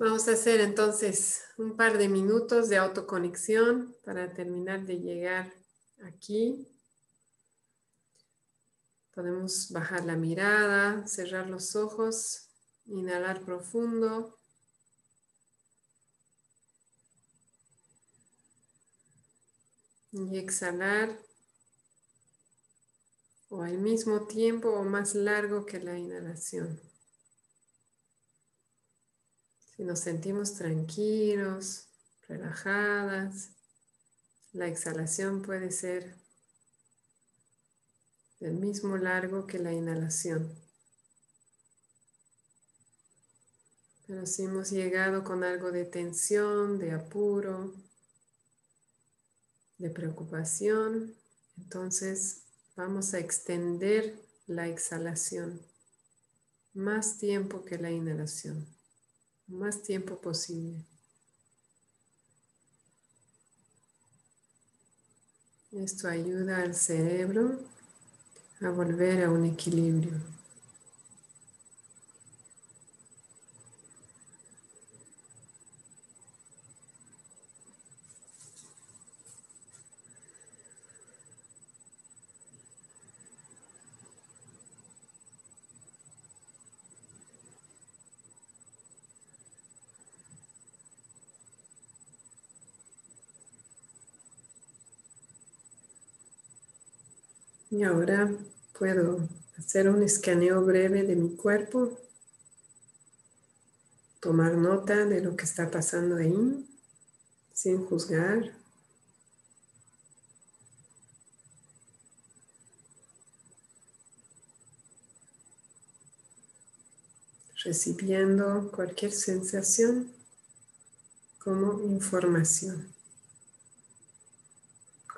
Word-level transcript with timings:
Vamos 0.00 0.28
a 0.28 0.32
hacer 0.32 0.60
entonces 0.60 1.42
un 1.58 1.76
par 1.76 1.98
de 1.98 2.08
minutos 2.08 2.70
de 2.70 2.78
autoconexión 2.78 3.94
para 4.02 4.32
terminar 4.32 4.86
de 4.86 4.98
llegar 4.98 5.52
aquí. 6.02 6.66
Podemos 9.14 9.70
bajar 9.70 10.06
la 10.06 10.16
mirada, 10.16 11.06
cerrar 11.06 11.50
los 11.50 11.76
ojos, 11.76 12.48
inhalar 12.86 13.42
profundo. 13.42 14.38
Y 20.12 20.38
exhalar 20.38 21.14
o 23.50 23.60
al 23.60 23.76
mismo 23.76 24.26
tiempo 24.26 24.70
o 24.70 24.82
más 24.82 25.14
largo 25.14 25.66
que 25.66 25.78
la 25.78 25.98
inhalación. 25.98 26.89
Si 29.80 29.86
nos 29.86 30.00
sentimos 30.00 30.56
tranquilos, 30.56 31.86
relajadas, 32.28 33.48
la 34.52 34.68
exhalación 34.68 35.40
puede 35.40 35.70
ser 35.70 36.16
del 38.40 38.56
mismo 38.56 38.98
largo 38.98 39.46
que 39.46 39.58
la 39.58 39.72
inhalación. 39.72 40.54
Pero 44.06 44.26
si 44.26 44.42
hemos 44.42 44.68
llegado 44.70 45.24
con 45.24 45.44
algo 45.44 45.72
de 45.72 45.86
tensión, 45.86 46.78
de 46.78 46.92
apuro, 46.92 47.72
de 49.78 49.88
preocupación, 49.88 51.14
entonces 51.56 52.42
vamos 52.76 53.14
a 53.14 53.18
extender 53.18 54.14
la 54.46 54.68
exhalación 54.68 55.58
más 56.74 57.16
tiempo 57.16 57.64
que 57.64 57.78
la 57.78 57.90
inhalación, 57.90 58.66
más 59.50 59.82
tiempo 59.82 60.16
posible. 60.16 60.84
Esto 65.72 66.08
ayuda 66.08 66.62
al 66.62 66.74
cerebro 66.74 67.58
a 68.60 68.70
volver 68.70 69.24
a 69.24 69.30
un 69.30 69.44
equilibrio. 69.46 70.39
Y 97.70 97.84
ahora 97.84 98.28
puedo 98.76 99.28
hacer 99.56 99.88
un 99.88 100.02
escaneo 100.02 100.64
breve 100.64 101.04
de 101.04 101.14
mi 101.14 101.36
cuerpo, 101.36 101.96
tomar 104.18 104.54
nota 104.54 105.06
de 105.06 105.20
lo 105.20 105.36
que 105.36 105.44
está 105.44 105.70
pasando 105.70 106.16
ahí, 106.16 106.66
sin 107.52 107.84
juzgar. 107.86 108.60
recibiendo 117.62 118.70
cualquier 118.72 119.12
sensación 119.12 120.10
como 121.38 121.80
información, 121.82 122.92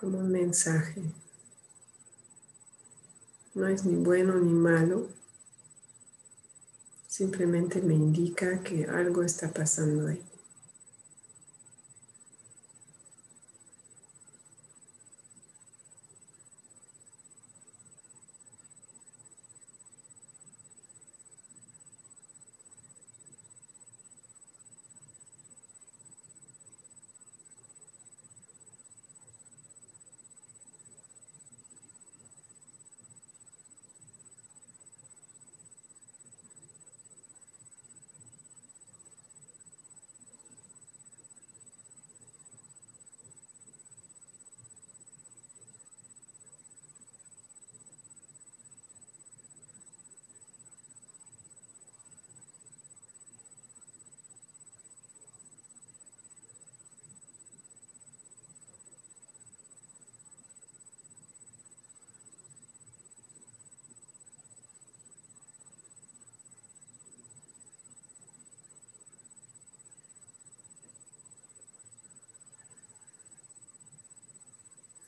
como 0.00 0.18
un 0.18 0.32
mensaje. 0.32 1.02
No 3.54 3.66
es 3.68 3.84
ni 3.84 4.02
bueno 4.02 4.34
ni 4.36 4.52
malo. 4.52 5.08
Simplemente 7.06 7.82
me 7.82 7.94
indica 7.94 8.60
que 8.62 8.86
algo 8.86 9.22
está 9.22 9.50
pasando 9.52 10.08
ahí. 10.08 10.22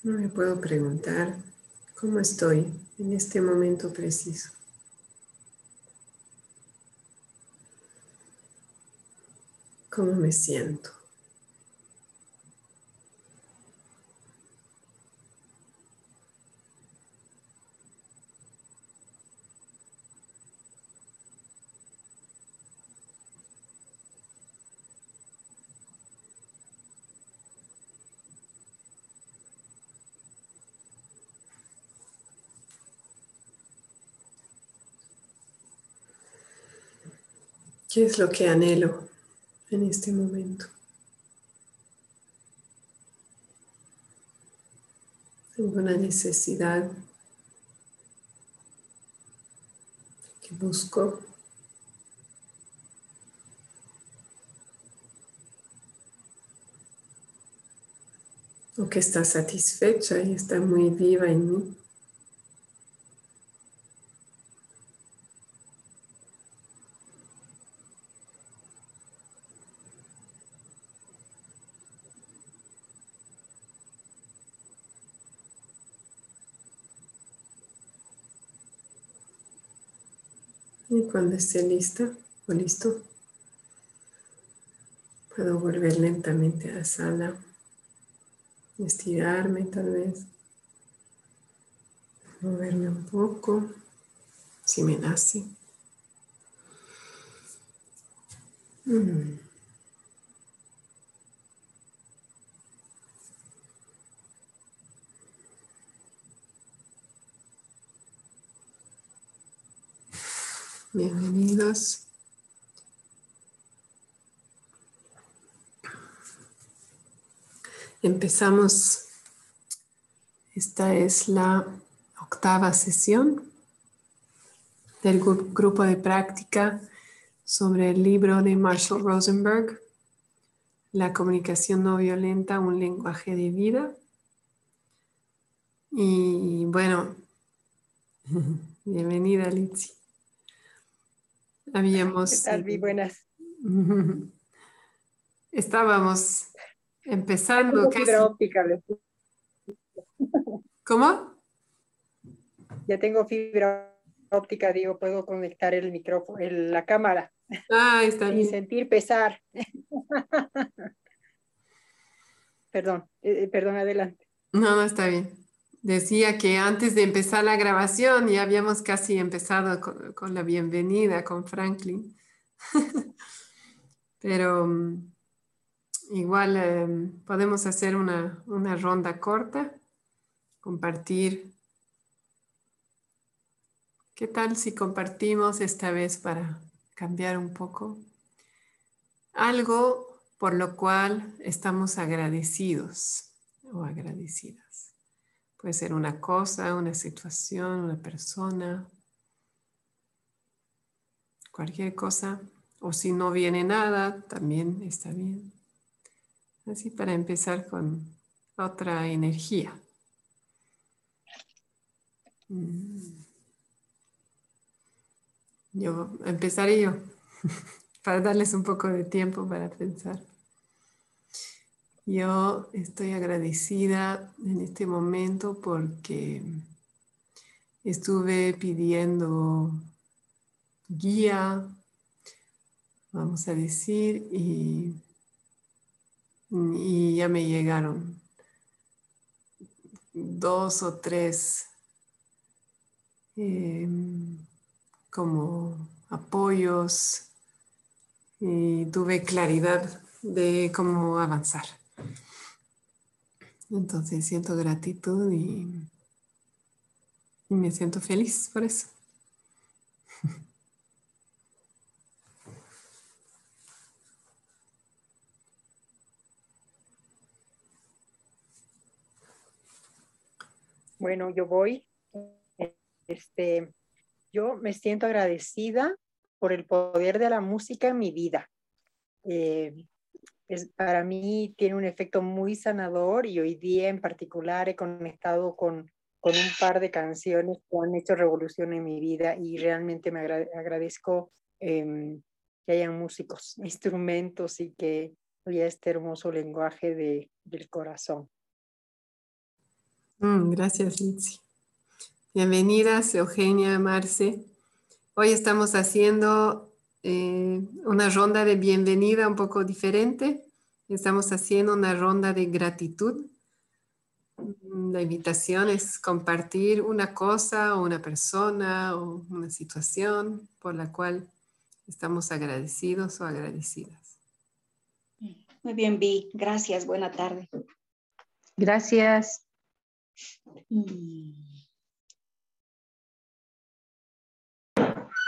No 0.05 0.19
me 0.19 0.29
puedo 0.29 0.61
preguntar 0.61 1.39
cómo 1.99 2.21
estoy 2.21 2.71
en 2.99 3.15
este 3.15 3.41
momento 3.41 3.91
preciso. 3.91 4.51
¿Cómo 9.89 10.13
me 10.13 10.31
siento? 10.31 10.91
¿Qué 37.95 38.07
es 38.07 38.19
lo 38.19 38.29
que 38.29 38.49
anhelo 38.49 39.09
en 39.71 39.85
este 39.89 40.11
momento? 40.11 40.67
¿Alguna 45.57 45.97
necesidad 45.97 46.91
que 50.43 50.55
busco? 50.57 51.21
¿O 58.77 58.89
que 58.89 58.99
está 58.99 59.25
satisfecha 59.25 60.19
y 60.19 60.33
está 60.33 60.59
muy 60.59 60.91
viva 60.91 61.29
en 61.29 61.49
mí? 61.49 61.77
Y 80.95 81.03
esté 81.37 81.63
lista 81.63 82.13
o 82.47 82.53
listo, 82.53 83.03
puedo 85.35 85.59
volver 85.59 85.99
lentamente 85.99 86.71
a 86.71 86.75
la 86.75 86.85
sala, 86.85 87.37
estirarme 88.79 89.65
tal 89.65 89.91
vez, 89.91 90.27
moverme 92.41 92.89
un 92.89 93.05
poco, 93.07 93.71
si 94.65 94.83
me 94.83 94.97
nace. 94.97 95.45
Mm. 98.87 99.44
Bienvenidos. 110.97 112.07
Empezamos. 118.01 119.09
Esta 120.55 120.95
es 120.95 121.27
la 121.27 121.67
octava 122.23 122.73
sesión 122.73 123.43
del 125.03 125.19
grupo 125.19 125.83
de 125.83 125.97
práctica 125.97 126.81
sobre 127.45 127.91
el 127.91 128.05
libro 128.05 128.45
de 128.45 128.55
Marshall 128.55 129.03
Rosenberg, 129.03 129.81
La 130.93 131.13
comunicación 131.13 131.83
no 131.83 131.97
violenta, 131.97 132.61
un 132.61 132.79
lenguaje 132.79 133.35
de 133.35 133.51
vida. 133.51 133.97
Y 135.91 136.67
bueno, 136.67 137.17
bienvenida 138.85 139.51
Litsi. 139.51 140.04
Habíamos... 141.75 142.31
¿Qué 142.31 142.51
tal, 142.51 142.63
Vi? 142.63 142.79
Buenas. 142.79 143.27
Estábamos 145.51 146.53
empezando... 147.05 147.91
Fibra 147.91 148.25
óptica. 148.25 148.65
¿Cómo? 150.85 151.35
Ya 152.87 153.01
tengo 153.01 153.27
fibra 153.27 153.93
óptica, 154.31 154.73
digo, 154.73 155.01
puedo 155.01 155.27
conectar 155.27 155.75
el 155.75 155.91
micrófono, 155.91 156.39
la 156.49 156.85
cámara. 156.85 157.33
Ah, 157.69 158.03
está 158.05 158.31
bien. 158.31 158.43
Y 158.43 158.45
sentir 158.45 158.89
pesar. 158.89 159.41
perdón, 162.71 163.11
eh, 163.21 163.43
eh, 163.43 163.49
perdón, 163.49 163.77
adelante. 163.79 164.29
No, 164.53 164.77
no, 164.77 164.83
está 164.85 165.09
bien. 165.09 165.44
Decía 165.85 166.39
que 166.39 166.57
antes 166.57 166.95
de 166.95 167.03
empezar 167.03 167.45
la 167.45 167.57
grabación 167.57 168.29
ya 168.29 168.41
habíamos 168.41 168.81
casi 168.81 169.19
empezado 169.19 169.83
con, 170.15 170.33
la 170.33 170.43
bienvenida 170.43 171.25
con 171.25 171.45
Franklin. 171.45 172.17
Pero 174.19 174.67
mm, 174.67 175.13
igual 176.13 176.57
em, 176.57 177.21
podemos 177.27 177.67
hacer 177.67 177.97
una, 177.97 178.43
una 178.47 178.77
ronda 178.77 179.21
corta, 179.21 179.79
compartir. 180.59 181.55
¿Qué 184.15 184.27
tal 184.27 184.57
si 184.57 184.75
compartimos 184.75 185.61
esta 185.61 185.91
vez 185.91 186.17
para 186.17 186.63
cambiar 186.95 187.37
un 187.37 187.53
poco? 187.53 187.99
Algo 189.35 190.23
por 190.39 190.55
lo 190.55 190.77
cual 190.77 191.37
estamos 191.41 191.99
agradecidos 191.99 193.35
o 193.71 193.85
agradecidas. 193.85 194.64
Puede 195.65 195.73
ser 195.73 195.95
una 195.95 196.21
cosa, 196.21 196.75
una 196.75 196.93
situación, 196.93 197.85
una 197.85 197.97
persona, 197.97 198.87
cualquier 201.51 201.95
cosa. 201.95 202.39
O 202.81 202.93
si 202.93 203.13
no 203.13 203.31
viene 203.31 203.65
nada, 203.65 204.21
también 204.29 204.83
está 204.83 205.11
bien. 205.11 205.55
Así 206.67 206.91
para 206.91 207.15
empezar 207.15 207.67
con 207.67 208.15
otra 208.57 209.07
energía. 209.07 209.81
Mm. 212.51 213.25
Yo 215.73 216.19
empezaré 216.27 216.83
yo 216.83 216.93
para 218.05 218.21
darles 218.21 218.53
un 218.53 218.65
poco 218.65 218.89
de 218.89 219.05
tiempo 219.05 219.49
para 219.49 219.71
pensar. 219.71 220.21
Yo 222.07 222.69
estoy 222.75 223.13
agradecida 223.13 224.35
en 224.45 224.61
este 224.61 224.85
momento 224.85 225.59
porque 225.59 226.43
estuve 227.83 228.53
pidiendo 228.53 229.73
guía, 230.87 231.67
vamos 233.11 233.49
a 233.49 233.55
decir, 233.55 234.29
y, 234.31 235.01
ya 237.17 237.29
me 237.29 237.47
llegaron 237.47 238.21
dos 240.13 240.83
o 240.83 240.99
tres 240.99 241.65
em, 243.35 244.39
como 245.11 245.89
apoyos 246.11 247.31
y 248.39 248.85
tuve 248.91 249.23
claridad 249.25 250.03
de 250.23 250.71
cómo 250.75 251.19
avanzar. 251.19 251.65
Entonces 253.71 254.27
siento 254.27 254.57
gratitud 254.57 255.33
y, 255.33 255.89
me 257.49 257.71
siento 257.71 258.01
feliz 258.01 258.51
por 258.53 258.65
eso. 258.65 258.89
Bueno, 270.97 271.29
yo 271.29 271.45
voy. 271.45 271.85
Este, 273.07 273.75
yo 274.33 274.57
me 274.57 274.73
siento 274.73 275.05
agradecida 275.05 275.95
por 276.39 276.51
el 276.51 276.65
poder 276.65 277.19
de 277.19 277.29
la 277.29 277.43
música 277.43 277.89
en 277.89 277.99
mi 277.99 278.11
vida. 278.11 278.51
Eh, 279.25 279.87
es, 280.49 280.71
para 280.77 281.05
mí 281.05 281.55
tiene 281.57 281.75
un 281.75 281.85
efecto 281.85 282.23
muy 282.23 282.55
sanador 282.55 283.27
y 283.27 283.39
hoy 283.41 283.55
día 283.55 283.89
en 283.89 284.01
particular 284.01 284.69
he 284.69 284.77
conectado 284.77 285.57
con, 285.57 285.91
con 286.21 286.33
un 286.35 286.49
par 286.59 286.81
de 286.81 286.91
canciones 286.91 287.59
que 287.71 287.77
han 287.83 287.95
hecho 287.95 288.15
revolución 288.15 288.73
en 288.73 288.85
mi 288.85 289.01
vida 289.01 289.37
y 289.37 289.57
realmente 289.57 290.11
me 290.11 290.21
agradezco 290.21 291.33
em, 291.61 292.23
que 292.67 292.73
hayan 292.73 292.99
músicos, 292.99 293.57
instrumentos 293.65 294.61
y 294.61 294.73
que 294.73 295.15
oye 295.47 295.67
este 295.67 295.91
hermoso 295.91 296.31
lenguaje 296.31 296.95
de, 296.95 297.31
del 297.45 297.69
corazón. 297.69 298.29
Mm, 300.19 300.51
gracias, 300.51 301.01
Litsi. 301.01 301.39
Bienvenidas, 302.33 303.15
Eugenia, 303.15 303.79
Marce. 303.79 304.45
Hoy 305.15 305.31
estamos 305.31 305.75
haciendo 305.75 306.74
eh, 307.07 307.61
una 307.85 308.09
ronda 308.09 308.47
de 308.47 308.57
bienvenida 308.57 309.29
un 309.29 309.37
poco 309.37 309.63
diferente. 309.63 310.43
Estamos 310.89 311.31
haciendo 311.33 311.75
una 311.75 311.95
ronda 311.95 312.33
de 312.33 312.47
gratitud. 312.47 313.27
Mm, 314.39 314.91
la 314.91 315.03
invitación 315.03 315.69
es 315.69 315.99
compartir 315.99 316.81
una 316.81 317.13
cosa 317.13 317.75
o 317.75 317.83
una 317.83 318.01
persona 318.01 318.97
o 318.97 319.23
una 319.29 319.51
situación 319.51 320.49
por 320.59 320.75
la 320.75 320.91
cual 320.93 321.29
estamos 321.87 322.33
agradecidos 322.33 323.21
o 323.21 323.27
agradecidas. 323.27 324.17
Muy 325.63 325.75
bien, 325.75 325.99
Vi. 325.99 326.31
Gracias. 326.33 326.87
Buena 326.87 327.11
tarde. 327.11 327.51
Gracias. 328.57 329.43
Mm. 330.71 331.54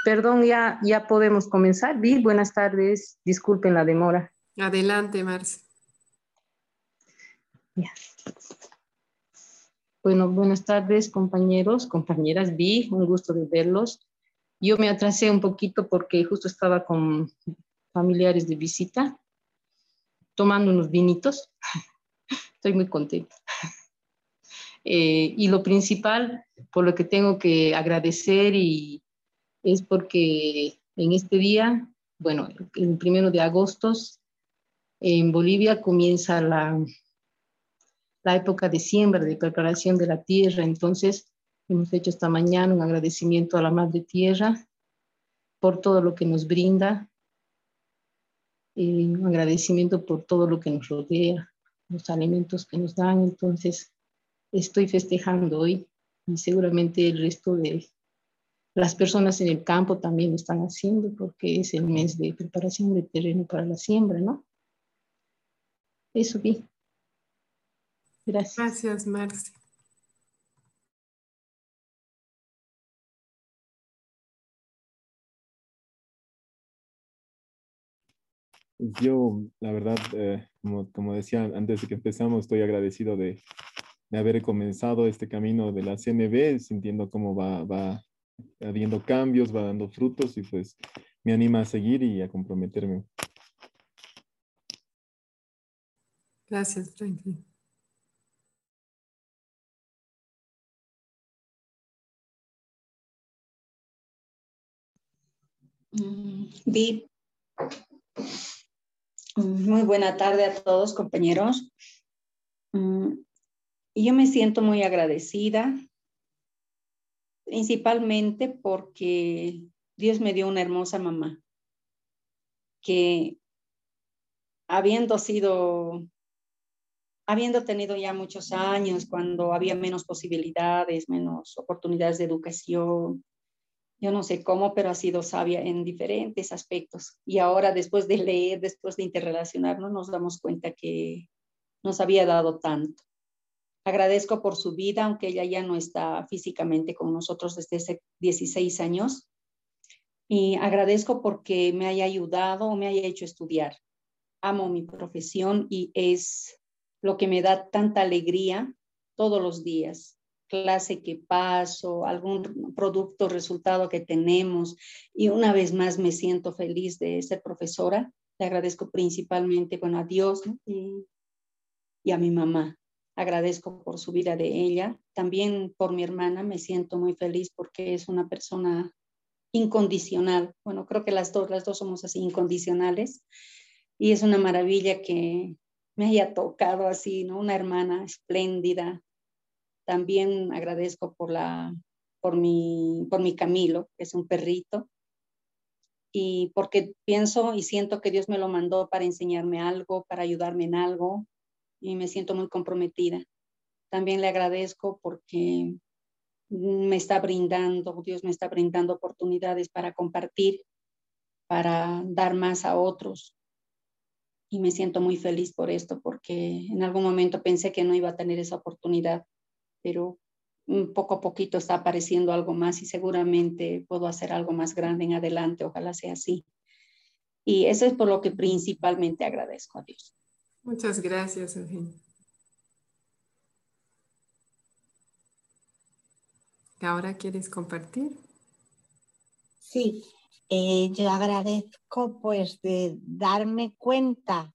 Perdón, 0.07 0.45
ya, 0.45 0.79
ya 0.85 1.09
podemos 1.09 1.49
comenzar. 1.49 1.99
Vi, 1.99 2.23
buenas 2.23 2.55
tardes. 2.55 3.19
Disculpen 3.25 3.75
la 3.75 3.85
demora. 3.85 4.33
Adelante, 4.57 5.25
Marce. 5.25 5.63
Bueno, 10.05 10.29
buenas 10.29 10.65
tardes, 10.65 11.11
compañeros, 11.11 11.89
compañeras. 11.89 12.55
Vi, 12.55 12.89
un 12.93 13.05
gusto 13.05 13.33
de 13.33 13.47
verlos. 13.47 14.07
Yo 14.61 14.77
me 14.77 14.89
atrasé 14.89 15.29
un 15.29 15.41
poquito 15.41 15.89
porque 15.89 16.23
justo 16.23 16.47
estaba 16.47 16.85
con 16.85 17.29
familiares 17.93 18.47
de 18.47 18.55
visita, 18.55 19.19
tomando 20.37 20.71
unos 20.71 20.89
vinitos. 20.89 21.51
Estoy 22.55 22.75
muy 22.75 22.87
contenta. 22.87 23.35
Eh, 24.85 25.35
y 25.37 25.49
lo 25.49 25.65
principal, 25.65 26.45
por 26.73 26.85
lo 26.85 26.95
que 26.95 27.03
tengo 27.03 27.41
que 27.41 27.75
agradecer 27.75 28.55
y 28.55 29.03
es 29.67 29.83
porque 29.83 30.79
en 30.95 31.13
este 31.13 31.39
día, 31.39 31.93
bueno, 32.21 32.49
el 32.77 32.97
primero 32.99 33.33
de 33.33 33.41
agosto, 33.41 33.93
en 35.01 35.33
Bolivia 35.33 35.83
comienza 35.83 36.41
la, 36.41 36.79
la 38.23 38.37
época 38.37 38.69
de 38.69 38.79
siembra, 38.79 39.25
de 39.25 39.37
preparación 39.37 39.97
de 39.97 40.07
la 40.07 40.23
tierra. 40.23 40.63
Entonces, 40.63 41.33
hemos 41.69 41.93
hecho 41.93 42.11
esta 42.11 42.29
mañana 42.29 42.75
un 42.75 42.83
agradecimiento 42.83 43.59
a 43.59 43.63
la 43.63 43.73
Madre 43.73 44.03
Tierra 44.03 44.65
por 45.59 45.81
todo 45.81 46.01
lo 46.01 46.15
que 46.15 46.27
nos 46.27 46.47
brinda, 46.47 47.11
un 48.77 49.27
agradecimiento 49.27 50.07
por 50.07 50.23
todo 50.23 50.47
lo 50.47 50.61
que 50.61 50.71
nos 50.71 50.89
rodea, 50.89 51.53
los 51.89 52.09
alimentos 52.09 52.67
que 52.67 52.79
nos 52.79 52.95
dan. 52.95 53.25
Entonces, 53.25 53.93
estoy 54.53 54.87
festejando 54.87 55.59
hoy 55.59 55.89
y 56.25 56.37
seguramente 56.37 57.09
el 57.09 57.19
resto 57.19 57.57
de, 57.57 57.85
las 58.77 58.95
personas 58.95 59.41
en 59.41 59.49
el 59.49 59.65
campo 59.65 59.97
también 59.97 60.33
lo 60.33 60.37
están 60.37 60.61
haciendo 60.61 61.11
porque 61.17 61.61
es 61.61 61.73
el 61.73 61.85
mes 61.85 62.19
de 62.19 62.35
preparación 62.35 62.93
de 62.93 63.05
terreno 63.05 63.47
para 63.47 63.65
la 63.65 63.75
siembra, 63.75 64.21
¿no? 64.21 64.45
Eso 66.13 66.39
vi. 66.41 66.63
Gracias. 68.27 68.57
Gracias, 68.59 69.07
Marcia. 69.07 69.55
Yo, 79.01 79.41
la 79.61 79.73
verdad, 79.73 79.97
eh, 80.13 80.47
como, 80.61 80.93
como, 80.93 81.15
decía 81.15 81.45
antes 81.45 81.81
de 81.81 81.89
que 81.89 81.95
empezamos, 81.95 82.41
estoy 82.41 82.61
agradecido 82.61 83.17
de, 83.17 83.43
de, 84.11 84.19
haber 84.19 84.43
comenzado 84.43 85.07
este 85.07 85.29
camino 85.29 85.73
de 85.73 85.83
la 85.83 85.97
CNB, 85.97 86.59
sintiendo 86.59 87.09
cómo 87.09 87.35
va, 87.35 87.65
va, 87.65 88.05
habiendo 88.61 89.03
cambios, 89.03 89.55
va 89.55 89.63
dando 89.63 89.89
frutos 89.89 90.37
y 90.37 90.43
pues 90.43 90.77
me 91.25 91.33
anima 91.33 91.61
a 91.61 91.65
seguir 91.65 92.03
y 92.03 92.23
a 92.23 92.29
comprometerme. 92.29 93.05
Gracias, 96.49 96.95
Franklin. 96.95 97.45
Vi. 106.67 107.07
Mm, 109.37 109.71
muy 109.71 109.83
buena 109.83 110.17
tarde 110.17 110.45
a 110.45 110.55
todos, 110.55 110.95
compañeros. 110.95 111.71
Mm, 112.73 113.13
yo 113.95 114.13
me 114.13 114.27
siento 114.27 114.63
muy 114.63 114.83
agradecida, 114.83 115.75
principalmente 117.47 118.49
porque 118.49 119.63
Dios 119.97 120.21
me 120.21 120.35
dio 120.35 120.49
una 120.49 120.61
hermosa 120.61 120.99
mamá, 120.99 121.41
que 122.83 123.39
habiendo 124.69 125.17
sido, 125.19 126.05
habiendo 127.27 127.65
tenido 127.65 127.97
ya 127.97 128.13
muchos 128.13 128.53
años, 128.53 129.07
cuando 129.09 129.55
había 129.55 129.75
menos 129.75 130.05
posibilidades, 130.05 131.09
menos 131.09 131.57
oportunidades 131.57 132.19
de 132.19 132.25
educación, 132.25 133.25
yo 133.99 134.13
no 134.13 134.23
sé 134.23 134.45
cómo, 134.45 134.75
pero 134.75 134.91
ha 134.91 134.95
sido 134.95 135.23
sabia 135.23 135.63
en 135.63 135.85
diferentes 135.85 136.53
aspectos. 136.53 137.19
Y 137.25 137.39
ahora, 137.39 137.73
después 137.73 138.09
de 138.09 138.19
leer, 138.19 138.61
después 138.61 138.97
de 138.97 139.05
interrelacionarnos, 139.05 139.91
nos 139.91 140.11
damos 140.11 140.39
cuenta 140.39 140.73
que 140.73 141.29
nos 141.83 142.01
había 142.01 142.27
dado 142.27 142.59
tanto. 142.59 143.06
Agradezco 143.87 144.43
por 144.43 144.57
su 144.57 144.75
vida, 144.75 145.05
aunque 145.05 145.29
ella 145.29 145.45
ya 145.45 145.63
no 145.63 145.77
está 145.77 146.27
físicamente 146.27 146.93
con 146.93 147.13
nosotros 147.13 147.55
desde 147.55 147.77
hace 147.77 148.03
16 148.19 148.81
años. 148.81 149.29
Y 150.29 150.57
agradezco 150.57 151.23
porque 151.23 151.73
me 151.73 151.87
haya 151.87 152.05
ayudado 152.05 152.67
o 152.67 152.75
me 152.75 152.89
haya 152.89 153.03
hecho 153.03 153.25
estudiar. 153.25 153.77
Amo 154.43 154.69
mi 154.69 154.83
profesión 154.83 155.69
y 155.71 155.93
es 155.95 156.59
lo 157.01 157.17
que 157.17 157.29
me 157.29 157.43
da 157.43 157.71
tanta 157.71 158.01
alegría 158.01 158.75
todos 159.15 159.41
los 159.41 159.63
días 159.63 160.19
clase 160.49 161.03
que 161.03 161.17
paso, 161.17 162.07
algún 162.07 162.75
producto, 162.75 163.29
resultado 163.29 163.89
que 163.89 164.01
tenemos. 164.01 164.77
Y 165.15 165.29
una 165.29 165.53
vez 165.53 165.73
más 165.73 165.99
me 165.99 166.11
siento 166.11 166.53
feliz 166.53 166.99
de 166.99 167.23
ser 167.23 167.41
profesora. 167.41 168.13
Le 168.39 168.47
agradezco 168.47 168.91
principalmente, 168.91 169.77
bueno, 169.77 169.99
a 169.99 170.05
Dios 170.05 170.43
y, 170.65 171.05
y 172.05 172.11
a 172.11 172.19
mi 172.19 172.31
mamá. 172.31 172.79
Agradezco 173.17 173.83
por 173.83 173.99
su 173.99 174.13
vida 174.13 174.37
de 174.37 174.47
ella. 174.47 174.99
También 175.15 175.75
por 175.77 175.93
mi 175.93 176.05
hermana 176.05 176.43
me 176.43 176.59
siento 176.59 176.99
muy 176.99 177.15
feliz 177.15 177.51
porque 177.55 177.95
es 177.95 178.09
una 178.09 178.29
persona 178.29 178.93
incondicional. 179.53 180.55
Bueno, 180.65 180.87
creo 180.87 181.05
que 181.05 181.13
las 181.13 181.33
dos, 181.33 181.51
las 181.51 181.65
dos 181.65 181.79
somos 181.79 182.05
así 182.05 182.21
incondicionales. 182.21 183.25
Y 183.99 184.13
es 184.13 184.23
una 184.23 184.39
maravilla 184.39 185.01
que 185.01 185.57
me 185.97 186.07
haya 186.07 186.35
tocado 186.35 186.87
así, 186.87 187.25
¿no? 187.25 187.41
Una 187.41 187.55
hermana 187.55 188.05
espléndida, 188.05 189.03
también 189.87 190.53
agradezco 190.53 191.15
por, 191.15 191.31
la, 191.31 191.75
por, 192.21 192.37
mi, 192.37 193.07
por 193.09 193.21
mi 193.21 193.35
Camilo, 193.35 193.89
que 193.97 194.05
es 194.05 194.13
un 194.15 194.27
perrito, 194.27 194.91
y 196.13 196.51
porque 196.55 196.93
pienso 197.05 197.55
y 197.55 197.63
siento 197.63 198.01
que 198.01 198.11
Dios 198.11 198.29
me 198.29 198.39
lo 198.39 198.49
mandó 198.49 198.89
para 198.89 199.05
enseñarme 199.05 199.61
algo, 199.61 200.05
para 200.09 200.23
ayudarme 200.23 200.65
en 200.65 200.75
algo, 200.75 201.27
y 201.81 201.95
me 201.95 202.09
siento 202.09 202.35
muy 202.35 202.49
comprometida. 202.49 203.23
También 203.91 204.21
le 204.21 204.29
agradezco 204.29 204.99
porque 205.03 205.75
me 206.49 206.97
está 206.97 207.21
brindando, 207.21 208.03
Dios 208.05 208.25
me 208.25 208.31
está 208.31 208.49
brindando 208.49 208.95
oportunidades 208.95 209.69
para 209.69 209.93
compartir, 209.93 210.63
para 211.49 212.03
dar 212.07 212.35
más 212.35 212.65
a 212.65 212.79
otros. 212.79 213.37
Y 214.49 214.61
me 214.61 214.71
siento 214.71 215.01
muy 215.01 215.17
feliz 215.17 215.53
por 215.53 215.71
esto, 215.71 216.01
porque 216.01 216.67
en 216.71 216.83
algún 216.83 217.03
momento 217.03 217.43
pensé 217.43 217.73
que 217.73 217.85
no 217.85 217.95
iba 217.95 218.11
a 218.11 218.17
tener 218.17 218.39
esa 218.39 218.57
oportunidad 218.57 219.27
pero 219.87 220.19
poco 220.97 221.15
a 221.15 221.21
poquito 221.21 221.59
está 221.59 221.77
apareciendo 221.77 222.33
algo 222.33 222.55
más 222.55 222.83
y 222.83 222.87
seguramente 222.87 223.85
puedo 223.87 224.09
hacer 224.09 224.33
algo 224.33 224.51
más 224.51 224.75
grande 224.75 225.05
en 225.05 225.13
adelante, 225.13 225.65
ojalá 225.65 225.95
sea 225.95 226.15
así. 226.15 226.45
Y 227.45 227.67
eso 227.67 227.87
es 227.87 227.95
por 227.95 228.09
lo 228.09 228.21
que 228.21 228.33
principalmente 228.33 229.25
agradezco 229.25 229.79
a 229.79 229.83
Dios. 229.83 230.13
Muchas 230.67 231.01
gracias, 231.01 231.57
Eugenia. 231.57 231.95
¿Ahora 236.81 237.17
quieres 237.17 237.49
compartir? 237.49 238.19
Sí, 239.61 240.03
eh, 240.49 240.91
yo 240.93 241.09
agradezco 241.09 242.19
pues 242.21 242.61
de 242.63 242.99
darme 243.01 243.77
cuenta 243.79 244.53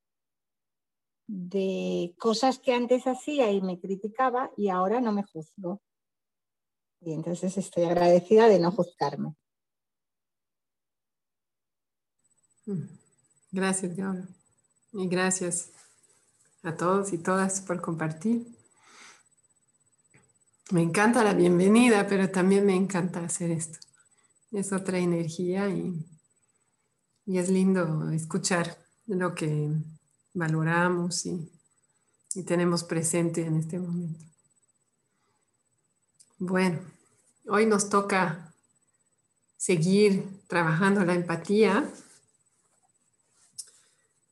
de 1.27 2.13
cosas 2.19 2.59
que 2.59 2.73
antes 2.73 3.07
hacía 3.07 3.49
y 3.49 3.61
me 3.61 3.79
criticaba 3.79 4.51
y 4.57 4.67
ahora 4.67 4.99
no 4.99 5.13
me 5.13 5.23
juzgo. 5.23 5.81
Y 6.99 7.13
entonces 7.13 7.57
estoy 7.57 7.85
agradecida 7.85 8.49
de 8.49 8.59
no 8.59 8.71
juzgarme. 8.71 9.33
Mm. 12.65 12.83
Gracias, 13.53 13.95
Gabriel. 13.95 14.27
Y 14.91 15.07
gracias 15.07 15.71
a 16.63 16.75
todos 16.75 17.13
y 17.13 17.17
todas 17.17 17.61
por 17.61 17.81
compartir. 17.81 18.47
Me 20.71 20.81
encanta 20.81 21.23
la 21.23 21.33
bienvenida, 21.33 22.07
pero 22.07 22.29
también 22.29 22.65
me 22.65 22.75
encanta 22.75 23.23
hacer 23.23 23.51
esto. 23.51 23.79
Es 24.51 24.71
otra 24.71 24.99
energía 24.99 25.69
y, 25.69 26.05
y 27.25 27.37
es 27.37 27.49
lindo 27.49 28.09
escuchar 28.11 28.77
lo 29.07 29.35
que 29.35 29.71
valoramos 30.33 31.25
y, 31.25 31.49
tenemos 32.45 32.85
presente 32.85 33.45
en 33.45 33.57
este 33.57 33.77
momento. 33.77 34.25
Bueno, 36.37 36.79
hoy 37.49 37.65
nos 37.65 37.89
toca 37.89 38.53
seguir 39.57 40.41
trabajando 40.47 41.03
la 41.03 41.13
empatía 41.13 41.91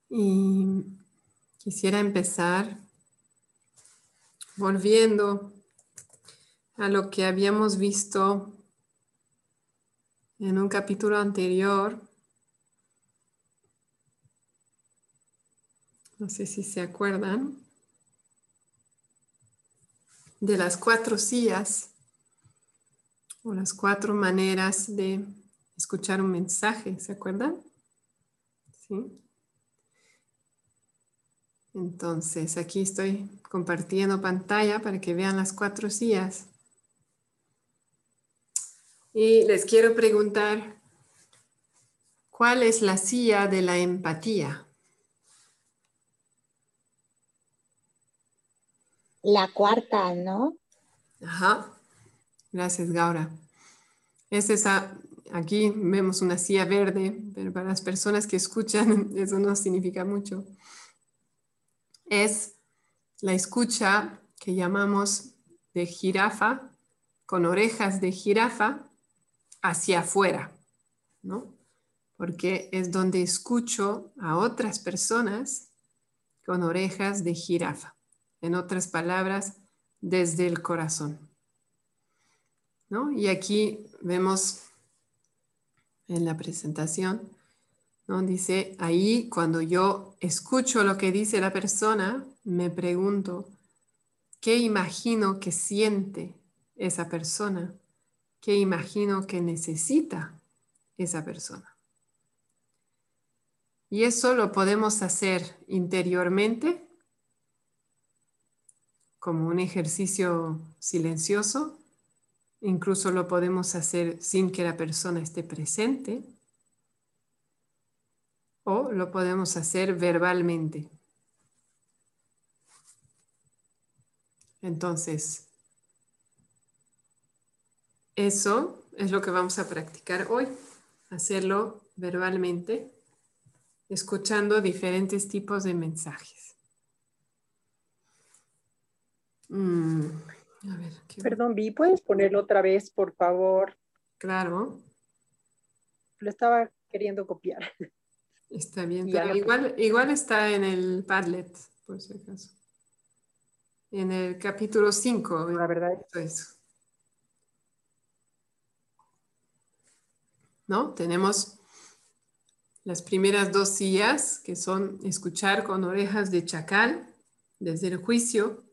y 0.09 0.86
quisiera 1.60 2.00
empezar 2.00 2.80
volviendo 4.58 5.54
a 6.78 6.89
lo 6.89 7.12
que 7.12 7.25
habíamos 7.25 7.78
visto 7.78 8.51
en 10.39 10.58
un 10.58 10.68
capítulo 10.68 11.18
anterior 11.18 12.10
no 16.20 16.30
sé 16.30 16.46
si 16.46 16.63
se 16.63 16.82
acuerdan, 16.82 17.58
de 20.42 20.58
las 20.58 20.75
cuatro 20.78 21.18
sillas 21.18 21.92
o 23.44 23.54
las 23.54 23.74
cuatro 23.74 24.13
maneras 24.13 24.96
de 24.96 25.25
escuchar 25.78 26.22
un 26.22 26.32
mensaje, 26.32 27.00
¿se 27.00 27.13
acuerdan? 27.13 27.58
Sí. 28.86 29.28
Entonces, 31.79 32.57
aquí 32.57 32.81
estoy 32.81 33.29
compartiendo 33.50 34.21
pantalla 34.21 34.79
para 34.79 35.00
que 35.00 35.13
vean 35.13 35.38
las 35.38 35.53
cuatro 35.53 35.89
sillas. 35.89 36.45
Y 39.13 39.43
les 39.45 39.65
quiero 39.65 39.95
preguntar, 39.95 40.79
¿cuál 42.29 42.63
es 42.63 42.81
la 42.81 42.98
silla 42.98 43.48
de 43.48 43.62
la 43.62 43.77
empatía? 43.77 44.67
La 49.24 49.48
cuarta, 49.53 50.13
¿no? 50.13 50.55
Ajá. 51.21 51.74
Gracias, 52.51 52.91
Gaura. 52.91 53.29
Es 54.29 54.50
esa, 54.50 54.98
aquí 55.31 55.71
vemos 55.75 56.21
una 56.21 56.38
silla 56.38 56.65
verde, 56.65 57.21
pero 57.36 57.51
para 57.51 57.69
las 57.69 57.81
personas 57.81 58.27
que 58.27 58.36
escuchan 58.36 59.12
eso 59.15 59.39
no 59.39 59.55
significa 59.55 60.05
mucho. 60.05 60.45
Es 62.10 62.56
la 63.22 63.34
escucha 63.34 64.22
que 64.39 64.56
llamamos 64.56 65.36
de 65.74 65.86
jirafa, 65.86 66.72
con 67.25 67.46
orejas 67.46 68.01
de 68.01 68.12
jirafa 68.12 68.89
hacia 69.62 70.00
afuera, 70.00 70.51
¿no? 71.22 71.56
Porque 72.18 72.70
es 72.72 72.92
donde 72.92 73.22
escucho 73.22 74.12
a 74.20 74.38
otras 74.38 74.80
personas 74.80 75.70
con 76.46 76.63
orejas 76.63 77.24
de 77.24 77.36
jirafa. 77.36 77.96
En 78.42 78.56
otras 78.56 78.88
palabras, 78.88 79.58
desde 80.01 80.48
el 80.48 80.62
corazón. 80.62 81.30
¿No? 82.89 83.12
Y 83.12 83.28
aquí 83.28 83.86
vemos 84.01 84.63
en 86.08 86.25
la 86.25 86.36
presentación 86.36 87.30
Dice, 88.10 88.75
ahí 88.80 89.30
cuando 89.30 89.62
yo 89.62 90.16
escucho 90.20 90.84
lo 90.84 90.98
que 90.98 91.12
dice 91.12 91.39
la 91.39 91.54
persona, 91.54 92.25
me 92.44 92.72
pregunto, 92.72 93.48
¿qué 94.42 94.58
imagino 94.58 95.39
que 95.39 95.51
siente 95.51 96.34
esa 96.75 97.08
persona? 97.08 97.72
¿Qué 98.42 98.56
imagino 98.56 99.28
que 99.28 99.42
necesita 99.42 100.42
esa 100.98 101.24
persona? 101.24 101.78
Y 103.92 104.06
eso 104.06 104.34
lo 104.34 104.51
podemos 104.51 105.04
hacer 105.04 105.63
interiormente, 105.68 106.89
como 109.20 109.48
un 109.48 109.60
ejercicio 109.60 110.60
silencioso. 110.80 111.78
Incluso 112.62 113.12
lo 113.12 113.28
podemos 113.28 113.75
hacer 113.75 114.20
sin 114.20 114.51
que 114.51 114.63
la 114.63 114.75
persona 114.75 115.20
esté 115.20 115.44
presente. 115.44 116.24
O 118.71 118.91
lo 118.91 119.09
podemos 119.09 119.57
hacer 119.57 119.95
verbalmente. 119.95 120.88
Entonces, 124.61 125.47
eso 128.15 128.85
es 128.95 129.09
lo 129.09 129.21
que 129.21 129.31
vamos 129.31 129.57
a 129.57 129.67
practicar 129.67 130.27
hoy, 130.29 130.47
hacerlo 131.09 131.81
verbalmente 131.95 132.93
escuchando 133.89 134.61
diferentes 134.61 135.27
tipos 135.27 135.63
de 135.63 135.73
mensajes. 135.73 136.55
Mm, 139.47 140.11
Perdón, 141.23 141.55
Vi, 141.55 141.71
¿puedes 141.71 142.01
ponerlo 142.01 142.41
otra 142.41 142.61
vez, 142.61 142.91
por 142.91 143.15
favor? 143.15 143.75
Claro. 144.19 144.77
Lo 146.19 146.29
estaba 146.29 146.69
queriendo 146.91 147.25
copiar. 147.25 147.63
Está 148.50 148.86
bien, 148.86 149.08
igual, 149.08 149.75
igual 149.77 150.10
está 150.10 150.50
en 150.50 150.63
el 150.63 151.03
Padlet, 151.06 151.56
por 151.86 152.01
si 152.01 152.13
acaso. 152.13 152.50
En 153.91 154.12
el 154.12 154.39
capítulo 154.39 154.91
5. 154.91 155.50
La 155.51 155.68
verdad. 155.68 156.06
Eso. 156.13 156.56
¿No? 160.65 160.94
Tenemos 160.94 161.60
las 162.84 163.01
primeras 163.03 163.51
dos 163.51 163.70
sillas, 163.70 164.39
que 164.39 164.56
son 164.56 165.00
escuchar 165.03 165.63
con 165.63 165.84
orejas 165.84 166.32
de 166.32 166.46
chacal 166.46 167.08
desde 167.60 167.88
el 167.89 167.98
juicio, 167.98 168.63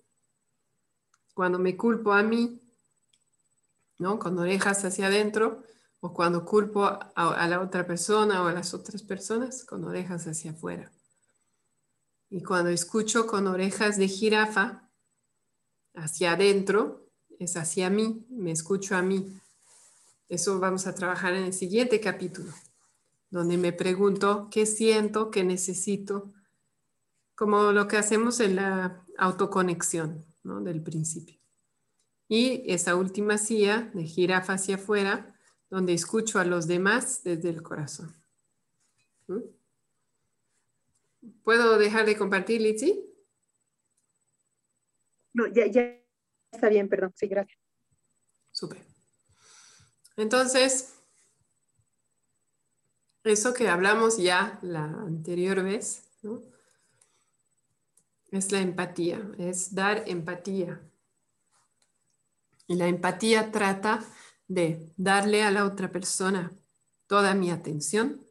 cuando 1.34 1.58
me 1.58 1.76
culpo 1.76 2.12
a 2.12 2.22
mí, 2.22 2.62
¿no? 3.98 4.18
Con 4.18 4.38
orejas 4.38 4.84
hacia 4.86 5.08
adentro, 5.08 5.62
o 6.06 6.12
cuando 6.14 6.44
culpo 6.44 6.84
a, 6.84 7.48
la 7.48 7.60
otra 7.60 7.84
persona 7.84 8.40
o 8.44 8.46
a 8.46 8.52
las 8.52 8.74
otras 8.74 9.02
personas, 9.02 9.64
con 9.64 9.82
orejas 9.84 10.24
hacia 10.28 10.52
afuera. 10.52 10.92
Y 12.30 12.44
cuando 12.44 12.70
escucho 12.70 13.26
con 13.26 13.48
orejas 13.48 13.96
de 13.96 14.06
jirafa 14.06 14.88
hacia 15.94 16.32
adentro, 16.32 17.10
es 17.40 17.56
hacia 17.56 17.90
mí, 17.90 18.24
me 18.30 18.52
escucho 18.52 18.94
a 18.94 19.02
mí. 19.02 19.26
Eso 20.28 20.60
vamos 20.60 20.86
a 20.86 20.94
trabajar 20.94 21.34
en 21.34 21.42
el 21.42 21.52
siguiente 21.52 22.00
capítulo 22.00 22.52
donde 23.30 23.58
me 23.58 23.72
pregunto 23.72 24.48
qué 24.52 24.64
siento, 24.64 25.32
qué 25.32 25.42
necesito, 25.42 26.32
como 27.34 27.72
lo 27.72 27.88
que 27.88 27.96
hacemos 27.96 28.38
en 28.38 28.54
la 28.54 29.04
autoconexión 29.18 30.24
¿no? 30.44 30.60
del 30.60 30.80
principio. 30.84 31.36
Y 32.28 32.62
esa 32.72 32.94
última 32.94 33.38
silla 33.38 33.90
de 33.92 34.04
jirafa 34.04 34.52
hacia 34.52 34.76
afuera, 34.76 35.35
donde 35.70 35.94
escucho 35.94 36.38
a 36.38 36.44
los 36.44 36.66
demás 36.66 37.22
desde 37.24 37.50
el 37.50 37.62
corazón. 37.62 38.14
¿Mm? 39.26 39.40
¿Puedo 41.42 41.78
dejar 41.78 42.06
de 42.06 42.16
compartir, 42.16 42.60
Litsi? 42.60 43.04
No, 45.32 45.46
ya, 45.48 45.66
ya 45.66 46.00
está 46.50 46.68
bien, 46.68 46.88
perdón. 46.88 47.12
Sí, 47.14 47.26
gracias. 47.26 47.58
Súper. 48.52 48.78
Entonces, 50.16 50.94
eso 53.24 53.52
que 53.52 53.68
hablamos 53.68 54.16
ya 54.16 54.58
la 54.62 54.84
anterior 54.84 55.62
vez, 55.62 56.04
es 58.30 58.52
la 58.52 58.60
empatía, 58.60 59.20
es 59.38 59.74
dar 59.74 60.04
empatía. 60.06 60.80
Y 62.66 62.74
la 62.74 62.88
empatía 62.88 63.52
trata 63.52 64.04
de 64.48 64.92
darle 64.96 65.42
a 65.42 65.50
la 65.50 65.64
otra 65.64 65.90
persona 65.90 66.52
toda 67.06 67.34
mi 67.34 67.50
atención, 67.50 68.24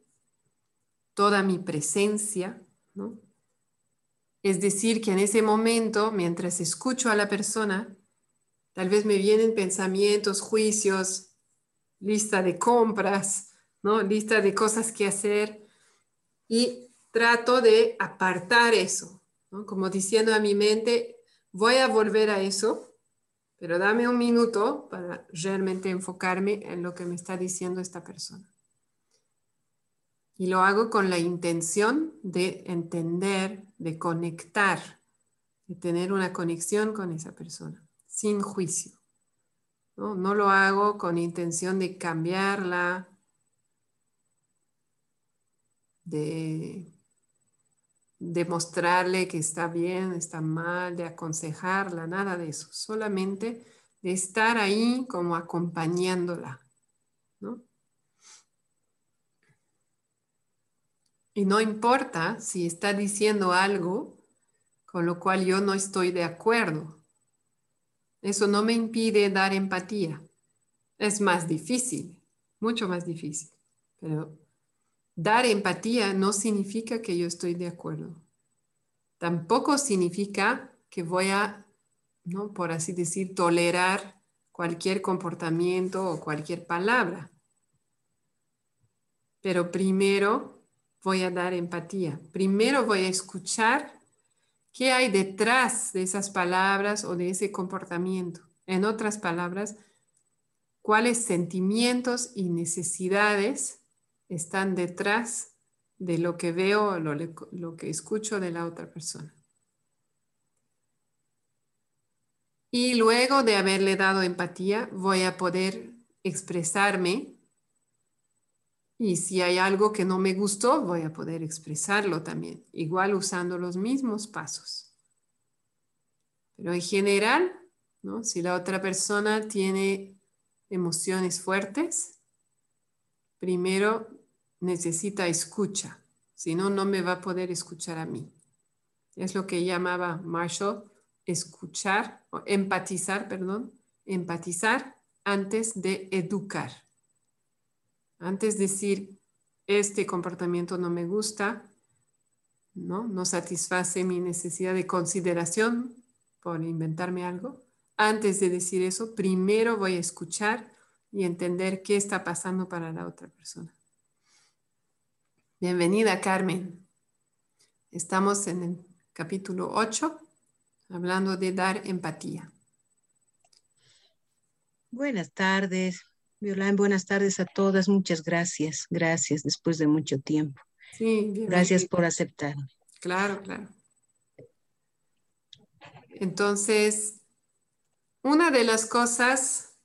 toda 1.14 1.42
mi 1.42 1.58
presencia, 1.58 2.62
Es 4.42 4.60
decir, 4.60 5.00
que 5.00 5.10
en 5.10 5.18
ese 5.18 5.42
momento, 5.42 6.12
mientras 6.12 6.60
escucho 6.60 7.10
a 7.10 7.16
la 7.16 7.28
persona, 7.28 7.96
tal 8.74 8.88
vez 8.88 9.04
me 9.04 9.16
vienen 9.16 9.54
pensamientos, 9.54 10.40
juicios, 10.40 11.32
lista 11.98 12.42
de 12.42 12.56
compras, 12.58 13.56
Lista 14.08 14.40
de 14.40 14.52
cosas 14.52 14.90
que 14.90 15.06
hacer 15.06 15.64
y 16.48 16.88
trato 17.12 17.60
de 17.60 17.94
apartar 18.00 18.74
eso, 18.74 19.22
Como 19.48 19.90
diciendo 19.90 20.34
a 20.34 20.40
mi 20.40 20.56
mente, 20.56 21.16
voy 21.52 21.76
a 21.76 21.86
volver 21.86 22.30
a 22.30 22.42
eso, 22.42 22.85
pero 23.58 23.78
dame 23.78 24.08
un 24.08 24.18
minuto 24.18 24.88
para 24.88 25.26
realmente 25.32 25.88
enfocarme 25.90 26.60
en 26.64 26.82
lo 26.82 26.94
que 26.94 27.06
me 27.06 27.14
está 27.14 27.36
diciendo 27.36 27.80
esta 27.80 28.04
persona. 28.04 28.48
Y 30.36 30.48
lo 30.48 30.60
hago 30.60 30.90
con 30.90 31.08
la 31.08 31.18
intención 31.18 32.12
de 32.22 32.64
entender, 32.66 33.66
de 33.78 33.98
conectar, 33.98 35.00
de 35.66 35.76
tener 35.76 36.12
una 36.12 36.32
conexión 36.32 36.92
con 36.92 37.12
esa 37.12 37.34
persona, 37.34 37.82
sin 38.06 38.42
juicio. 38.42 39.00
No, 39.96 40.34
lo 40.34 40.50
hago 40.50 40.98
con 40.98 41.16
intención 41.16 41.78
de 41.78 41.96
cambiarla, 41.96 43.08
de 46.04 46.95
demostrarle 48.18 49.28
que 49.28 49.38
está 49.38 49.68
bien, 49.68 50.12
está 50.12 50.40
mal, 50.40 50.96
de 50.96 51.04
aconsejarla, 51.04 52.06
nada 52.06 52.36
de 52.36 52.48
eso, 52.48 52.68
solamente 52.72 53.66
de 54.02 54.12
estar 54.12 54.56
ahí 54.56 55.06
como 55.08 55.36
acompañándola, 55.36 56.66
¿no? 57.40 57.62
Y 61.34 61.44
no 61.44 61.60
importa 61.60 62.40
si 62.40 62.66
está 62.66 62.94
diciendo 62.94 63.52
algo 63.52 64.16
con 64.86 65.04
lo 65.04 65.20
cual 65.20 65.44
yo 65.44 65.60
no 65.60 65.74
estoy 65.74 66.10
de 66.10 66.24
acuerdo. 66.24 66.96
Eso 68.22 68.46
no 68.46 68.62
me 68.62 68.72
impide 68.72 69.28
dar 69.28 69.52
empatía. 69.52 70.22
Es 70.96 71.20
más 71.20 71.46
difícil, 71.46 72.18
mucho 72.60 72.88
más 72.88 73.04
difícil, 73.04 73.50
pero 74.00 74.45
Dar 75.16 75.46
empatía 75.46 76.12
no 76.12 76.34
significa 76.34 77.00
que 77.00 77.16
yo 77.16 77.26
estoy 77.26 77.54
de 77.54 77.68
acuerdo. 77.68 78.22
Tampoco 79.16 79.78
significa 79.78 80.76
que 80.90 81.02
voy 81.02 81.30
a, 81.30 81.66
¿no? 82.24 82.52
por 82.52 82.70
así 82.70 82.92
decir, 82.92 83.34
tolerar 83.34 84.22
cualquier 84.52 85.00
comportamiento 85.00 86.06
o 86.06 86.20
cualquier 86.20 86.66
palabra. 86.66 87.30
Pero 89.40 89.70
primero 89.70 90.62
voy 91.02 91.22
a 91.22 91.30
dar 91.30 91.54
empatía. 91.54 92.20
Primero 92.30 92.84
voy 92.84 93.06
a 93.06 93.08
escuchar 93.08 93.98
qué 94.70 94.92
hay 94.92 95.10
detrás 95.10 95.94
de 95.94 96.02
esas 96.02 96.28
palabras 96.28 97.04
o 97.04 97.16
de 97.16 97.30
ese 97.30 97.50
comportamiento. 97.50 98.42
En 98.66 98.84
otras 98.84 99.16
palabras, 99.16 99.76
cuáles 100.82 101.24
sentimientos 101.24 102.32
y 102.34 102.50
necesidades 102.50 103.85
están 104.28 104.74
detrás 104.74 105.56
de 105.98 106.18
lo 106.18 106.36
que 106.36 106.52
veo 106.52 106.90
o 106.90 106.98
lo, 106.98 107.76
que 107.76 107.90
escucho 107.90 108.40
de 108.40 108.50
la 108.50 108.66
otra 108.66 108.90
persona. 108.90 109.34
Y 112.70 112.94
luego 112.94 113.42
de 113.42 113.56
haberle 113.56 113.96
dado 113.96 114.22
empatía, 114.22 114.90
voy 114.92 115.22
a 115.22 115.36
poder 115.36 115.92
expresarme. 116.22 117.34
Y 118.98 119.16
si 119.16 119.40
hay 119.40 119.58
algo 119.58 119.92
que 119.92 120.04
no 120.04 120.18
me 120.18 120.34
gustó, 120.34 120.82
voy 120.82 121.02
a 121.02 121.12
poder 121.12 121.42
expresarlo 121.42 122.22
también, 122.22 122.64
igual 122.72 123.14
usando 123.14 123.58
los 123.58 123.76
mismos 123.76 124.26
pasos. 124.26 124.92
Pero 126.56 126.72
en 126.72 126.80
general, 126.80 127.52
¿no? 128.02 128.24
si 128.24 128.42
la 128.42 128.54
otra 128.54 128.80
persona 128.80 129.46
tiene 129.48 130.18
emociones 130.70 131.40
fuertes, 131.40 132.20
primero 133.38 134.15
necesita 134.60 135.26
escucha, 135.26 136.02
si 136.34 136.54
no, 136.54 136.70
no 136.70 136.84
me 136.84 137.02
va 137.02 137.12
a 137.12 137.20
poder 137.20 137.50
escuchar 137.50 137.98
a 137.98 138.06
mí. 138.06 138.32
Es 139.14 139.34
lo 139.34 139.46
que 139.46 139.64
llamaba 139.64 140.18
Marshall 140.18 140.90
escuchar, 141.24 142.24
o 142.30 142.42
empatizar, 142.46 143.28
perdón, 143.28 143.72
empatizar 144.04 144.96
antes 145.24 145.80
de 145.80 146.08
educar. 146.12 146.70
Antes 148.18 148.58
de 148.58 148.64
decir, 148.64 149.20
este 149.66 150.06
comportamiento 150.06 150.78
no 150.78 150.88
me 150.88 151.04
gusta, 151.04 151.64
¿no? 152.74 153.08
No 153.08 153.24
satisface 153.24 154.04
mi 154.04 154.20
necesidad 154.20 154.74
de 154.74 154.86
consideración 154.86 155.96
por 156.40 156.62
inventarme 156.62 157.24
algo. 157.24 157.64
Antes 157.96 158.38
de 158.40 158.50
decir 158.50 158.82
eso, 158.82 159.14
primero 159.14 159.76
voy 159.76 159.96
a 159.96 160.00
escuchar 160.00 160.72
y 161.10 161.24
entender 161.24 161.82
qué 161.82 161.96
está 161.96 162.22
pasando 162.22 162.68
para 162.68 162.92
la 162.92 163.06
otra 163.06 163.28
persona. 163.28 163.75
Bienvenida, 165.58 166.20
Carmen. 166.20 166.86
Estamos 167.90 168.46
en 168.46 168.62
el 168.62 168.86
capítulo 169.14 169.70
8, 169.72 170.20
hablando 170.90 171.38
de 171.38 171.52
dar 171.52 171.80
empatía. 171.86 172.52
Buenas 174.90 175.32
tardes, 175.32 176.02
Violán. 176.40 176.76
Buenas 176.76 177.06
tardes 177.06 177.40
a 177.40 177.46
todas. 177.46 177.88
Muchas 177.88 178.22
gracias. 178.22 178.84
Gracias 178.90 179.44
después 179.44 179.78
de 179.78 179.86
mucho 179.86 180.18
tiempo. 180.18 180.60
Sí, 180.92 181.32
gracias 181.48 181.86
por 181.86 182.04
aceptar. 182.04 182.54
Claro, 183.00 183.42
claro. 183.42 183.70
Entonces, 186.10 187.22
una 188.22 188.50
de 188.50 188.64
las 188.64 188.84
cosas 188.84 189.75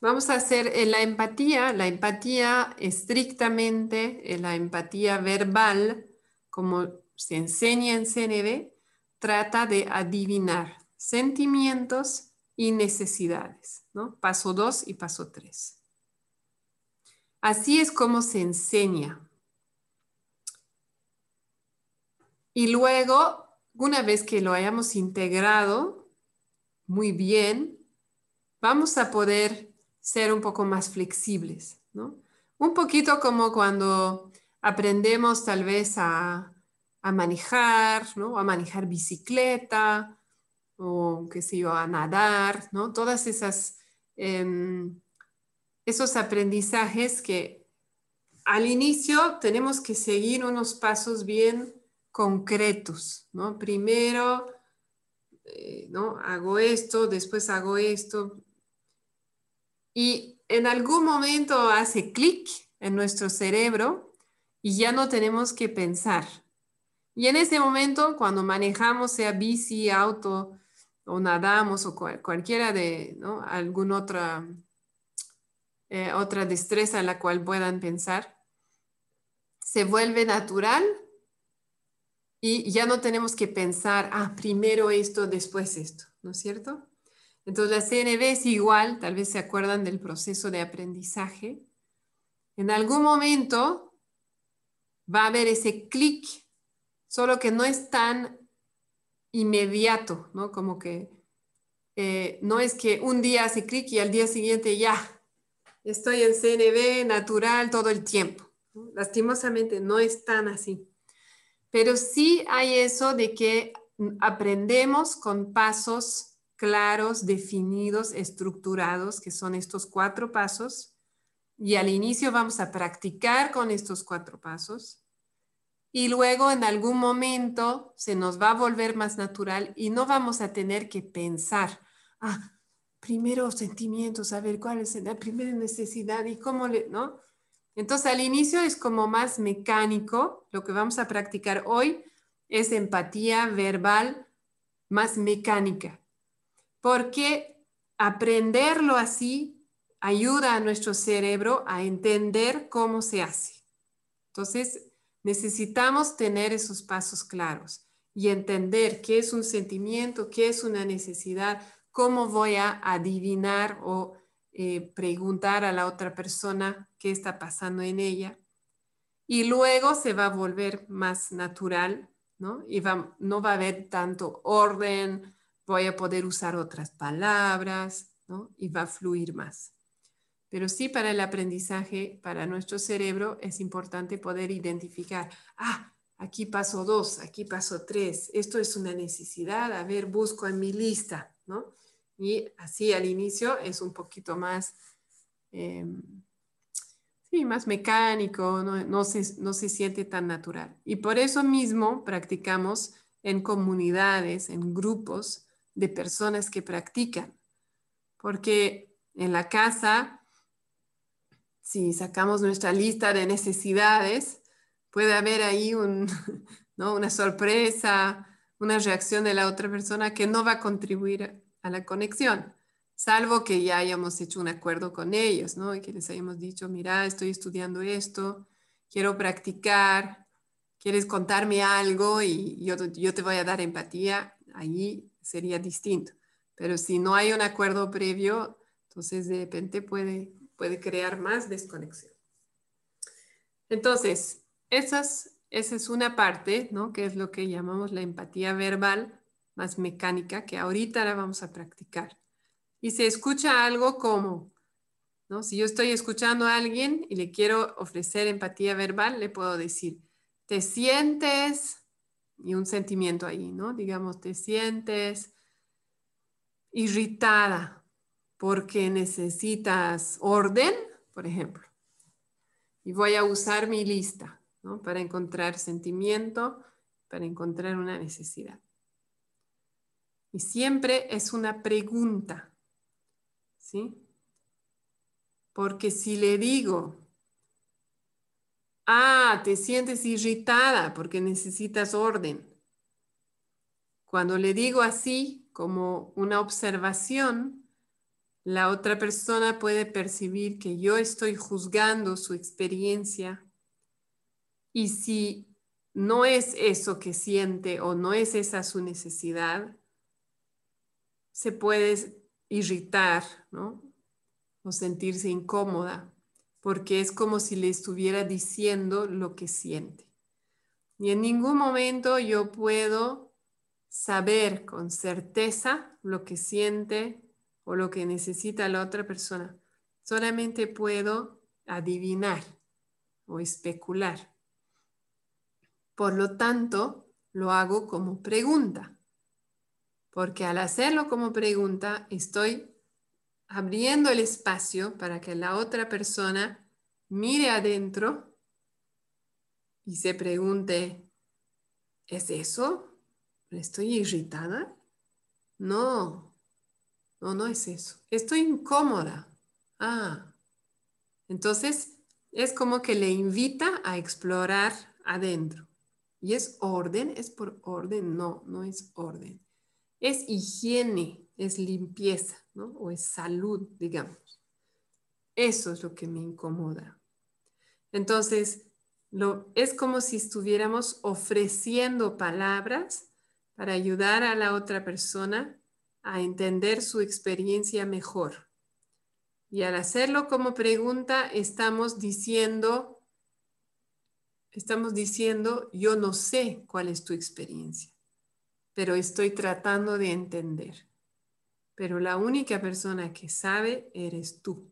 Vamos 0.00 0.28
a 0.28 0.34
hacer 0.34 0.66
en 0.74 0.90
la 0.90 1.00
empatía, 1.00 1.72
la 1.72 1.86
empatía 1.86 2.76
estrictamente, 2.78 4.34
en 4.34 4.42
la 4.42 4.54
empatía 4.54 5.18
verbal, 5.18 6.06
como 6.50 6.88
se 7.14 7.36
enseña 7.36 7.94
en 7.94 8.04
CNV, 8.04 8.72
trata 9.18 9.66
de 9.66 9.88
adivinar 9.90 10.76
sentimientos 10.96 12.32
y 12.56 12.72
necesidades, 12.72 13.86
¿no? 13.94 14.18
Paso 14.20 14.52
2 14.52 14.86
y 14.86 14.94
paso 14.94 15.32
3. 15.32 15.82
Así 17.40 17.80
es 17.80 17.90
como 17.90 18.20
se 18.20 18.42
enseña. 18.42 19.26
Y 22.52 22.68
luego, 22.68 23.46
una 23.74 24.02
vez 24.02 24.22
que 24.22 24.40
lo 24.42 24.52
hayamos 24.52 24.94
integrado 24.94 26.10
muy 26.86 27.12
bien, 27.12 27.78
vamos 28.60 28.98
a 28.98 29.10
poder 29.10 29.75
ser 30.06 30.32
un 30.32 30.40
poco 30.40 30.64
más 30.64 30.88
flexibles, 30.88 31.80
¿no? 31.92 32.22
Un 32.58 32.74
poquito 32.74 33.18
como 33.18 33.50
cuando 33.50 34.30
aprendemos 34.62 35.44
tal 35.44 35.64
vez 35.64 35.94
a, 35.98 36.52
manejar, 37.02 38.06
¿no? 38.16 38.38
A 38.38 38.44
manejar 38.44 38.86
bicicleta 38.86 40.20
o 40.76 41.28
qué 41.28 41.42
sé 41.42 41.58
yo, 41.58 41.72
a 41.72 41.88
nadar, 41.88 42.68
¿no? 42.70 42.92
Todas 42.92 43.26
esas, 43.26 43.78
em, 44.16 45.00
esos 45.84 46.14
aprendizajes 46.16 47.20
que 47.20 47.66
al 48.44 48.66
inicio 48.66 49.38
tenemos 49.40 49.80
que 49.80 49.94
seguir 49.96 50.44
unos 50.44 50.74
pasos 50.74 51.24
bien 51.24 51.74
concretos, 52.12 53.28
¿no? 53.32 53.58
Primero, 53.58 54.46
eh, 55.44 55.88
¿no? 55.90 56.18
Hago 56.20 56.60
esto, 56.60 57.08
después 57.08 57.50
hago 57.50 57.76
esto, 57.76 58.45
y 59.96 60.42
en 60.48 60.66
algún 60.66 61.06
momento 61.06 61.70
hace 61.70 62.12
clic 62.12 62.46
en 62.80 62.94
nuestro 62.94 63.30
cerebro 63.30 64.12
y 64.60 64.76
ya 64.76 64.92
no 64.92 65.08
tenemos 65.08 65.54
que 65.54 65.70
pensar. 65.70 66.26
Y 67.14 67.28
en 67.28 67.36
ese 67.36 67.58
momento, 67.58 68.14
cuando 68.18 68.42
manejamos, 68.42 69.12
sea 69.12 69.32
bici, 69.32 69.88
auto 69.88 70.52
o 71.06 71.18
nadamos 71.18 71.86
o 71.86 71.94
cualquiera 71.94 72.74
de 72.74 73.16
¿no? 73.16 73.40
alguna 73.40 73.96
otra, 73.96 74.46
eh, 75.88 76.12
otra 76.12 76.44
destreza 76.44 77.00
en 77.00 77.06
la 77.06 77.18
cual 77.18 77.42
puedan 77.42 77.80
pensar, 77.80 78.38
se 79.60 79.84
vuelve 79.84 80.26
natural 80.26 80.84
y 82.42 82.70
ya 82.70 82.84
no 82.84 83.00
tenemos 83.00 83.34
que 83.34 83.48
pensar, 83.48 84.10
ah, 84.12 84.34
primero 84.36 84.90
esto, 84.90 85.26
después 85.26 85.78
esto, 85.78 86.04
¿no 86.20 86.32
es 86.32 86.38
cierto? 86.38 86.86
Entonces 87.46 87.70
la 87.70 87.88
CNV 87.88 88.22
es 88.22 88.44
igual, 88.44 88.98
tal 88.98 89.14
vez 89.14 89.30
se 89.30 89.38
acuerdan 89.38 89.84
del 89.84 90.00
proceso 90.00 90.50
de 90.50 90.60
aprendizaje. 90.60 91.62
En 92.56 92.70
algún 92.72 93.02
momento 93.02 93.94
va 95.12 95.22
a 95.22 95.26
haber 95.28 95.46
ese 95.46 95.88
clic, 95.88 96.26
solo 97.06 97.38
que 97.38 97.52
no 97.52 97.64
es 97.64 97.88
tan 97.88 98.36
inmediato, 99.32 100.28
¿no? 100.34 100.50
Como 100.50 100.78
que 100.78 101.08
eh, 101.94 102.40
no 102.42 102.58
es 102.58 102.74
que 102.74 103.00
un 103.00 103.22
día 103.22 103.44
hace 103.44 103.64
clic 103.64 103.92
y 103.92 104.00
al 104.00 104.10
día 104.10 104.26
siguiente 104.26 104.76
ya 104.76 105.22
estoy 105.84 106.22
en 106.22 106.34
CNV 106.34 107.06
natural 107.06 107.70
todo 107.70 107.90
el 107.90 108.02
tiempo. 108.02 108.44
Lastimosamente 108.94 109.80
no 109.80 110.00
es 110.00 110.24
tan 110.24 110.48
así. 110.48 110.90
Pero 111.70 111.96
sí 111.96 112.44
hay 112.48 112.74
eso 112.80 113.14
de 113.14 113.34
que 113.34 113.72
aprendemos 114.20 115.16
con 115.16 115.52
pasos 115.52 116.35
claros, 116.56 117.26
definidos, 117.26 118.12
estructurados, 118.12 119.20
que 119.20 119.30
son 119.30 119.54
estos 119.54 119.86
cuatro 119.86 120.32
pasos. 120.32 120.96
Y 121.58 121.76
al 121.76 121.88
inicio 121.88 122.32
vamos 122.32 122.60
a 122.60 122.70
practicar 122.70 123.52
con 123.52 123.70
estos 123.70 124.02
cuatro 124.02 124.40
pasos. 124.40 125.02
Y 125.92 126.08
luego 126.08 126.50
en 126.50 126.64
algún 126.64 126.98
momento 126.98 127.94
se 127.96 128.14
nos 128.14 128.40
va 128.40 128.50
a 128.50 128.54
volver 128.54 128.96
más 128.96 129.16
natural 129.16 129.72
y 129.76 129.90
no 129.90 130.04
vamos 130.04 130.40
a 130.40 130.52
tener 130.52 130.88
que 130.88 131.00
pensar, 131.00 131.80
ah, 132.20 132.58
primero 133.00 133.50
sentimientos, 133.50 134.32
a 134.32 134.40
ver 134.40 134.58
cuál 134.58 134.78
es 134.80 134.94
la 134.96 135.18
primera 135.18 135.52
necesidad 135.52 136.24
y 136.26 136.38
cómo 136.38 136.68
le, 136.68 136.88
¿no? 136.90 137.20
Entonces 137.74 138.12
al 138.12 138.20
inicio 138.20 138.60
es 138.60 138.76
como 138.76 139.06
más 139.06 139.38
mecánico, 139.38 140.48
lo 140.50 140.64
que 140.64 140.72
vamos 140.72 140.98
a 140.98 141.08
practicar 141.08 141.62
hoy 141.66 142.04
es 142.48 142.72
empatía 142.72 143.46
verbal 143.46 144.26
más 144.88 145.16
mecánica 145.16 146.00
porque 146.86 147.60
aprenderlo 147.98 148.94
así 148.94 149.68
ayuda 149.98 150.54
a 150.54 150.60
nuestro 150.60 150.94
cerebro 150.94 151.64
a 151.66 151.82
entender 151.82 152.68
cómo 152.68 153.02
se 153.02 153.22
hace. 153.22 153.54
Entonces, 154.28 154.92
necesitamos 155.24 156.16
tener 156.16 156.52
esos 156.52 156.84
pasos 156.84 157.24
claros 157.24 157.88
y 158.14 158.28
entender 158.28 159.00
qué 159.02 159.18
es 159.18 159.32
un 159.32 159.42
sentimiento, 159.42 160.30
qué 160.30 160.48
es 160.48 160.62
una 160.62 160.84
necesidad, 160.84 161.60
cómo 161.90 162.28
voy 162.28 162.54
a 162.54 162.80
adivinar 162.84 163.80
o 163.82 164.16
eh, 164.52 164.92
preguntar 164.94 165.64
a 165.64 165.72
la 165.72 165.86
otra 165.86 166.14
persona 166.14 166.88
qué 167.00 167.10
está 167.10 167.40
pasando 167.40 167.82
en 167.82 167.98
ella. 167.98 168.38
Y 169.26 169.42
luego 169.42 169.96
se 169.96 170.12
va 170.12 170.26
a 170.26 170.36
volver 170.36 170.86
más 170.88 171.32
natural, 171.32 172.08
¿no? 172.38 172.62
Y 172.68 172.80
no 173.18 173.42
va 173.42 173.50
a 173.50 173.54
haber 173.54 173.88
tanto 173.88 174.40
orden, 174.44 175.35
voy 175.66 175.86
a 175.86 175.96
poder 175.96 176.24
usar 176.24 176.56
otras 176.56 176.90
palabras, 176.90 178.10
¿no? 178.28 178.54
Y 178.56 178.68
va 178.68 178.82
a 178.82 178.86
fluir 178.86 179.34
más. 179.34 179.72
Pero 180.48 180.68
sí 180.68 180.88
para 180.88 181.10
el 181.10 181.20
aprendizaje, 181.20 182.20
para 182.22 182.46
nuestro 182.46 182.78
cerebro, 182.78 183.38
es 183.42 183.60
importante 183.60 184.16
poder 184.16 184.50
identificar, 184.50 185.28
ah, 185.56 185.92
aquí 186.18 186.46
paso 186.46 186.84
dos, 186.84 187.18
aquí 187.18 187.44
paso 187.44 187.84
tres, 187.84 188.30
esto 188.32 188.58
es 188.58 188.76
una 188.76 188.94
necesidad, 188.94 189.72
a 189.72 189.84
ver, 189.84 190.06
busco 190.06 190.46
en 190.46 190.58
mi 190.58 190.72
lista, 190.72 191.34
¿no? 191.46 191.74
Y 192.16 192.48
así 192.58 192.92
al 192.92 193.04
inicio 193.04 193.58
es 193.58 193.82
un 193.82 193.92
poquito 193.92 194.36
más, 194.36 194.74
em, 195.52 196.00
sí, 197.30 197.44
más 197.44 197.66
mecánico, 197.66 198.62
no, 198.62 198.84
no, 198.84 199.04
se, 199.04 199.34
no 199.38 199.52
se 199.52 199.68
siente 199.68 200.04
tan 200.04 200.26
natural. 200.26 200.76
Y 200.84 200.96
por 200.96 201.18
eso 201.18 201.42
mismo 201.42 202.04
practicamos 202.04 202.94
en 203.22 203.42
comunidades, 203.42 204.48
en 204.48 204.72
grupos, 204.72 205.45
de 205.76 205.88
personas 205.88 206.50
que 206.50 206.62
practican. 206.62 207.38
Porque 208.18 208.98
en 209.14 209.32
la 209.32 209.48
casa, 209.48 210.26
si 211.60 211.92
sacamos 211.92 212.40
nuestra 212.40 212.72
lista 212.72 213.12
de 213.12 213.26
necesidades, 213.26 214.40
puede 214.90 215.14
haber 215.14 215.42
ahí 215.42 215.74
un, 215.74 216.08
una 216.76 217.10
sorpresa, 217.10 218.26
una 218.58 218.78
reacción 218.78 219.22
de 219.22 219.34
la 219.34 219.46
otra 219.46 219.70
persona 219.70 220.14
que 220.14 220.26
no 220.26 220.44
va 220.44 220.52
a 220.52 220.60
contribuir 220.60 221.44
a 221.62 221.70
la 221.70 221.84
conexión, 221.84 222.54
salvo 222.94 223.44
que 223.44 223.62
ya 223.62 223.78
hayamos 223.78 224.20
hecho 224.20 224.40
un 224.40 224.48
acuerdo 224.48 224.92
con 224.92 225.12
ellos, 225.12 225.56
¿no? 225.58 225.74
Y 225.74 225.82
que 225.82 225.92
les 225.92 226.08
hayamos 226.08 226.38
dicho, 226.38 226.68
mira, 226.68 227.04
estoy 227.04 227.30
estudiando 227.30 227.82
esto, 227.82 228.46
quiero 228.88 229.18
practicar, 229.18 230.26
quieres 230.78 231.04
contarme 231.04 231.62
algo 231.62 232.22
y 232.22 232.64
yo, 232.64 232.76
yo 232.76 233.12
te 233.12 233.22
voy 233.22 233.34
a 233.36 233.44
dar 233.44 233.60
empatía, 233.60 234.38
ahí 234.54 235.10
sería 235.26 235.58
distinto. 235.58 236.12
Pero 236.54 236.78
si 236.78 236.98
no 236.98 237.14
hay 237.14 237.32
un 237.32 237.42
acuerdo 237.42 237.90
previo, 237.90 238.58
entonces 238.88 239.28
de 239.28 239.40
repente 239.40 239.82
puede, 239.82 240.32
puede 240.56 240.78
crear 240.80 241.18
más 241.18 241.48
desconexión. 241.48 242.12
Entonces, 243.68 244.44
esa 244.70 245.00
es 245.50 245.88
una 245.88 246.14
parte, 246.14 246.68
¿no? 246.70 246.92
Que 246.92 247.04
es 247.04 247.16
lo 247.16 247.30
que 247.30 247.48
llamamos 247.48 247.92
la 247.92 248.02
empatía 248.02 248.52
verbal 248.52 249.20
más 249.56 249.78
mecánica, 249.78 250.44
que 250.44 250.58
ahorita 250.58 251.04
la 251.04 251.14
vamos 251.14 251.42
a 251.42 251.52
practicar. 251.52 252.18
Y 252.80 252.92
se 252.92 253.06
escucha 253.06 253.64
algo 253.64 253.98
como, 253.98 254.52
¿no? 255.28 255.42
Si 255.42 255.56
yo 255.56 255.64
estoy 255.64 255.90
escuchando 255.90 256.46
a 256.46 256.56
alguien 256.56 257.04
y 257.08 257.16
le 257.16 257.32
quiero 257.32 257.74
ofrecer 257.78 258.28
empatía 258.28 258.74
verbal, 258.74 259.18
le 259.18 259.28
puedo 259.28 259.56
decir, 259.56 260.00
te 260.46 260.60
sientes, 260.60 261.85
y 262.38 262.54
un 262.54 262.66
sentimiento 262.66 263.26
ahí, 263.26 263.50
¿no? 263.50 263.74
Digamos, 263.74 264.20
te 264.20 264.34
sientes 264.34 265.34
irritada 266.72 267.84
porque 268.36 268.90
necesitas 268.90 270.18
orden, 270.20 270.74
por 271.14 271.26
ejemplo. 271.26 271.66
Y 272.84 272.92
voy 272.92 273.14
a 273.14 273.24
usar 273.24 273.68
mi 273.68 273.84
lista, 273.84 274.42
¿no? 274.62 274.82
Para 274.82 275.00
encontrar 275.00 275.58
sentimiento, 275.58 276.62
para 277.08 277.24
encontrar 277.24 277.76
una 277.76 277.98
necesidad. 277.98 278.60
Y 280.32 280.40
siempre 280.40 281.06
es 281.14 281.32
una 281.32 281.62
pregunta, 281.62 282.52
¿sí? 283.56 284.06
Porque 285.52 285.90
si 285.90 286.16
le 286.16 286.36
digo, 286.36 287.05
ah, 288.86 289.42
te 289.44 289.56
sientes 289.56 290.04
irritada 290.04 290.94
porque 290.94 291.20
necesitas 291.20 291.94
orden. 291.94 292.48
Cuando 294.04 294.38
le 294.38 294.54
digo 294.54 294.82
así, 294.82 295.48
como 295.52 296.12
una 296.16 296.40
observación, 296.40 297.68
la 298.44 298.68
otra 298.68 298.98
persona 298.98 299.58
puede 299.58 299.86
percibir 299.86 300.58
que 300.58 300.78
yo 300.78 300.96
estoy 300.96 301.34
juzgando 301.34 302.16
su 302.16 302.32
experiencia 302.32 303.44
y 304.72 304.88
si 304.88 305.56
no 305.94 306.24
es 306.24 306.54
eso 306.58 306.98
que 306.98 307.14
siente 307.14 307.80
o 307.80 307.94
no 307.94 308.12
es 308.12 308.34
esa 308.34 308.62
su 308.62 308.84
necesidad, 308.84 309.74
se 311.32 311.50
puede 311.52 312.22
irritar, 312.48 313.24
¿no? 313.50 313.82
O 314.62 314.70
sentirse 314.70 315.28
incómoda, 315.28 316.14
porque 316.66 317.00
es 317.00 317.12
como 317.12 317.38
si 317.38 317.54
le 317.54 317.68
estuviera 317.68 318.24
diciendo 318.24 319.06
lo 319.06 319.36
que 319.36 319.46
siente. 319.46 320.10
Y 320.98 321.12
en 321.12 321.20
ningún 321.20 321.56
momento 321.56 322.18
yo 322.18 322.50
puedo 322.50 323.32
saber 323.88 324.64
con 324.64 324.90
certeza 324.90 325.96
lo 326.02 326.24
que 326.24 326.36
siente 326.36 327.22
o 327.62 327.76
lo 327.76 327.88
que 327.88 328.04
necesita 328.04 328.68
la 328.68 328.82
otra 328.82 329.06
persona. 329.06 329.56
Solamente 330.02 330.66
puedo 330.66 331.40
adivinar 331.66 332.42
o 333.26 333.38
especular. 333.38 334.34
Por 335.94 336.14
lo 336.14 336.36
tanto, 336.36 337.12
lo 337.32 337.52
hago 337.52 337.86
como 337.86 338.24
pregunta, 338.24 338.98
porque 340.10 340.44
al 340.44 340.58
hacerlo 340.58 341.08
como 341.08 341.32
pregunta 341.32 342.08
estoy 342.10 342.75
abriendo 343.48 344.10
el 344.10 344.20
espacio 344.20 344.96
para 344.98 345.20
que 345.20 345.34
la 345.34 345.56
otra 345.56 345.88
persona 345.88 346.68
mire 347.08 347.50
adentro 347.50 348.36
y 349.84 349.96
se 349.96 350.14
pregunte, 350.14 351.08
¿es 352.06 352.30
eso? 352.30 353.00
¿Estoy 353.50 353.94
irritada? 353.94 354.76
No, 355.58 356.34
no, 357.20 357.34
no 357.34 357.46
es 357.46 357.68
eso. 357.68 358.00
Estoy 358.10 358.40
incómoda. 358.40 359.32
Ah, 359.78 360.34
entonces 361.28 361.98
es 362.32 362.52
como 362.52 362.82
que 362.82 362.94
le 362.94 363.10
invita 363.10 363.80
a 363.84 363.96
explorar 363.96 364.72
adentro. 365.04 365.68
¿Y 366.20 366.34
es 366.34 366.56
orden? 366.60 367.14
¿Es 367.16 367.30
por 367.30 367.60
orden? 367.62 368.16
No, 368.16 368.42
no 368.46 368.64
es 368.64 368.90
orden. 368.94 369.40
Es 370.00 370.24
higiene, 370.28 371.26
es 371.36 371.58
limpieza, 371.58 372.36
O 372.56 372.90
es 372.90 373.06
salud, 373.06 373.68
digamos. 373.78 374.40
Eso 375.34 375.72
es 375.72 375.82
lo 375.82 375.94
que 375.94 376.06
me 376.06 376.20
incomoda. 376.20 377.00
Entonces, 377.92 378.66
lo, 379.10 379.50
es 379.54 379.74
como 379.74 380.00
si 380.00 380.16
estuviéramos 380.16 381.00
ofreciendo 381.02 382.16
palabras 382.16 383.10
para 383.54 383.72
ayudar 383.72 384.22
a 384.22 384.34
la 384.34 384.54
otra 384.54 384.84
persona 384.84 385.60
a 386.02 386.20
entender 386.20 386.82
su 386.82 387.00
experiencia 387.00 387.84
mejor. 387.86 388.48
Y 389.50 389.62
al 389.62 389.74
hacerlo 389.76 390.28
como 390.28 390.54
pregunta, 390.54 391.26
estamos 391.26 391.98
diciendo, 391.98 393.00
estamos 394.52 394.94
diciendo, 394.94 395.70
yo 395.72 395.96
no 395.96 396.12
sé 396.12 396.64
cuál 396.66 396.88
es 396.88 397.04
tu 397.04 397.12
experiencia, 397.12 397.92
pero 398.74 398.94
estoy 398.94 399.30
tratando 399.30 399.98
de 399.98 400.12
entender. 400.12 400.86
Pero 401.76 402.00
la 402.00 402.16
única 402.16 402.60
persona 402.60 403.12
que 403.12 403.28
sabe 403.28 403.88
eres 403.94 404.42
tú. 404.42 404.68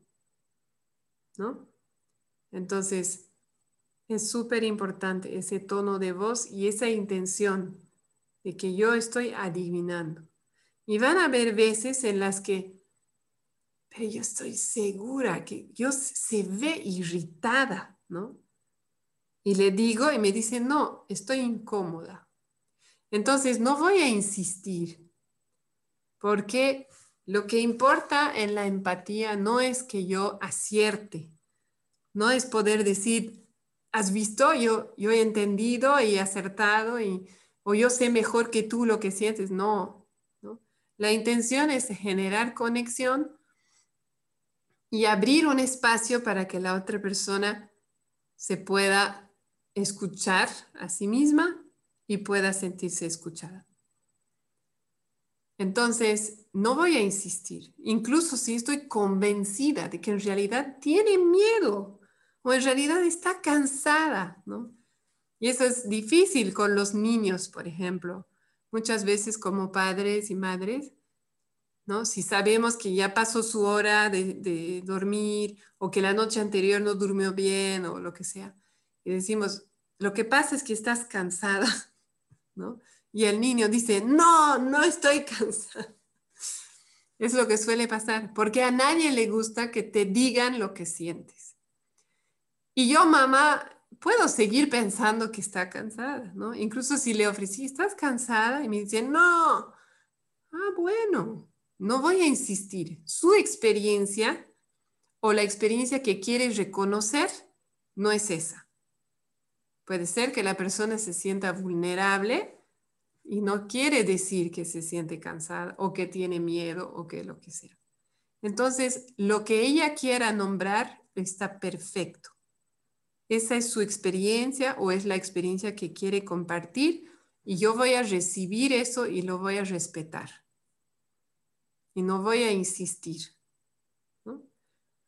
¿No? 1.37 1.69
Entonces, 2.51 3.31
es 4.09 4.31
súper 4.31 4.64
importante 4.64 5.38
ese 5.38 5.61
tono 5.61 5.99
de 5.99 6.12
voz 6.12 6.51
y 6.51 6.67
esa 6.69 6.88
intención 6.88 7.79
de 8.43 8.57
que 8.57 8.75
yo 8.75 8.95
estoy 8.95 9.33
adivinando. 9.33 10.29
Y 10.87 10.99
van 10.99 11.17
a 11.17 11.27
haber 11.27 11.55
veces 11.55 12.05
en 12.05 12.21
las 12.21 12.40
que, 12.40 12.83
pero 13.88 14.09
yo 14.09 14.21
estoy 14.21 14.55
segura 14.55 15.45
que 15.45 15.71
yo 15.73 15.93
se 15.93 16.43
ve 16.43 16.81
irritada, 16.85 17.99
¿no? 18.09 18.38
Y 19.43 19.55
le 19.55 19.71
digo 19.71 20.11
y 20.12 20.19
me 20.19 20.33
dice, 20.33 20.61
no, 20.61 21.07
estoy 21.09 21.40
incómoda. 21.40 22.29
Entonces 23.11 23.61
no 23.61 23.79
voy 23.79 23.99
a 23.99 24.09
insistir, 24.09 25.11
porque 26.19 26.88
lo 27.27 27.47
que 27.47 27.61
importa 27.61 28.33
en 28.35 28.55
la 28.55 28.67
empatía 28.67 29.37
no 29.37 29.61
es 29.61 29.83
que 29.83 30.07
yo 30.07 30.39
acierte, 30.43 31.31
no 32.13 32.31
es 32.31 32.47
poder 32.47 32.85
decir, 32.85 33.45
has 33.93 34.13
visto, 34.13 34.55
yo, 34.55 34.95
yo 34.97 35.11
he 35.11 35.21
entendido 35.21 36.01
y 36.01 36.19
acertado, 36.19 37.01
y, 37.01 37.29
o 37.63 37.75
yo 37.75 37.91
sé 37.91 38.11
mejor 38.11 38.51
que 38.51 38.63
tú 38.63 38.87
lo 38.87 39.01
que 39.01 39.11
sientes. 39.11 39.51
No, 39.51 40.09
no. 40.43 40.61
La 40.97 41.13
intención 41.13 41.71
es 41.71 41.89
generar 41.89 42.55
conexión 42.55 43.37
y 44.91 45.07
abrir 45.07 45.47
un 45.47 45.59
espacio 45.59 46.23
para 46.23 46.47
que 46.47 46.61
la 46.61 46.75
otra 46.75 47.01
persona 47.01 47.71
se 48.37 48.57
pueda 48.57 49.33
escuchar 49.75 50.49
a 50.75 50.89
sí 50.89 51.09
misma 51.09 51.65
y 52.07 52.19
pueda 52.19 52.53
sentirse 52.53 53.07
escuchada. 53.07 53.67
Entonces, 55.59 56.47
no 56.53 56.75
voy 56.75 56.97
a 56.97 57.03
insistir, 57.03 57.75
incluso 57.79 58.37
si 58.37 58.55
estoy 58.55 58.88
convencida 58.88 59.88
de 59.88 60.01
que 60.01 60.11
en 60.11 60.21
realidad 60.21 60.79
tiene 60.81 61.19
miedo 61.19 62.01
o 62.43 62.53
en 62.53 62.62
realidad 62.62 63.03
está 63.03 63.40
cansada, 63.40 64.43
¿no? 64.47 64.73
Y 65.38 65.49
eso 65.49 65.64
es 65.64 65.88
difícil 65.88 66.55
con 66.55 66.75
los 66.75 66.95
niños, 66.95 67.49
por 67.49 67.69
ejemplo. 67.69 68.27
Muchas 68.71 69.05
veces 69.05 69.38
como 69.38 69.73
padres 69.73 70.31
y 70.31 70.35
madres, 70.35 70.93
¿no? 71.87 72.05
Si 72.05 72.23
sabemos 72.23 72.77
que 72.77 72.95
ya 72.95 73.14
pasó 73.14 73.43
su 73.43 73.62
hora 73.62 74.11
de, 74.11 74.83
dormir 74.85 75.59
o 75.79 75.90
que 75.90 76.03
la 76.03 76.14
noche 76.14 76.40
anterior 76.40 76.81
no 76.81 76.95
durmió 76.95 77.33
bien 77.33 77.87
o 77.87 77.99
lo 77.99 78.12
que 78.12 78.25
sea, 78.25 78.57
y 79.05 79.12
decimos, 79.12 79.67
lo 79.99 80.12
que 80.14 80.25
pasa 80.25 80.57
es 80.57 80.62
que 80.62 80.73
estás 80.73 81.05
cansada, 81.05 81.67
¿no? 82.55 82.81
Y 83.14 83.27
el 83.27 83.40
niño 83.40 83.68
dice, 83.68 84.00
no, 84.00 84.59
no 84.59 84.83
estoy 84.83 85.24
cansada. 85.38 85.94
Es 87.16 87.33
lo 87.33 87.46
que 87.46 87.57
suele 87.57 87.87
pasar, 87.87 88.35
porque 88.35 88.64
a 88.64 88.72
nadie 88.72 89.12
le 89.12 89.29
gusta 89.29 89.70
que 89.70 89.85
te 89.85 90.05
digan 90.05 90.59
lo 90.59 90.74
que 90.74 90.85
sientes. 90.85 91.57
Y 92.74 92.92
yo, 92.92 93.07
mamá, 93.07 93.70
puedo 94.00 94.27
seguir 94.27 94.68
pensando 94.68 95.31
que 95.31 95.40
está 95.40 95.70
cansada, 95.70 96.33
¿no? 96.35 96.57
Incluso 96.57 96.96
si 96.96 97.14
le 97.14 97.29
ofrecí, 97.29 97.64
¿estás 97.64 97.94
cansada? 97.94 98.64
Y 98.64 98.68
me 98.68 98.81
dice, 98.81 99.00
no. 99.00 99.20
Ah, 99.20 100.70
bueno, 100.77 101.48
no 101.79 102.03
voy 102.03 102.20
a 102.20 102.27
insistir. 102.27 103.00
Su 103.05 103.35
experiencia 103.35 104.44
o 105.20 105.33
la 105.33 105.42
experiencia 105.42 106.03
que 106.03 106.18
quiere 106.18 106.50
reconocer 106.50 107.31
no 107.94 108.11
es 108.11 108.33
esa. 108.33 108.68
Puede 109.85 110.07
ser 110.07 110.33
que 110.33 110.42
la 110.42 110.57
persona 110.57 110.98
se 110.98 111.12
sienta 111.12 111.53
vulnerable 111.53 112.54
y 113.25 113.41
no 113.41 113.67
quiere 113.67 114.05
decir 114.05 114.51
que 114.51 114.65
se 114.65 114.83
siente 114.83 115.19
cansada 115.19 115.75
o 115.79 115.93
que 115.93 116.07
tiene 116.07 116.41
miedo 116.41 116.93
o 116.95 117.07
que 117.07 117.25
lo 117.25 117.41
que 117.41 117.51
sea. 117.51 117.77
Entonces, 118.43 119.07
lo 119.17 119.45
que 119.45 119.63
ella 119.63 119.95
quiera 119.95 120.33
nombrar 120.33 121.03
está 121.15 121.59
perfecto. 121.59 122.31
Esa 123.31 123.57
es 123.57 123.71
su 123.71 123.81
experiencia 123.81 124.77
o 124.79 124.91
es 124.91 125.07
la 125.07 125.17
experiencia 125.17 125.75
que 125.75 125.95
quiere 125.95 126.25
compartir 126.25 127.11
y 127.43 127.57
yo 127.57 127.75
voy 127.75 127.95
a 127.95 128.03
recibir 128.03 128.73
eso 128.73 129.07
y 129.07 129.23
lo 129.23 129.39
voy 129.39 129.57
a 129.57 129.65
respetar. 129.65 130.45
Y 131.95 132.03
no 132.03 132.23
voy 132.23 132.43
a 132.43 132.53
insistir. 132.53 133.35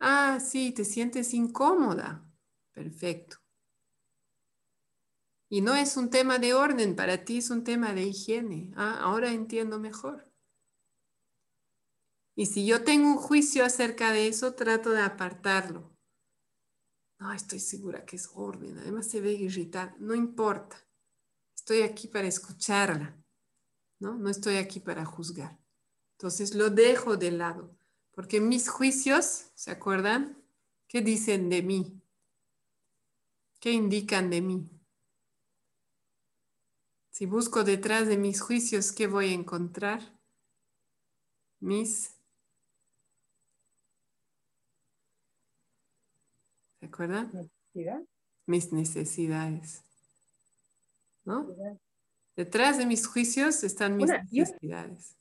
Ah, 0.00 0.38
sí, 0.40 0.72
te 0.72 0.84
sientes 0.84 1.34
incómoda. 1.34 2.24
Perfecto. 2.72 3.38
Y 5.48 5.60
no 5.60 5.74
es 5.74 5.96
un 5.96 6.10
tema 6.10 6.38
de 6.38 6.54
orden, 6.54 6.96
para 6.96 7.24
ti 7.24 7.38
es 7.38 7.50
un 7.50 7.62
tema 7.62 7.92
de 7.94 8.02
higiene. 8.02 8.72
Ah, 8.76 8.98
ahora 9.00 9.32
entiendo 9.32 9.78
mejor. 9.78 10.30
Y 12.34 12.46
si 12.46 12.66
yo 12.66 12.84
tengo 12.84 13.08
un 13.08 13.16
juicio 13.16 13.64
acerca 13.64 14.12
de 14.12 14.28
eso, 14.28 14.54
trato 14.54 14.90
de 14.90 15.00
apartarlo. 15.00 15.96
No, 17.18 17.32
estoy 17.32 17.60
segura 17.60 18.04
que 18.04 18.16
es 18.16 18.28
orden. 18.34 18.76
Además 18.78 19.08
se 19.08 19.20
ve 19.20 19.32
irritada. 19.32 19.96
No 19.98 20.14
importa. 20.14 20.76
Estoy 21.54 21.82
aquí 21.82 22.08
para 22.08 22.28
escucharla. 22.28 23.16
¿no? 23.98 24.14
No 24.16 24.28
estoy 24.28 24.56
aquí 24.56 24.80
para 24.80 25.04
juzgar. 25.04 25.58
Entonces 26.12 26.54
lo 26.54 26.70
dejo 26.70 27.16
de 27.16 27.30
lado. 27.30 27.76
Porque 28.12 28.40
mis 28.40 28.68
juicios, 28.68 29.50
¿se 29.54 29.70
acuerdan? 29.70 30.42
¿Qué 30.88 31.00
dicen 31.00 31.48
de 31.48 31.62
mí? 31.62 32.00
¿Qué 33.60 33.72
indican 33.72 34.30
de 34.30 34.40
mí? 34.40 34.75
Si 37.16 37.24
busco 37.24 37.64
detrás 37.64 38.08
de 38.08 38.18
mis 38.18 38.42
juicios, 38.42 38.92
¿qué 38.92 39.06
voy 39.06 39.30
a 39.30 39.32
encontrar? 39.32 40.02
Mis... 41.60 42.14
¿Se 46.78 46.84
acuerdan? 46.84 47.50
Mis 48.44 48.70
necesidades. 48.70 49.82
¿No? 51.24 51.56
Detrás 52.36 52.76
de 52.76 52.84
mis 52.84 53.06
juicios 53.06 53.64
están 53.64 53.96
mis 53.96 54.10
necesidades. 54.10 55.16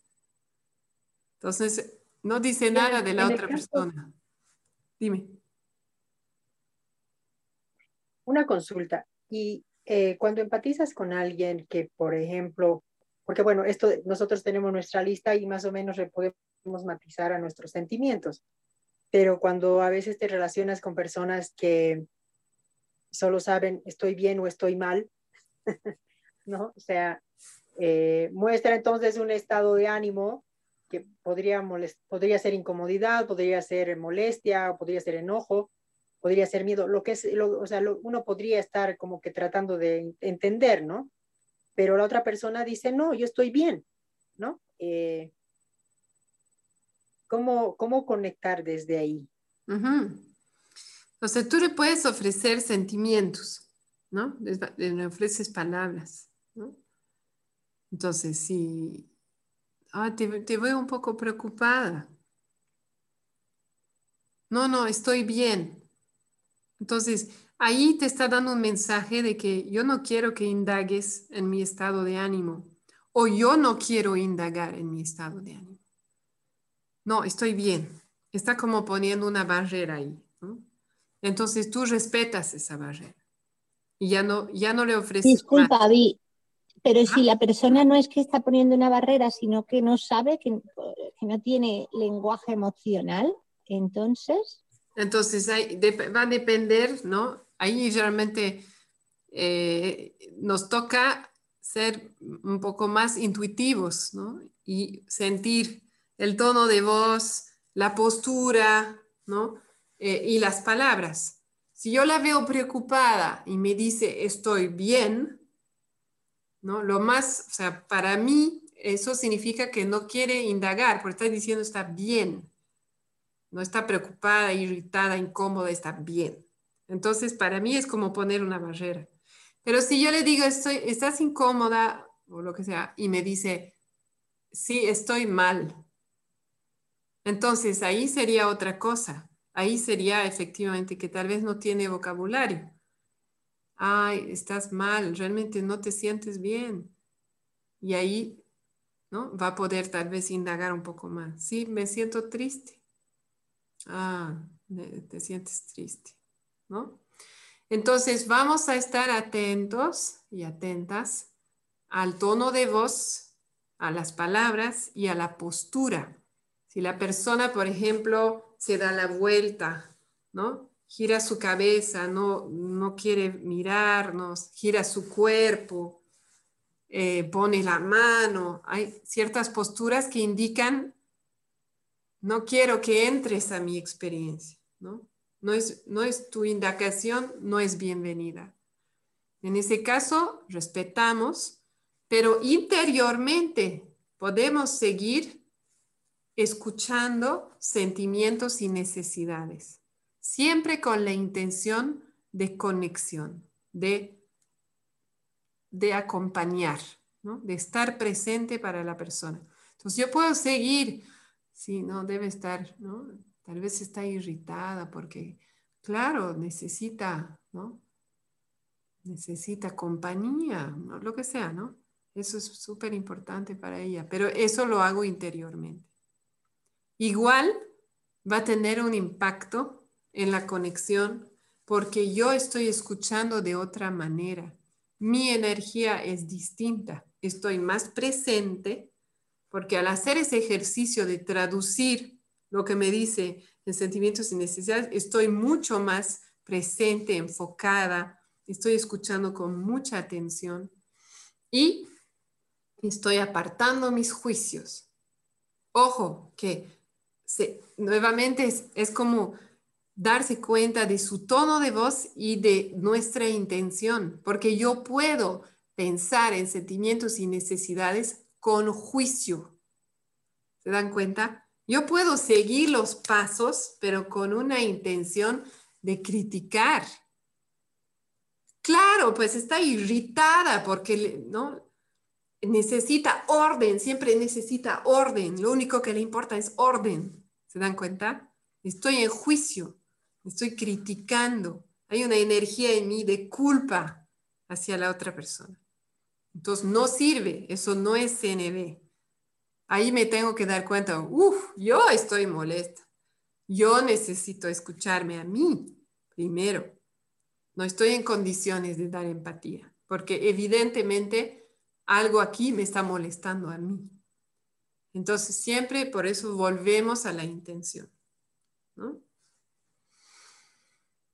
Entonces, 1.35 1.97
no 2.23 2.41
dice 2.41 2.71
nada 2.71 3.01
de 3.03 3.13
la 3.13 3.29
otra 3.29 3.47
persona. 3.47 4.11
Dime. 4.99 5.29
Una 8.25 8.45
consulta. 8.45 9.07
Y 9.29 9.63
eh, 9.85 10.17
cuando 10.17 10.41
empatizas 10.41 10.93
con 10.93 11.13
alguien 11.13 11.67
que, 11.69 11.91
por 11.95 12.15
ejemplo, 12.15 12.83
porque 13.25 13.41
bueno, 13.41 13.63
esto 13.63 13.89
nosotros 14.05 14.43
tenemos 14.43 14.71
nuestra 14.71 15.01
lista 15.03 15.35
y 15.35 15.45
más 15.45 15.65
o 15.65 15.71
menos 15.71 15.97
podemos 16.11 16.85
matizar 16.85 17.31
a 17.31 17.39
nuestros 17.39 17.71
sentimientos, 17.71 18.43
pero 19.11 19.39
cuando 19.39 19.81
a 19.81 19.89
veces 19.89 20.17
te 20.17 20.27
relacionas 20.27 20.81
con 20.81 20.95
personas 20.95 21.53
que 21.55 22.05
solo 23.11 23.39
saben 23.39 23.81
estoy 23.85 24.15
bien 24.15 24.39
o 24.39 24.47
estoy 24.47 24.75
mal, 24.75 25.09
¿no? 26.45 26.73
O 26.75 26.79
sea, 26.79 27.21
eh, 27.77 28.29
muestra 28.33 28.75
entonces 28.75 29.17
un 29.17 29.31
estado 29.31 29.75
de 29.75 29.87
ánimo 29.87 30.45
que 30.89 31.05
podría, 31.23 31.63
podría 32.07 32.39
ser 32.39 32.53
incomodidad, 32.53 33.27
podría 33.27 33.61
ser 33.61 33.97
molestia, 33.97 34.75
podría 34.77 35.01
ser 35.01 35.15
enojo, 35.15 35.71
podría 36.25 36.47
ser 36.47 36.63
miedo, 36.63 36.87
lo 36.87 37.03
que 37.03 37.11
es, 37.11 37.27
o 37.39 37.67
sea, 37.67 37.83
uno 38.01 38.23
podría 38.23 38.59
estar 38.59 38.97
como 38.97 39.21
que 39.21 39.29
tratando 39.29 39.77
de 39.77 40.15
entender, 40.21 40.83
¿no? 40.83 41.11
Pero 41.75 41.97
la 41.97 42.03
otra 42.03 42.23
persona 42.23 42.65
dice, 42.65 42.91
no, 42.91 43.13
yo 43.13 43.25
estoy 43.25 43.51
bien, 43.51 43.85
¿no? 44.35 44.59
Eh, 44.79 45.31
¿cómo, 47.27 47.77
¿Cómo 47.77 48.07
conectar 48.07 48.63
desde 48.63 48.97
ahí? 48.97 49.29
O 51.21 51.27
sea, 51.27 51.47
tú 51.47 51.59
le 51.59 51.69
puedes 51.69 52.07
ofrecer 52.07 52.59
sentimientos, 52.59 53.71
¿no? 54.09 54.35
Le, 54.39 55.05
ofreces 55.05 55.49
palabras, 55.49 56.31
¿no? 56.55 56.75
Entonces, 57.91 58.39
si 58.39 59.15
ah, 59.93 60.15
te 60.15 60.57
veo 60.57 60.79
un 60.79 60.87
poco 60.87 61.15
preocupada. 61.15 62.09
No, 64.49 64.67
no, 64.67 64.87
estoy 64.87 65.23
bien. 65.23 65.84
Entonces, 66.79 67.29
ahí 67.57 67.97
te 67.97 68.05
está 68.05 68.27
dando 68.27 68.53
un 68.53 68.61
mensaje 68.61 69.23
de 69.23 69.37
que 69.37 69.69
yo 69.69 69.83
no 69.83 70.03
quiero 70.03 70.33
que 70.33 70.45
indagues 70.45 71.27
en 71.31 71.49
mi 71.49 71.61
estado 71.61 72.03
de 72.03 72.17
ánimo 72.17 72.65
o 73.11 73.27
yo 73.27 73.55
no 73.57 73.77
quiero 73.77 74.17
indagar 74.17 74.75
en 74.75 74.91
mi 74.91 75.01
estado 75.01 75.41
de 75.41 75.53
ánimo. 75.53 75.79
No, 77.05 77.23
estoy 77.23 77.53
bien. 77.53 77.89
Está 78.31 78.57
como 78.57 78.83
poniendo 78.83 79.27
una 79.27 79.43
barrera 79.43 79.95
ahí. 79.95 80.21
Entonces 81.21 81.71
tú 81.71 81.85
respetas 81.85 82.53
esa 82.53 82.77
barrera 82.77 83.15
y 83.97 84.09
ya 84.09 84.21
no, 84.21 84.49
ya 84.51 84.73
no 84.73 84.85
le 84.85 84.95
ofreces. 84.95 85.31
Disculpa, 85.31 85.87
Vi, 85.87 86.19
pero 86.83 87.05
si 87.05 87.23
la 87.23 87.39
persona 87.39 87.85
no 87.85 87.95
es 87.95 88.07
que 88.07 88.21
está 88.21 88.41
poniendo 88.41 88.75
una 88.75 88.89
barrera, 88.89 89.31
sino 89.31 89.63
que 89.63 89.81
no 89.81 89.97
sabe, 89.97 90.37
que, 90.37 90.61
que 91.19 91.25
no 91.25 91.41
tiene 91.41 91.87
lenguaje 91.93 92.51
emocional, 92.51 93.33
entonces. 93.65 94.64
Entonces 94.95 95.49
va 95.49 96.21
a 96.21 96.25
depender, 96.25 97.03
¿no? 97.03 97.45
Ahí 97.57 97.91
realmente 97.91 98.65
eh, 99.31 100.15
nos 100.37 100.69
toca 100.69 101.29
ser 101.59 102.15
un 102.21 102.59
poco 102.61 102.87
más 102.87 103.17
intuitivos, 103.17 104.13
¿no? 104.13 104.41
Y 104.63 105.03
sentir 105.07 105.83
el 106.17 106.37
tono 106.37 106.67
de 106.67 106.81
voz, 106.81 107.47
la 107.73 107.93
postura, 107.95 109.01
¿no? 109.25 109.61
Eh, 109.99 110.23
y 110.27 110.39
las 110.39 110.61
palabras. 110.61 111.41
Si 111.73 111.91
yo 111.91 112.05
la 112.05 112.19
veo 112.19 112.45
preocupada 112.45 113.43
y 113.45 113.57
me 113.57 113.75
dice 113.75 114.23
estoy 114.25 114.67
bien, 114.67 115.41
¿no? 116.61 116.81
Lo 116.81 117.01
más, 117.01 117.47
o 117.49 117.53
sea, 117.53 117.85
para 117.87 118.15
mí 118.17 118.63
eso 118.77 119.15
significa 119.15 119.71
que 119.71 119.85
no 119.85 120.07
quiere 120.07 120.43
indagar, 120.43 121.01
porque 121.01 121.25
está 121.25 121.29
diciendo 121.29 121.61
está 121.61 121.83
bien 121.83 122.49
no 123.55 123.61
está 123.61 123.87
preocupada, 123.87 124.51
irritada, 124.51 125.15
incómoda, 125.15 125.69
está 125.69 125.93
bien. 125.93 126.45
Entonces, 126.89 127.33
para 127.33 127.61
mí 127.61 127.77
es 127.77 127.87
como 127.87 128.11
poner 128.11 128.43
una 128.43 128.59
barrera. 128.59 129.07
Pero 129.63 129.79
si 129.79 130.03
yo 130.03 130.11
le 130.11 130.23
digo, 130.23 130.43
estoy, 130.43 130.81
estás 130.83 131.21
incómoda 131.21 132.05
o 132.27 132.41
lo 132.41 132.53
que 132.53 132.65
sea, 132.65 132.93
y 132.97 133.07
me 133.07 133.21
dice, 133.21 133.79
sí, 134.51 134.85
estoy 134.85 135.25
mal. 135.25 135.73
Entonces, 137.23 137.81
ahí 137.81 138.09
sería 138.09 138.49
otra 138.49 138.77
cosa. 138.77 139.29
Ahí 139.53 139.77
sería 139.77 140.25
efectivamente 140.25 140.97
que 140.97 141.07
tal 141.07 141.29
vez 141.29 141.41
no 141.41 141.57
tiene 141.57 141.87
vocabulario. 141.87 142.73
Ay, 143.77 144.31
estás 144.31 144.73
mal, 144.73 145.15
realmente 145.15 145.61
no 145.61 145.79
te 145.79 145.93
sientes 145.93 146.41
bien. 146.41 146.93
Y 147.79 147.93
ahí, 147.93 148.43
¿no? 149.11 149.37
Va 149.37 149.47
a 149.47 149.55
poder 149.55 149.87
tal 149.87 150.09
vez 150.09 150.29
indagar 150.29 150.73
un 150.73 150.83
poco 150.83 151.07
más. 151.07 151.41
Sí, 151.41 151.65
me 151.65 151.87
siento 151.87 152.27
triste. 152.27 152.74
Ah, 153.85 154.37
te 155.09 155.19
sientes 155.19 155.67
triste, 155.67 156.11
¿no? 156.67 156.99
Entonces 157.69 158.27
vamos 158.27 158.69
a 158.69 158.75
estar 158.75 159.09
atentos 159.09 160.19
y 160.29 160.43
atentas 160.43 161.31
al 161.89 162.17
tono 162.17 162.51
de 162.51 162.67
voz, 162.67 163.37
a 163.77 163.91
las 163.91 164.11
palabras 164.11 164.91
y 164.93 165.07
a 165.07 165.15
la 165.15 165.37
postura. 165.37 166.21
Si 166.67 166.81
la 166.81 166.97
persona, 166.97 167.53
por 167.53 167.67
ejemplo, 167.67 168.55
se 168.57 168.77
da 168.77 168.91
la 168.91 169.07
vuelta, 169.07 169.97
¿no? 170.31 170.71
Gira 170.87 171.19
su 171.19 171.39
cabeza, 171.39 172.07
no, 172.07 172.47
no 172.49 172.95
quiere 172.95 173.29
mirarnos, 173.29 174.51
gira 174.53 174.83
su 174.83 175.09
cuerpo, 175.09 176.03
eh, 176.89 177.23
pone 177.25 177.63
la 177.63 177.79
mano. 177.79 178.61
Hay 178.65 179.01
ciertas 179.03 179.49
posturas 179.49 180.07
que 180.07 180.19
indican 180.19 180.94
no 182.25 182.43
quiero 182.43 182.81
que 182.81 183.07
entres 183.07 183.51
a 183.51 183.59
mi 183.59 183.77
experiencia, 183.77 184.57
¿no? 184.79 185.07
No 185.41 185.53
es, 185.53 185.83
no 185.85 186.01
es 186.01 186.31
tu 186.31 186.43
indagación, 186.43 187.31
no 187.39 187.59
es 187.59 187.77
bienvenida. 187.77 188.55
En 189.43 189.55
ese 189.55 189.83
caso, 189.83 190.43
respetamos, 190.49 191.61
pero 192.07 192.39
interiormente 192.41 193.95
podemos 194.17 194.71
seguir 194.71 195.45
escuchando 196.35 197.55
sentimientos 197.59 198.59
y 198.63 198.69
necesidades, 198.69 199.81
siempre 200.19 200.81
con 200.81 201.05
la 201.05 201.13
intención 201.13 202.03
de 202.31 202.57
conexión, 202.57 203.47
de, 203.71 204.19
de 205.69 205.93
acompañar, 205.93 206.79
¿no? 207.21 207.37
de 207.43 207.53
estar 207.53 207.99
presente 207.99 208.57
para 208.57 208.83
la 208.83 208.97
persona. 208.97 209.39
Entonces 209.73 210.03
yo 210.03 210.09
puedo 210.09 210.33
seguir 210.33 211.03
Sí, 211.55 211.81
no, 211.83 212.03
debe 212.03 212.27
estar, 212.27 212.75
¿no? 212.79 213.07
Tal 213.41 213.61
vez 213.61 213.79
está 213.79 214.05
irritada 214.05 214.91
porque, 214.91 215.39
claro, 215.81 216.35
necesita, 216.35 217.39
¿no? 217.53 217.81
Necesita 219.03 219.73
compañía, 219.73 220.67
¿no? 220.67 220.99
lo 220.99 221.15
que 221.15 221.23
sea, 221.23 221.53
¿no? 221.53 221.77
Eso 222.13 222.37
es 222.37 222.43
súper 222.43 222.93
importante 222.93 223.55
para 223.55 223.79
ella, 223.79 224.05
pero 224.09 224.27
eso 224.27 224.65
lo 224.65 224.81
hago 224.81 225.05
interiormente. 225.05 225.89
Igual 226.97 227.53
va 228.29 228.37
a 228.37 228.43
tener 228.43 228.81
un 228.81 228.93
impacto 228.93 229.87
en 230.11 230.31
la 230.31 230.45
conexión 230.47 231.29
porque 231.63 232.13
yo 232.13 232.33
estoy 232.33 232.67
escuchando 232.67 233.41
de 233.41 233.55
otra 233.55 233.91
manera. 233.91 234.57
Mi 234.99 235.29
energía 235.29 236.03
es 236.03 236.27
distinta, 236.27 237.05
estoy 237.21 237.59
más 237.59 237.87
presente 237.87 238.91
porque 239.55 239.77
al 239.77 239.87
hacer 239.87 240.17
ese 240.17 240.37
ejercicio 240.37 241.05
de 241.05 241.17
traducir 241.17 242.19
lo 242.49 242.65
que 242.65 242.75
me 242.75 242.91
dice 242.91 243.41
en 243.65 243.73
sentimientos 243.73 244.33
y 244.33 244.35
necesidades, 244.35 244.89
estoy 244.91 245.29
mucho 245.29 245.79
más 245.79 246.23
presente, 246.43 247.15
enfocada, 247.15 248.19
estoy 248.45 248.73
escuchando 248.73 249.33
con 249.33 249.57
mucha 249.63 249.97
atención 249.97 250.69
y 251.49 251.87
estoy 252.81 253.15
apartando 253.15 253.93
mis 253.93 254.11
juicios. 254.11 254.91
Ojo, 255.71 256.33
que 256.35 256.69
nuevamente 257.77 258.43
es, 258.43 258.65
es 258.75 258.91
como 258.91 259.35
darse 259.95 260.41
cuenta 260.41 260.85
de 260.85 260.99
su 260.99 261.25
tono 261.25 261.61
de 261.61 261.71
voz 261.71 262.09
y 262.13 262.41
de 262.41 262.73
nuestra 262.75 263.29
intención, 263.29 264.19
porque 264.25 264.57
yo 264.57 264.83
puedo 264.83 265.43
pensar 265.75 266.33
en 266.33 266.45
sentimientos 266.45 267.19
y 267.19 267.27
necesidades 267.27 268.24
con 268.45 268.71
juicio. 268.71 269.57
¿Se 270.59 270.69
dan 270.69 270.91
cuenta? 270.91 271.49
Yo 271.65 271.87
puedo 271.87 272.15
seguir 272.15 272.69
los 272.69 272.93
pasos, 272.93 273.77
pero 273.81 274.07
con 274.07 274.33
una 274.33 274.61
intención 274.61 275.43
de 275.81 276.03
criticar. 276.03 276.85
Claro, 278.61 279.15
pues 279.15 279.33
está 279.33 279.59
irritada 279.59 280.63
porque 280.63 281.25
no 281.27 281.67
necesita 282.39 283.25
orden, 283.29 283.79
siempre 283.79 284.15
necesita 284.15 284.83
orden. 284.85 285.41
Lo 285.41 285.51
único 285.51 285.81
que 285.81 285.93
le 285.93 286.01
importa 286.01 286.37
es 286.37 286.53
orden. 286.57 287.27
¿Se 287.47 287.57
dan 287.57 287.75
cuenta? 287.75 288.31
Estoy 288.61 288.97
en 288.97 289.09
juicio 289.09 289.75
estoy 290.23 290.55
criticando, 290.55 291.65
hay 291.87 292.03
una 292.03 292.15
energía 292.15 292.73
en 292.73 292.87
mí 292.87 293.03
de 293.03 293.27
culpa 293.27 294.07
hacia 294.49 294.77
la 294.77 294.91
otra 294.91 295.15
persona. 295.15 295.59
Entonces 296.35 296.65
no 296.65 296.87
sirve, 296.87 297.45
eso 297.49 297.75
no 297.75 297.95
es 297.95 298.19
CNB. 298.19 298.77
Ahí 299.67 299.91
me 299.93 300.05
tengo 300.05 300.35
que 300.35 300.45
dar 300.45 300.65
cuenta, 300.65 300.99
uff, 300.99 301.53
yo 301.55 301.89
estoy 301.89 302.27
molesta. 302.27 302.83
Yo 303.47 303.81
necesito 303.81 304.49
escucharme 304.49 305.17
a 305.17 305.23
mí 305.23 305.77
primero. 306.09 306.77
No 307.55 307.63
estoy 307.63 307.89
en 307.89 308.03
condiciones 308.03 308.77
de 308.77 308.89
dar 308.89 309.05
empatía, 309.05 309.73
porque 309.87 310.29
evidentemente 310.29 311.49
algo 311.85 312.19
aquí 312.19 312.51
me 312.51 312.63
está 312.63 312.83
molestando 312.83 313.49
a 313.49 313.57
mí. 313.57 313.89
Entonces 314.93 315.41
siempre 315.41 315.85
por 315.85 316.05
eso 316.05 316.35
volvemos 316.35 317.05
a 317.05 317.13
la 317.13 317.23
intención. 317.23 317.89
¿no? 318.75 319.01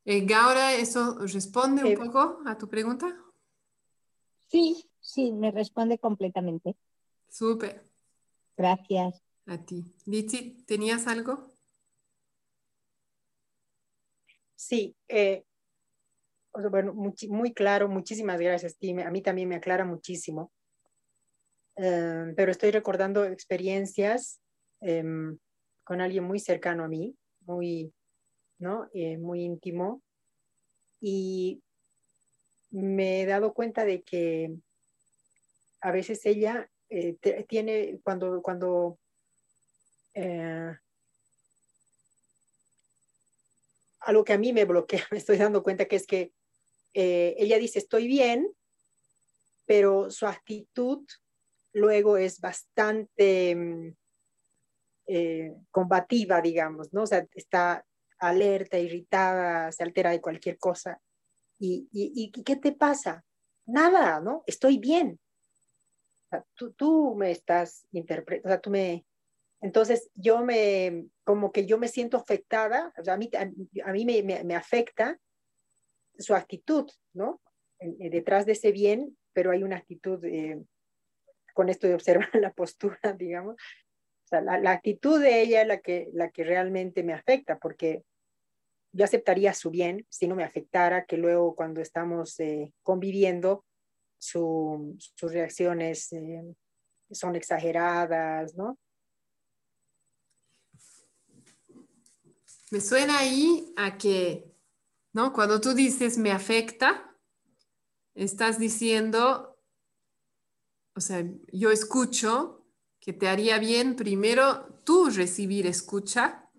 Eh, 0.03 0.25
Gaura, 0.25 0.73
¿eso 0.73 1.19
responde 1.19 1.83
un 1.83 1.91
eh, 1.91 1.97
poco 1.97 2.41
a 2.45 2.57
tu 2.57 2.67
pregunta? 2.67 3.15
Sí, 4.47 4.90
sí, 5.11 5.33
me 5.33 5.51
responde 5.51 5.97
completamente. 5.97 6.75
Súper. 7.29 7.83
Gracias. 8.55 9.21
A 9.45 9.57
ti. 9.57 9.85
Litsi, 10.05 10.63
¿tenías 10.65 11.07
algo? 11.07 11.51
Sí, 14.55 14.95
eh, 15.07 15.43
bueno, 16.69 16.93
muy, 16.93 17.53
claro, 17.53 17.89
muchísimas 17.89 18.39
gracias, 18.39 18.77
Tim. 18.77 18.99
A 18.99 19.11
mí 19.11 19.21
también 19.21 19.49
me 19.49 19.55
aclara 19.55 19.85
muchísimo. 19.85 20.51
Em, 21.75 22.35
pero 22.35 22.51
estoy 22.51 22.71
recordando 22.71 23.25
experiencias 23.25 24.39
em, 24.81 25.37
con 25.83 26.01
alguien 26.01 26.23
muy 26.23 26.39
cercano 26.39 26.83
a 26.83 26.87
mí, 26.87 27.15
muy, 27.41 27.93
¿no? 28.59 28.87
Eh, 28.93 29.17
muy 29.17 29.41
íntimo. 29.43 30.01
Y 30.99 31.63
me 32.69 33.21
he 33.21 33.25
dado 33.25 33.53
cuenta 33.53 33.83
de 33.85 34.03
que 34.03 34.55
a 35.81 35.91
veces 35.91 36.25
ella 36.25 36.69
eh, 36.89 37.17
tiene, 37.47 37.99
cuando, 38.03 38.41
cuando 38.41 38.99
eh, 40.13 40.75
algo 43.99 44.23
que 44.23 44.33
a 44.33 44.37
mí 44.37 44.53
me 44.53 44.65
bloquea, 44.65 45.05
me 45.11 45.17
estoy 45.17 45.37
dando 45.37 45.63
cuenta 45.63 45.85
que 45.85 45.95
es 45.95 46.07
que 46.07 46.33
ella 46.93 47.57
dice 47.57 47.79
estoy 47.79 48.05
bien, 48.05 48.53
pero 49.65 50.11
su 50.11 50.27
actitud 50.27 51.07
luego 51.71 52.17
es 52.17 52.41
bastante 52.41 53.55
mm, 53.55 53.95
combativa, 55.71 56.41
digamos, 56.41 56.91
¿no? 56.91 57.03
O 57.03 57.07
sea, 57.07 57.25
está 57.33 57.85
alerta, 58.21 58.77
irritada, 58.77 59.71
se 59.71 59.83
altera 59.83 60.11
de 60.11 60.21
cualquier 60.21 60.57
cosa. 60.57 61.01
¿Y, 61.59 61.87
y, 61.91 62.31
qué 62.31 62.55
te 62.55 62.71
pasa? 62.71 63.23
Nada, 63.65 64.19
¿no? 64.19 64.43
Estoy 64.47 64.77
bien. 64.77 65.19
Tú, 66.55 66.71
tú 66.73 67.15
me 67.15 67.31
estás 67.31 67.87
interpretando, 67.91 68.47
o 68.47 68.49
sea, 68.49 68.61
tú 68.61 68.69
me... 68.69 69.05
Entonces 69.61 70.09
yo 70.15 70.43
me, 70.43 71.05
como 71.23 71.51
que 71.51 71.65
yo 71.67 71.77
me 71.77 71.87
siento 71.87 72.17
afectada, 72.17 72.91
o 72.97 73.03
sea, 73.03 73.13
a 73.13 73.17
mí, 73.17 73.29
a, 73.35 73.91
mí 73.91 74.05
me, 74.05 74.43
me, 74.43 74.55
afecta 74.55 75.19
su 76.17 76.33
actitud, 76.33 76.89
¿no? 77.13 77.39
Detrás 77.79 78.47
de 78.47 78.53
ese 78.53 78.71
bien, 78.71 79.15
pero 79.33 79.51
hay 79.51 79.61
una 79.61 79.77
actitud, 79.77 80.23
eh, 80.25 80.59
con 81.53 81.69
esto 81.69 81.87
de 81.87 81.93
observar 81.93 82.29
la 82.41 82.53
postura, 82.53 82.99
digamos, 83.15 83.55
o 83.55 84.27
sea, 84.27 84.41
la, 84.41 84.59
la, 84.59 84.71
actitud 84.71 85.21
de 85.21 85.41
ella 85.41 85.61
es 85.61 85.67
la 85.67 85.79
que, 85.79 86.09
la 86.13 86.31
que 86.31 86.43
realmente 86.43 87.03
me 87.03 87.13
afecta, 87.13 87.59
porque 87.59 88.03
yo 88.93 89.05
aceptaría 89.05 89.53
su 89.53 89.69
bien 89.69 90.05
si 90.09 90.27
no 90.27 90.35
me 90.35 90.43
afectara, 90.43 91.05
que 91.05 91.17
luego 91.17 91.55
cuando 91.55 91.81
estamos 91.81 92.39
eh, 92.39 92.73
conviviendo, 92.83 93.65
sus 94.21 95.31
reacciones 95.31 96.13
eh, 96.13 96.55
son 97.11 97.35
exageradas, 97.35 98.55
¿no? 98.55 98.77
Me 102.69 102.79
suena 102.79 103.17
ahí 103.17 103.73
a 103.75 103.97
que, 103.97 104.55
¿no? 105.11 105.33
Cuando 105.33 105.59
tú 105.59 105.73
dices 105.73 106.17
me 106.17 106.31
afecta, 106.31 107.17
estás 108.13 108.59
diciendo, 108.59 109.59
o 110.95 111.01
sea, 111.01 111.25
yo 111.51 111.71
escucho 111.71 112.65
que 112.99 113.11
te 113.11 113.27
haría 113.27 113.57
bien 113.57 113.95
primero 113.95 114.81
tú 114.85 115.09
recibir 115.09 115.65
escucha 115.65 116.49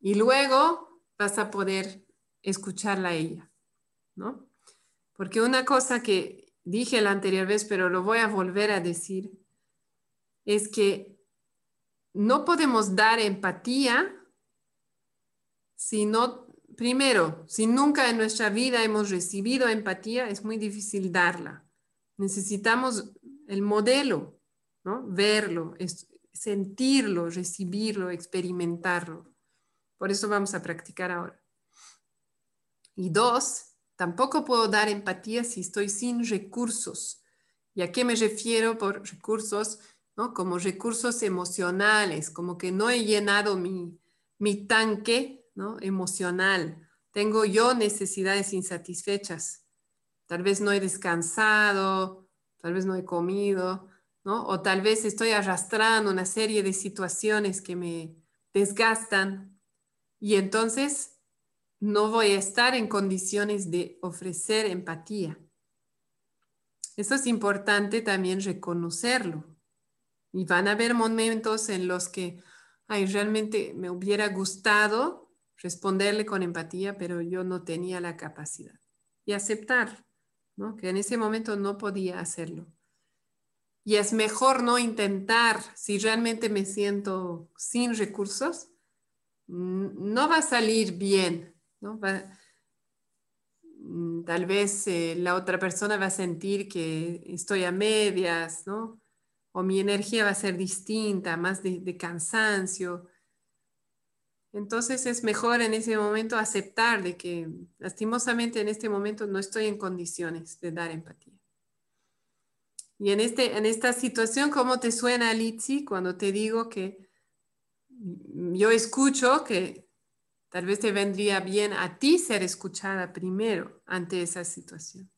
y 0.00 0.14
luego 0.14 1.00
vas 1.16 1.38
a 1.38 1.50
poder 1.50 2.04
escucharla 2.42 3.10
a 3.10 3.14
ella, 3.14 3.50
¿no? 4.16 4.46
Porque 5.14 5.40
una 5.40 5.64
cosa 5.64 6.02
que 6.02 6.43
dije 6.64 7.00
la 7.00 7.10
anterior 7.10 7.46
vez, 7.46 7.64
pero 7.64 7.88
lo 7.88 8.02
voy 8.02 8.18
a 8.18 8.28
volver 8.28 8.70
a 8.70 8.80
decir, 8.80 9.30
es 10.44 10.68
que 10.68 11.18
no 12.12 12.44
podemos 12.44 12.96
dar 12.96 13.18
empatía 13.18 14.20
si 15.76 16.06
no, 16.06 16.46
primero, 16.76 17.44
si 17.46 17.66
nunca 17.66 18.08
en 18.08 18.16
nuestra 18.16 18.48
vida 18.48 18.82
hemos 18.82 19.10
recibido 19.10 19.68
empatía, 19.68 20.28
es 20.28 20.44
muy 20.44 20.56
difícil 20.56 21.12
darla. 21.12 21.68
Necesitamos 22.16 23.12
el 23.48 23.60
modelo, 23.60 24.40
¿no? 24.84 25.06
Verlo, 25.06 25.74
sentirlo, 26.32 27.28
recibirlo, 27.28 28.10
experimentarlo. 28.10 29.34
Por 29.98 30.10
eso 30.10 30.28
vamos 30.28 30.54
a 30.54 30.62
practicar 30.62 31.10
ahora. 31.10 31.42
Y 32.96 33.10
dos, 33.10 33.73
tampoco 33.96 34.44
puedo 34.44 34.68
dar 34.68 34.88
empatía 34.88 35.44
si 35.44 35.60
estoy 35.60 35.88
sin 35.88 36.26
recursos. 36.26 37.22
¿Y 37.74 37.82
a 37.82 37.92
qué 37.92 38.04
me 38.04 38.14
refiero 38.14 38.78
por 38.78 39.08
recursos? 39.08 39.80
¿no? 40.16 40.32
Como 40.32 40.58
recursos 40.58 41.22
emocionales, 41.22 42.30
como 42.30 42.56
que 42.56 42.72
no 42.72 42.90
he 42.90 43.04
llenado 43.04 43.56
mi, 43.56 43.98
mi 44.38 44.66
tanque 44.66 45.44
¿no? 45.54 45.76
emocional. 45.80 46.88
Tengo 47.10 47.44
yo 47.44 47.74
necesidades 47.74 48.52
insatisfechas. 48.52 49.66
Tal 50.26 50.42
vez 50.42 50.60
no 50.60 50.72
he 50.72 50.80
descansado, 50.80 52.28
tal 52.58 52.74
vez 52.74 52.86
no 52.86 52.94
he 52.94 53.04
comido, 53.04 53.88
o 54.24 54.62
tal 54.62 54.80
vez 54.80 55.04
estoy 55.04 55.32
arrastrando 55.32 56.10
una 56.10 56.24
serie 56.24 56.62
de 56.62 56.72
situaciones 56.72 57.60
que 57.60 57.76
me 57.76 58.16
desgastan 58.54 59.60
y 60.18 60.36
entonces 60.36 61.13
no 61.84 62.10
voy 62.10 62.30
a 62.30 62.38
estar 62.38 62.74
en 62.74 62.88
condiciones 62.88 63.70
de 63.70 63.98
ofrecer 64.00 64.64
empatía. 64.64 65.38
Eso 66.96 67.14
es 67.14 67.26
importante 67.26 68.00
también 68.00 68.40
reconocerlo. 68.40 69.44
Y 70.32 70.46
van 70.46 70.66
a 70.66 70.72
haber 70.72 70.94
momentos 70.94 71.68
en 71.68 71.86
los 71.86 72.08
que, 72.08 72.42
ay, 72.88 73.04
realmente 73.04 73.74
me 73.74 73.90
hubiera 73.90 74.28
gustado 74.28 75.30
responderle 75.58 76.24
con 76.24 76.42
empatía, 76.42 76.96
pero 76.96 77.20
yo 77.20 77.44
no 77.44 77.64
tenía 77.64 78.00
la 78.00 78.16
capacidad. 78.16 78.80
Y 79.26 79.32
aceptar, 79.32 80.06
¿no? 80.56 80.76
Que 80.76 80.88
en 80.88 80.96
ese 80.96 81.18
momento 81.18 81.54
no 81.56 81.76
podía 81.76 82.18
hacerlo. 82.18 82.66
Y 83.84 83.96
es 83.96 84.14
mejor 84.14 84.62
no 84.62 84.78
intentar, 84.78 85.60
si 85.76 85.98
realmente 85.98 86.48
me 86.48 86.64
siento 86.64 87.50
sin 87.58 87.94
recursos, 87.94 88.70
no 89.46 90.28
va 90.30 90.38
a 90.38 90.42
salir 90.42 90.96
bien, 90.96 91.53
Mm, 93.78 94.24
tal 94.24 94.46
vez 94.46 94.86
eh, 94.86 95.14
la 95.18 95.34
otra 95.34 95.58
persona 95.58 95.96
va 95.96 96.06
a 96.06 96.10
sentir 96.10 96.68
que 96.68 97.22
estoy 97.26 97.64
a 97.64 97.72
medias, 97.72 98.66
¿no? 98.66 99.00
O 99.52 99.62
mi 99.62 99.80
energía 99.80 100.24
va 100.24 100.30
a 100.30 100.34
ser 100.34 100.56
distinta, 100.56 101.36
más 101.36 101.62
de, 101.62 101.80
de 101.80 101.96
cansancio. 101.96 103.06
Entonces 104.52 105.04
es 105.06 105.24
mejor 105.24 105.60
en 105.60 105.74
ese 105.74 105.96
momento 105.96 106.36
aceptar 106.36 107.02
de 107.02 107.16
que 107.16 107.48
lastimosamente 107.78 108.60
en 108.60 108.68
este 108.68 108.88
momento 108.88 109.26
no 109.26 109.38
estoy 109.38 109.66
en 109.66 109.78
condiciones 109.78 110.60
de 110.60 110.72
dar 110.72 110.90
empatía. 110.90 111.34
Y 112.98 113.10
en, 113.10 113.20
este, 113.20 113.56
en 113.56 113.66
esta 113.66 113.92
situación, 113.92 114.50
¿cómo 114.50 114.78
te 114.78 114.92
suena, 114.92 115.34
Litsi, 115.34 115.84
cuando 115.84 116.16
te 116.16 116.32
digo 116.32 116.68
que 116.68 117.10
yo 117.88 118.70
escucho 118.70 119.44
que 119.44 119.83
tal 120.54 120.66
vez 120.66 120.78
te 120.78 120.92
vendría 120.92 121.40
bien 121.40 121.72
a 121.72 121.98
ti 121.98 122.16
ser 122.16 122.44
escuchada 122.44 123.12
primero 123.12 123.82
ante 123.86 124.22
esa 124.22 124.44
situación. 124.44 125.10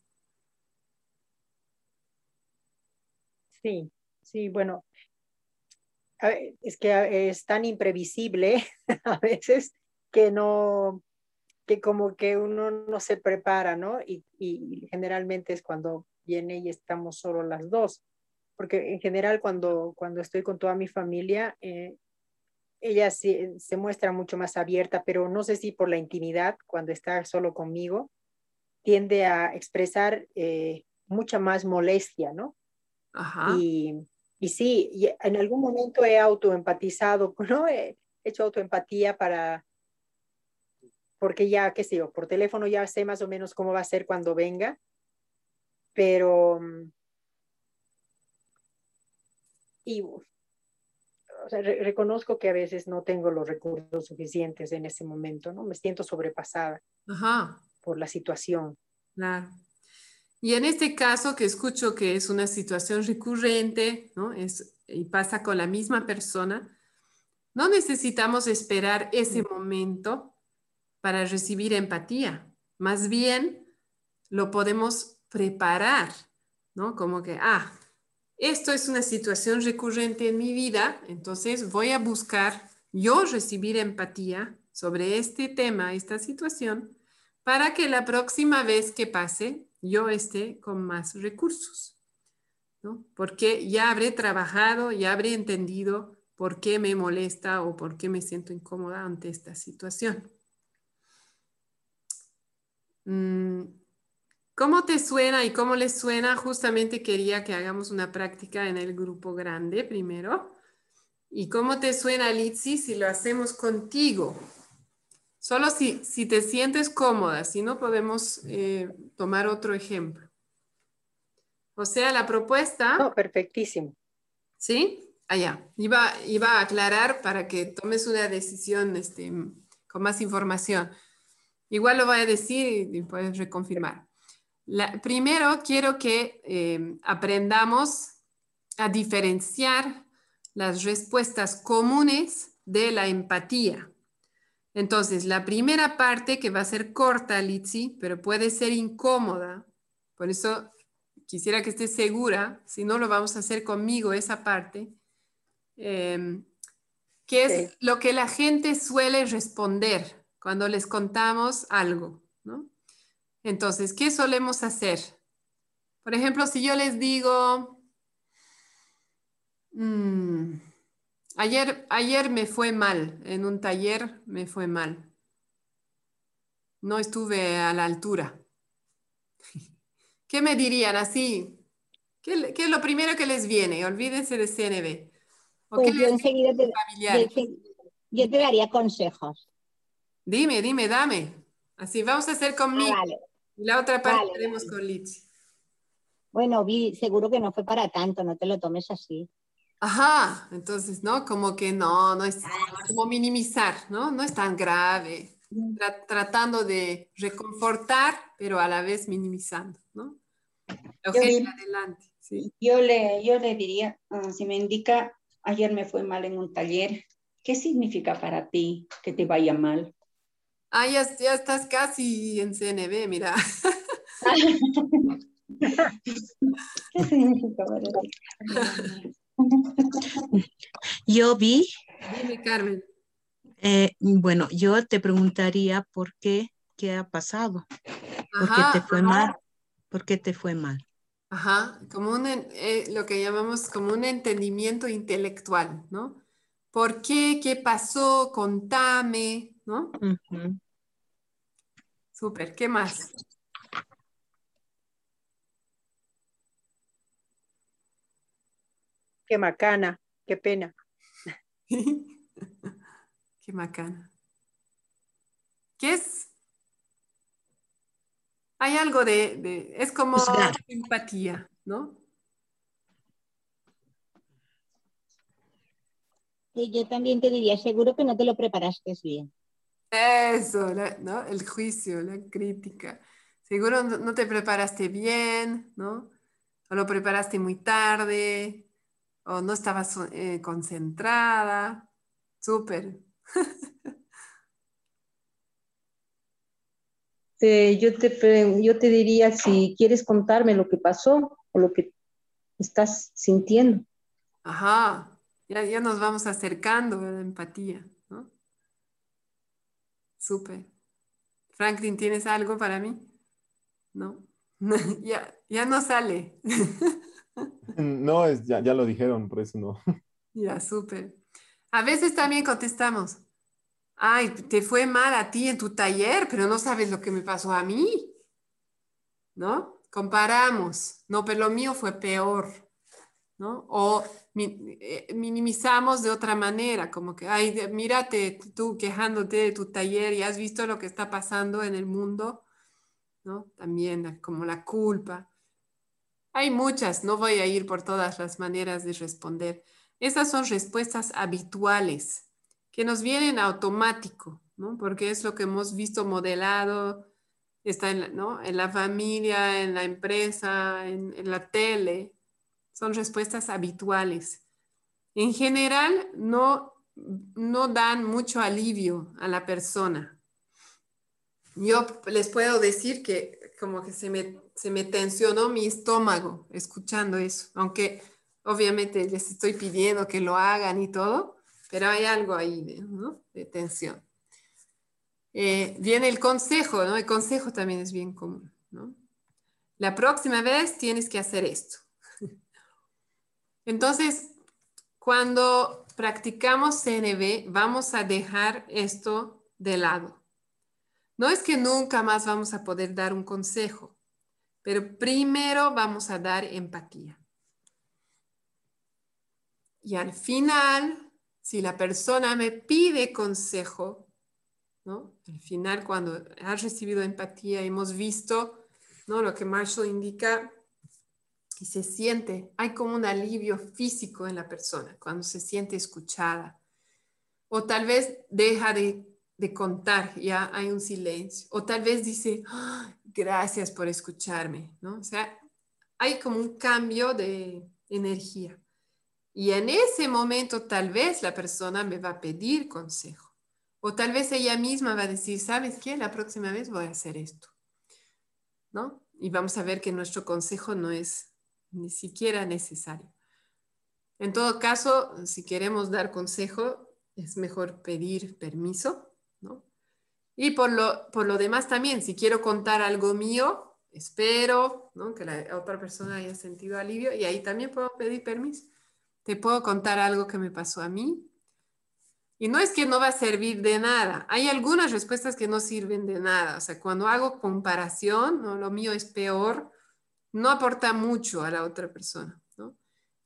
Sí, 3.60 3.92
sí, 4.22 4.48
bueno, 4.48 4.86
es 6.62 6.78
que 6.78 7.28
es 7.28 7.44
tan 7.44 7.66
imprevisible 7.66 8.64
a 9.04 9.18
veces 9.18 9.74
que 10.10 10.30
no, 10.30 11.02
que 11.66 11.82
como 11.82 12.16
que 12.16 12.38
uno 12.38 12.70
no 12.70 12.98
se 12.98 13.18
prepara, 13.18 13.76
¿no? 13.76 13.98
Y, 14.06 14.24
generalmente 14.90 15.52
es 15.52 15.60
cuando 15.60 16.06
viene 16.24 16.60
y 16.60 16.70
estamos 16.70 17.18
solo 17.18 17.42
las 17.42 17.68
dos, 17.68 18.02
porque 18.56 18.94
en 18.94 19.00
general 19.00 19.40
cuando, 19.40 19.92
cuando 19.96 20.22
estoy 20.22 20.42
con 20.42 20.58
toda 20.58 20.74
mi 20.74 20.88
familia, 20.88 21.58
eh, 21.60 21.94
ella 22.80 23.10
se, 23.10 23.58
se 23.58 23.76
muestra 23.76 24.12
mucho 24.12 24.36
más 24.36 24.56
abierta, 24.56 25.02
pero 25.04 25.28
no 25.28 25.42
sé 25.42 25.56
si 25.56 25.72
por 25.72 25.88
la 25.88 25.96
intimidad, 25.96 26.56
cuando 26.66 26.92
está 26.92 27.24
solo 27.24 27.54
conmigo, 27.54 28.10
tiende 28.82 29.26
a 29.26 29.54
expresar 29.54 30.28
eh, 30.34 30.84
mucha 31.06 31.38
más 31.38 31.64
molestia, 31.64 32.32
¿no? 32.32 32.56
Ajá. 33.12 33.56
Y, 33.58 34.06
y 34.38 34.48
sí, 34.48 35.08
en 35.20 35.36
algún 35.36 35.60
momento 35.60 36.04
he 36.04 36.18
autoempatizado, 36.18 37.34
¿no? 37.50 37.66
He 37.66 37.96
hecho 38.24 38.44
autoempatía 38.44 39.16
para, 39.16 39.64
porque 41.18 41.48
ya, 41.48 41.72
qué 41.72 41.84
sé 41.84 41.96
yo, 41.96 42.12
por 42.12 42.26
teléfono 42.26 42.66
ya 42.66 42.86
sé 42.86 43.04
más 43.04 43.22
o 43.22 43.28
menos 43.28 43.54
cómo 43.54 43.72
va 43.72 43.80
a 43.80 43.84
ser 43.84 44.06
cuando 44.06 44.34
venga, 44.34 44.78
pero... 45.92 46.60
Mm, 51.50 51.56
y 51.58 51.82
reconozco 51.82 52.38
que 52.38 52.48
a 52.48 52.52
veces 52.52 52.86
no 52.88 53.02
tengo 53.02 53.30
los 53.30 53.46
recursos 53.46 54.06
suficientes 54.06 54.72
en 54.72 54.86
ese 54.86 55.04
momento, 55.04 55.52
¿no? 55.52 55.64
Me 55.64 55.74
siento 55.74 56.02
sobrepasada 56.02 56.80
por 57.82 57.98
la 57.98 58.06
situación. 58.06 58.76
Claro. 59.14 59.48
Y 60.40 60.54
en 60.54 60.64
este 60.64 60.94
caso 60.94 61.34
que 61.34 61.44
escucho 61.44 61.94
que 61.94 62.16
es 62.16 62.28
una 62.28 62.46
situación 62.46 63.04
recurrente, 63.04 64.12
¿no? 64.16 64.32
Es, 64.32 64.76
y 64.86 65.06
pasa 65.06 65.42
con 65.42 65.56
la 65.56 65.66
misma 65.66 66.06
persona, 66.06 66.76
no 67.54 67.68
necesitamos 67.68 68.46
esperar 68.46 69.08
ese 69.12 69.42
mm. 69.42 69.46
momento 69.50 70.34
para 71.00 71.24
recibir 71.24 71.72
empatía. 71.72 72.52
Más 72.78 73.08
bien 73.08 73.66
lo 74.28 74.50
podemos 74.50 75.18
preparar, 75.28 76.12
¿no? 76.74 76.96
Como 76.96 77.22
que, 77.22 77.38
ah, 77.40 77.72
esto 78.38 78.72
es 78.72 78.88
una 78.88 79.02
situación 79.02 79.62
recurrente 79.62 80.28
en 80.28 80.38
mi 80.38 80.52
vida, 80.52 81.00
entonces 81.08 81.70
voy 81.72 81.90
a 81.90 81.98
buscar 81.98 82.70
yo 82.92 83.24
recibir 83.24 83.76
empatía 83.76 84.58
sobre 84.72 85.18
este 85.18 85.48
tema, 85.48 85.94
esta 85.94 86.18
situación, 86.18 86.96
para 87.42 87.74
que 87.74 87.88
la 87.88 88.04
próxima 88.04 88.62
vez 88.62 88.92
que 88.92 89.06
pase 89.06 89.66
yo 89.80 90.08
esté 90.08 90.60
con 90.60 90.82
más 90.82 91.14
recursos, 91.14 91.98
¿no? 92.82 93.06
Porque 93.14 93.68
ya 93.68 93.90
habré 93.90 94.10
trabajado, 94.10 94.92
ya 94.92 95.12
habré 95.12 95.32
entendido 95.32 96.16
por 96.34 96.60
qué 96.60 96.78
me 96.78 96.94
molesta 96.94 97.62
o 97.62 97.76
por 97.76 97.96
qué 97.96 98.08
me 98.08 98.20
siento 98.20 98.52
incómoda 98.52 99.02
ante 99.02 99.28
esta 99.28 99.54
situación. 99.54 100.30
Mm, 103.04 103.62
¿Cómo 104.56 104.86
te 104.86 104.98
suena 104.98 105.44
y 105.44 105.52
cómo 105.52 105.76
les 105.76 105.98
suena? 106.00 106.34
Justamente 106.34 107.02
quería 107.02 107.44
que 107.44 107.52
hagamos 107.52 107.90
una 107.90 108.10
práctica 108.10 108.66
en 108.68 108.78
el 108.78 108.94
grupo 108.94 109.34
grande 109.34 109.84
primero. 109.84 110.56
¿Y 111.28 111.50
cómo 111.50 111.78
te 111.78 111.92
suena, 111.92 112.32
Litsi, 112.32 112.78
si 112.78 112.94
lo 112.94 113.06
hacemos 113.06 113.52
contigo? 113.52 114.34
Solo 115.38 115.68
si, 115.68 116.02
si 116.04 116.24
te 116.24 116.40
sientes 116.40 116.88
cómoda, 116.88 117.44
si 117.44 117.60
no 117.60 117.78
podemos 117.78 118.40
eh, 118.46 118.88
tomar 119.14 119.46
otro 119.46 119.74
ejemplo. 119.74 120.26
O 121.74 121.84
sea, 121.84 122.10
la 122.10 122.24
propuesta... 122.24 122.96
No, 122.96 123.14
perfectísimo. 123.14 123.94
¿Sí? 124.56 125.06
Allá. 125.28 125.68
iba, 125.76 126.14
iba 126.26 126.52
a 126.52 126.60
aclarar 126.62 127.20
para 127.20 127.46
que 127.46 127.66
tomes 127.66 128.06
una 128.06 128.26
decisión 128.28 128.96
este, 128.96 129.30
con 129.86 130.02
más 130.02 130.22
información. 130.22 130.90
Igual 131.68 131.98
lo 131.98 132.06
voy 132.06 132.20
a 132.20 132.26
decir 132.26 132.94
y, 132.94 133.02
puedes 133.02 133.36
reconfirmar. 133.36 134.05
Primero, 135.02 135.60
quiero 135.64 135.98
que 135.98 136.40
eh, 136.44 136.98
aprendamos 137.02 138.16
a 138.78 138.88
diferenciar 138.88 140.04
las 140.54 140.84
respuestas 140.84 141.56
comunes 141.62 142.52
de 142.64 142.90
la 142.90 143.06
empatía. 143.06 143.90
Entonces, 144.74 145.24
la 145.24 145.44
primera 145.44 145.96
parte 145.96 146.38
que 146.38 146.50
va 146.50 146.60
a 146.60 146.64
ser 146.64 146.92
corta, 146.92 147.40
Litsi, 147.40 147.96
pero 148.00 148.20
puede 148.20 148.50
ser 148.50 148.72
incómoda. 148.72 149.66
Por 150.16 150.28
eso 150.28 150.70
quisiera 151.26 151.62
que 151.62 151.70
estés 151.70 151.94
segura, 151.94 152.60
si 152.66 152.84
no 152.84 152.98
lo 152.98 153.08
vamos 153.08 153.36
a 153.36 153.38
hacer 153.38 153.64
conmigo, 153.64 154.12
esa 154.12 154.44
parte, 154.44 154.92
eh, 155.76 156.42
que 157.26 157.44
es 157.44 157.76
lo 157.80 157.98
que 157.98 158.12
la 158.12 158.28
gente 158.28 158.74
suele 158.74 159.24
responder 159.26 160.26
cuando 160.40 160.68
les 160.68 160.86
contamos 160.86 161.66
algo, 161.70 162.22
¿no? 162.44 162.66
Entonces, 163.46 163.92
¿qué 163.92 164.10
solemos 164.10 164.64
hacer? 164.64 164.98
Por 166.02 166.16
ejemplo, 166.16 166.48
si 166.48 166.64
yo 166.64 166.74
les 166.74 166.98
digo, 166.98 167.80
mm, 169.70 170.54
ayer, 171.36 171.86
ayer 171.88 172.28
me 172.28 172.46
fue 172.46 172.72
mal, 172.72 173.22
en 173.24 173.44
un 173.44 173.60
taller 173.60 174.20
me 174.26 174.48
fue 174.48 174.66
mal, 174.66 175.14
no 176.80 176.98
estuve 176.98 177.56
a 177.58 177.72
la 177.72 177.84
altura. 177.84 178.36
¿Qué 180.26 180.42
me 180.42 180.56
dirían 180.56 180.96
así? 180.96 181.56
¿Qué, 182.22 182.52
es 182.52 182.68
lo 182.68 182.80
primero 182.80 183.14
que 183.14 183.26
les 183.26 183.46
viene? 183.46 183.86
Olvídense 183.86 184.36
de 184.38 184.48
CNB. 184.48 185.12
Pues 185.68 185.94
yo 185.94 186.08
enseguida 186.08 186.50
yo 188.10 188.28
te 188.28 188.38
daría 188.38 188.68
consejos. 188.70 189.48
Dime, 190.24 190.62
dime, 190.62 190.88
dame. 190.88 191.32
Así 191.76 192.02
vamos 192.02 192.26
a 192.28 192.32
hacer 192.32 192.56
conmigo. 192.56 192.92
Ah, 192.92 193.04
y 193.06 193.35
la 193.56 193.80
otra 193.80 194.02
parte 194.02 194.30
haremos 194.34 194.64
con 194.64 194.86
Litsi. 194.86 195.22
Bueno, 196.32 196.64
vi, 196.64 196.94
seguro 196.94 197.30
que 197.30 197.40
no 197.40 197.52
fue 197.52 197.64
para 197.64 197.88
tanto, 197.88 198.22
no 198.22 198.36
te 198.36 198.46
lo 198.46 198.58
tomes 198.58 198.90
así. 198.90 199.28
Ajá, 199.80 200.48
entonces, 200.52 201.02
¿no? 201.02 201.24
Como 201.24 201.54
que 201.56 201.72
no, 201.72 202.14
no 202.14 202.24
es 202.24 202.42
como 202.86 203.06
minimizar, 203.06 203.74
¿no? 203.90 204.10
No 204.10 204.22
es 204.22 204.34
tan 204.34 204.56
grave. 204.56 205.30
tratando 206.08 206.64
de 206.64 207.10
reconfortar, 207.16 208.14
pero 208.36 208.58
a 208.58 208.68
la 208.68 208.82
vez 208.82 209.08
minimizando, 209.08 209.78
¿no? 209.94 210.18
Eugenia, 211.02 211.50
adelante. 211.50 212.04
Yo, 212.60 212.80
le, 212.80 213.24
yo 213.24 213.38
le 213.38 213.54
diría, 213.54 213.98
ah, 214.10 214.32
si 214.32 214.44
me 214.44 214.56
indica, 214.56 215.16
ayer 215.42 215.72
me 215.72 215.84
fue 215.84 216.02
mal 216.02 216.24
en 216.24 216.38
un 216.38 216.52
taller, 216.52 217.04
¿qué 217.42 217.54
significa 217.54 218.20
para 218.20 218.48
ti 218.48 218.88
que 219.02 219.12
te 219.12 219.26
vaya 219.26 219.54
mal? 219.54 219.94
Ah, 220.78 220.86
ya, 220.86 221.00
estás 221.00 221.66
casi 221.68 222.38
en 222.38 222.54
CNB, 222.54 223.08
mira. 223.08 223.34
Yo 231.06 231.34
vi. 231.34 231.66
Dime, 232.12 232.42
Carmen. 232.42 232.84
Eh, 233.56 233.92
bueno, 234.00 234.48
yo 234.50 234.86
te 234.86 235.00
preguntaría 235.00 235.88
por 235.94 236.12
qué, 236.20 236.48
qué 236.76 236.92
ha 236.92 237.08
pasado. 237.08 237.66
¿Por 238.38 238.52
qué 238.52 238.62
te 238.74 238.82
fue 238.82 239.00
mal? 239.00 239.34
¿Por 239.88 240.04
qué 240.04 240.18
te 240.18 240.34
fue 240.34 240.54
mal? 240.54 240.76
Ajá, 241.30 241.80
como 241.90 242.10
un, 242.10 242.26
eh, 242.26 242.84
lo 242.92 243.06
que 243.06 243.22
llamamos 243.22 243.70
como 243.70 243.94
un 243.94 244.04
entendimiento 244.04 244.88
intelectual, 244.88 245.86
¿no? 245.88 246.20
¿Por 246.70 247.00
qué? 247.00 247.40
¿Qué 247.42 247.56
pasó? 247.56 248.30
Contame, 248.30 249.54
¿no? 249.64 249.90
Súper, 252.18 252.54
¿qué 252.54 252.66
más? 252.66 253.12
Qué 259.26 259.36
macana, 259.36 260.00
qué 260.26 260.38
pena. 260.38 260.74
qué 261.68 263.52
macana. 263.52 264.10
¿Qué 265.76 265.92
es? 265.92 266.30
Hay 268.60 268.78
algo 268.78 269.04
de, 269.04 269.74
es 269.76 269.92
como 269.92 270.16
empatía, 270.68 271.50
¿no? 271.66 271.98
Sí, 276.54 276.70
yo 276.72 276.88
también 276.88 277.20
te 277.20 277.28
diría, 277.28 277.58
seguro 277.58 277.94
que 277.94 278.04
no 278.04 278.16
te 278.16 278.24
lo 278.24 278.34
preparaste 278.36 278.94
bien. 279.02 279.30
Eso, 279.90 280.74
¿no? 281.00 281.26
El 281.26 281.46
juicio, 281.46 282.02
la 282.02 282.18
crítica. 282.30 283.00
Seguro 283.42 283.82
no 283.84 284.14
te 284.14 284.26
preparaste 284.26 284.88
bien, 284.88 285.72
¿no? 285.76 286.10
O 286.68 286.74
lo 286.74 286.86
preparaste 286.86 287.38
muy 287.38 287.56
tarde, 287.56 288.68
o 289.24 289.40
no 289.40 289.52
estabas 289.52 289.96
eh, 290.12 290.40
concentrada. 290.40 291.88
Súper. 292.40 292.98
yo, 297.40 297.94
te, 297.94 298.62
yo 298.62 298.78
te 298.78 298.88
diría 298.88 299.30
si 299.32 299.74
quieres 299.76 300.04
contarme 300.04 300.54
lo 300.54 300.68
que 300.68 300.78
pasó 300.78 301.38
o 301.52 301.58
lo 301.58 301.72
que 301.72 301.92
estás 302.58 303.10
sintiendo. 303.14 303.84
Ajá, 304.42 305.18
ya, 305.48 305.64
ya 305.64 305.80
nos 305.80 306.00
vamos 306.00 306.26
acercando 306.26 307.00
a 307.00 307.10
la 307.10 307.20
empatía. 307.20 307.86
Súper. 310.26 310.66
Franklin, 311.54 311.96
¿tienes 311.96 312.26
algo 312.26 312.58
para 312.58 312.80
mí? 312.80 313.00
No, 313.92 314.26
ya, 315.04 315.32
ya 315.48 315.64
no 315.66 315.80
sale. 315.80 316.40
no, 317.76 318.26
es, 318.26 318.44
ya, 318.44 318.58
ya 318.58 318.74
lo 318.74 318.84
dijeron, 318.84 319.28
por 319.28 319.38
eso 319.40 319.58
no. 319.58 319.80
Ya, 320.34 320.60
súper. 320.60 321.16
A 321.70 321.82
veces 321.82 322.14
también 322.14 322.44
contestamos, 322.44 323.18
ay, 323.94 324.28
te 324.30 324.60
fue 324.60 324.84
mal 324.84 325.14
a 325.14 325.30
ti 325.30 325.48
en 325.48 325.56
tu 325.56 325.74
taller, 325.74 326.26
pero 326.28 326.46
no 326.46 326.58
sabes 326.58 326.90
lo 326.90 327.00
que 327.00 327.10
me 327.10 327.22
pasó 327.22 327.52
a 327.52 327.62
mí. 327.62 328.12
¿No? 329.34 329.80
Comparamos, 329.90 331.04
no, 331.08 331.24
pero 331.24 331.38
lo 331.38 331.50
mío 331.50 331.72
fue 331.72 331.92
peor. 331.92 332.48
¿No? 333.38 333.64
O 333.70 334.04
minimizamos 335.14 336.02
de 336.02 336.10
otra 336.10 336.34
manera, 336.34 336.90
como 336.90 337.16
que, 337.16 337.26
ay, 337.28 337.68
mírate 337.72 338.38
tú 338.54 338.76
quejándote 338.76 339.36
de 339.36 339.52
tu 339.52 339.72
taller 339.72 340.12
y 340.12 340.22
has 340.22 340.36
visto 340.36 340.66
lo 340.66 340.78
que 340.78 340.86
está 340.86 341.08
pasando 341.08 341.62
en 341.62 341.74
el 341.74 341.86
mundo, 341.86 342.44
¿no? 343.24 343.50
También 343.56 344.20
como 344.20 344.44
la 344.44 344.64
culpa. 344.64 345.30
Hay 346.32 346.50
muchas, 346.50 347.02
no 347.02 347.16
voy 347.16 347.34
a 347.34 347.46
ir 347.46 347.64
por 347.64 347.82
todas 347.82 348.18
las 348.18 348.38
maneras 348.38 348.84
de 348.84 348.92
responder. 348.92 349.64
Esas 350.00 350.30
son 350.30 350.44
respuestas 350.44 351.12
habituales 351.14 352.28
que 352.70 352.84
nos 352.84 353.00
vienen 353.00 353.38
automático, 353.38 354.42
¿no? 354.56 354.76
Porque 354.76 355.10
es 355.10 355.24
lo 355.24 355.34
que 355.34 355.44
hemos 355.44 355.74
visto 355.74 356.04
modelado, 356.04 357.06
está 357.64 357.90
en 357.90 358.00
la, 358.00 358.08
¿no? 358.08 358.42
en 358.42 358.56
la 358.56 358.68
familia, 358.68 359.62
en 359.62 359.74
la 359.74 359.82
empresa, 359.82 360.86
en, 360.86 361.14
en 361.16 361.30
la 361.30 361.50
tele. 361.50 362.15
Son 362.76 362.92
respuestas 362.92 363.48
habituales. 363.48 364.42
En 365.14 365.32
general, 365.32 366.08
no, 366.14 366.74
no 366.94 367.68
dan 367.68 368.04
mucho 368.04 368.38
alivio 368.38 369.14
a 369.18 369.28
la 369.28 369.46
persona. 369.46 370.20
Yo 371.54 371.86
les 372.04 372.28
puedo 372.28 372.60
decir 372.60 373.02
que 373.02 373.54
como 373.58 373.82
que 373.82 373.94
se 373.94 374.10
me, 374.10 374.38
se 374.54 374.70
me 374.70 374.84
tensionó 374.84 375.48
mi 375.48 375.64
estómago 375.64 376.46
escuchando 376.50 377.16
eso, 377.16 377.48
aunque 377.54 378.02
obviamente 378.44 379.08
les 379.08 379.30
estoy 379.30 379.54
pidiendo 379.54 380.06
que 380.06 380.20
lo 380.20 380.36
hagan 380.36 380.82
y 380.82 380.92
todo, 380.92 381.38
pero 381.70 381.88
hay 381.88 382.04
algo 382.04 382.34
ahí 382.34 382.62
de, 383.32 383.46
tensión. 383.46 384.06
Eh, 385.32 385.78
viene 385.80 386.10
el 386.10 386.18
consejo, 386.18 386.84
¿no? 386.84 386.94
El 386.94 387.06
consejo 387.06 387.54
también 387.54 387.80
es 387.80 387.90
bien 387.90 388.12
común. 388.12 388.54
La 389.78 389.94
próxima 389.94 390.42
vez 390.42 390.76
tienes 390.76 391.08
que 391.08 391.18
hacer 391.18 391.46
esto. 391.46 391.85
Entonces, 393.66 394.30
cuando 394.98 395.86
practicamos 395.96 396.82
CNB, 396.82 397.46
vamos 397.48 397.94
a 397.94 398.04
dejar 398.04 398.64
esto 398.68 399.44
de 399.58 399.76
lado. 399.76 400.24
No 401.18 401.28
es 401.28 401.42
que 401.42 401.56
nunca 401.56 402.02
más 402.02 402.26
vamos 402.26 402.54
a 402.54 402.62
poder 402.62 402.94
dar 402.94 403.12
un 403.12 403.24
consejo, 403.24 403.96
pero 404.62 404.96
primero 404.98 405.74
vamos 405.74 406.10
a 406.10 406.18
dar 406.18 406.44
empatía. 406.44 407.18
Y 409.82 409.96
al 409.96 410.12
final, 410.12 411.12
si 411.40 411.60
la 411.60 411.76
persona 411.76 412.34
me 412.36 412.50
pide 412.50 413.12
consejo, 413.12 414.06
¿no? 414.84 415.16
Al 415.28 415.40
final, 415.40 415.84
cuando 415.84 416.24
ha 416.42 416.56
recibido 416.56 417.02
empatía, 417.02 417.62
hemos 417.62 417.94
visto 417.94 418.66
¿no? 419.06 419.22
lo 419.22 419.34
que 419.34 419.44
Marshall 419.44 419.86
indica 419.86 420.52
y 421.58 421.64
se 421.64 421.82
siente, 421.82 422.52
hay 422.56 422.74
como 422.74 422.94
un 422.94 423.04
alivio 423.04 423.58
físico 423.58 424.26
en 424.26 424.34
la 424.34 424.48
persona 424.48 424.96
cuando 424.98 425.22
se 425.22 425.40
siente 425.40 425.76
escuchada. 425.76 426.60
O 427.48 427.64
tal 427.64 427.86
vez 427.86 428.18
deja 428.28 428.72
de, 428.72 429.06
de 429.36 429.54
contar, 429.54 430.18
ya 430.18 430.50
hay 430.52 430.70
un 430.70 430.80
silencio. 430.80 431.46
O 431.50 431.64
tal 431.64 431.82
vez 431.82 432.04
dice, 432.04 432.42
¡Ah! 432.48 432.94
gracias 433.04 433.70
por 433.70 433.88
escucharme, 433.88 434.76
¿no? 434.80 434.98
O 434.98 435.04
sea, 435.04 435.38
hay 435.98 436.18
como 436.18 436.36
un 436.36 436.58
cambio 436.58 437.14
de 437.14 437.66
energía. 437.88 438.60
Y 439.32 439.52
en 439.52 439.68
ese 439.68 440.08
momento 440.08 440.62
tal 440.62 440.90
vez 440.90 441.22
la 441.22 441.34
persona 441.34 441.84
me 441.84 441.98
va 441.98 442.10
a 442.10 442.20
pedir 442.20 442.68
consejo. 442.68 443.34
O 443.80 443.94
tal 443.94 444.12
vez 444.12 444.32
ella 444.32 444.56
misma 444.58 444.94
va 444.94 445.02
a 445.02 445.08
decir, 445.08 445.38
¿sabes 445.38 445.78
qué? 445.78 445.96
La 445.96 446.10
próxima 446.10 446.50
vez 446.52 446.70
voy 446.70 446.86
a 446.86 446.90
hacer 446.90 447.16
esto. 447.16 447.48
¿No? 448.72 449.06
Y 449.18 449.30
vamos 449.30 449.56
a 449.56 449.62
ver 449.62 449.80
que 449.80 449.92
nuestro 449.92 450.24
consejo 450.24 450.74
no 450.74 450.90
es 450.90 451.35
ni 451.76 451.90
siquiera 451.90 452.44
necesario. 452.44 453.12
En 454.18 454.32
todo 454.32 454.58
caso, 454.58 455.26
si 455.26 455.44
queremos 455.44 455.90
dar 455.90 456.10
consejo, 456.10 456.90
es 457.14 457.36
mejor 457.36 457.82
pedir 457.82 458.38
permiso, 458.38 459.12
¿no? 459.40 459.62
Y 460.34 460.52
por 460.52 460.70
lo, 460.70 461.10
por 461.12 461.26
lo 461.26 461.38
demás 461.38 461.68
también, 461.68 462.02
si 462.02 462.14
quiero 462.14 462.42
contar 462.42 462.82
algo 462.82 463.14
mío, 463.14 463.78
espero 463.90 464.90
¿no? 464.94 465.14
que 465.14 465.24
la 465.24 465.56
otra 465.56 465.78
persona 465.78 466.16
haya 466.16 466.34
sentido 466.34 466.78
alivio 466.78 467.14
y 467.14 467.24
ahí 467.24 467.42
también 467.42 467.70
puedo 467.70 467.90
pedir 467.96 468.22
permiso 468.22 468.66
te 469.26 469.34
puedo 469.34 469.60
contar 469.64 469.98
algo 469.98 470.28
que 470.28 470.38
me 470.38 470.52
pasó 470.52 470.80
a 470.80 470.88
mí. 470.88 471.28
Y 472.38 472.46
no 472.46 472.60
es 472.60 472.70
que 472.70 472.86
no 472.86 473.00
va 473.00 473.08
a 473.08 473.12
servir 473.12 473.60
de 473.60 473.80
nada. 473.80 474.24
Hay 474.30 474.48
algunas 474.48 474.92
respuestas 474.92 475.34
que 475.34 475.48
no 475.48 475.58
sirven 475.58 476.06
de 476.06 476.20
nada. 476.20 476.58
O 476.58 476.60
sea, 476.60 476.78
cuando 476.78 477.08
hago 477.08 477.40
comparación, 477.40 478.40
¿no? 478.40 478.54
lo 478.54 478.70
mío 478.70 478.92
es 478.92 479.04
peor, 479.04 479.72
no 480.36 480.50
aporta 480.50 480.92
mucho 480.92 481.42
a 481.42 481.50
la 481.50 481.64
otra 481.64 481.90
persona. 481.90 482.38
¿no? 482.58 482.76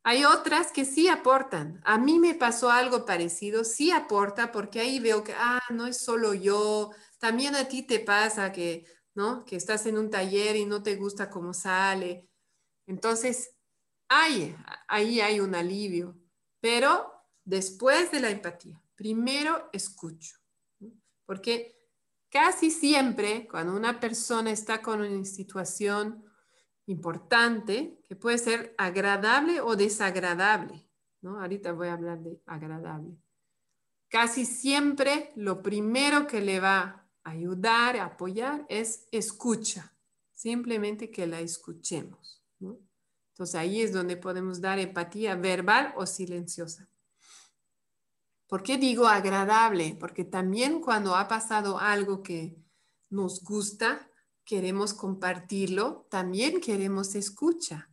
Hay 0.05 0.25
otras 0.25 0.71
que 0.71 0.85
sí 0.85 1.09
aportan. 1.09 1.81
A 1.85 1.99
mí 1.99 2.21
me 2.21 2.35
pasó 2.35 2.71
algo 2.71 3.05
parecido, 3.05 3.65
sí 3.65 3.91
aporta, 3.91 4.53
porque 4.53 4.79
ahí 4.79 5.01
veo 5.01 5.25
que, 5.25 5.35
ah, 5.37 5.61
no 5.71 5.89
es 5.89 5.99
solo 5.99 6.35
yo, 6.35 6.91
también 7.19 7.57
a 7.57 7.67
ti 7.67 7.83
te 7.83 7.99
pasa 7.99 8.53
que, 8.53 8.87
¿no? 9.15 9.45
Que 9.45 9.57
estás 9.57 9.87
en 9.87 9.99
un 9.99 10.09
taller 10.09 10.55
y 10.55 10.67
no 10.67 10.85
te 10.85 10.95
gusta 10.95 11.29
cómo 11.29 11.53
sale. 11.53 12.29
Entonces, 12.87 13.57
hay, 14.09 14.57
ahí 14.87 15.21
hay 15.21 15.41
un 15.41 15.57
alivio, 15.57 16.17
pero 16.61 17.13
después 17.45 18.13
de 18.13 18.21
la 18.21 18.31
empatía, 18.31 18.81
primero 18.95 19.69
escucho, 19.73 20.37
porque 21.27 21.77
casi 22.31 22.71
siempre 22.71 23.49
cuando 23.49 23.75
una 23.75 23.99
persona 23.99 24.53
está 24.53 24.81
con 24.81 25.01
una 25.01 25.25
situación 25.25 26.30
importante, 26.91 28.03
que 28.09 28.17
puede 28.17 28.39
ser 28.39 28.75
agradable 28.77 29.61
o 29.61 29.77
desagradable, 29.77 30.85
¿no? 31.23 31.41
Ahorita 31.41 31.73
voy 31.73 31.89
a 31.89 31.93
hablar 31.93 32.19
de 32.19 32.43
agradable. 32.47 33.17
Casi 34.09 34.45
siempre 34.45 35.33
lo 35.37 35.63
primero 35.63 36.27
que 36.27 36.41
le 36.41 36.59
va 36.59 37.07
a 37.23 37.31
ayudar, 37.31 37.97
a 37.97 38.07
apoyar, 38.07 38.67
es 38.69 39.07
escucha, 39.13 39.95
simplemente 40.33 41.13
que 41.13 41.29
la 41.29 41.39
escuchemos. 41.41 42.43
¿no? 42.59 42.81
Entonces 43.35 43.55
ahí 43.55 43.83
es 43.83 43.93
donde 43.93 44.17
podemos 44.17 44.61
dar 44.61 44.81
empatía 44.81 45.37
verbal 45.37 45.95
o 45.97 46.07
silenciosa. 46.07 46.89
¿Por 48.49 48.65
qué 48.65 48.79
digo 48.79 49.07
agradable? 49.07 49.97
Porque 50.01 50.25
también 50.25 50.81
cuando 50.81 51.15
ha 51.15 51.29
pasado 51.29 51.79
algo 51.79 52.21
que 52.21 52.57
nos 53.11 53.45
gusta, 53.45 54.10
queremos 54.45 54.95
compartirlo, 54.95 56.07
también 56.11 56.61
queremos 56.61 57.15
escucha. 57.15 57.91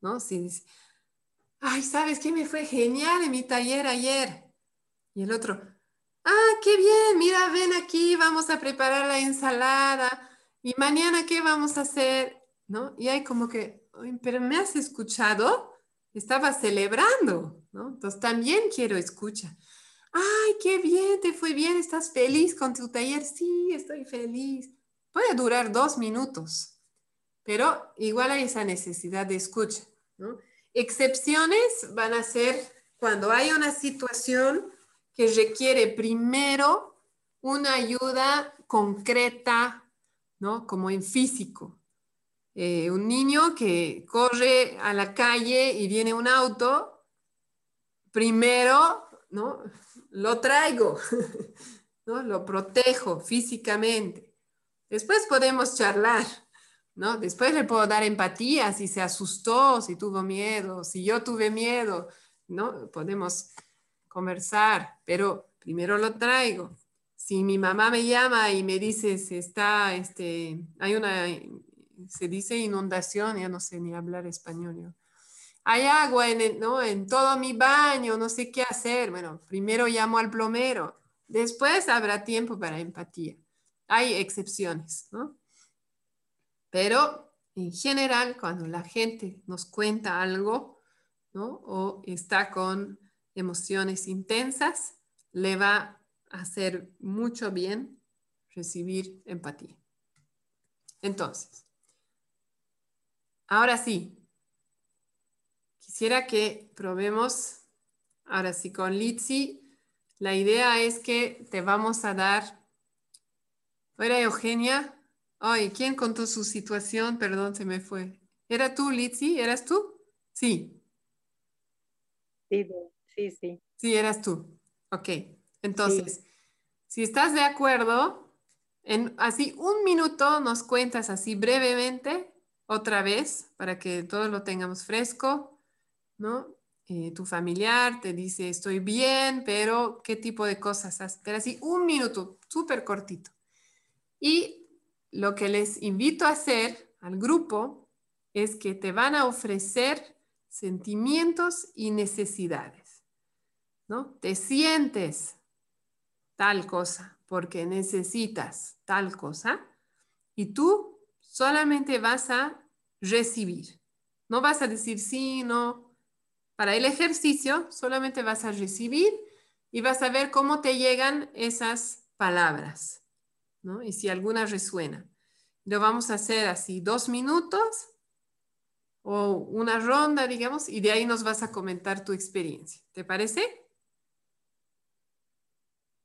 ¿No? 0.00 0.18
Si 0.18 0.38
dice, 0.38 0.64
ay, 1.60 1.82
¿sabes 1.82 2.18
qué 2.18 2.32
me 2.32 2.46
fue 2.46 2.64
genial 2.64 3.22
en 3.22 3.30
mi 3.30 3.42
taller 3.42 3.86
ayer? 3.86 4.44
Y 5.14 5.22
el 5.22 5.32
otro, 5.32 5.60
ah, 6.24 6.52
qué 6.62 6.76
bien, 6.76 7.18
mira, 7.18 7.50
ven 7.50 7.72
aquí, 7.74 8.16
vamos 8.16 8.48
a 8.50 8.58
preparar 8.58 9.06
la 9.06 9.18
ensalada. 9.18 10.28
¿Y 10.62 10.74
mañana 10.76 11.26
qué 11.26 11.40
vamos 11.40 11.76
a 11.78 11.82
hacer? 11.82 12.36
¿No? 12.66 12.94
Y 12.98 13.08
hay 13.08 13.24
como 13.24 13.48
que, 13.48 13.88
pero 14.22 14.40
me 14.40 14.56
has 14.56 14.76
escuchado, 14.76 15.74
estaba 16.14 16.52
celebrando, 16.52 17.62
¿no? 17.72 17.88
Entonces 17.88 18.20
también 18.20 18.64
quiero 18.74 18.96
escuchar. 18.96 19.56
Ay, 20.12 20.56
qué 20.62 20.78
bien, 20.78 21.20
te 21.20 21.32
fue 21.32 21.54
bien, 21.54 21.76
estás 21.76 22.12
feliz 22.12 22.54
con 22.54 22.74
tu 22.74 22.88
taller. 22.88 23.24
Sí, 23.24 23.70
estoy 23.72 24.04
feliz. 24.04 24.70
Puede 25.12 25.34
durar 25.34 25.72
dos 25.72 25.98
minutos, 25.98 26.78
pero 27.42 27.92
igual 27.96 28.30
hay 28.30 28.44
esa 28.44 28.64
necesidad 28.64 29.26
de 29.26 29.36
escucha. 29.36 29.82
Excepciones 30.72 31.94
van 31.94 32.14
a 32.14 32.22
ser 32.22 32.60
cuando 32.96 33.30
hay 33.30 33.50
una 33.50 33.72
situación 33.72 34.70
que 35.14 35.26
requiere 35.32 35.88
primero 35.88 37.02
una 37.40 37.74
ayuda 37.74 38.54
concreta, 38.66 39.90
¿no? 40.38 40.66
Como 40.66 40.90
en 40.90 41.02
físico. 41.02 41.80
Eh, 42.54 42.90
un 42.90 43.08
niño 43.08 43.54
que 43.54 44.04
corre 44.06 44.78
a 44.80 44.92
la 44.92 45.14
calle 45.14 45.72
y 45.72 45.88
viene 45.88 46.12
un 46.12 46.28
auto, 46.28 47.06
primero, 48.12 49.08
¿no? 49.30 49.62
lo 50.10 50.40
traigo, 50.40 50.98
¿no? 52.06 52.22
Lo 52.22 52.44
protejo 52.44 53.20
físicamente. 53.20 54.29
Después 54.90 55.24
podemos 55.28 55.76
charlar, 55.76 56.26
¿no? 56.96 57.16
Después 57.16 57.54
le 57.54 57.62
puedo 57.62 57.86
dar 57.86 58.02
empatía 58.02 58.72
si 58.72 58.88
se 58.88 59.00
asustó, 59.00 59.80
si 59.80 59.94
tuvo 59.94 60.24
miedo, 60.24 60.82
si 60.82 61.04
yo 61.04 61.22
tuve 61.22 61.48
miedo, 61.48 62.08
¿no? 62.48 62.90
Podemos 62.90 63.54
conversar, 64.08 64.98
pero 65.04 65.52
primero 65.60 65.96
lo 65.96 66.14
traigo. 66.18 66.76
Si 67.14 67.44
mi 67.44 67.56
mamá 67.56 67.90
me 67.90 68.04
llama 68.04 68.50
y 68.50 68.64
me 68.64 68.80
dice, 68.80 69.16
se 69.16 69.38
está, 69.38 69.94
este, 69.94 70.60
hay 70.80 70.96
una, 70.96 71.26
se 72.08 72.26
dice 72.26 72.56
inundación, 72.56 73.38
ya 73.38 73.48
no 73.48 73.60
sé 73.60 73.78
ni 73.78 73.94
hablar 73.94 74.26
español 74.26 74.92
Hay 75.62 75.82
agua 75.82 76.28
en, 76.28 76.58
¿no? 76.58 76.82
en 76.82 77.06
todo 77.06 77.38
mi 77.38 77.52
baño, 77.52 78.16
no 78.16 78.28
sé 78.28 78.50
qué 78.50 78.62
hacer. 78.62 79.12
Bueno, 79.12 79.40
primero 79.46 79.86
llamo 79.86 80.18
al 80.18 80.30
plomero, 80.30 81.00
después 81.28 81.88
habrá 81.88 82.24
tiempo 82.24 82.58
para 82.58 82.80
empatía. 82.80 83.36
Hay 83.92 84.14
excepciones, 84.14 85.08
¿no? 85.10 85.36
Pero 86.70 87.34
en 87.56 87.72
general, 87.72 88.36
cuando 88.38 88.68
la 88.68 88.84
gente 88.84 89.42
nos 89.46 89.66
cuenta 89.66 90.22
algo, 90.22 90.80
¿no? 91.32 91.60
O 91.64 92.02
está 92.06 92.52
con 92.52 93.00
emociones 93.34 94.06
intensas, 94.06 94.94
le 95.32 95.56
va 95.56 96.00
a 96.30 96.40
hacer 96.40 96.92
mucho 97.00 97.50
bien 97.50 98.00
recibir 98.54 99.20
empatía. 99.26 99.76
Entonces, 101.02 101.66
ahora 103.48 103.76
sí, 103.76 104.24
quisiera 105.80 106.28
que 106.28 106.70
probemos, 106.76 107.62
ahora 108.24 108.52
sí, 108.52 108.72
con 108.72 108.96
Litsi, 108.96 109.76
la 110.20 110.36
idea 110.36 110.80
es 110.80 111.00
que 111.00 111.44
te 111.50 111.60
vamos 111.60 112.04
a 112.04 112.14
dar, 112.14 112.59
¿era 114.06 114.20
Eugenia? 114.20 114.94
Ay, 115.38 115.70
¿quién 115.70 115.94
contó 115.94 116.26
su 116.26 116.44
situación? 116.44 117.18
Perdón, 117.18 117.54
se 117.54 117.64
me 117.64 117.80
fue. 117.80 118.20
¿Era 118.48 118.74
tú, 118.74 118.90
Litsi? 118.90 119.40
¿Eras 119.40 119.64
tú? 119.64 120.00
Sí. 120.32 120.82
Sí, 122.48 122.68
sí, 123.14 123.30
sí. 123.30 123.62
Sí, 123.76 123.94
eras 123.94 124.20
tú. 124.20 124.58
Ok. 124.90 125.08
Entonces, 125.62 126.24
si 126.86 127.02
estás 127.02 127.32
de 127.32 127.42
acuerdo, 127.42 128.34
en 128.82 129.14
así 129.18 129.54
un 129.56 129.84
minuto 129.84 130.40
nos 130.40 130.62
cuentas 130.62 131.10
así 131.10 131.34
brevemente, 131.34 132.32
otra 132.66 133.02
vez, 133.02 133.50
para 133.56 133.78
que 133.78 134.02
todos 134.02 134.30
lo 134.30 134.42
tengamos 134.42 134.84
fresco, 134.84 135.58
¿no? 136.18 136.48
Eh, 136.88 137.12
tu 137.12 137.24
familiar 137.24 138.00
te 138.00 138.12
dice, 138.12 138.48
estoy 138.48 138.80
bien, 138.80 139.42
pero 139.44 140.00
¿qué 140.02 140.16
tipo 140.16 140.44
de 140.44 140.58
cosas 140.58 141.00
haces? 141.00 141.20
Pero 141.22 141.38
así 141.38 141.58
un 141.60 141.86
minuto, 141.86 142.38
súper 142.48 142.84
cortito. 142.84 143.30
Y 144.20 144.68
lo 145.10 145.34
que 145.34 145.48
les 145.48 145.82
invito 145.82 146.26
a 146.26 146.30
hacer 146.30 146.94
al 147.00 147.18
grupo 147.18 147.88
es 148.34 148.54
que 148.54 148.74
te 148.74 148.92
van 148.92 149.14
a 149.14 149.26
ofrecer 149.26 150.16
sentimientos 150.48 151.68
y 151.74 151.90
necesidades, 151.90 153.04
¿no? 153.88 154.18
Te 154.20 154.34
sientes 154.34 155.36
tal 156.36 156.66
cosa 156.66 157.18
porque 157.26 157.66
necesitas 157.66 158.78
tal 158.84 159.16
cosa 159.16 159.66
y 160.34 160.46
tú 160.52 160.98
solamente 161.20 161.98
vas 161.98 162.30
a 162.30 162.64
recibir. 163.00 163.80
No 164.28 164.40
vas 164.40 164.62
a 164.62 164.68
decir 164.68 164.98
sí, 164.98 165.42
no. 165.44 165.94
Para 166.56 166.74
el 166.74 166.84
ejercicio 166.84 167.70
solamente 167.70 168.22
vas 168.22 168.44
a 168.44 168.52
recibir 168.52 169.12
y 169.70 169.80
vas 169.80 170.02
a 170.02 170.08
ver 170.08 170.30
cómo 170.30 170.60
te 170.60 170.76
llegan 170.76 171.30
esas 171.34 172.08
palabras, 172.16 172.99
¿no? 173.62 173.82
Y 173.82 173.92
si 173.92 174.08
alguna 174.08 174.46
resuena. 174.46 175.06
Lo 175.64 175.80
vamos 175.80 176.10
a 176.10 176.14
hacer 176.14 176.48
así 176.48 176.80
dos 176.80 177.08
minutos 177.08 177.90
o 179.02 179.32
una 179.32 179.78
ronda, 179.78 180.26
digamos, 180.26 180.68
y 180.68 180.80
de 180.80 180.92
ahí 180.92 181.06
nos 181.06 181.22
vas 181.22 181.42
a 181.42 181.52
comentar 181.52 182.04
tu 182.04 182.12
experiencia. 182.12 182.82
¿Te 182.92 183.04
parece? 183.04 183.42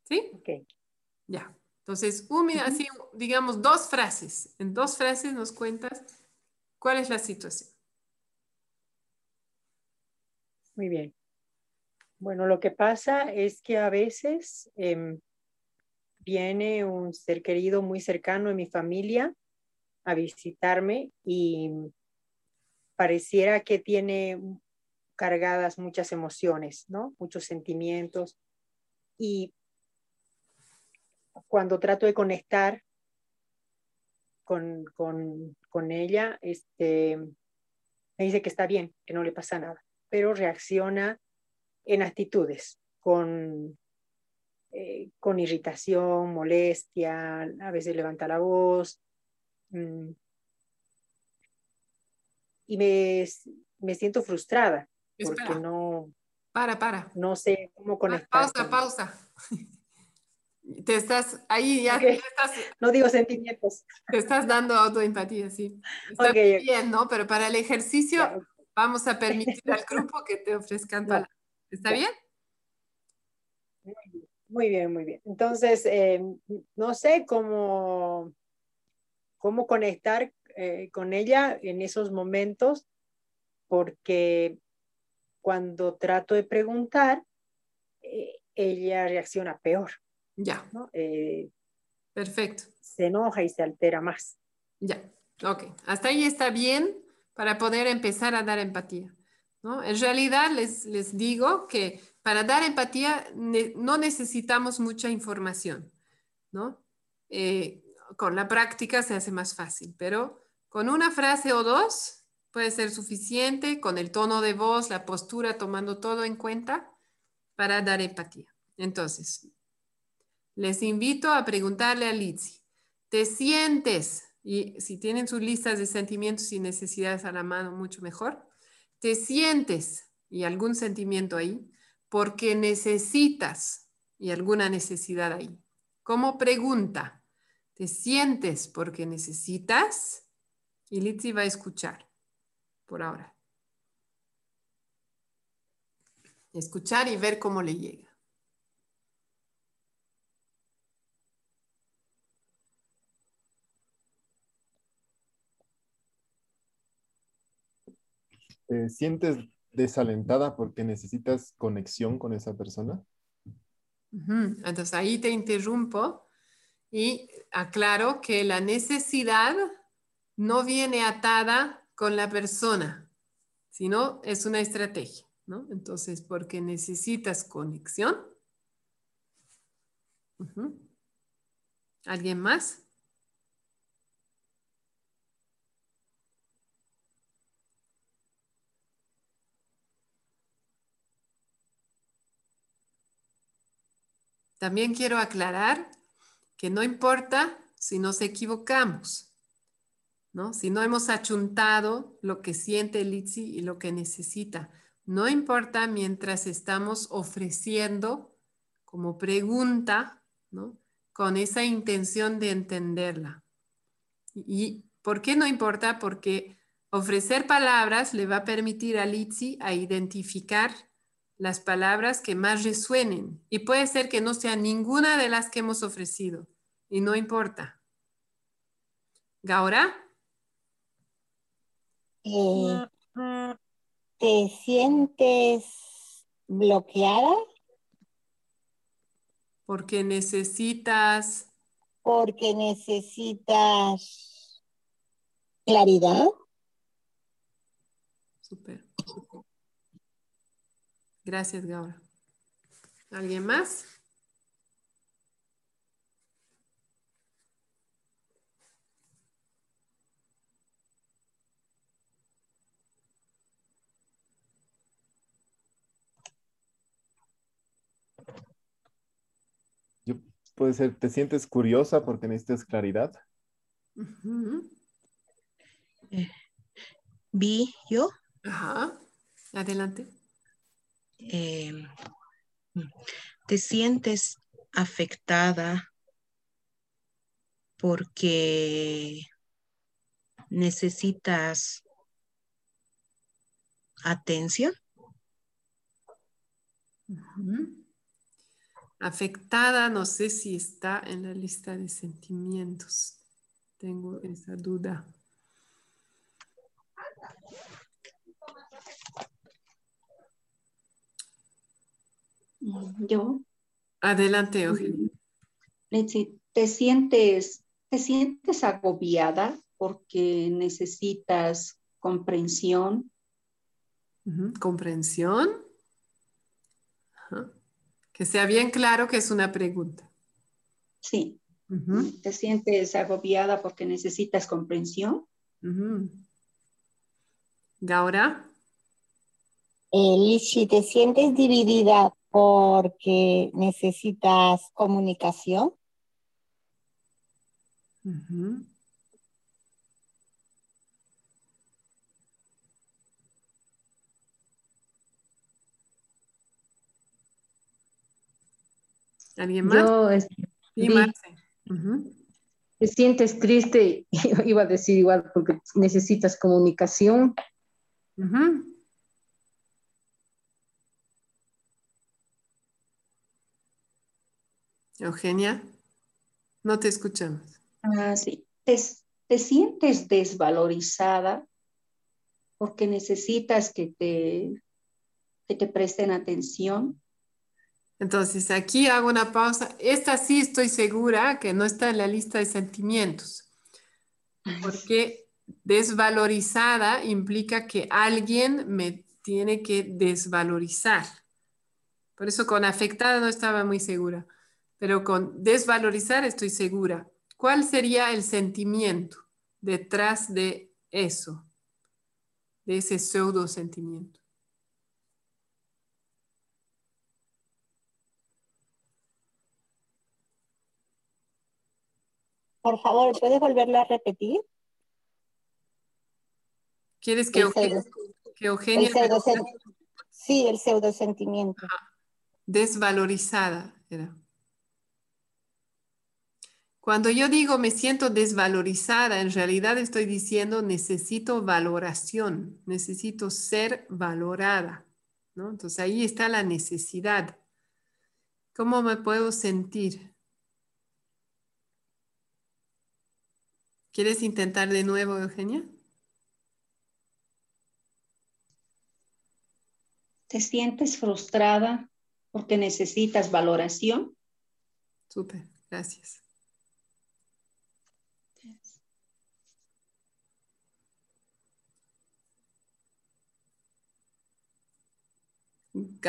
¿Sí? 0.03 0.31
Ok. 0.33 0.67
Ya. 1.27 1.55
Entonces, 1.79 2.25
un, 2.29 2.49
así, 2.59 2.87
digamos, 3.13 3.61
dos 3.61 3.89
frases. 3.89 4.55
En 4.57 4.73
dos 4.73 4.97
frases 4.97 5.33
nos 5.33 5.51
cuentas 5.51 6.03
cuál 6.79 6.97
es 6.97 7.09
la 7.09 7.19
situación. 7.19 7.69
Muy 10.75 10.89
bien. 10.89 11.13
Bueno, 12.17 12.47
lo 12.47 12.59
que 12.59 12.71
pasa 12.71 13.31
es 13.31 13.61
que 13.61 13.77
a 13.77 13.89
veces 13.89 14.71
em, 14.75 15.19
viene 16.25 16.83
un 16.83 17.13
ser 17.13 17.41
querido 17.43 17.81
muy 17.81 18.01
cercano 18.01 18.49
en 18.49 18.55
mi 18.55 18.65
familia 18.65 19.33
a 20.03 20.15
visitarme 20.15 21.11
y 21.23 21.71
pareciera 22.95 23.59
que 23.61 23.79
tiene 23.79 24.39
cargadas 25.15 25.77
muchas 25.77 26.11
emociones, 26.11 26.85
¿no? 26.89 27.15
Muchos 27.19 27.45
sentimientos. 27.45 28.37
Y 29.17 29.53
cuando 31.47 31.79
trato 31.79 32.05
de 32.05 32.13
conectar 32.13 32.81
con, 34.43 34.85
ella, 35.91 36.37
este, 36.41 37.17
me 37.17 38.25
dice 38.25 38.41
que 38.41 38.49
está 38.49 38.67
bien, 38.67 38.93
que 39.05 39.13
no 39.13 39.23
le 39.23 39.31
pasa 39.31 39.59
nada, 39.59 39.83
pero 40.09 40.33
reacciona 40.33 41.19
en 41.85 42.01
actitudes, 42.01 42.79
con, 42.99 43.77
eh, 44.77 45.09
con 45.21 45.39
irritación, 45.39 46.33
molestia, 46.33 47.43
a 47.43 47.71
veces 47.71 47.95
levanta 47.95 48.27
la 48.27 48.39
voz. 48.39 49.01
Mm, 49.69 50.09
y 52.67 52.77
me, 52.77 53.95
siento 53.95 54.21
frustrada 54.21 54.89
porque 55.23 55.55
no... 55.61 56.11
Para, 56.51 56.77
para. 56.77 57.09
No 57.15 57.37
sé 57.37 57.71
cómo 57.73 57.97
conectar. 57.97 58.27
Pausa, 58.29 58.69
pausa. 58.69 59.29
Te 60.85 60.95
estás, 60.95 61.45
ahí 61.47 61.83
ya 61.83 61.95
estás, 61.95 62.51
No 62.81 62.91
digo 62.91 63.07
sentimientos. 63.07 63.85
Te 64.07 64.17
estás 64.17 64.45
dando 64.45 64.75
autoempatía, 64.75 65.49
sí. 65.49 65.79
Está 66.09 66.33
bien, 66.33 66.91
¿no? 66.91 67.07
Pero 67.07 67.25
para 67.27 67.47
el 67.47 67.55
ejercicio 67.55 68.45
vamos 68.75 69.07
a 69.07 69.17
permitir 69.19 69.71
al 69.71 69.85
grupo 69.89 70.23
que 70.25 70.35
te 70.35 70.53
ofrezcan 70.53 71.05
palabras. 71.05 71.31
¿Está 71.71 71.93
bien? 71.93 72.09
Muy 73.83 73.95
bien, 74.11 74.24
muy 74.55 75.03
bien. 75.05 75.21
Entonces, 75.25 75.85
eh, 75.85 76.23
no 76.75 76.93
sé 76.93 77.25
cómo, 77.27 78.33
cómo 79.37 79.67
conectar 79.67 80.31
eh, 80.55 80.89
con 80.91 81.13
ella 81.13 81.59
en 81.61 81.81
esos 81.81 82.11
momentos, 82.11 82.87
porque 83.67 84.57
cuando 85.41 85.95
trato 85.95 86.33
de 86.33 86.43
preguntar, 86.43 87.23
eh, 88.01 88.39
ella 88.55 89.07
reacciona 89.07 89.57
peor. 89.57 89.91
Ya. 90.37 90.65
Eh, 90.93 91.49
Perfecto. 92.13 92.63
Se 92.79 93.07
enoja 93.07 93.43
y 93.43 93.49
se 93.49 93.61
altera 93.61 93.99
más. 93.99 94.39
Ya, 94.79 95.03
ok. 95.43 95.63
Hasta 95.85 96.07
ahí 96.07 96.23
está 96.23 96.49
bien 96.49 96.97
para 97.33 97.57
poder 97.57 97.87
empezar 97.87 98.35
a 98.35 98.43
dar 98.43 98.59
empatía. 98.59 99.13
¿no? 99.61 99.83
En 99.83 99.99
realidad 99.99 100.51
les, 100.51 100.85
les 100.85 101.17
digo 101.17 101.67
que 101.67 101.99
para 102.25 102.43
dar 102.43 102.63
empatía 102.63 103.23
no 103.35 103.99
necesitamos 103.99 104.79
mucha 104.79 105.11
información. 105.11 105.93
¿no? 106.51 106.83
Eh, 107.29 107.83
con 108.17 108.35
la 108.35 108.47
práctica 108.47 109.03
se 109.03 109.13
hace 109.13 109.31
más 109.31 109.53
fácil, 109.53 109.93
pero 109.95 110.43
con 110.67 110.89
una 110.89 111.11
frase 111.11 111.53
o 111.53 111.61
dos 111.61 112.25
puede 112.49 112.71
ser 112.71 112.89
suficiente, 112.89 113.79
con 113.79 113.99
el 113.99 114.09
tono 114.09 114.41
de 114.41 114.53
voz, 114.53 114.89
la 114.89 115.05
postura, 115.05 115.59
tomando 115.59 115.99
todo 115.99 116.23
en 116.23 116.35
cuenta 116.35 116.91
para 117.55 117.83
dar 117.83 118.01
empatía. 118.01 118.47
Entonces, 118.75 119.47
les 120.55 120.81
invito 120.81 121.31
a 121.31 121.45
preguntarle 121.45 122.07
a 122.07 122.13
Litsi, 122.13 122.59
¿te 123.07 123.27
sientes? 123.27 124.23
Y 124.41 124.81
si 124.81 124.97
tienen 124.97 125.27
sus 125.27 125.41
listas 125.41 125.77
de 125.77 125.85
sentimientos 125.85 126.51
y 126.51 126.59
necesidades 126.59 127.23
a 127.23 127.31
la 127.31 127.43
mano, 127.43 127.73
mucho 127.73 128.01
mejor. 128.01 128.49
¿Te 128.97 129.13
sientes? 129.13 130.09
Y 130.27 130.43
algún 130.43 130.73
sentimiento 130.73 131.37
ahí, 131.37 131.71
porque 132.09 132.55
necesitas 132.55 133.89
y 134.17 134.31
alguna 134.31 134.69
necesidad 134.69 135.33
ahí. 135.33 135.59
Como 136.03 136.37
pregunta, 136.37 137.23
¿te 137.73 137.87
sientes 137.87 138.67
porque 138.67 139.05
necesitas? 139.05 140.27
Y 140.89 141.01
Litsi 141.01 141.31
va 141.31 141.41
a 141.41 141.45
escuchar 141.45 142.09
por 142.85 143.01
ahora. 143.01 143.35
Escuchar 146.53 147.07
y 147.07 147.17
ver 147.17 147.37
cómo 147.39 147.61
le 147.61 147.75
llega. 147.75 148.05
sientes 158.89 159.37
desalentada 159.75 160.55
porque 160.55 160.83
necesitas 160.83 161.53
conexión 161.57 162.17
con 162.19 162.33
esa 162.33 162.55
persona? 162.55 163.03
Entonces 164.11 164.93
ahí 164.93 165.17
te 165.19 165.29
interrumpo 165.29 166.29
y 166.91 167.29
aclaro 167.51 168.21
que 168.21 168.43
la 168.43 168.61
necesidad 168.61 169.55
no 170.37 170.63
viene 170.63 171.03
atada 171.03 171.85
con 171.95 172.15
la 172.15 172.29
persona, 172.29 173.09
sino 173.69 174.21
es 174.23 174.45
una 174.45 174.59
estrategia, 174.59 175.25
¿no? 175.45 175.67
Entonces, 175.69 176.21
porque 176.21 176.61
necesitas 176.61 177.43
conexión. 177.43 178.15
¿Alguien 182.05 182.39
más? 182.39 182.84
También 194.57 194.93
quiero 194.93 195.17
aclarar 195.17 195.91
que 196.57 196.69
no 196.69 196.83
importa 196.83 197.57
si 197.77 197.99
nos 197.99 198.21
equivocamos, 198.21 199.33
¿no? 200.33 200.53
Si 200.53 200.69
no 200.69 200.81
hemos 200.81 201.09
achuntado 201.09 202.17
lo 202.21 202.41
que 202.41 202.53
siente 202.53 203.03
Litsi 203.03 203.55
y 203.55 203.61
lo 203.61 203.77
que 203.77 203.91
necesita. 203.91 204.69
No 205.05 205.27
importa 205.27 205.87
mientras 205.87 206.47
estamos 206.47 207.07
ofreciendo 207.11 208.35
como 208.85 209.17
pregunta, 209.17 210.23
¿no? 210.51 210.77
Con 211.13 211.37
esa 211.37 211.63
intención 211.63 212.39
de 212.39 212.51
entenderla. 212.51 213.43
¿Y 214.33 214.85
por 215.01 215.21
qué 215.21 215.35
no 215.35 215.45
importa? 215.45 215.99
Porque 215.99 216.57
ofrecer 216.89 217.45
palabras 217.45 218.13
le 218.13 218.25
va 218.25 218.37
a 218.37 218.45
permitir 218.45 218.97
a 218.97 219.05
Litsi 219.05 219.57
a 219.61 219.73
identificar 219.73 220.71
las 221.37 221.59
palabras 221.59 222.21
que 222.21 222.35
más 222.35 222.63
resuenen. 222.63 223.41
Y 223.49 223.59
puede 223.59 223.87
ser 223.87 224.09
que 224.09 224.21
no 224.21 224.33
sea 224.33 224.55
ninguna 224.55 225.17
de 225.17 225.29
las 225.29 225.49
que 225.49 225.59
hemos 225.59 225.83
ofrecido. 225.83 226.47
Y 226.89 227.01
no 227.01 227.15
importa. 227.15 227.81
Gaura. 229.43 229.93
Eh, 232.23 232.87
¿Te 234.17 234.49
sientes 234.63 235.65
bloqueada? 236.47 237.35
Porque 239.65 240.03
necesitas... 240.03 241.49
Porque 242.01 242.53
necesitas 242.53 244.23
claridad. 245.65 246.27
Super. 248.41 248.85
Gracias, 251.25 251.65
Gaura. 251.65 252.01
¿Alguien 253.09 253.43
más? 253.47 253.85
Yo, 270.05 270.15
puede 270.55 270.73
ser, 270.73 270.95
¿te 270.95 271.09
sientes 271.09 271.45
curiosa 271.47 272.03
porque 272.05 272.27
necesitas 272.27 272.65
claridad? 272.65 273.13
Eh, 276.11 276.29
vi 277.31 277.73
yo. 277.89 278.09
Ajá. 278.43 278.93
Adelante. 279.53 280.07
Eh, 281.27 281.73
te 283.47 283.57
sientes 283.57 284.37
afectada 284.73 285.91
porque 287.77 289.21
necesitas 290.49 291.83
atención. 294.03 294.73
Afectada, 298.99 299.89
no 299.89 300.05
sé 300.05 300.29
si 300.29 300.55
está 300.55 301.01
en 301.05 301.23
la 301.23 301.33
lista 301.33 301.75
de 301.75 301.89
sentimientos. 301.89 303.17
Tengo 303.77 304.21
esa 304.21 304.55
duda. 304.55 305.05
Yo. 313.07 313.41
Adelante, 314.01 314.63
Eugenia. 314.63 315.09
¿Te 315.89 316.67
sientes, 316.67 317.63
¿Te 317.89 317.97
sientes 317.99 318.63
agobiada 318.63 319.59
porque 319.77 320.49
necesitas 320.51 321.79
comprensión? 321.99 323.11
¿Comprensión? 324.59 325.49
Que 328.11 328.25
sea 328.25 328.45
bien 328.45 328.71
claro 328.71 329.07
que 329.07 329.17
es 329.17 329.29
una 329.29 329.51
pregunta. 329.51 330.09
Sí. 331.01 331.39
¿Te 332.21 332.31
sientes 332.31 332.95
agobiada 332.95 333.61
porque 333.61 333.85
necesitas 333.85 334.47
comprensión? 334.47 335.25
¿Gaura? 337.79 338.49
Eh, 339.91 340.39
si 340.39 340.67
te 340.67 340.81
sientes 340.83 341.35
dividida 341.35 342.13
porque 342.35 343.49
necesitas 343.53 344.69
comunicación. 344.73 345.71
¿Alguien 359.37 359.65
más? 359.67 359.77
Yo, 359.77 360.09
sí, 360.75 360.89
Te 362.77 362.87
sientes 362.87 363.39
triste, 363.39 364.07
iba 364.45 364.63
a 364.63 364.65
decir 364.65 364.97
igual, 364.97 365.31
porque 365.33 365.57
necesitas 365.75 366.37
comunicación. 366.37 367.33
Eugenia, 374.99 375.61
no 376.63 376.79
te 376.79 376.87
escuchamos. 376.87 377.41
Ah, 377.81 378.15
sí. 378.15 378.45
¿Te, 378.63 379.37
sientes 379.37 380.07
desvalorizada 380.07 381.45
porque 382.57 382.87
necesitas 382.87 383.73
que 383.73 383.93
te, 383.97 384.63
que 385.47 385.55
te 385.55 385.67
presten 385.67 386.11
atención? 386.11 387.01
Entonces, 387.99 388.51
aquí 388.51 388.87
hago 388.87 389.09
una 389.09 389.31
pausa. 389.31 389.75
Esta 389.79 390.17
sí 390.17 390.39
estoy 390.41 390.69
segura 390.69 391.39
que 391.39 391.53
no 391.53 391.65
está 391.65 391.89
en 391.89 391.97
la 391.97 392.07
lista 392.07 392.39
de 392.39 392.45
sentimientos, 392.45 393.51
porque 394.61 395.27
desvalorizada 395.63 397.03
implica 397.03 397.67
que 397.67 397.87
alguien 397.91 398.65
me 398.67 399.05
tiene 399.21 399.61
que 399.61 399.83
desvalorizar. 399.83 401.05
Por 402.15 402.27
eso 402.27 402.47
con 402.47 402.63
afectada 402.63 403.19
no 403.19 403.27
estaba 403.27 403.65
muy 403.65 403.79
segura 403.79 404.25
pero 404.77 405.03
con 405.03 405.43
desvalorizar 405.43 406.25
estoy 406.25 406.49
segura. 406.49 407.09
¿Cuál 407.37 407.63
sería 407.63 408.11
el 408.11 408.23
sentimiento 408.23 409.17
detrás 409.61 410.33
de 410.33 410.73
eso, 410.91 411.45
de 412.65 412.77
ese 412.77 412.99
pseudo 412.99 413.47
sentimiento? 413.47 414.19
Por 422.61 422.81
favor, 422.81 423.17
¿puedes 423.19 423.39
volverlo 423.39 423.79
a 423.79 423.85
repetir? 423.85 424.41
¿Quieres 426.99 427.29
que, 427.29 427.41
Eugenia... 427.41 427.83
sí, 430.09 430.47
el 430.47 430.57
pseudo 430.57 430.91
sentimiento. 430.91 431.67
Desvalorizada 432.47 433.75
era. 433.89 434.17
Cuando 436.85 437.09
yo 437.09 437.29
digo 437.29 437.57
me 437.57 437.71
siento 437.71 438.11
desvalorizada, 438.11 439.19
en 439.19 439.31
realidad 439.31 439.75
estoy 439.79 440.05
diciendo 440.05 440.61
necesito 440.61 441.41
valoración, 441.41 442.61
necesito 442.67 443.31
ser 443.31 443.87
valorada. 443.89 444.85
¿no? 445.33 445.49
Entonces 445.49 445.79
ahí 445.79 446.03
está 446.03 446.29
la 446.29 446.43
necesidad. 446.43 447.39
¿Cómo 448.55 448.83
me 448.83 448.97
puedo 448.97 449.31
sentir? 449.31 450.13
¿Quieres 453.91 454.21
intentar 454.21 454.69
de 454.69 454.83
nuevo, 454.83 455.17
Eugenia? 455.17 455.67
¿Te 460.27 460.39
sientes 460.39 460.97
frustrada 460.97 461.89
porque 462.29 462.59
necesitas 462.59 463.31
valoración. 463.31 464.15
Súper, 465.07 465.41
gracias. 465.71 466.24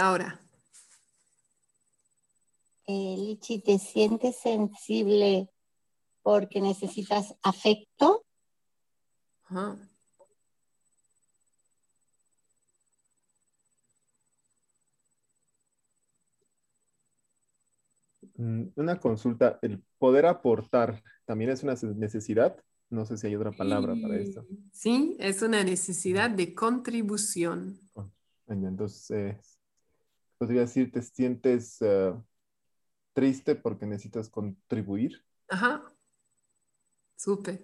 Ahora. 0.00 0.40
Eh, 2.86 3.16
Lichi, 3.18 3.60
¿te 3.60 3.78
sientes 3.78 4.36
sensible 4.36 5.50
porque 6.22 6.60
necesitas 6.60 7.34
afecto? 7.42 8.24
Mm, 18.36 18.66
una 18.76 19.00
consulta, 19.00 19.58
el 19.62 19.82
poder 19.98 20.26
aportar 20.26 21.02
también 21.24 21.50
es 21.50 21.64
una 21.64 21.74
necesidad. 21.96 22.56
No 22.88 23.04
sé 23.04 23.16
si 23.16 23.26
hay 23.26 23.34
otra 23.34 23.50
palabra 23.50 23.96
para 24.00 24.16
esto. 24.16 24.46
Sí, 24.72 25.16
es 25.18 25.42
una 25.42 25.64
necesidad 25.64 26.30
de 26.30 26.54
contribución. 26.54 27.80
Entonces, 28.46 29.55
podría 30.38 30.62
decir, 30.62 30.90
te 30.92 31.02
sientes 31.02 31.78
eh, 31.80 32.14
triste 33.12 33.54
porque 33.54 33.86
necesitas 33.86 34.28
contribuir. 34.28 35.24
Ajá. 35.48 35.92
Súper. 37.16 37.60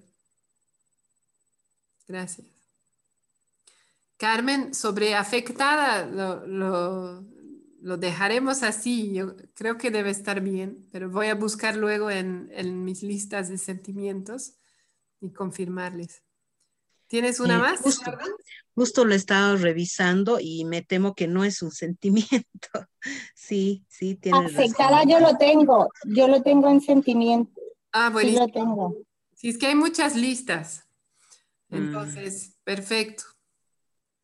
Gracias. 2.08 2.46
Carmen, 4.16 4.72
sobre 4.72 5.14
afectada, 5.14 6.06
lo, 6.06 6.46
lo, 6.46 7.96
dejaremos 7.96 8.62
así. 8.62 9.12
Yo 9.12 9.34
creo 9.54 9.78
que 9.78 9.90
debe 9.90 10.10
estar 10.10 10.40
bien, 10.40 10.88
pero 10.92 11.10
voy 11.10 11.26
a 11.26 11.34
buscar 11.34 11.76
luego 11.76 12.10
en, 12.10 12.48
en 12.52 12.84
mis 12.84 13.02
listas 13.02 13.48
de 13.48 13.58
sentimientos 13.58 14.54
y 15.20 15.32
confirmarles. 15.32 16.22
¿Tienes 17.12 17.40
una 17.40 17.58
más? 17.58 17.78
Justo, 18.74 19.04
lo 19.04 19.12
he 19.12 19.16
estado 19.18 19.58
revisando 19.58 20.38
y 20.40 20.64
me 20.64 20.80
temo 20.80 21.14
que 21.14 21.28
no 21.28 21.44
es 21.44 21.60
un 21.60 21.70
sentimiento. 21.70 22.88
Sí, 23.34 23.84
sí, 23.86 24.14
tiene 24.14 24.46
Afectada 24.46 25.04
yo 25.04 25.20
lo 25.20 25.36
tengo, 25.36 25.90
yo 26.06 26.26
lo 26.26 26.42
tengo 26.42 26.70
en 26.70 26.80
sentimiento. 26.80 27.60
Ah, 27.92 28.08
bueno. 28.08 28.30
Sí 28.30 28.36
lo 28.38 28.48
tengo. 28.48 28.96
Sí, 29.34 29.50
es 29.50 29.58
que 29.58 29.66
hay 29.66 29.74
muchas 29.74 30.16
listas. 30.16 30.88
Mm. 31.68 31.76
Entonces, 31.76 32.56
perfecto. 32.64 33.24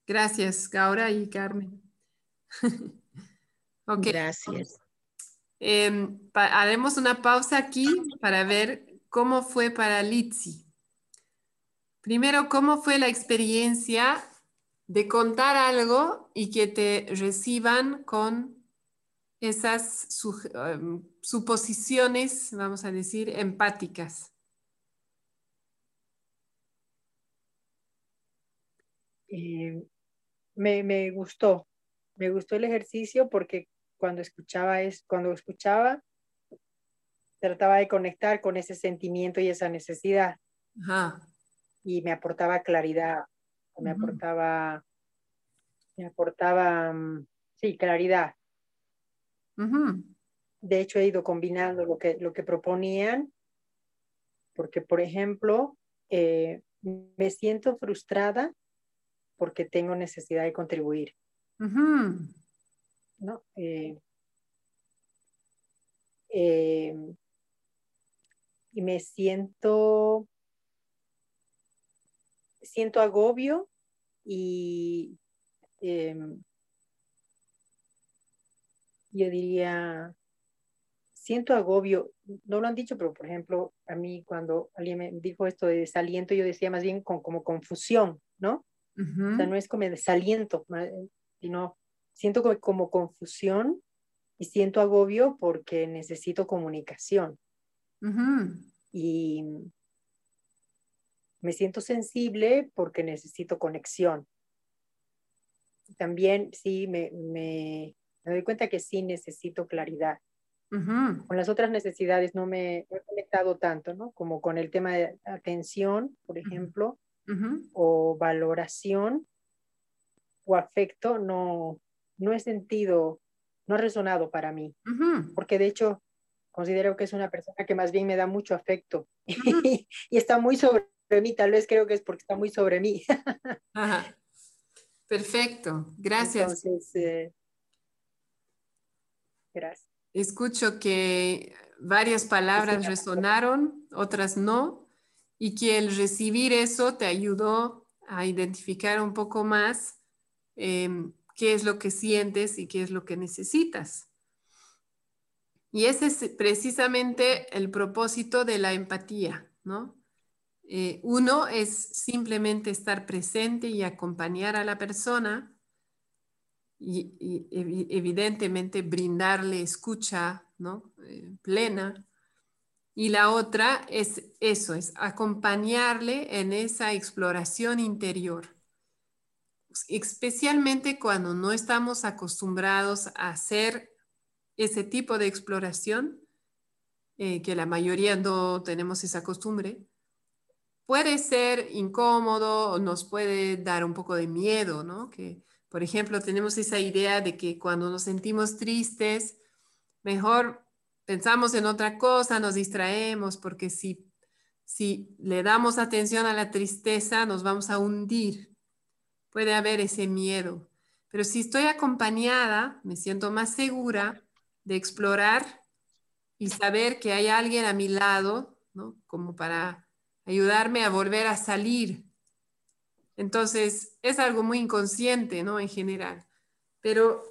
Gracias, 0.07 0.71
Gaura 0.71 1.11
y 1.11 1.29
Carmen. 1.29 1.83
okay. 3.87 4.13
Gracias. 4.13 4.79
Em, 5.61 6.19
haremos 6.33 6.97
una 6.97 7.21
pausa 7.21 7.59
aquí 7.59 7.87
para 8.19 8.45
ver 8.45 8.99
cómo 9.11 9.43
fue 9.43 9.71
para 9.71 10.03
Litsi. 10.03 10.68
Primero, 12.01 12.49
¿cómo 12.49 12.81
fue 12.83 12.99
la 12.99 13.09
experiencia 13.09 14.23
de 14.87 15.09
contar 15.09 15.57
algo 15.57 16.31
y 16.35 16.51
que 16.51 16.67
te 16.67 17.07
reciban 17.11 18.05
con 18.05 18.59
esas 19.41 20.09
em, 20.55 21.03
suposiciones, 21.21 22.53
vamos 22.53 22.85
a 22.85 22.93
decir, 22.93 23.31
empáticas? 23.31 24.33
Eh, 29.29 29.83
me, 30.55 31.11
gustó, 31.11 31.69
me 32.17 32.31
gustó 32.31 32.57
el 32.57 32.65
ejercicio 32.65 33.29
porque 33.29 33.69
cuando 33.99 34.23
escuchaba 34.23 34.83
es, 34.83 35.05
cuando 35.07 35.33
escuchaba 35.33 36.03
trataba 37.41 37.77
de 37.77 37.89
conectar 37.89 38.41
con 38.41 38.57
ese 38.57 38.75
sentimiento 38.75 39.41
y 39.41 39.49
esa 39.49 39.69
necesidad. 39.69 40.37
Y 41.85 42.03
me 42.03 42.13
aportaba 42.13 42.63
claridad, 42.63 43.25
me 43.79 43.91
aportaba, 43.91 44.85
me 45.97 46.07
aportaba, 46.07 46.93
mm, 46.93 47.27
sí, 47.57 47.77
claridad. 47.77 48.35
De 50.61 50.81
hecho, 50.81 50.99
he 50.99 51.07
ido 51.07 51.23
combinando 51.23 51.85
lo 51.85 51.99
que, 51.99 52.17
lo 52.21 52.33
que 52.33 52.43
proponían, 52.43 53.33
porque, 54.55 54.81
por 54.81 55.01
ejemplo, 55.01 55.77
eh, 56.11 56.63
me 56.83 57.31
siento 57.31 57.77
frustrada 57.77 58.53
porque 59.37 59.65
tengo 59.65 59.95
necesidad 59.95 60.45
de 60.45 60.53
contribuir. 60.53 61.15
¿No? 63.19 63.43
Eh, 63.57 63.99
eh, 66.29 66.95
y 68.73 68.83
me 68.83 69.01
siento, 69.01 70.29
siento 72.69 73.01
agobio 73.01 73.69
y 74.25 75.19
em, 75.81 76.43
yo 79.11 79.31
diría, 79.31 80.15
siento 81.15 81.55
agobio, 81.55 82.13
no 82.45 82.61
lo 82.61 82.69
han 82.69 82.75
dicho, 82.75 82.97
pero 82.97 83.13
por 83.13 83.27
ejemplo, 83.27 83.73
a 83.87 83.95
mí 83.95 84.23
cuando 84.25 84.71
alguien 84.75 84.99
me 84.99 85.11
dijo 85.13 85.47
esto 85.47 85.67
de 85.67 85.77
desaliento, 85.77 86.35
yo 86.35 86.45
decía 86.45 86.71
más 86.71 86.83
bien 86.83 87.03
con, 87.03 87.21
como 87.23 87.43
confusión, 87.43 88.21
¿no? 88.39 88.65
O 88.97 89.37
sea, 89.37 89.47
no 89.47 89.55
es 89.55 89.69
como 89.69 89.85
desaliento, 89.85 90.67
sino 91.41 91.79
siento 92.15 92.43
como, 92.59 92.91
confusión 92.91 93.81
y 94.39 94.47
siento 94.47 94.81
agobio 94.81 95.37
porque 95.39 95.87
necesito 95.87 96.49
comunicación. 96.49 97.39
Y 98.91 99.45
me 101.41 101.53
siento 101.53 101.81
sensible 101.81 102.71
porque 102.75 103.03
necesito 103.03 103.59
conexión. 103.59 104.27
También 105.97 106.51
sí 106.53 106.87
me, 106.87 107.11
me, 107.13 107.95
doy 108.25 108.43
cuenta 108.43 108.69
que 108.69 108.81
sí 108.81 109.03
necesito 109.03 109.67
claridad. 109.67 110.19
Con 110.71 111.37
las 111.39 111.49
otras 111.49 111.71
necesidades 111.71 112.35
no 112.35 112.45
me 112.45 112.87
he 112.91 113.01
conectado 113.07 113.57
tanto, 113.57 113.95
¿no? 113.95 114.11
Como 114.11 114.43
con 114.43 114.59
el 114.59 114.71
tema 114.71 114.93
de 114.93 115.19
atención, 115.25 116.15
por 116.27 116.37
ejemplo, 116.37 116.99
o 117.73 118.19
valoración 118.19 119.27
o 120.45 120.57
afecto 120.57 121.19
no, 121.19 121.81
no 122.19 122.33
he 122.35 122.41
sentido, 122.41 123.21
no 123.67 123.77
ha 123.77 123.79
resonado 123.79 124.31
para 124.31 124.53
mí, 124.53 124.75
porque 125.35 125.59
de 125.59 125.67
hecho 125.67 126.03
considero 126.51 126.97
que 126.97 127.05
es 127.05 127.13
una 127.13 127.31
persona 127.31 127.65
que 127.67 127.75
más 127.75 127.93
bien 127.93 128.07
me 128.07 128.17
da 128.17 128.27
mucho 128.27 128.55
afecto 128.55 129.07
y 129.27 130.17
está 130.17 130.39
muy 130.39 130.57
sobre 130.57 130.89
mí, 131.11 131.35
tal 131.35 131.51
vez 131.51 131.67
creo 131.67 131.87
que 131.87 131.95
es 131.95 132.03
porque 132.03 132.23
está 132.23 132.37
muy 132.37 132.51
sobre 132.51 132.81
mí. 132.81 133.05
Perfecto, 135.09 135.95
gracias. 135.97 136.65
Eh, 136.95 137.33
gracias. 139.55 139.89
Escucho 140.13 140.79
que 140.79 141.55
varias 141.81 142.25
palabras 142.25 142.87
resonaron, 142.87 143.87
otras 143.93 144.37
no 144.37 144.89
y 145.39 145.55
que 145.55 145.79
el 145.79 145.97
recibir 145.97 146.53
eso 146.53 146.97
te 146.97 147.07
ayudó 147.07 147.87
a 148.09 148.27
identificar 148.27 149.01
un 149.01 149.15
poco 149.15 149.45
más 149.45 150.01
em, 150.57 151.13
qué 151.35 151.55
es 151.55 151.65
lo 151.65 151.79
que 151.79 151.91
sientes 151.91 152.59
y 152.59 152.67
qué 152.67 152.83
es 152.83 152.91
lo 152.91 153.05
que 153.05 153.17
necesitas. 153.17 154.09
Y 155.71 155.85
ese 155.85 156.07
es 156.07 156.31
precisamente 156.37 157.55
el 157.57 157.71
propósito 157.71 158.45
de 158.45 158.59
la 158.59 158.73
empatía, 158.73 159.51
¿no? 159.65 159.98
Eh, 160.71 161.01
uno 161.03 161.47
es 161.47 161.89
simplemente 161.93 162.71
estar 162.71 163.07
presente 163.07 163.69
y 163.69 163.83
acompañar 163.83 164.55
a 164.55 164.65
la 164.65 164.77
persona 164.77 165.57
y, 166.79 167.17
evidentemente 167.91 168.83
brindarle 168.83 169.63
escucha 169.63 170.47
¿no? 170.59 170.93
Eh, 171.05 171.35
plena 171.41 172.07
y 172.95 173.09
la 173.09 173.31
otra 173.31 173.87
es 173.89 174.25
eso, 174.41 174.75
es 174.75 174.93
acompañarle 174.97 176.41
en 176.41 176.53
esa 176.53 176.93
exploración 176.93 177.79
interior, 177.79 178.57
especialmente 179.87 180.99
cuando 180.99 181.33
no 181.33 181.53
estamos 181.53 182.05
acostumbrados 182.05 183.07
a 183.15 183.31
hacer 183.31 183.93
ese 184.57 184.83
tipo 184.83 185.17
de 185.17 185.29
exploración, 185.29 186.21
eh, 187.19 187.41
que 187.41 187.55
la 187.55 187.67
mayoría 187.67 188.17
no 188.17 188.65
tenemos 188.65 189.05
esa 189.05 189.23
costumbre, 189.23 189.87
puede 190.89 191.19
ser 191.19 191.69
incómodo 191.73 192.79
nos 192.79 193.05
puede 193.05 193.59
dar 193.59 193.85
un 193.85 193.93
poco 193.93 194.15
de 194.15 194.27
miedo, 194.27 194.85
¿no? 194.85 195.11
Que, 195.11 195.45
por 195.69 195.83
ejemplo, 195.83 196.19
tenemos 196.19 196.57
esa 196.57 196.79
idea 196.79 197.21
de 197.21 197.37
que 197.37 197.59
cuando 197.59 197.91
nos 197.91 198.05
sentimos 198.05 198.57
tristes, 198.57 199.37
mejor 200.03 200.65
pensamos 201.05 201.53
en 201.53 201.67
otra 201.67 201.99
cosa, 201.99 202.41
nos 202.41 202.55
distraemos, 202.55 203.37
porque 203.37 203.69
si, 203.69 204.11
si 204.65 205.15
le 205.19 205.43
damos 205.43 205.77
atención 205.77 206.25
a 206.25 206.33
la 206.33 206.51
tristeza, 206.51 207.27
nos 207.27 207.43
vamos 207.43 207.69
a 207.69 207.77
hundir. 207.77 208.57
Puede 209.29 209.53
haber 209.53 209.81
ese 209.81 210.07
miedo. 210.07 210.71
Pero 211.11 211.23
si 211.23 211.41
estoy 211.41 211.65
acompañada, 211.65 212.81
me 212.83 212.97
siento 212.97 213.31
más 213.31 213.55
segura 213.55 214.25
de 214.65 214.77
explorar 214.77 215.45
y 216.39 216.49
saber 216.49 216.99
que 216.99 217.13
hay 217.13 217.27
alguien 217.27 217.67
a 217.67 217.75
mi 217.75 217.89
lado, 217.89 218.59
¿no? 218.73 218.97
Como 219.07 219.37
para 219.37 219.88
ayudarme 220.29 220.85
a 220.85 220.91
volver 220.91 221.27
a 221.27 221.37
salir. 221.37 222.05
Entonces, 223.17 223.97
es 224.03 224.19
algo 224.19 224.43
muy 224.43 224.59
inconsciente, 224.59 225.43
¿no? 225.43 225.59
En 225.59 225.69
general. 225.69 226.27
Pero 226.81 227.25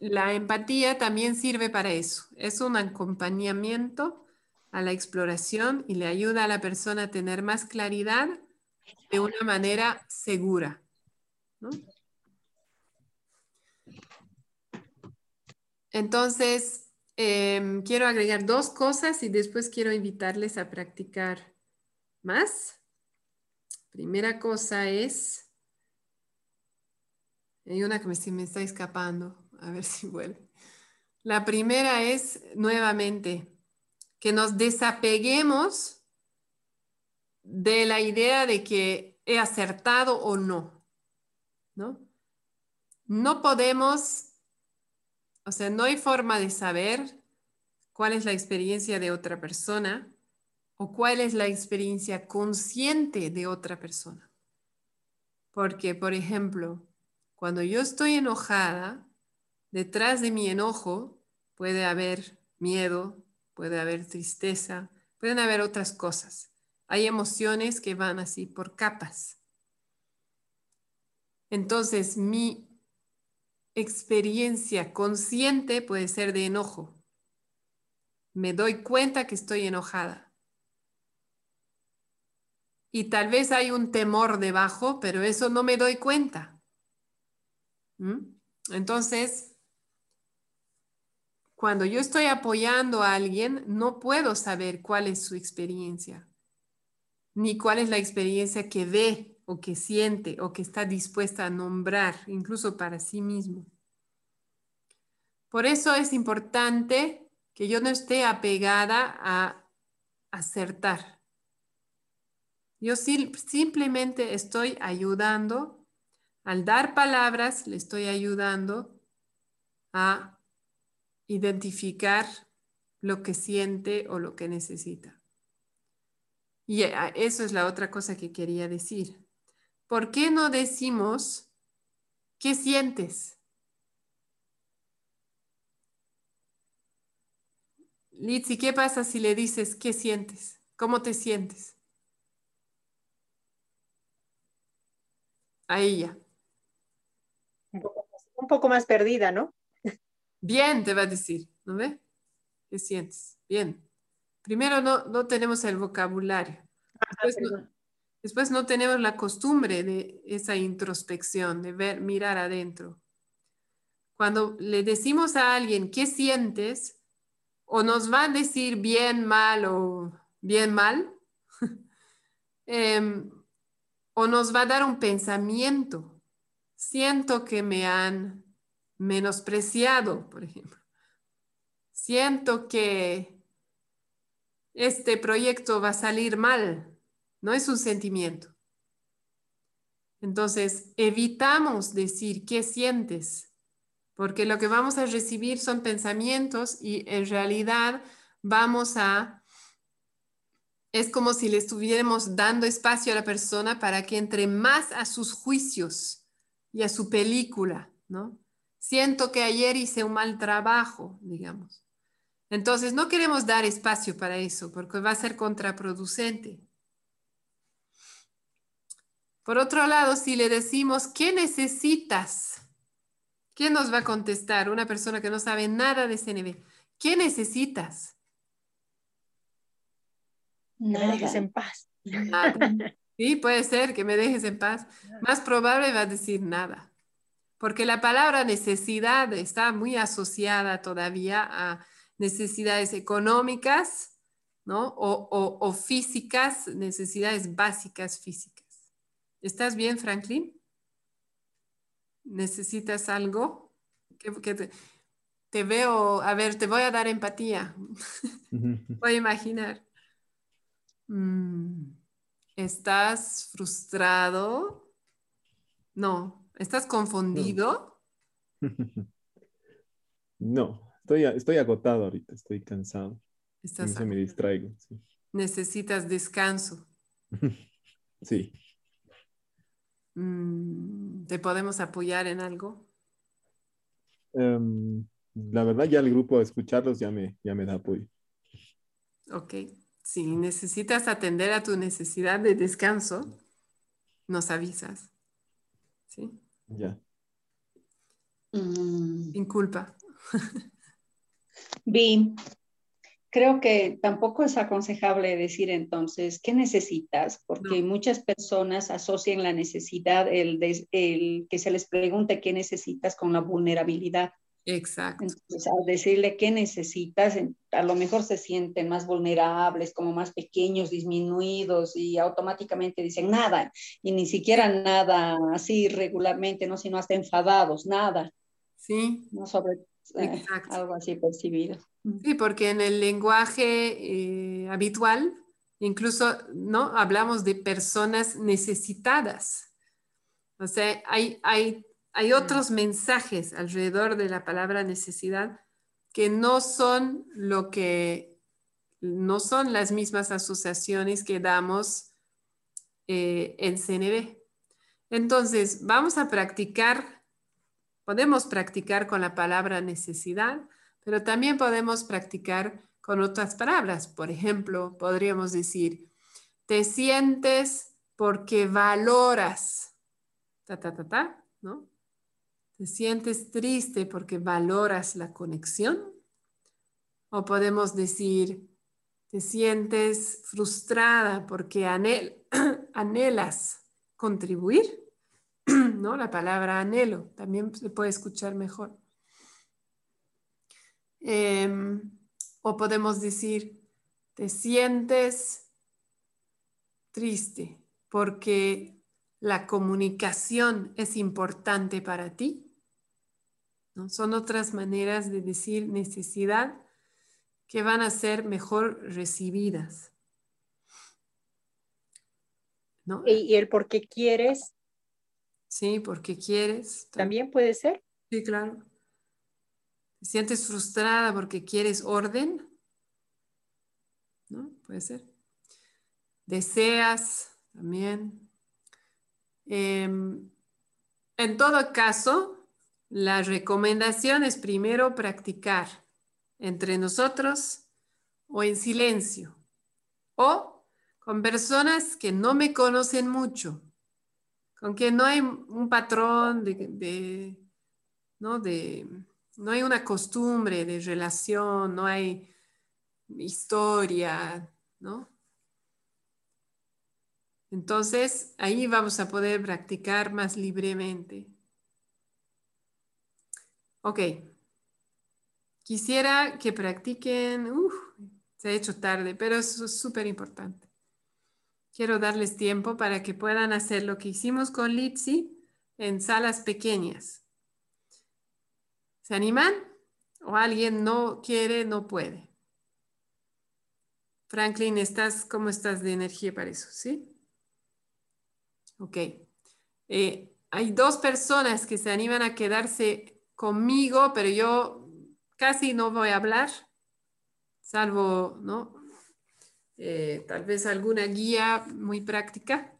la 0.00 0.34
empatía 0.34 0.98
también 0.98 1.36
sirve 1.36 1.70
para 1.70 1.92
eso. 1.92 2.24
Es 2.36 2.60
un 2.60 2.76
acompañamiento 2.76 4.26
a 4.72 4.82
la 4.82 4.90
exploración 4.90 5.84
y 5.86 5.94
le 5.94 6.06
ayuda 6.06 6.44
a 6.44 6.48
la 6.48 6.60
persona 6.60 7.04
a 7.04 7.10
tener 7.10 7.42
más 7.42 7.66
claridad 7.66 8.28
de 9.10 9.20
una 9.20 9.40
manera 9.44 10.04
segura. 10.08 10.82
Entonces, 15.92 16.91
em, 17.22 17.82
quiero 17.82 18.06
agregar 18.06 18.44
dos 18.44 18.70
cosas 18.70 19.22
y 19.22 19.28
después 19.28 19.68
quiero 19.68 19.92
invitarles 19.92 20.58
a 20.58 20.70
practicar 20.70 21.54
más. 22.22 22.80
Primera 23.90 24.38
cosa 24.38 24.88
es, 24.88 25.50
hay 27.66 27.82
una 27.82 28.00
que 28.00 28.08
me, 28.08 28.14
me 28.32 28.42
está 28.42 28.60
escapando, 28.60 29.48
a 29.60 29.70
ver 29.70 29.84
si 29.84 30.06
vuelve. 30.06 30.48
La 31.22 31.44
primera 31.44 32.02
es, 32.02 32.42
nuevamente, 32.56 33.52
que 34.18 34.32
nos 34.32 34.58
desapeguemos 34.58 36.02
de 37.42 37.86
la 37.86 38.00
idea 38.00 38.46
de 38.46 38.64
que 38.64 39.20
he 39.26 39.38
acertado 39.38 40.18
o 40.18 40.36
no, 40.36 40.84
¿no? 41.74 42.00
No 43.06 43.42
podemos, 43.42 44.31
o 45.44 45.52
sea, 45.52 45.70
no 45.70 45.84
hay 45.84 45.96
forma 45.96 46.38
de 46.38 46.50
saber 46.50 47.20
cuál 47.92 48.12
es 48.12 48.24
la 48.24 48.32
experiencia 48.32 49.00
de 49.00 49.10
otra 49.10 49.40
persona 49.40 50.12
o 50.76 50.92
cuál 50.92 51.20
es 51.20 51.34
la 51.34 51.46
experiencia 51.46 52.26
consciente 52.26 53.30
de 53.30 53.46
otra 53.46 53.78
persona. 53.78 54.30
Porque, 55.50 55.94
por 55.94 56.14
ejemplo, 56.14 56.86
cuando 57.34 57.62
yo 57.62 57.80
estoy 57.80 58.14
enojada, 58.14 59.06
detrás 59.70 60.20
de 60.20 60.30
mi 60.30 60.48
enojo 60.48 61.20
puede 61.54 61.84
haber 61.84 62.38
miedo, 62.58 63.22
puede 63.54 63.80
haber 63.80 64.06
tristeza, 64.06 64.90
pueden 65.18 65.38
haber 65.38 65.60
otras 65.60 65.92
cosas. 65.92 66.50
Hay 66.86 67.06
emociones 67.06 67.80
que 67.80 67.94
van 67.94 68.18
así 68.18 68.46
por 68.46 68.76
capas. 68.76 69.38
Entonces, 71.50 72.16
mi 72.16 72.71
experiencia 73.74 74.92
consciente 74.92 75.82
puede 75.82 76.08
ser 76.08 76.32
de 76.32 76.46
enojo. 76.46 76.94
Me 78.34 78.52
doy 78.52 78.82
cuenta 78.82 79.26
que 79.26 79.34
estoy 79.34 79.66
enojada. 79.66 80.32
Y 82.90 83.04
tal 83.04 83.28
vez 83.30 83.52
hay 83.52 83.70
un 83.70 83.90
temor 83.90 84.38
debajo, 84.38 85.00
pero 85.00 85.22
eso 85.22 85.48
no 85.48 85.62
me 85.62 85.76
doy 85.76 85.96
cuenta. 85.96 86.60
¿Mm? 87.98 88.38
Entonces, 88.70 89.56
cuando 91.54 91.84
yo 91.84 92.00
estoy 92.00 92.24
apoyando 92.24 93.02
a 93.02 93.14
alguien, 93.14 93.64
no 93.66 93.98
puedo 93.98 94.34
saber 94.34 94.82
cuál 94.82 95.06
es 95.06 95.24
su 95.24 95.36
experiencia, 95.36 96.28
ni 97.34 97.56
cuál 97.56 97.78
es 97.78 97.88
la 97.88 97.98
experiencia 97.98 98.68
que 98.68 98.84
ve 98.84 99.31
o 99.52 99.60
que 99.60 99.74
siente 99.76 100.40
o 100.40 100.52
que 100.52 100.62
está 100.62 100.84
dispuesta 100.84 101.46
a 101.46 101.50
nombrar, 101.50 102.14
incluso 102.26 102.76
para 102.76 102.98
sí 102.98 103.20
mismo. 103.20 103.66
Por 105.50 105.66
eso 105.66 105.94
es 105.94 106.12
importante 106.12 107.28
que 107.52 107.68
yo 107.68 107.80
no 107.80 107.90
esté 107.90 108.24
apegada 108.24 109.14
a 109.20 109.68
acertar. 110.30 111.20
Yo 112.80 112.96
simplemente 112.96 114.32
estoy 114.32 114.78
ayudando, 114.80 115.86
al 116.44 116.64
dar 116.64 116.94
palabras, 116.94 117.66
le 117.66 117.76
estoy 117.76 118.06
ayudando 118.06 118.98
a 119.92 120.38
identificar 121.28 122.26
lo 123.02 123.22
que 123.22 123.34
siente 123.34 124.06
o 124.08 124.18
lo 124.18 124.34
que 124.34 124.48
necesita. 124.48 125.20
Y 126.66 126.84
eso 127.14 127.44
es 127.44 127.52
la 127.52 127.66
otra 127.66 127.90
cosa 127.90 128.16
que 128.16 128.32
quería 128.32 128.68
decir. 128.68 129.21
¿Por 129.92 130.10
qué 130.10 130.30
no 130.30 130.48
decimos 130.48 131.52
qué 132.38 132.54
sientes? 132.54 133.38
Litsi, 138.12 138.56
¿qué 138.56 138.72
pasa 138.72 139.04
si 139.04 139.20
le 139.20 139.34
dices 139.34 139.76
qué 139.76 139.92
sientes? 139.92 140.62
¿Cómo 140.76 141.02
te 141.02 141.12
sientes? 141.12 141.76
A 145.68 145.80
ella. 145.80 146.16
Un 147.72 148.48
poco 148.48 148.70
más 148.70 148.86
perdida, 148.86 149.30
¿no? 149.30 149.54
Bien, 150.40 150.84
te 150.84 150.94
va 150.94 151.02
a 151.02 151.06
decir, 151.06 151.50
¿no 151.66 151.76
ve? 151.76 152.00
¿Qué 152.70 152.78
sientes? 152.78 153.38
Bien. 153.46 153.86
Primero 154.40 154.80
no, 154.80 155.04
no 155.04 155.26
tenemos 155.26 155.62
el 155.64 155.76
vocabulario. 155.76 156.66
Ah, 156.98 157.68
después, 158.22 158.50
no, 158.50 158.66
tenemos 158.66 159.00
la 159.00 159.16
costumbre 159.16 159.82
de 159.82 160.22
esa 160.26 160.56
introspección, 160.56 161.62
de 161.62 161.72
ver, 161.72 162.00
mirar 162.00 162.38
adentro. 162.38 163.00
Cuando 164.16 164.56
le 164.60 164.82
decimos 164.82 165.36
a 165.36 165.56
alguien, 165.56 165.90
¿qué 165.90 166.06
sientes? 166.06 167.00
O 167.64 167.82
nos 167.82 168.12
va 168.12 168.24
a 168.24 168.28
decir 168.28 168.76
bien, 168.76 169.26
mal 169.26 169.64
o 169.64 170.12
bien 170.40 170.72
mal. 170.74 171.12
Em, 172.64 173.28
o 174.14 174.28
nos 174.28 174.54
va 174.54 174.60
a 174.60 174.66
dar 174.66 174.84
un 174.84 175.00
pensamiento. 175.00 176.22
Siento 176.76 177.44
que 177.44 177.62
me 177.62 177.86
han 177.86 178.44
menospreciado, 178.98 180.30
por 180.30 180.44
ejemplo. 180.44 180.80
Siento 181.90 182.68
que 182.68 183.42
este 184.74 185.16
proyecto 185.16 185.80
va 185.80 185.90
a 185.90 185.94
salir 185.94 186.36
mal, 186.36 186.91
no 187.42 187.52
es 187.52 187.68
un 187.68 187.76
sentimiento. 187.76 188.48
Entonces, 190.22 190.92
evitamos 190.96 191.92
decir 191.92 192.46
qué 192.46 192.62
sientes, 192.62 193.52
porque 194.14 194.46
lo 194.46 194.56
que 194.58 194.68
vamos 194.68 194.96
a 194.96 195.04
recibir 195.04 195.58
son 195.58 195.82
pensamientos 195.82 196.78
y 196.80 197.04
en 197.06 197.28
realidad 197.28 198.02
vamos 198.40 198.96
a, 198.96 199.44
es 200.92 201.10
como 201.10 201.34
si 201.34 201.50
le 201.50 201.58
estuviéramos 201.58 202.36
dando 202.36 202.64
espacio 202.64 203.12
a 203.12 203.16
la 203.16 203.24
persona 203.24 203.78
para 203.78 204.06
que 204.06 204.16
entre 204.16 204.46
más 204.46 204.92
a 204.92 205.04
sus 205.04 205.34
juicios 205.34 206.26
y 206.72 206.82
a 206.82 206.88
su 206.88 207.10
película, 207.10 207.92
¿no? 208.08 208.38
siento 208.82 209.30
que 209.30 209.44
ayer 209.44 209.76
hice 209.76 210.02
un 210.02 210.12
mal 210.12 210.38
trabajo, 210.38 211.18
digamos. 211.22 211.84
Entonces, 212.50 212.92
no 212.92 213.08
queremos 213.08 213.46
dar 213.46 213.64
espacio 213.64 214.16
para 214.16 214.36
eso 214.36 214.72
porque 214.72 215.00
va 215.00 215.12
a 215.12 215.14
ser 215.14 215.36
contraproducente. 215.36 216.60
Por 219.42 219.58
otro 219.58 219.86
lado, 219.86 220.16
si 220.16 220.36
le 220.36 220.48
decimos, 220.48 221.08
¿qué 221.08 221.32
necesitas? 221.32 222.62
¿Quién 223.54 223.72
nos 223.72 223.92
va 223.92 223.98
a 223.98 224.04
contestar? 224.04 224.70
Una 224.70 224.86
persona 224.86 225.20
que 225.20 225.30
no 225.30 225.38
sabe 225.38 225.68
nada 225.68 226.06
de 226.06 226.16
CNB. 226.16 226.56
¿Qué 226.98 227.16
necesitas? 227.16 228.16
me 230.78 230.98
dejes 230.98 231.34
en 231.34 231.50
paz. 231.50 231.88
Sí, 233.18 233.36
puede 233.36 233.62
ser 233.62 233.92
que 233.92 234.04
me 234.04 234.16
dejes 234.16 234.42
en 234.42 234.58
paz. 234.58 234.86
Más 235.20 235.42
probable 235.42 235.92
va 235.92 236.00
a 236.00 236.06
decir 236.06 236.40
nada 236.40 236.92
porque 237.62 237.86
la 237.86 238.00
palabra 238.00 238.42
necesidad 238.42 239.32
está 239.32 239.70
muy 239.70 239.94
asociada 239.94 240.82
todavía 240.82 241.48
a 241.48 241.86
necesidades 242.18 242.92
económicas, 242.92 244.18
¿no? 244.64 244.92
O, 244.96 245.72
físicas, 245.72 246.66
necesidades 246.66 247.54
básicas 247.54 248.18
físicas. 248.18 248.51
¿Estás 249.42 249.76
bien, 249.76 249.98
Franklin? 249.98 250.58
¿Necesitas 252.24 253.08
algo? 253.08 253.74
te, 255.50 255.64
veo, 255.64 256.22
a 256.22 256.34
ver, 256.34 256.54
te 256.54 256.66
voy 256.66 256.82
a 256.82 256.90
dar 256.90 257.08
empatía. 257.08 257.74
voy 258.50 259.12
a 259.12 259.16
imaginar. 259.16 259.84
Mm, 261.08 261.92
¿Estás 262.56 263.50
frustrado? 263.52 264.94
No, 265.94 266.42
¿Estás 266.56 266.86
confundido? 266.86 268.00
No, 270.38 270.80
estoy, 271.02 271.24
estoy 271.24 271.56
agotado 271.56 272.04
ahorita, 272.04 272.34
estoy 272.34 272.62
cansado. 272.62 273.20
Estás 273.62 274.06
me 274.06 274.16
distraigo. 274.16 274.70
Necesitas 275.32 276.08
descanso. 276.08 276.86
sí. 278.22 278.52
Mm, 280.14 281.26
¿Te 281.26 281.38
podemos 281.38 281.80
apoyar 281.80 282.26
en 282.26 282.40
algo? 282.40 282.86
Em, 284.34 285.06
la 285.34 285.64
verdad 285.64 285.84
ya 285.84 286.00
el 286.00 286.10
grupo 286.10 286.40
escucharlos 286.40 286.98
ya 286.98 287.10
me, 287.10 287.36
ya 287.42 287.54
me 287.54 287.64
da 287.64 287.74
apoyo. 287.74 288.06
Ok, 289.32 289.54
si 290.02 290.26
necesitas 290.26 291.08
atender 291.08 291.52
a 291.52 291.62
tu 291.62 291.76
necesidad 291.76 292.40
de 292.40 292.54
descanso, 292.54 293.20
nos 294.26 294.50
avisas. 294.50 295.10
¿Sí? 296.08 296.30
Ya. 296.68 296.98
Mm. 298.52 299.32
Sin 299.32 299.44
culpa. 299.46 299.96
Bien, 301.84 302.36
creo 303.32 303.60
que 303.60 303.98
tampoco 304.00 304.44
es 304.44 304.58
aconsejable 304.58 305.36
decir 305.36 305.70
entonces, 305.70 306.38
¿qué 306.38 306.52
necesitas? 306.52 307.42
Porque 307.46 307.82
muchas 307.82 308.22
personas 308.22 308.90
asocian 308.90 309.42
la 309.42 309.54
necesidad, 309.54 310.28
el, 310.30 310.60
el, 310.92 311.46
que 311.48 311.58
se 311.58 311.70
les 311.70 311.88
pregunte 311.88 312.42
qué 312.42 312.52
necesitas 312.52 313.16
con 313.16 313.32
la 313.32 313.40
vulnerabilidad. 313.40 314.32
Exacto. 314.66 315.24
Entonces, 315.24 315.66
al 315.66 315.86
decirle 315.86 316.36
qué 316.36 316.50
necesitas, 316.50 317.38
a 317.72 317.82
lo 317.82 317.94
mejor 317.94 318.22
se 318.22 318.36
sienten 318.36 318.90
más 318.90 319.06
vulnerables, 319.06 319.94
como 319.94 320.12
más 320.12 320.34
pequeños, 320.34 320.90
disminuidos 320.90 321.96
y 321.96 322.18
automáticamente 322.18 323.02
dicen 323.02 323.30
nada, 323.30 323.72
y 324.02 324.12
ni 324.12 324.26
siquiera 324.26 324.68
nada 324.68 325.38
así 325.54 325.88
regularmente, 325.88 326.66
no, 326.66 326.76
sino 326.76 326.98
hasta 326.98 327.14
enfadados, 327.14 327.86
nada. 327.86 328.30
Sí. 328.76 329.26
No 329.32 329.46
sobre 329.46 329.78
eh, 330.14 330.44
algo 330.70 330.94
así 330.94 331.14
percibido. 331.16 331.78
Sí, 332.22 332.34
porque 332.34 332.70
en 332.70 332.80
el 332.80 333.00
lenguaje 333.00 333.96
eh, 333.98 334.68
habitual, 334.68 335.34
incluso, 335.78 336.38
¿no? 336.54 336.96
Hablamos 336.96 337.44
de 337.44 337.54
personas 337.54 338.36
necesitadas. 338.36 339.72
O 340.58 340.66
sea, 340.66 341.02
hay, 341.06 341.38
hay, 341.42 341.84
hay 342.12 342.30
mm. 342.30 342.34
otros 342.34 342.70
mensajes 342.70 343.52
alrededor 343.54 344.16
de 344.16 344.28
la 344.28 344.44
palabra 344.44 344.82
necesidad 344.82 345.60
que 346.12 346.28
no 346.28 346.60
son 346.60 347.24
lo 347.34 347.70
que, 347.70 348.32
no 349.00 349.40
son 349.40 349.72
las 349.72 349.92
mismas 349.92 350.30
asociaciones 350.30 351.24
que 351.24 351.40
damos 351.40 352.12
eh, 353.08 353.56
en 353.58 353.76
CNB. 353.76 354.36
Entonces, 355.10 355.84
vamos 355.84 356.16
a 356.18 356.28
practicar, 356.28 357.21
podemos 358.12 358.44
practicar 358.44 359.06
con 359.06 359.22
la 359.22 359.34
palabra 359.34 359.80
necesidad, 359.80 360.68
pero 361.02 361.22
también 361.22 361.56
podemos 361.56 362.04
practicar 362.04 362.86
con 363.00 363.22
otras 363.22 363.54
palabras. 363.54 364.06
Por 364.06 364.30
ejemplo, 364.30 364.98
podríamos 364.98 365.50
decir, 365.52 366.12
te 366.66 366.84
sientes 366.84 367.96
porque 368.14 368.66
valoras, 368.66 369.96
ta, 370.66 370.78
ta, 370.78 370.92
ta, 370.92 371.08
ta, 371.08 371.46
¿no? 371.62 371.88
Te 372.76 372.86
sientes 372.86 373.50
triste 373.50 374.04
porque 374.04 374.36
valoras 374.36 375.16
la 375.16 375.32
conexión. 375.32 376.12
O 377.30 377.46
podemos 377.46 377.96
decir, 377.96 378.68
te 379.30 379.40
sientes 379.40 380.42
frustrada 380.44 381.46
porque 381.46 381.86
anhelas 382.92 383.86
contribuir, 384.16 385.01
¿no? 385.66 386.16
La 386.16 386.30
palabra 386.30 386.80
anhelo 386.80 387.30
también 387.36 387.74
se 387.74 387.90
puede 387.90 388.10
escuchar 388.10 388.54
mejor. 388.54 388.96
Em, 391.20 392.18
o 392.62 392.76
podemos 392.76 393.20
decir, 393.20 393.80
te 394.34 394.48
sientes 394.48 395.70
triste 397.12 397.80
porque 398.08 399.00
la 399.40 399.66
comunicación 399.66 400.92
es 400.96 401.16
importante 401.16 402.00
para 402.00 402.36
ti. 402.36 402.68
¿No? 403.94 404.08
Son 404.08 404.32
otras 404.32 404.72
maneras 404.72 405.30
de 405.30 405.42
decir 405.42 405.88
necesidad 405.88 406.80
que 407.66 407.82
van 407.82 408.00
a 408.00 408.10
ser 408.10 408.44
mejor 408.44 409.00
recibidas. 409.02 410.12
¿No? 413.04 413.22
¿Y, 413.26 413.54
el 413.54 413.68
por 413.68 413.88
qué 413.88 414.02
quieres? 414.02 414.74
Sí, 415.72 416.00
porque 416.00 416.36
quieres. 416.36 417.08
¿También 417.12 417.50
puede 417.50 417.72
ser? 417.72 418.04
Sí, 418.28 418.42
claro. 418.42 418.84
¿Te 420.18 420.26
sientes 420.26 420.66
frustrada 420.66 421.32
porque 421.32 421.64
quieres 421.64 422.04
orden? 422.04 422.68
¿No? 424.50 424.70
Puede 424.86 425.00
ser. 425.00 425.24
Deseas 426.44 427.56
también. 427.72 428.50
Em, 429.64 430.50
en 431.38 431.56
todo 431.56 431.90
caso, 431.94 432.68
la 433.08 433.40
recomendación 433.40 434.44
es 434.44 434.58
primero 434.58 435.14
practicar 435.14 435.88
entre 436.58 436.98
nosotros 436.98 437.88
o 438.46 438.62
en 438.62 438.76
silencio 438.76 439.56
o 440.34 440.84
con 441.18 441.40
personas 441.40 442.14
que 442.18 442.30
no 442.30 442.52
me 442.52 442.74
conocen 442.74 443.26
mucho, 443.26 443.80
con 444.82 444.96
no 445.16 445.24
hay 445.24 445.38
un 445.40 445.88
patrón 445.88 446.64
de, 446.64 447.56
¿no? 448.40 448.58
de 448.58 449.06
no 449.58 449.70
hay 449.70 449.84
una 449.84 450.02
costumbre 450.02 450.84
de 450.84 450.98
relación, 450.98 451.94
no 451.94 452.04
hay 452.04 452.52
historia, 453.28 454.68
¿no? 454.98 455.30
Entonces, 457.70 458.56
ahí 458.58 458.88
vamos 458.88 459.20
a 459.20 459.28
poder 459.28 459.62
practicar 459.62 460.32
más 460.32 460.56
libremente. 460.56 461.46
Ok. 464.00 464.18
Quisiera 465.84 466.58
que 466.58 466.72
practiquen, 466.72 467.70
uf, 467.70 467.94
se 468.56 468.70
ha 468.70 468.72
hecho 468.72 468.98
tarde, 468.98 469.36
pero 469.36 469.54
es 469.54 469.76
súper 470.00 470.26
importante. 470.26 470.81
Quiero 471.94 472.18
darles 472.18 472.56
tiempo 472.56 472.96
para 472.96 473.22
que 473.22 473.34
puedan 473.34 473.72
hacer 473.72 474.04
lo 474.04 474.16
que 474.16 474.30
hicimos 474.30 474.70
con 474.70 474.96
Litsi 474.96 475.62
en 475.98 476.22
salas 476.22 476.60
pequeñas. 476.60 477.44
¿Se 479.20 479.34
animan? 479.34 479.74
¿O 480.40 480.56
alguien 480.56 481.04
no 481.04 481.42
quiere, 481.42 481.84
no 481.84 482.06
puede? 482.06 482.48
Franklin, 484.48 484.98
¿estás, 484.98 485.44
¿cómo 485.44 485.68
estás 485.68 486.02
de 486.02 486.12
energía 486.12 486.54
para 486.54 486.70
eso? 486.70 486.88
¿Sí? 486.90 487.28
Ok. 488.98 489.16
Eh, 490.08 490.56
hay 490.70 490.92
dos 490.92 491.18
personas 491.18 491.86
que 491.86 491.98
se 491.98 492.10
animan 492.10 492.42
a 492.42 492.54
quedarse 492.54 493.42
conmigo, 493.54 494.32
pero 494.34 494.48
yo 494.48 495.08
casi 495.56 495.92
no 495.92 496.10
voy 496.10 496.30
a 496.30 496.36
hablar, 496.36 496.70
salvo, 497.80 498.58
¿no? 498.62 499.01
Eh, 500.04 500.44
tal 500.48 500.64
vez 500.64 500.84
alguna 500.86 501.26
guía 501.26 501.86
muy 501.94 502.20
práctica 502.20 502.92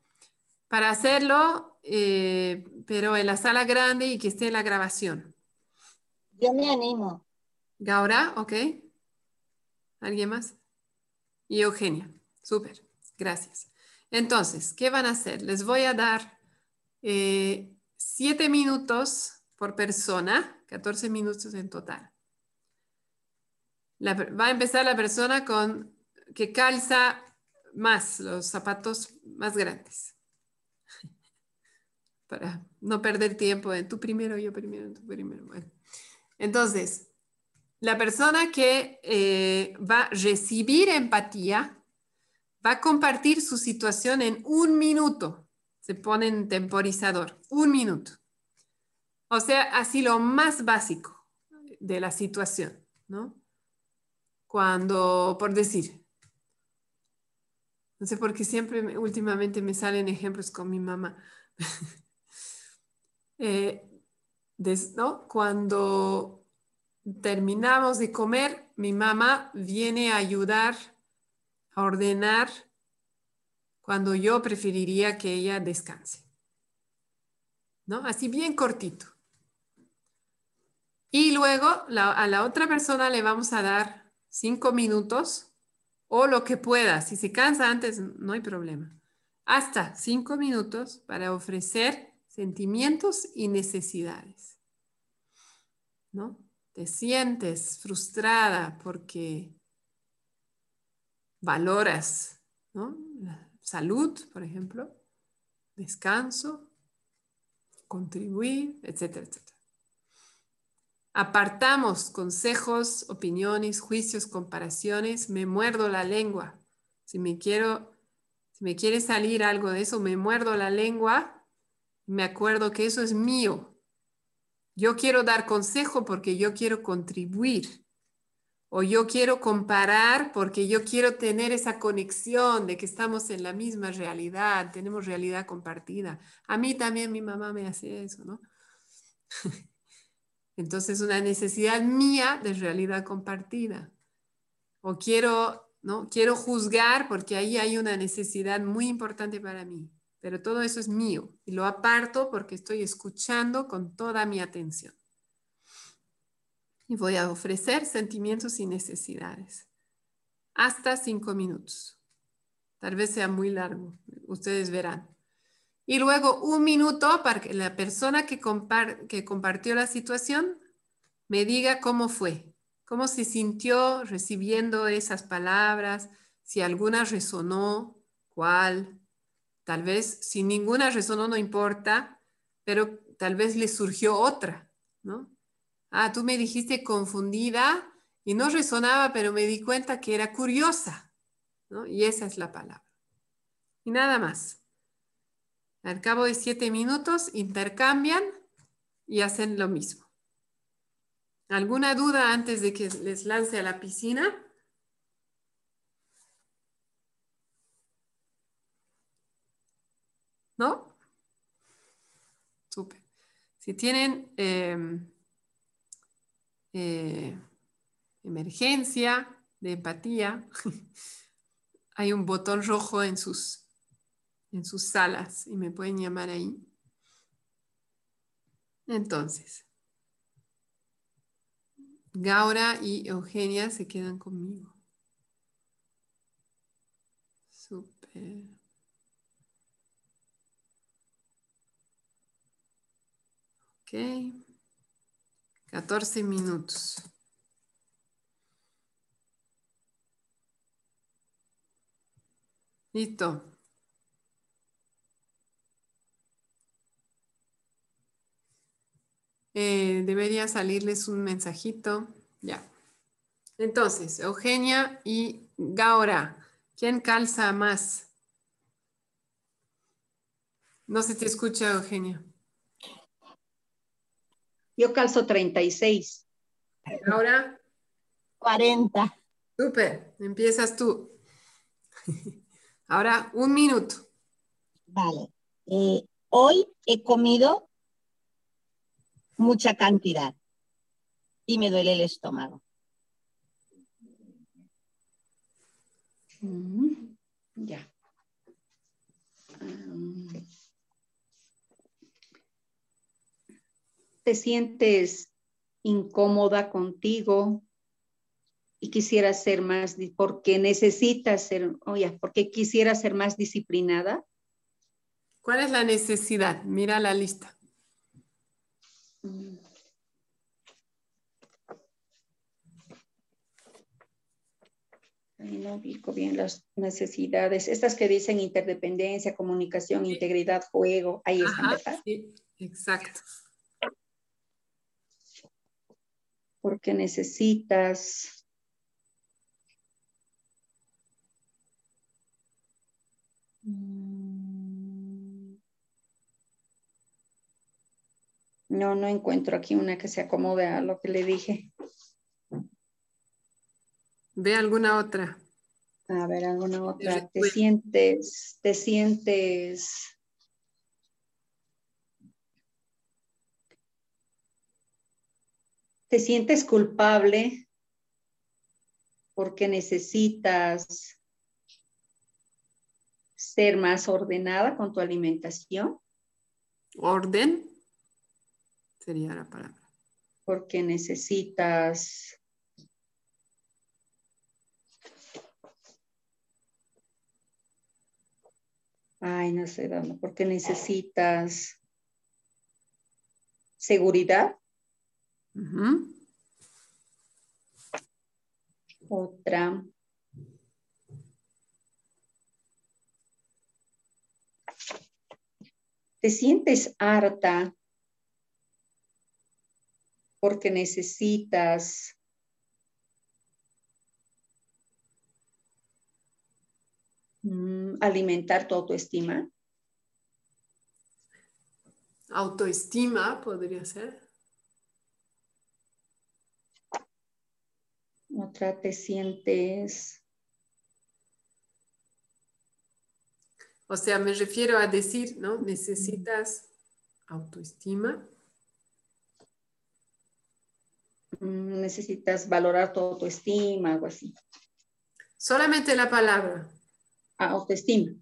para 0.69 0.89
hacerlo, 0.89 1.81
eh, 1.83 2.65
pero 2.87 3.17
en 3.17 3.27
la 3.27 3.37
sala 3.37 3.65
grande 3.65 4.07
y 4.07 4.19
que 4.19 4.29
esté 4.29 4.47
en 4.47 4.53
la 4.53 4.63
grabación. 4.63 5.35
Yo 6.39 6.53
me 6.53 6.71
animo. 6.71 7.27
Gaura, 7.81 8.35
ok. 8.37 8.53
¿Alguien 9.99 10.29
más? 10.29 10.55
Y 11.49 11.63
Eugenia. 11.63 12.09
Súper. 12.41 12.87
Gracias. 13.19 13.73
Entonces, 14.13 14.73
¿qué 14.73 14.89
van 14.89 15.07
a 15.07 15.11
hacer? 15.11 15.43
Les 15.43 15.65
voy 15.65 15.81
a 15.81 15.95
dar 15.95 16.39
eh, 17.03 17.75
siete 17.97 18.49
minutos 18.49 19.43
por 19.57 19.75
persona, 19.75 20.63
14 20.69 21.11
minutos 21.11 21.53
en 21.55 21.69
total. 21.69 22.13
va 24.01 24.47
a 24.47 24.51
empezar 24.51 24.85
la 24.85 24.95
persona 24.95 25.45
con 25.45 26.01
que 26.35 26.53
calza 26.53 27.21
más, 27.75 28.21
los 28.21 28.47
zapatos 28.47 29.15
más 29.25 29.57
grandes. 29.57 30.15
Para 32.27 32.67
no 32.81 33.03
perder 33.03 33.37
tiempo 33.37 33.73
en 33.73 33.89
tú 33.89 33.99
primero, 33.99 34.39
yo 34.39 34.53
primero, 34.53 34.93
tú 34.93 35.07
primero. 35.07 35.45
Bueno. 35.47 35.71
Entonces, 36.39 37.09
la 37.81 37.99
persona 37.99 38.51
que 38.53 39.01
eh, 39.03 39.75
va 39.79 40.03
a 40.03 40.11
recibir 40.11 40.89
empatía 40.89 41.83
va 42.65 42.73
a 42.73 42.81
compartir 42.81 43.41
su 43.41 43.59
situación 43.59 44.23
en 44.23 44.43
un 44.45 44.79
minuto. 44.79 45.49
Se 45.81 45.95
pone 45.95 46.29
en 46.29 46.49
temporizador, 46.49 47.41
un 47.51 47.71
minuto. 47.73 48.13
O 49.29 49.41
sea, 49.41 49.63
así 49.77 50.03
lo 50.03 50.19
más 50.19 50.65
básico 50.65 51.27
de 51.81 51.99
la 52.01 52.11
situación, 52.11 52.87
¿no? 53.09 53.35
Cuando, 54.47 55.37
por 55.41 55.55
decir, 55.55 56.02
no 58.03 58.09
sé 58.09 58.17
por 58.17 58.35
qué 58.35 58.43
siempre 58.45 58.99
últimamente 58.99 59.63
me 59.63 59.75
salen 59.75 60.09
ejemplos 60.09 60.51
con 60.51 60.69
mi 60.69 60.81
mamá. 60.81 61.17
eh, 63.39 63.89
¿no? 64.97 65.29
Cuando 65.29 66.45
terminamos 67.23 68.01
de 68.01 68.11
comer, 68.11 68.67
mi 68.75 68.93
mamá 68.93 69.53
viene 69.55 70.11
a 70.11 70.17
ayudar 70.17 70.75
a 71.77 71.83
ordenar 71.85 72.51
cuando 73.81 74.17
yo 74.17 74.43
preferiría 74.43 75.17
que 75.17 75.35
ella 75.35 75.61
descanse. 75.61 76.29
¿No? 77.87 78.05
Así 78.05 78.27
bien 78.27 78.57
cortito. 78.57 79.07
Y 81.13 81.31
luego 81.31 81.69
a 81.69 82.27
la 82.27 82.43
otra 82.43 82.67
persona 82.67 83.11
le 83.11 83.23
vamos 83.23 83.53
a 83.53 83.63
dar 83.63 84.13
cinco 84.29 84.73
minutos 84.73 85.52
o 86.15 86.27
lo 86.27 86.45
que 86.45 86.59
pueda. 86.59 87.01
Si 87.01 87.17
se 87.17 87.33
cansa 87.33 87.71
antes, 87.71 87.99
no 87.99 88.35
hay 88.35 88.41
problema. 88.41 88.95
Hasta 89.47 89.95
cinco 89.97 90.37
minutos 90.37 90.99
para 91.07 91.33
ofrecer 91.33 92.13
sentimientos 92.29 93.31
y 93.35 93.49
necesidades. 93.49 94.59
¿No? 96.13 96.39
Te 96.75 96.87
sientes 96.87 97.79
frustrada 97.81 98.79
porque 98.85 99.59
valoras 101.41 102.43
¿no? 102.75 102.95
salud, 103.63 104.21
por 104.35 104.43
ejemplo, 104.43 104.95
descanso, 105.77 106.71
contribuir, 107.89 108.81
etcétera, 108.83 109.25
etcétera. 109.27 109.52
Apartamos 111.15 112.09
consejos, 112.09 113.05
opiniones, 113.11 113.81
juicios, 113.81 114.27
comparaciones, 114.27 115.29
me 115.29 115.45
muerdo 115.45 115.89
la 115.89 116.05
lengua. 116.05 116.59
Si 117.05 117.19
me 117.19 117.39
quiero, 117.39 117.95
si 118.53 118.65
me 118.65 118.77
quiere 118.77 119.01
salir 119.01 119.45
algo 119.45 119.71
de 119.71 119.83
eso, 119.83 120.01
me 120.01 120.17
muerdo 120.17 120.57
la 120.57 120.71
lengua, 120.71 121.47
me 122.07 122.23
acuerdo 122.23 122.71
que 122.71 122.87
eso 122.87 123.03
es 123.03 123.13
mío. 123.13 123.79
Yo 124.75 124.97
quiero 124.97 125.23
dar 125.23 125.45
consejo 125.45 126.07
porque 126.07 126.39
yo 126.39 126.55
quiero 126.55 126.83
contribuir. 126.83 127.85
O 128.71 128.83
yo 128.83 129.07
quiero 129.07 129.39
comparar 129.39 130.33
porque 130.33 130.67
yo 130.67 130.83
quiero 130.83 131.17
tener 131.17 131.53
esa 131.53 131.79
conexión 131.79 132.67
de 132.67 132.79
que 132.79 132.87
estamos 132.87 133.29
en 133.29 133.43
la 133.43 133.53
misma 133.53 133.91
realidad, 133.91 134.71
tenemos 134.73 135.05
realidad 135.05 135.45
compartida. 135.45 136.21
A 136.49 136.57
mí 136.57 136.75
también 136.75 137.13
mi 137.13 137.21
mamá 137.21 137.53
me 137.53 137.67
hace 137.67 138.03
eso, 138.03 138.25
¿no? 138.25 138.41
Entonces, 140.63 141.01
una 141.01 141.21
necesidad 141.21 141.83
mía 141.83 142.41
de 142.43 142.55
realidad 142.55 143.05
compartida. 143.05 143.93
O 144.81 144.99
quiero, 144.99 145.69
¿no? 145.83 146.09
Quiero 146.09 146.37
juzgar 146.37 147.09
porque 147.09 147.37
ahí 147.37 147.57
hay 147.57 147.79
una 147.79 147.97
necesidad 147.97 148.61
muy 148.61 148.87
importante 148.89 149.41
para 149.41 149.65
mí. 149.65 149.91
Pero 150.21 150.41
todo 150.41 150.63
eso 150.63 150.79
es 150.79 150.89
mío 150.89 151.35
y 151.45 151.51
lo 151.51 151.65
aparto 151.65 152.31
porque 152.31 152.55
estoy 152.55 152.83
escuchando 152.83 153.67
con 153.67 153.97
toda 153.97 154.25
mi 154.25 154.39
atención. 154.39 154.95
Y 156.87 156.95
voy 156.95 157.17
a 157.17 157.29
ofrecer 157.29 157.85
sentimientos 157.85 158.61
y 158.61 158.67
necesidades. 158.67 159.69
Hasta 160.55 160.97
cinco 160.97 161.35
minutos. 161.35 162.01
Tal 162.79 162.95
vez 162.95 163.11
sea 163.11 163.27
muy 163.27 163.51
largo. 163.51 163.99
Ustedes 164.27 164.71
verán. 164.71 165.12
Y 165.87 165.99
luego 165.99 166.41
un 166.41 166.65
minuto 166.65 167.23
para 167.23 167.41
que 167.41 167.55
la 167.55 167.77
persona 167.77 168.27
que, 168.27 168.41
que 169.09 169.25
compartió 169.25 169.75
la 169.75 169.87
situación 169.87 170.59
me 171.29 171.45
diga 171.45 171.81
cómo 171.81 172.09
fue, 172.09 172.55
cómo 172.85 173.09
se 173.09 173.25
sintió 173.25 174.05
recibiendo 174.05 174.87
esas 174.87 175.23
palabras, 175.23 176.11
si 176.43 176.61
alguna 176.61 177.05
resonó, 177.05 177.99
cuál. 178.29 179.01
Tal 179.65 179.83
vez 179.83 180.19
si 180.23 180.43
ninguna 180.43 180.91
resonó 180.91 181.29
no 181.29 181.37
importa, 181.37 182.21
pero 182.65 182.99
tal 183.19 183.37
vez 183.37 183.57
le 183.57 183.69
surgió 183.69 184.19
otra, 184.19 184.71
¿no? 185.03 185.31
Ah, 185.91 186.13
tú 186.13 186.25
me 186.25 186.39
dijiste 186.39 186.83
confundida 186.83 187.93
y 188.25 188.35
no 188.35 188.49
resonaba, 188.49 189.13
pero 189.13 189.33
me 189.33 189.47
di 189.47 189.61
cuenta 189.61 190.01
que 190.01 190.15
era 190.15 190.33
curiosa, 190.33 191.13
¿no? 191.69 191.87
Y 191.87 192.05
esa 192.05 192.27
es 192.27 192.39
la 192.39 192.51
palabra. 192.53 192.85
Y 193.85 193.91
nada 193.91 194.19
más. 194.19 194.62
Al 195.83 196.01
cabo 196.01 196.25
de 196.25 196.35
siete 196.35 196.71
minutos 196.71 197.31
intercambian 197.35 198.23
y 199.07 199.23
hacen 199.23 199.59
lo 199.59 199.69
mismo. 199.69 200.07
¿Alguna 201.49 201.95
duda 201.95 202.33
antes 202.33 202.61
de 202.63 202.73
que 202.73 202.89
les 202.89 203.25
lance 203.25 203.59
a 203.59 203.63
la 203.63 203.81
piscina? 203.81 204.43
¿No? 210.57 210.97
Súper. 212.69 213.03
Si 213.59 213.75
tienen 213.75 214.33
em, 214.37 215.13
eh, 216.73 217.37
emergencia 218.23 219.29
de 219.61 219.73
empatía, 219.73 220.49
hay 221.97 222.13
un 222.13 222.25
botón 222.25 222.63
rojo 222.63 223.03
en 223.03 223.17
sus 223.17 223.62
en 224.53 224.65
sus 224.65 224.89
salas 224.91 225.47
y 225.47 225.57
me 225.57 225.71
pueden 225.71 225.99
llamar 225.99 226.29
ahí. 226.31 226.57
Entonces, 228.87 229.65
Gaura 232.15 232.79
y 232.83 233.09
Eugenia 233.09 233.71
se 233.71 233.87
quedan 233.89 234.19
conmigo. 234.19 234.75
Súper. 237.51 238.45
Ok. 243.83 243.93
14 245.71 246.23
minutos. 246.23 246.97
Listo. 252.95 253.52
Eh, 259.55 260.03
debería 260.07 260.49
salirles 260.49 261.09
un 261.09 261.23
mensajito. 261.23 262.09
Ya. 262.41 262.67
Entonces, 263.59 264.19
Eugenia 264.21 265.01
y 265.05 265.49
Gaura, 265.57 266.39
¿quién 266.77 267.01
calza 267.01 267.53
más? 267.53 268.09
No 270.87 271.03
se 271.03 271.15
te 271.15 271.27
escucha, 271.27 271.73
Eugenia. 271.73 272.23
Yo 274.77 274.93
calzo 274.93 275.27
36. 275.27 276.27
Gaura. 277.05 277.61
40. 278.39 279.17
Súper, 279.57 280.15
empiezas 280.19 280.75
tú. 280.77 281.13
Ahora, 282.89 283.31
un 283.35 283.55
minuto. 283.55 283.95
Vale. 284.87 285.33
Eh, 285.67 286.05
hoy 286.31 286.67
he 286.85 287.03
comido 287.03 287.71
mucha 289.43 289.75
cantidad 289.75 290.35
y 291.45 291.59
me 291.59 291.71
duele 291.71 291.93
el 291.93 292.01
estómago. 292.01 292.63
Mm, 296.41 297.17
ya. 297.55 297.93
Mm. 299.61 300.29
¿Te 304.25 304.35
sientes 304.35 305.33
incómoda 305.83 306.71
contigo 306.71 307.63
y 308.81 308.91
quisieras 308.91 309.43
ser 309.43 309.63
más, 309.63 309.97
porque 310.17 310.59
necesitas 310.59 311.43
ser, 311.43 311.77
oye, 311.87 312.19
porque 312.21 312.51
quisieras 312.51 313.01
ser 313.01 313.15
más 313.15 313.37
disciplinada? 313.37 314.25
¿Cuál 315.41 315.61
es 315.61 315.71
la 315.71 315.85
necesidad? 315.85 316.63
Mira 316.65 317.01
la 317.01 317.15
lista. 317.15 317.59
No 325.63 325.75
ubico 325.77 326.13
bien 326.13 326.37
las 326.37 326.67
necesidades. 326.77 327.69
Estas 327.69 327.95
que 327.95 328.09
dicen 328.09 328.41
interdependencia, 328.41 329.35
comunicación, 329.35 330.07
integridad, 330.07 330.65
juego, 330.71 331.23
ahí 331.25 331.41
están, 331.41 331.71
¿verdad? 331.71 332.01
Sí, 332.05 332.35
exacto. 332.59 333.21
Porque 336.61 336.95
necesitas 336.95 338.43
No, 348.73 348.95
no 348.95 349.07
encuentro 349.07 349.55
aquí 349.55 349.75
una 349.75 349.99
que 349.99 350.09
se 350.09 350.23
acomode 350.23 350.67
a 350.67 350.81
lo 350.81 350.99
que 350.99 351.09
le 351.09 351.25
dije. 351.25 351.71
Ve 354.35 354.55
alguna 354.55 354.97
otra. 354.97 355.39
A 356.09 356.27
ver, 356.27 356.47
alguna 356.47 356.83
otra. 356.83 357.29
Te 357.29 357.43
sientes, 357.43 358.59
te 358.63 358.73
sientes. 358.73 360.17
Te 366.09 366.19
sientes 366.19 366.65
culpable 366.65 367.69
porque 369.35 369.69
necesitas 369.69 371.19
ser 373.37 373.77
más 373.77 374.09
ordenada 374.09 374.79
con 374.79 374.95
tu 374.95 375.01
alimentación. 375.01 376.01
Orden 376.97 377.72
sería 379.05 379.35
la 379.35 379.45
palabra. 379.45 379.81
porque 380.45 380.83
necesitas 380.83 382.39
Ay, 389.25 389.53
no 389.53 389.69
sé 389.69 389.87
dónde, 389.87 390.15
porque 390.15 390.45
necesitas 390.45 391.79
seguridad. 393.77 394.57
Otra. 399.09 399.85
Te 406.21 406.31
sientes 406.31 406.97
harta 406.99 407.73
porque 410.43 410.73
necesitas 410.73 412.19
mm, 417.43 417.95
alimentar 418.01 418.67
tu 418.67 418.75
autoestima. 418.75 419.49
Autoestima 422.31 423.41
podría 423.41 423.85
ser. 423.85 424.21
Otra 428.37 428.81
te 428.81 428.93
sientes. 428.93 430.25
O 433.87 433.97
sea, 433.97 434.19
me 434.19 434.35
refiero 434.35 434.77
a 434.77 434.89
decir, 434.89 435.37
¿no? 435.39 435.59
Necesitas 435.59 436.69
autoestima. 437.29 438.17
Mm, 438.17 438.33
necesitas 441.41 442.49
valorar 442.49 442.93
tu 442.93 443.01
autoestima, 443.01 443.93
algo 443.93 444.07
así. 444.07 444.35
Solamente 445.37 445.95
la 445.97 446.09
palabra. 446.09 446.69
Ah, 447.39 447.51
autoestima. 447.51 448.13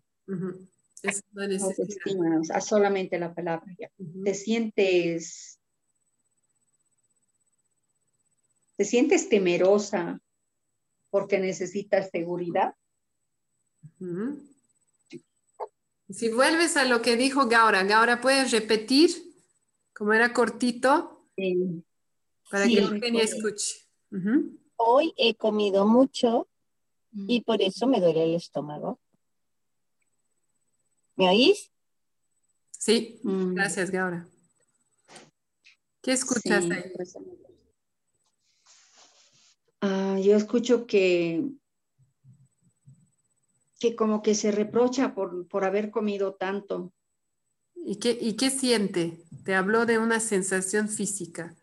autoestima, 1.61 2.61
solamente 2.61 3.19
la 3.19 3.35
palabra. 3.35 3.67
Te 4.25 4.35
sientes 4.35 5.61
¿Te 8.81 8.87
sientes 8.87 9.29
temerosa 9.29 10.23
porque 11.11 11.39
necesitas 11.39 12.09
seguridad? 12.11 12.75
Si 16.09 16.31
vuelves 16.31 16.79
a 16.79 16.87
lo 16.87 17.03
que 17.03 17.19
dijo 17.19 17.47
Gaura, 17.47 17.85
Gaura, 17.85 18.23
¿puedes 18.23 18.53
repetir? 18.53 19.11
Como 19.93 20.15
era 20.15 20.33
cortito. 20.33 21.27
Para 22.51 22.67
que 22.67 22.81
Eugenia 22.81 23.23
escuche. 23.23 23.87
Hoy 24.77 25.15
he 25.17 25.35
comido 25.35 25.87
mucho 25.87 26.49
y 27.13 27.43
por 27.43 27.63
eso 27.63 27.87
me 27.87 28.01
duele 28.01 28.25
el 28.25 28.35
estómago. 28.35 28.99
¿Me 31.17 31.29
oís? 31.29 31.71
Sí, 32.71 33.21
mm. 33.23 33.55
gracias, 33.55 33.91
Gaura. 33.91 34.27
¿Qué 36.03 36.13
escuchas 36.13 36.65
ahí? 36.71 36.93
Pues, 36.95 37.17
Ah, 39.83 40.19
yo 40.23 40.37
escucho 40.37 40.87
que, 40.87 41.43
que 43.79 43.97
como 43.97 44.21
que 44.21 44.35
se 44.35 44.51
reprocha 44.51 45.15
por, 45.15 45.49
por 45.49 45.65
haber 45.65 45.91
comido 45.91 46.35
tanto. 46.35 46.93
¿Y 47.75 47.97
qué, 47.97 48.17
¿Y 48.21 48.35
qué 48.37 48.51
siente? 48.51 49.25
Te 49.45 49.55
habló 49.55 49.87
de 49.87 49.99
una 49.99 50.21
sensación 50.21 50.89
física. 50.89 51.57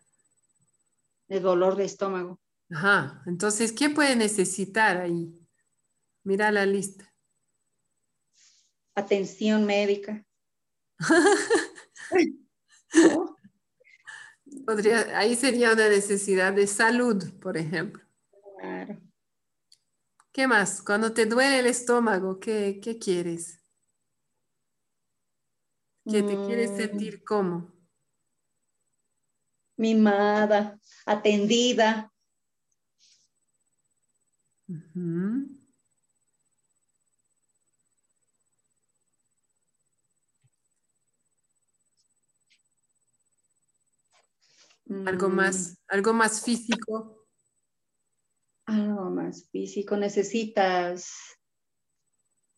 De 1.28 1.40
dolor 1.40 1.76
de 1.76 1.84
estómago. 1.84 2.40
Ajá, 2.70 3.22
entonces, 3.26 3.72
¿qué 3.72 3.88
puede 3.90 4.16
necesitar 4.16 4.98
ahí? 4.98 5.34
Mira 6.24 6.50
la 6.50 6.66
lista. 6.66 7.14
Atención 8.94 9.64
médica. 9.64 10.26
Podría, 14.66 15.18
ahí 15.18 15.36
sería 15.36 15.72
una 15.72 15.88
necesidad 15.88 16.52
de 16.52 16.66
salud, 16.66 17.32
por 17.40 17.56
ejemplo. 17.56 18.02
Claro. 18.58 19.00
¿Qué 20.32 20.46
más? 20.46 20.82
Cuando 20.82 21.12
te 21.12 21.26
duele 21.26 21.60
el 21.60 21.66
estómago, 21.66 22.38
¿qué, 22.38 22.80
quieres? 23.00 23.60
¿Qué 26.04 26.22
te 26.22 26.36
quieres 26.46 26.72
mm. 26.72 26.76
sentir 26.76 27.24
como? 27.24 27.77
Mimada, 29.78 30.78
atendida. 31.06 32.12
Algo 45.06 45.28
más, 45.28 45.70
mm. 45.70 45.74
algo 45.88 46.12
más 46.12 46.42
físico. 46.42 47.26
Algo 48.66 49.10
más 49.10 49.48
físico. 49.50 49.96
Necesitas 49.96 51.38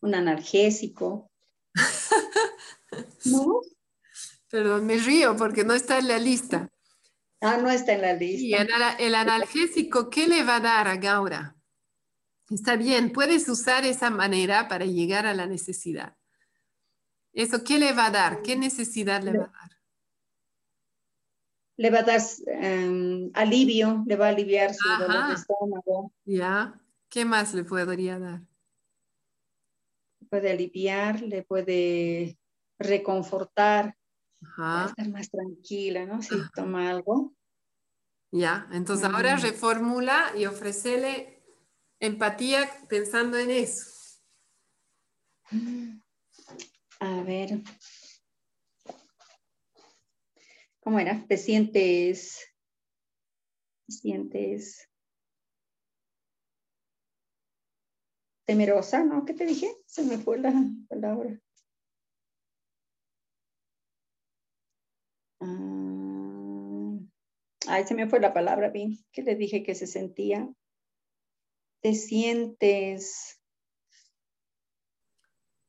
un 0.01 0.15
analgésico. 0.15 1.31
¿No? 3.25 3.61
Perdón, 4.49 4.85
me 4.85 4.97
río 4.97 5.35
porque 5.37 5.63
no 5.63 5.73
está 5.73 5.99
en 5.99 6.07
la 6.07 6.19
lista. 6.19 6.69
Ah, 7.41 7.57
no 7.57 7.69
está 7.69 7.93
en 7.93 8.01
la 8.01 8.13
lista. 8.13 8.45
Y 8.45 8.53
el, 8.53 9.15
analgésico, 9.15 10.09
¿qué 10.09 10.27
le 10.27 10.43
va 10.43 10.57
a 10.57 10.59
dar 10.59 10.87
a 10.87 10.97
Gaura? 10.97 11.55
Está 12.49 12.75
bien, 12.75 13.11
puedes 13.11 13.49
usar 13.49 13.85
esa 13.85 14.09
manera 14.09 14.67
para 14.67 14.85
llegar 14.85 15.25
a 15.25 15.33
la 15.33 15.47
necesidad. 15.47 16.15
¿Eso 17.33 17.63
qué 17.63 17.79
le 17.79 17.93
va 17.93 18.07
a 18.07 18.11
dar? 18.11 18.41
¿Qué 18.41 18.55
necesidad 18.55 19.23
le 19.23 19.37
va 19.37 19.45
a 19.45 19.47
dar? 19.47 19.81
le 21.81 21.89
va 21.89 21.99
a 21.99 22.03
dar 22.03 22.21
em, 22.45 23.31
alivio, 23.33 24.03
le 24.05 24.15
va 24.15 24.27
a 24.27 24.29
aliviar 24.29 24.71
su 24.71 24.87
dolor 24.99 25.29
de 25.29 25.33
estómago. 25.33 26.13
Ya, 26.25 26.79
¿qué 27.09 27.25
más 27.25 27.55
le 27.55 27.63
podría 27.63 28.19
dar? 28.19 28.41
Puede 30.29 30.51
aliviar, 30.51 31.21
le 31.21 31.41
puede 31.41 32.37
reconfortar, 32.77 33.97
estar 34.41 35.09
más 35.09 35.29
tranquila, 35.29 36.05
¿no? 36.05 36.21
Si 36.21 36.35
toma 36.55 36.89
algo. 36.89 37.33
Ya, 38.31 38.67
entonces 38.71 39.05
ahora 39.05 39.35
mm. 39.37 39.41
reformula 39.41 40.31
y 40.37 40.45
ofrecele 40.45 41.43
empatía 41.99 42.69
pensando 42.87 43.37
en 43.37 43.51
eso. 43.51 43.85
A 46.99 47.23
ver, 47.23 47.61
¿Cómo 50.81 50.99
era? 50.99 51.23
Te 51.27 51.37
sientes, 51.37 52.39
te 53.85 53.93
sientes 53.93 54.89
temerosa, 58.45 59.03
¿no? 59.03 59.23
¿Qué 59.23 59.35
te 59.35 59.45
dije? 59.45 59.71
Se 59.85 60.03
me 60.03 60.17
fue 60.17 60.39
la 60.39 60.51
palabra. 60.89 61.39
Ah, 65.41 66.97
ay, 67.67 67.85
se 67.85 67.93
me 67.95 68.07
fue 68.07 68.19
la 68.19 68.33
palabra, 68.33 68.69
bien. 68.69 68.97
¿Qué 69.11 69.23
le 69.23 69.35
dije 69.35 69.63
que 69.63 69.75
se 69.75 69.87
sentía? 69.87 70.47
Te 71.81 71.93
sientes... 71.93 73.37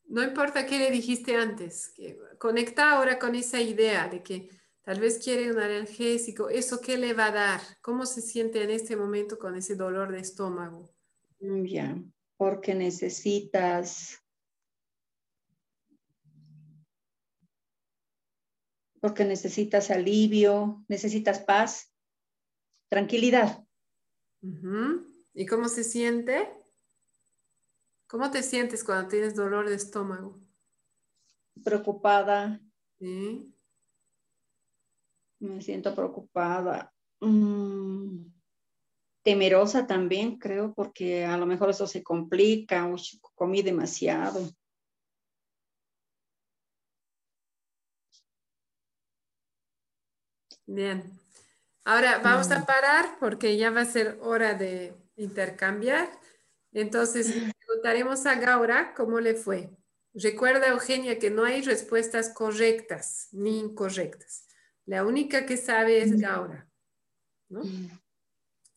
No 0.05 0.23
importa 0.23 0.67
qué 0.67 0.79
le 0.79 0.91
dijiste 0.91 1.37
antes, 1.37 1.91
que 1.97 2.19
conecta 2.39 2.93
ahora 2.93 3.19
con 3.19 3.35
esa 3.35 3.63
idea 3.63 4.09
de 4.09 4.23
que 4.23 4.49
Tal 4.83 4.99
vez 4.99 5.21
quiere 5.23 5.51
un 5.51 5.61
analgésico. 5.61 6.49
¿Eso 6.49 6.81
qué 6.81 6.99
le 6.99 7.15
va 7.15 7.27
a 7.27 7.33
dar? 7.33 7.61
¿Cómo 7.81 8.05
se 8.05 8.21
siente 8.21 8.63
en 8.63 8.71
este 8.71 8.97
momento 8.97 9.39
con 9.39 9.57
ese 9.57 9.77
dolor 9.77 10.11
de 10.11 10.21
estómago? 10.21 10.93
Ya, 11.39 11.97
porque 12.37 12.75
necesitas... 12.75 14.19
Porque 19.03 19.25
necesitas 19.25 19.91
alivio, 19.91 20.85
necesitas 20.87 21.41
paz, 21.41 21.93
tranquilidad. 22.89 23.67
¿Y 25.35 25.45
cómo 25.47 25.69
se 25.69 25.83
siente? 25.83 26.49
¿Cómo 28.07 28.31
te 28.31 28.45
sientes 28.45 28.85
cuando 28.85 29.09
tienes 29.09 29.35
dolor 29.35 29.69
de 29.69 29.75
estómago? 29.75 30.41
Preocupada. 31.65 32.61
¿Sí? 33.01 33.53
Me 35.41 35.61
siento 35.61 35.97
preocupada. 35.97 36.95
Mm, 37.19 38.27
temerosa 39.25 39.85
también, 39.85 40.39
creo, 40.39 40.73
porque 40.75 41.25
a 41.25 41.37
lo 41.37 41.47
mejor 41.47 41.71
eso 41.71 41.89
se 41.89 42.05
complica, 42.05 42.87
o 42.87 42.97
comí 43.35 43.63
demasiado. 43.63 44.49
Bien. 50.73 51.05
Ahora 51.85 52.21
vamos 52.21 52.51
a 52.51 52.65
parar 52.65 53.19
porque 53.21 53.59
ya 53.59 53.71
va 53.71 53.83
a 53.83 53.85
ser 53.85 54.19
hora 54.23 54.55
de 54.55 54.95
intercambiar. 55.17 56.09
Entonces, 56.73 57.35
preguntaremos 57.59 58.25
a 58.25 58.37
Gaura 58.37 58.95
cómo 58.95 59.21
le 59.21 59.35
fue. 59.35 59.69
Recuerda, 60.15 60.69
Eugenia, 60.69 61.19
que 61.19 61.31
no 61.31 61.45
hay 61.45 61.61
respuestas 61.61 62.31
correctas 62.31 63.29
ni 63.33 63.59
incorrectas. 63.59 64.47
La 64.87 65.05
única 65.05 65.45
que 65.45 65.59
sabe 65.59 66.01
es 66.01 66.19
Gaura. 66.19 66.67
¿no? 67.51 67.63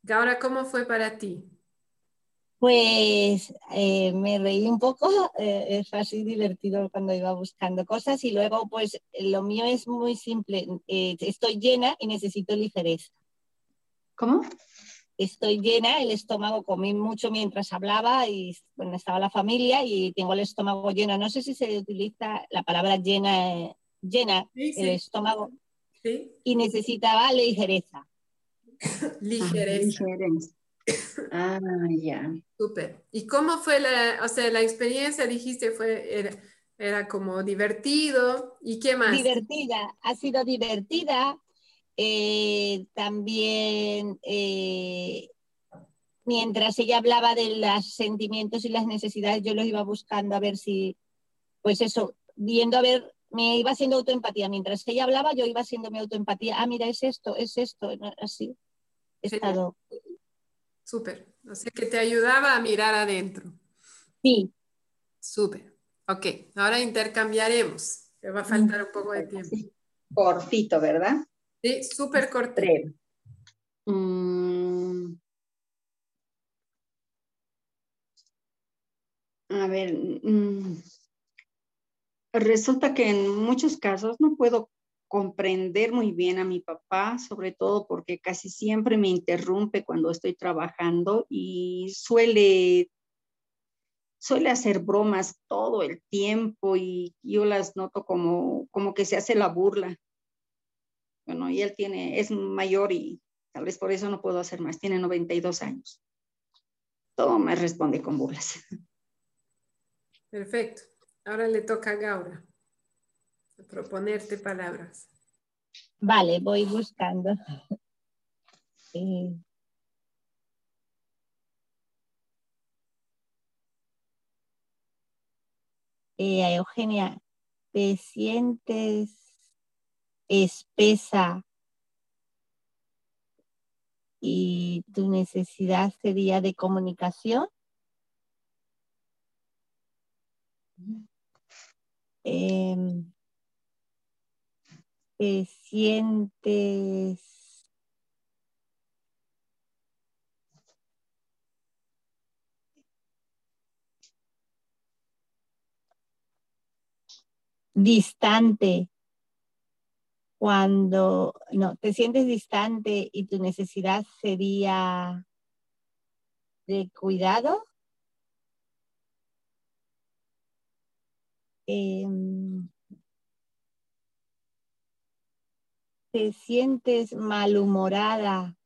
Gaura, 0.04 0.38
¿cómo 0.38 0.66
fue 0.66 0.86
para 0.86 1.18
ti? 1.18 1.50
Pues 2.66 3.54
eh, 3.76 4.12
me 4.12 4.40
reí 4.40 4.68
un 4.68 4.80
poco, 4.80 5.08
eh, 5.38 5.68
es 5.70 5.94
así 5.94 6.24
divertido 6.24 6.90
cuando 6.90 7.14
iba 7.14 7.32
buscando 7.34 7.86
cosas 7.86 8.24
y 8.24 8.32
luego 8.32 8.68
pues 8.68 9.00
lo 9.20 9.44
mío 9.44 9.66
es 9.66 9.88
muy 9.88 10.16
simple, 10.16 10.66
eh, 10.88 11.16
estoy 11.20 11.60
llena 11.60 11.96
y 12.00 12.08
necesito 12.08 12.56
ligereza. 12.56 13.14
¿Cómo? 14.16 14.42
Estoy 15.16 15.60
llena, 15.60 16.02
el 16.02 16.10
estómago 16.10 16.64
comí 16.64 16.96
mucho 16.96 17.30
mientras 17.30 17.72
hablaba 17.72 18.28
y 18.28 18.58
bueno, 18.76 18.96
estaba 18.96 19.20
la 19.20 19.30
familia 19.30 19.84
y 19.86 20.12
tengo 20.14 20.34
el 20.34 20.40
estómago 20.40 20.90
lleno. 20.90 21.20
No 21.20 21.30
sé 21.30 21.44
si 21.44 21.54
se 21.54 21.78
utiliza 21.78 22.48
la 22.50 22.64
palabra 22.64 22.96
llena, 22.98 23.76
llena 24.02 24.50
el 24.56 24.90
estómago. 24.90 25.52
Sí. 26.02 26.32
Y 26.44 26.56
necesitaba 26.56 27.32
ligereza. 27.32 28.08
ligereza. 29.22 30.04
Ah, 31.32 31.60
ya. 31.90 32.34
Súper. 32.58 33.06
¿Y 33.12 33.26
cómo 33.28 33.58
fue 33.58 33.80
la, 33.80 34.20
o 34.24 34.28
sea, 34.28 34.50
la 34.52 34.62
experiencia, 34.62 35.26
dijiste, 35.26 35.72
fue, 35.72 36.30
era, 36.78 37.08
como 37.08 37.44
divertido? 37.44 38.58
¿Y 38.62 38.80
qué 38.80 38.96
más? 38.96 39.12
Divertida, 39.12 39.98
ha 40.02 40.16
sido 40.16 40.44
divertida. 40.44 41.38
Eh, 41.98 42.86
también, 42.94 44.20
eh, 44.24 45.30
mientras 46.26 46.78
ella 46.80 46.98
hablaba 46.98 47.36
de 47.36 47.58
los 47.58 47.94
sentimientos 47.94 48.66
y 48.66 48.70
las 48.70 48.86
necesidades, 48.86 49.44
yo 49.44 49.54
los 49.54 49.66
iba 49.66 49.84
buscando 49.84 50.36
a 50.36 50.40
ver 50.40 50.58
si, 50.58 50.98
pues 51.62 51.82
eso, 51.82 52.16
viendo 52.36 52.78
a 52.78 52.82
ver, 52.82 53.14
me 53.30 53.58
iba 53.58 53.72
haciendo 53.72 53.98
autoempatía. 53.98 54.50
Mientras 54.50 54.88
ella 54.88 55.06
hablaba, 55.06 55.34
yo 55.34 55.46
iba 55.46 55.62
haciendo 55.62 55.90
mi 55.90 56.00
autoempatía. 56.00 56.60
Ah, 56.60 56.68
mira, 56.68 56.88
es 56.88 57.04
esto, 57.04 57.36
es 57.36 57.58
esto, 57.58 57.90
así. 58.18 58.56
He 59.22 59.28
estado 59.28 59.76
Súper. 60.86 61.28
O 61.50 61.56
sea 61.56 61.72
que 61.72 61.88
te 61.88 61.98
ayudaba 61.98 62.56
a 62.56 62.62
mirar 62.62 62.94
adentro. 62.94 63.52
Sí. 64.22 64.54
Súper. 65.20 65.76
Ok, 66.08 66.26
ahora 66.56 66.80
intercambiaremos. 66.80 68.12
Te 68.20 68.30
va 68.30 68.42
a 68.42 68.46
faltar 68.46 68.84
un 68.84 68.92
poco 68.92 69.12
de 69.14 69.24
tiempo. 69.24 69.56
Cortito, 70.14 70.80
¿verdad? 70.80 71.18
Sí, 71.62 71.84
súper 71.84 72.30
cortito. 72.30 72.94
Mm. 73.86 75.16
A 79.50 79.68
ver, 79.68 79.94
mm. 79.96 80.84
resulta 82.34 82.94
que 82.94 83.10
en 83.10 83.30
muchos 83.30 83.78
casos 83.78 84.18
no 84.20 84.36
puedo 84.36 84.70
comprender 85.16 85.94
muy 85.94 86.12
bien 86.12 86.40
a 86.40 86.44
mi 86.44 86.60
papá, 86.60 87.18
sobre 87.20 87.54
todo 87.54 87.88
porque 87.88 88.20
casi 88.20 88.50
siempre 88.50 88.98
me 88.98 89.08
interrumpe 89.08 89.86
cuando 89.86 90.12
estoy 90.12 90.34
trabajando 90.34 91.26
y 91.30 91.94
suele 91.96 92.92
suele 94.20 94.50
hacer 94.50 94.80
bromas 94.80 95.40
todo 95.48 95.84
el 95.84 96.02
tiempo 96.10 96.76
y 96.76 97.16
yo 97.24 97.46
las 97.46 97.78
noto 97.78 98.04
como, 98.04 98.68
como 98.72 98.94
que 98.94 99.06
se 99.06 99.16
hace 99.16 99.36
la 99.36 99.48
burla. 99.48 99.96
Bueno, 101.26 101.50
y 101.50 101.62
él 101.62 101.74
tiene, 101.78 102.20
es 102.20 102.30
mayor 102.30 102.92
y 102.92 103.22
tal 103.54 103.64
vez 103.64 103.78
por 103.78 103.94
eso 103.94 104.10
no 104.10 104.22
puedo 104.22 104.40
hacer 104.40 104.60
más, 104.60 104.80
tiene 104.80 105.00
92 105.00 105.62
años. 105.62 106.04
Todo 107.16 107.40
me 107.40 107.56
responde 107.56 108.02
con 108.02 108.18
burlas. 108.18 108.56
Perfecto. 110.30 110.82
Ahora 111.24 111.48
le 111.48 111.62
toca 111.62 111.92
a 111.92 111.96
Gaura 111.96 112.46
proponerte 113.64 114.38
palabras. 114.38 115.08
Vale, 116.00 116.40
voy 116.40 116.66
buscando. 116.66 117.32
Eh, 118.98 119.36
eh, 126.18 126.56
Eugenia, 126.56 127.22
¿te 127.74 127.98
sientes 127.98 129.12
espesa 130.30 131.44
y 134.22 134.86
tu 134.94 135.10
necesidad 135.10 135.92
sería 136.02 136.40
de 136.40 136.54
comunicación? 136.54 137.50
Em, 142.24 143.12
te 145.18 145.46
sientes 145.46 147.22
distante 157.74 158.90
cuando 160.38 161.34
no 161.52 161.76
te 161.78 161.94
sientes 161.94 162.28
distante 162.28 163.10
y 163.12 163.26
tu 163.26 163.40
necesidad 163.40 164.06
sería 164.22 165.26
de 166.68 166.90
cuidado 167.00 167.66
em, 171.68 172.70
te 176.16 176.32
sientes 176.32 177.12
malhumorada 177.12 178.58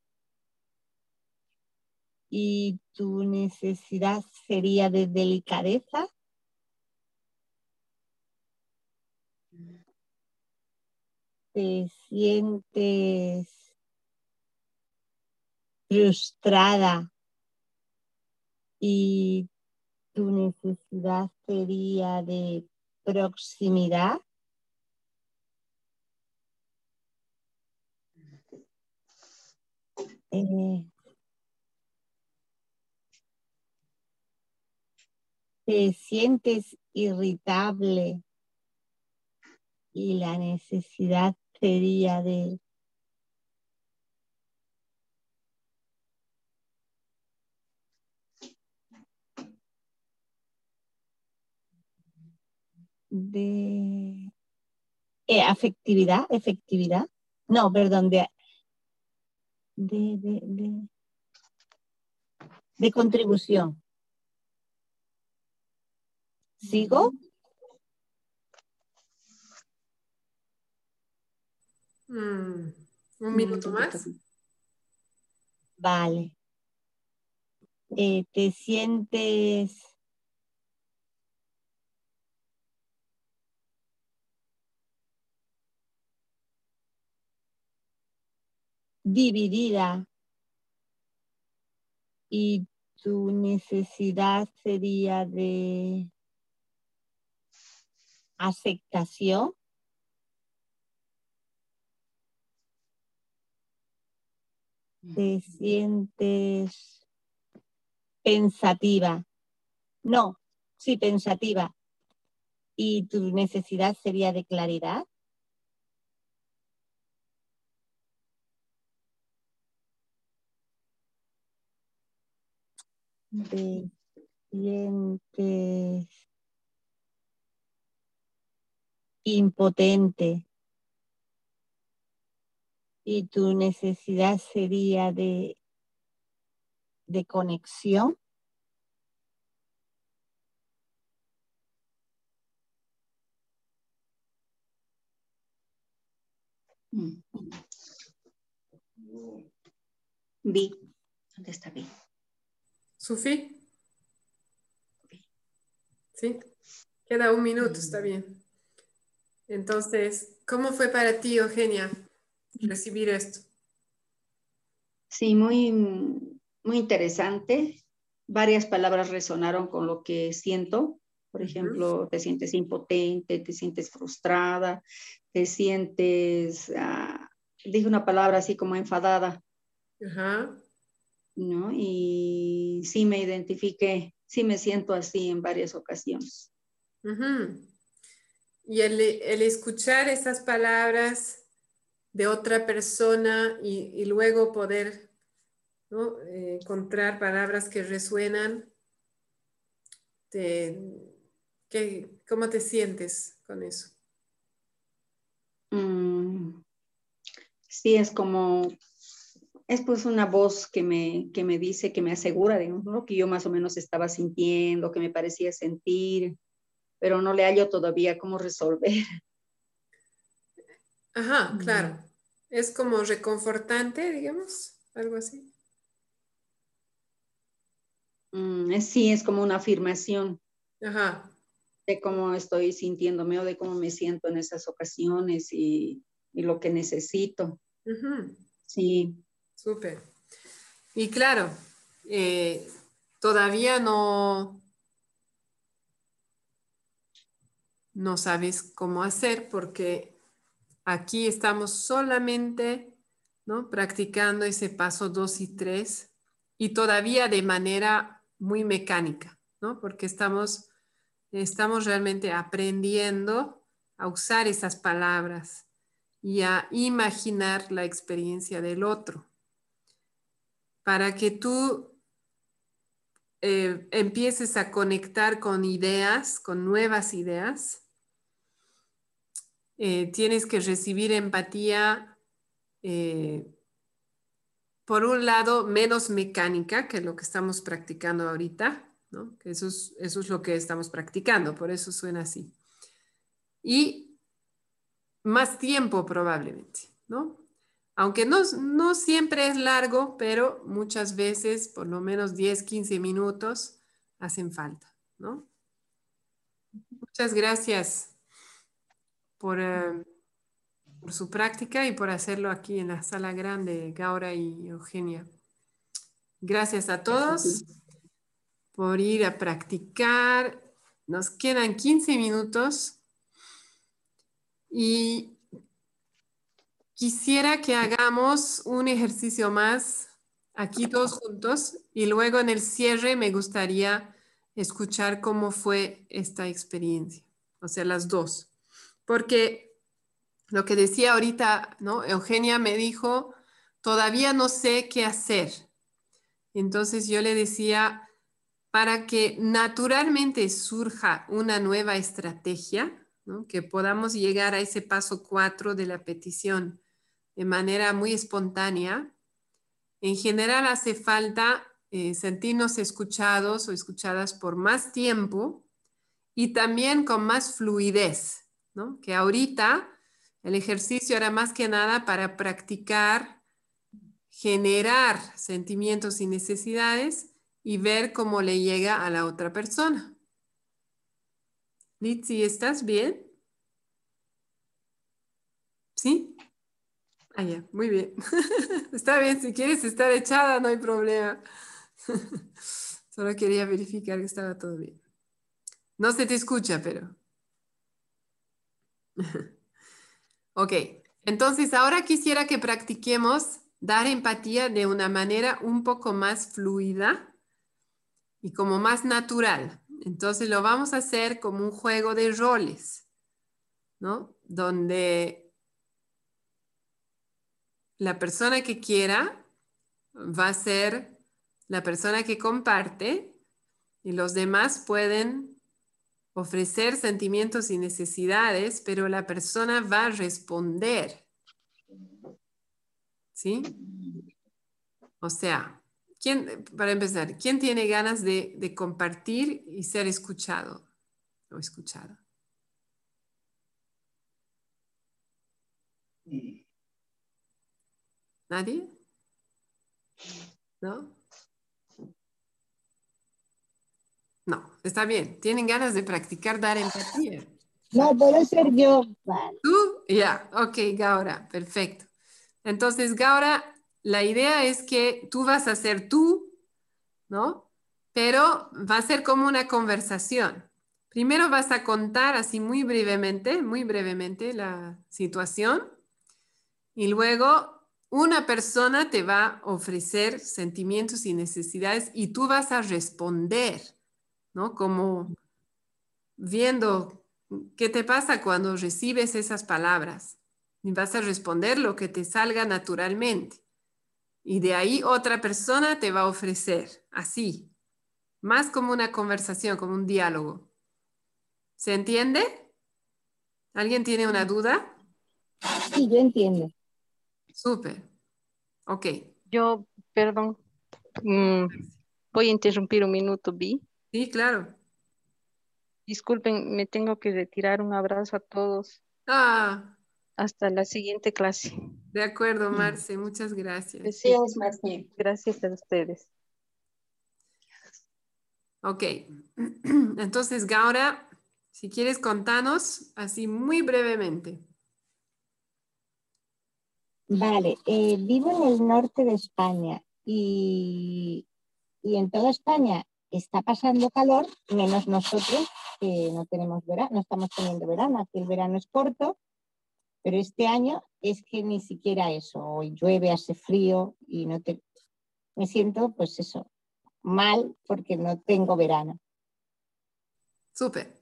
y 2.30 2.80
tu 2.94 3.24
necesidad 3.24 4.22
sería 4.46 4.92
de 4.92 5.08
delicadeza, 5.08 6.08
te 11.52 11.90
sientes 12.08 13.74
frustrada 15.88 17.12
y 18.80 19.50
tu 20.14 20.30
necesidad 20.30 21.32
sería 21.48 22.22
de 22.22 22.68
proximidad, 23.04 24.22
Eh, 30.32 30.86
te 35.66 35.94
sientes 35.94 36.78
irritable 36.94 38.22
y 39.94 40.20
la 40.20 40.38
necesidad 40.38 41.36
sería 41.60 42.22
de 42.22 42.60
de 53.10 54.32
eh, 55.28 55.42
afectividad, 55.42 56.26
efectividad, 56.30 57.08
no, 57.48 57.72
perdón, 57.72 58.10
de 58.10 58.28
de, 59.80 60.90
de, 62.78 62.92
contribución. 62.92 63.82
¿Sigo? 66.58 67.14
Mm, 72.08 72.74
un 73.20 73.36
minuto 73.36 73.72
más. 73.72 74.10
Vale. 75.78 76.36
Eh, 77.92 78.26
¿Te 78.34 78.52
sientes 78.52 79.89
dividida 89.14 90.06
y 92.30 92.68
tu 93.02 93.32
necesidad 93.32 94.48
sería 94.64 95.26
de 95.26 96.12
aceptación. 98.38 99.54
te 105.16 105.42
sientes 105.42 107.08
pensativa. 108.24 109.24
No, 110.04 110.40
sí, 110.78 110.98
pensativa. 110.98 111.76
¿Y 112.76 113.08
tu 113.08 113.34
necesidad 113.34 113.96
sería 114.02 114.32
de 114.32 114.46
claridad? 114.46 115.06
Sientes 123.32 123.90
impotente 129.24 130.48
y 133.04 133.28
tu 133.28 133.54
necesidad 133.56 134.40
sería 134.40 135.12
de, 135.12 135.58
de 137.08 137.26
conexión. 137.26 138.18
Vi. 150.44 150.72
¿Dónde 151.36 151.52
está 151.52 151.70
Vi? 151.70 151.86
Sufi. 153.10 153.60
Sí. 156.14 156.40
Queda 157.08 157.34
un 157.34 157.42
minuto, 157.42 157.80
está 157.80 158.02
bien. 158.02 158.24
Entonces, 159.48 160.38
¿cómo 160.46 160.74
fue 160.74 160.90
para 160.90 161.20
ti, 161.20 161.40
Eugenia, 161.40 161.90
recibir 162.62 163.10
esto? 163.10 163.40
Sí, 165.08 165.34
muy, 165.34 165.72
muy 165.72 166.78
interesante. 166.78 167.84
Varias 168.28 168.68
palabras 168.68 169.10
resonaron 169.10 169.70
con 169.70 169.88
lo 169.88 170.04
que 170.04 170.32
siento. 170.32 171.00
Por 171.32 171.42
ejemplo, 171.42 172.08
te 172.10 172.20
sientes 172.20 172.54
impotente, 172.54 173.40
te 173.40 173.54
sientes 173.54 173.90
frustrada, 173.90 174.84
te 175.32 175.48
sientes, 175.48 176.70
uh, 176.70 177.26
dije 177.66 177.88
una 177.88 178.06
palabra 178.06 178.38
así 178.38 178.56
como 178.56 178.76
enfadada. 178.76 179.42
Ajá. 180.00 180.56
¿No? 181.40 181.72
Y 181.72 182.82
sí 182.84 183.06
me 183.06 183.20
identifiqué, 183.20 184.14
sí 184.26 184.44
me 184.44 184.58
siento 184.58 184.94
así 184.94 185.30
en 185.30 185.42
varias 185.42 185.74
ocasiones. 185.74 186.52
Y 188.66 188.82
el, 188.82 189.00
escuchar 189.00 190.10
esas 190.10 190.42
palabras 190.42 191.46
de 192.12 192.28
otra 192.28 192.66
persona 192.66 193.58
y, 193.64 194.04
luego 194.04 194.52
poder 194.52 195.10
eh, 195.92 196.60
encontrar 196.62 197.20
palabras 197.20 197.70
que 197.70 197.84
resuenan, 197.84 198.70
¿cómo 202.28 202.50
te 202.50 202.60
sientes 202.60 203.40
con 203.48 203.64
eso? 203.64 203.92
Mm, 205.72 206.62
sí, 207.70 207.96
es 207.96 208.12
como, 208.12 208.68
es 209.70 209.82
pues 209.82 210.04
una 210.04 210.26
voz 210.26 210.68
que 210.68 210.84
me, 210.84 211.30
que 211.34 211.46
me 211.46 211.58
dice, 211.58 211.94
que 211.94 212.02
me 212.02 212.12
asegura 212.12 212.58
de 212.58 212.68
lo 212.68 213.06
que 213.06 213.16
yo 213.16 213.26
más 213.28 213.46
o 213.46 213.50
menos 213.50 213.78
estaba 213.78 214.10
sintiendo, 214.10 214.92
que 214.92 215.00
me 215.00 215.10
parecía 215.10 215.54
sentir 215.54 216.36
pero 217.00 217.22
no 217.22 217.34
le 217.34 217.46
hallo 217.46 217.70
todavía 217.70 218.20
cómo 218.20 218.38
resolver. 218.38 218.92
Ajá, 221.14 221.58
claro. 221.60 221.98
Es 222.50 222.72
como 222.72 222.98
reconfortante, 223.04 224.12
digamos, 224.12 224.78
algo 224.94 225.16
así. 225.16 225.54
Mm, 228.32 228.80
sí, 228.82 229.12
es 229.12 229.24
como 229.24 229.42
una 229.42 229.56
afirmación. 229.56 230.40
Ajá. 230.82 231.32
De 231.88 232.00
cómo 232.00 232.36
estoy 232.36 232.72
sintiéndome 232.74 233.40
o 233.40 233.46
de 233.46 233.58
cómo 233.58 233.74
me 233.74 233.90
siento 233.90 234.28
en 234.28 234.38
esas 234.38 234.68
ocasiones 234.68 235.52
y, 235.52 236.04
lo 236.34 236.60
que 236.60 236.70
necesito. 236.70 237.60
Sí. 238.66 239.16
Súper. 239.62 240.02
Y 240.96 241.10
claro, 241.10 241.50
eh, 242.06 242.66
todavía 243.20 243.82
no, 243.82 244.64
no 247.94 248.16
sabes 248.16 248.64
cómo 248.64 249.04
hacer 249.04 249.50
porque 249.50 250.18
aquí 250.86 251.28
estamos 251.28 251.86
solamente 251.86 252.98
¿no? 253.46 253.70
practicando 253.70 254.46
ese 254.46 254.70
paso 254.70 255.10
2 255.10 255.42
y 255.42 255.58
3 255.58 256.10
y 256.58 256.70
todavía 256.70 257.28
de 257.28 257.42
manera 257.42 258.24
muy 258.38 258.64
mecánica, 258.64 259.42
¿no? 259.60 259.82
porque 259.82 260.06
estamos, 260.06 260.70
estamos 261.34 261.84
realmente 261.84 262.32
aprendiendo 262.32 263.66
a 263.98 264.08
usar 264.08 264.48
esas 264.48 264.78
palabras 264.78 265.66
y 266.22 266.44
a 266.44 266.70
imaginar 266.72 267.70
la 267.74 267.84
experiencia 267.84 268.62
del 268.62 268.86
otro. 268.86 269.29
Para 270.84 271.16
que 271.16 271.32
tú 271.32 271.90
eh, 273.42 273.88
empieces 273.92 274.58
a 274.58 274.70
conectar 274.72 275.40
con 275.40 275.64
ideas, 275.64 276.40
con 276.40 276.66
nuevas 276.66 277.14
ideas, 277.14 277.86
eh, 279.78 280.12
tienes 280.12 280.46
que 280.46 280.60
recibir 280.60 281.14
empatía, 281.14 282.18
eh, 282.84 283.56
por 284.84 285.06
un 285.06 285.26
lado, 285.26 285.66
menos 285.66 286.10
mecánica 286.10 286.88
que 286.88 287.00
lo 287.00 287.16
que 287.16 287.24
estamos 287.24 287.62
practicando 287.62 288.28
ahorita, 288.28 288.92
¿no? 289.12 289.38
eso 289.46 289.68
es, 289.68 289.96
eso 290.00 290.20
es 290.20 290.30
lo 290.30 290.42
que 290.42 290.56
estamos 290.56 290.90
practicando, 290.90 291.56
por 291.56 291.72
eso 291.72 291.94
suena 291.94 292.22
así. 292.22 292.54
Y 293.64 294.20
más 295.24 295.60
tiempo 295.60 296.06
probablemente, 296.06 296.94
¿no? 297.08 297.39
Aunque 298.00 298.26
no, 298.26 298.40
no 298.62 298.96
siempre 298.96 299.50
es 299.50 299.58
largo, 299.58 300.16
pero 300.16 300.64
muchas 300.66 301.18
veces, 301.18 301.68
por 301.68 301.86
lo 301.86 302.00
menos 302.00 302.34
10, 302.34 302.64
15 302.64 302.98
minutos, 302.98 303.82
hacen 304.20 304.54
falta, 304.54 304.96
¿no? 305.18 305.46
Muchas 306.92 307.34
gracias. 307.34 308.16
Eh, 309.42 310.04
por, 311.02 311.12
su 311.12 311.30
práctica 311.30 311.86
y 311.88 311.92
por 311.92 312.10
hacerlo 312.10 312.50
aquí 312.50 312.80
en 312.80 312.88
la 312.88 313.04
sala 313.04 313.34
grande, 313.34 313.92
Gaura 313.94 314.34
y 314.34 314.70
Eugenia. 314.70 315.26
Gracias 316.40 316.88
a 316.88 317.04
todos 317.04 317.66
por 318.72 319.02
ir 319.02 319.26
a 319.26 319.38
practicar. 319.38 320.64
Nos 321.06 321.32
quedan 321.32 321.76
15 321.76 322.16
minutos 322.16 323.02
y 324.70 325.36
quisiera 327.00 327.62
que 327.62 327.76
hagamos 327.76 328.62
un 328.66 328.90
ejercicio 328.90 329.50
más 329.50 330.10
aquí 330.54 330.86
todos 330.86 331.14
juntos 331.14 331.78
y 331.94 332.08
luego 332.08 332.42
en 332.42 332.50
el 332.50 332.60
cierre 332.60 333.16
me 333.16 333.32
gustaría 333.32 334.14
escuchar 334.54 335.22
cómo 335.22 335.52
fue 335.52 336.06
esta 336.10 336.50
experiencia, 336.50 337.24
o 337.62 337.70
sea, 337.70 337.86
las 337.86 338.10
dos. 338.10 338.52
Porque 339.06 339.80
lo 340.50 340.66
que 340.66 340.76
decía 340.76 341.14
ahorita, 341.14 341.78
¿no? 341.80 342.04
Eugenia 342.04 342.60
me 342.60 342.76
dijo, 342.76 343.34
todavía 343.80 344.34
no 344.34 344.50
sé 344.50 344.90
qué 344.90 345.06
hacer. 345.06 345.54
Entonces 346.54 347.08
yo 347.08 347.22
le 347.22 347.34
decía, 347.34 348.10
para 348.72 349.08
que 349.08 349.38
naturalmente 349.40 350.50
surja 350.50 351.26
una 351.30 351.62
nueva 351.62 351.96
estrategia, 351.96 352.94
que 353.48 353.62
podamos 353.62 354.12
llegar 354.12 354.54
a 354.54 354.60
ese 354.60 354.82
paso 354.82 355.24
cuatro 355.24 355.76
de 355.76 355.86
la 355.86 356.04
petición 356.04 356.82
de 357.40 357.46
manera 357.46 357.94
muy 357.94 358.12
espontánea, 358.12 359.16
en 360.02 360.18
general 360.18 360.68
hace 360.68 360.94
falta 360.94 361.64
eh, 361.90 362.14
sentirnos 362.14 362.78
escuchados 362.78 363.70
o 363.70 363.72
escuchadas 363.72 364.34
por 364.34 364.58
más 364.58 364.92
tiempo 364.92 365.64
y 366.36 366.52
también 366.52 367.06
con 367.06 367.24
más 367.24 367.56
fluidez. 367.56 368.50
Que 369.02 369.16
ahorita 369.16 369.90
el 370.44 370.54
ejercicio 370.54 371.16
era 371.16 371.32
más 371.32 371.54
que 371.54 371.70
nada 371.70 372.04
para 372.04 372.36
practicar, 372.36 373.42
generar 374.30 375.18
sentimientos 375.38 376.20
y 376.20 376.28
necesidades 376.28 377.36
y 377.64 377.78
ver 377.78 378.12
cómo 378.12 378.42
le 378.42 378.60
llega 378.60 379.06
a 379.06 379.10
la 379.10 379.24
otra 379.24 379.54
persona. 379.54 380.14
Litsi, 382.02 382.44
¿estás 382.44 382.84
bien? 382.84 383.26
¿Sí? 385.96 386.36
Ah, 387.40 387.42
ya, 387.42 387.64
muy 387.72 387.90
bien. 387.90 388.14
Está 388.92 389.18
bien, 389.18 389.40
si 389.40 389.54
quieres 389.54 389.86
estar 389.86 390.12
echada, 390.12 390.60
no 390.60 390.68
hay 390.68 390.76
problema. 390.76 391.42
Solo 393.10 393.34
quería 393.38 393.66
verificar 393.66 394.20
que 394.20 394.26
estaba 394.26 394.58
todo 394.58 394.76
bien. 394.76 395.02
No 395.98 396.12
se 396.12 396.26
te 396.26 396.36
escucha, 396.36 396.82
pero... 396.84 397.16
ok, 400.54 400.74
entonces 401.24 401.74
ahora 401.74 402.04
quisiera 402.04 402.46
que 402.46 402.60
practiquemos 402.60 403.62
dar 403.80 404.06
empatía 404.06 404.68
de 404.68 404.86
una 404.86 405.08
manera 405.08 405.60
un 405.62 405.86
poco 405.86 406.12
más 406.12 406.52
fluida 406.56 407.34
y 408.42 408.52
como 408.52 408.80
más 408.80 409.06
natural. 409.06 409.82
Entonces 410.02 410.50
lo 410.50 410.62
vamos 410.62 410.92
a 410.92 410.98
hacer 410.98 411.40
como 411.40 411.64
un 411.64 411.72
juego 411.72 412.16
de 412.16 412.34
roles, 412.34 413.08
¿no? 414.02 414.36
Donde 414.44 415.39
la 418.00 418.18
persona 418.18 418.64
que 418.64 418.80
quiera 418.80 419.46
va 420.16 420.48
a 420.48 420.54
ser 420.54 421.20
la 421.68 421.84
persona 421.84 422.24
que 422.24 422.38
comparte 422.38 423.38
y 424.04 424.14
los 424.14 424.34
demás 424.34 424.84
pueden 424.88 425.62
ofrecer 426.34 426.96
sentimientos 426.96 427.70
y 427.70 427.78
necesidades, 427.78 428.82
pero 428.82 429.10
la 429.10 429.28
persona 429.28 429.82
va 429.82 430.06
a 430.06 430.10
responder. 430.10 431.28
¿Sí? 433.34 433.62
O 435.20 435.30
sea, 435.30 435.82
¿quién, 436.20 436.64
para 436.76 436.94
empezar, 436.94 437.38
¿quién 437.38 437.60
tiene 437.60 437.88
ganas 437.88 438.24
de, 438.24 438.56
de 438.58 438.74
compartir 438.74 439.64
y 439.68 439.84
ser 439.84 440.08
escuchado 440.08 440.88
o 441.52 441.58
escuchada? 441.58 442.24
¿Nadie? 448.50 448.90
¿No? 450.82 451.16
No, 454.46 454.72
está 454.84 455.06
bien. 455.06 455.40
Tienen 455.40 455.68
ganas 455.68 455.94
de 455.94 456.04
practicar 456.04 456.60
dar 456.60 456.78
empatía. 456.78 457.46
No, 457.92 458.18
puedo 458.18 458.44
ser 458.46 458.74
yo. 458.74 459.04
¿Tú? 459.64 460.04
Ya, 460.08 460.50
ok, 460.54 460.78
Gaura, 460.94 461.48
perfecto. 461.50 462.06
Entonces, 462.64 463.16
Gaura, 463.16 463.76
la 464.04 464.24
idea 464.24 464.66
es 464.66 464.84
que 464.84 465.28
tú 465.30 465.46
vas 465.46 465.68
a 465.68 465.76
ser 465.76 466.10
tú, 466.10 466.52
¿no? 467.28 467.72
Pero 468.14 468.72
va 468.90 468.98
a 468.98 469.02
ser 469.02 469.24
como 469.24 469.48
una 469.48 469.68
conversación. 469.68 470.64
Primero 471.10 471.50
vas 471.50 471.72
a 471.72 471.84
contar 471.84 472.36
así 472.36 472.60
muy 472.60 472.84
brevemente, 472.84 473.62
muy 473.62 473.84
brevemente 473.84 474.54
la 474.54 475.00
situación 475.10 475.88
y 476.96 477.08
luego 477.08 477.79
una 478.10 478.46
persona 478.46 479.10
te 479.10 479.24
va 479.24 479.46
a 479.46 479.62
ofrecer 479.66 480.40
sentimientos 480.40 481.26
y 481.26 481.34
necesidades 481.34 482.12
y 482.14 482.28
tú 482.28 482.48
vas 482.48 482.72
a 482.72 482.82
responder. 482.82 483.82
¿no? 484.54 484.76
Como 484.76 485.34
viendo 486.36 487.26
qué 487.76 487.90
te 487.90 488.04
pasa 488.04 488.42
cuando 488.42 488.76
recibes 488.76 489.36
esas 489.36 489.64
palabras 489.64 490.40
y 490.84 490.92
vas 490.92 491.16
a 491.16 491.22
responder 491.22 491.78
lo 491.78 491.96
que 491.96 492.08
te 492.08 492.24
salga 492.24 492.66
naturalmente. 492.66 493.58
Y 494.44 494.60
de 494.60 494.74
ahí 494.76 495.04
otra 495.04 495.42
persona 495.42 496.00
te 496.00 496.12
va 496.12 496.22
a 496.22 496.28
ofrecer, 496.28 497.06
así, 497.12 497.70
más 498.42 498.70
como 498.70 498.94
una 498.94 499.12
conversación, 499.12 499.78
como 499.78 499.94
un 499.94 500.08
diálogo. 500.08 500.70
¿Se 501.76 501.94
entiende? 501.94 502.42
¿Alguien 503.74 504.04
tiene 504.04 504.28
una 504.28 504.46
duda? 504.46 504.96
Sí, 505.94 506.10
yo 506.10 506.18
entiendo. 506.18 506.72
Súper. 507.62 508.02
Ok. 508.86 509.06
Yo, 509.52 509.86
perdón, 510.14 510.58
mm, 511.24 511.66
voy 512.32 512.48
a 512.48 512.52
interrumpir 512.52 513.04
un 513.04 513.12
minuto, 513.12 513.52
Vi. 513.52 513.82
Sí, 514.14 514.30
claro. 514.30 514.74
Disculpen, 516.06 516.74
me 516.74 516.86
tengo 516.86 517.20
que 517.20 517.32
retirar. 517.34 517.82
Un 517.82 517.94
abrazo 517.94 518.38
a 518.38 518.40
todos. 518.40 519.04
Ah. 519.28 519.98
Hasta 520.38 520.70
la 520.70 520.86
siguiente 520.86 521.34
clase. 521.34 521.76
De 522.14 522.24
acuerdo, 522.24 522.72
Marce. 522.72 523.18
Muchas 523.18 523.54
gracias. 523.54 524.04
Gracias, 524.04 524.56
Marce. 524.56 525.10
Gracias 525.18 525.62
a 525.62 525.74
ustedes. 525.74 526.30
Ok. 528.84 529.04
Entonces, 530.18 530.66
Gaura, 530.66 531.30
si 531.72 531.90
quieres 531.90 532.20
contanos 532.20 533.12
así 533.18 533.48
muy 533.48 533.82
brevemente. 533.82 534.64
Vale, 537.32 537.78
eh, 537.86 538.18
vivo 538.18 538.50
en 538.52 538.74
el 538.74 538.88
norte 538.88 539.24
de 539.24 539.34
España 539.34 540.02
y, 540.26 541.48
y 542.02 542.16
en 542.16 542.32
toda 542.32 542.50
España 542.50 543.04
está 543.30 543.62
pasando 543.62 544.10
calor, 544.10 544.48
menos 544.72 545.08
nosotros 545.08 545.70
que 546.00 546.32
no 546.34 546.48
tenemos 546.48 546.84
verano, 546.88 547.10
no 547.14 547.20
estamos 547.20 547.50
teniendo 547.56 547.86
verano, 547.86 548.20
aquí 548.20 548.40
el 548.40 548.48
verano 548.48 548.80
es 548.80 548.88
corto, 548.88 549.38
pero 550.24 550.38
este 550.38 550.66
año 550.66 551.04
es 551.22 551.44
que 551.44 551.62
ni 551.62 551.80
siquiera 551.80 552.32
eso, 552.32 552.66
hoy 552.66 552.96
llueve, 553.00 553.30
hace 553.30 553.54
frío 553.54 554.16
y 554.28 554.48
no 554.48 554.60
te... 554.62 554.82
Me 555.56 555.68
siento 555.68 556.16
pues 556.16 556.40
eso, 556.40 556.72
mal 557.22 557.76
porque 557.86 558.18
no 558.18 558.40
tengo 558.40 558.76
verano. 558.76 559.20
Súper. 560.74 561.22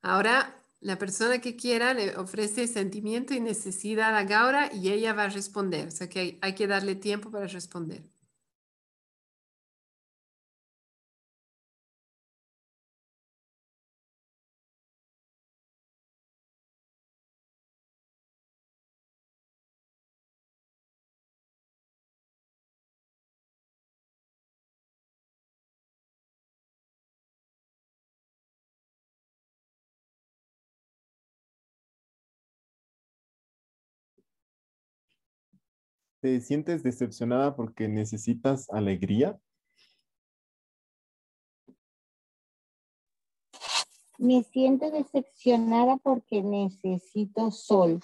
Ahora 0.00 0.57
la 0.80 0.98
persona 0.98 1.40
que 1.40 1.56
quiera 1.56 1.94
le 1.94 2.16
ofrece 2.16 2.66
sentimiento 2.68 3.34
y 3.34 3.40
necesidad 3.40 4.16
a 4.16 4.24
Gaura 4.24 4.70
y 4.72 4.90
ella 4.90 5.12
va 5.12 5.24
a 5.24 5.28
responder. 5.28 5.88
O 5.88 5.90
sea 5.90 6.08
que 6.08 6.38
hay 6.40 6.54
que 6.54 6.66
darle 6.66 6.94
tiempo 6.94 7.30
para 7.30 7.46
responder. 7.46 8.04
¿Te 36.28 36.42
sientes 36.42 36.82
decepcionada 36.82 37.56
porque 37.56 37.88
necesitas 37.88 38.68
alegría? 38.68 39.40
Me 44.18 44.42
siento 44.42 44.90
decepcionada 44.90 45.96
porque 45.96 46.42
necesito 46.42 47.50
sol. 47.50 48.02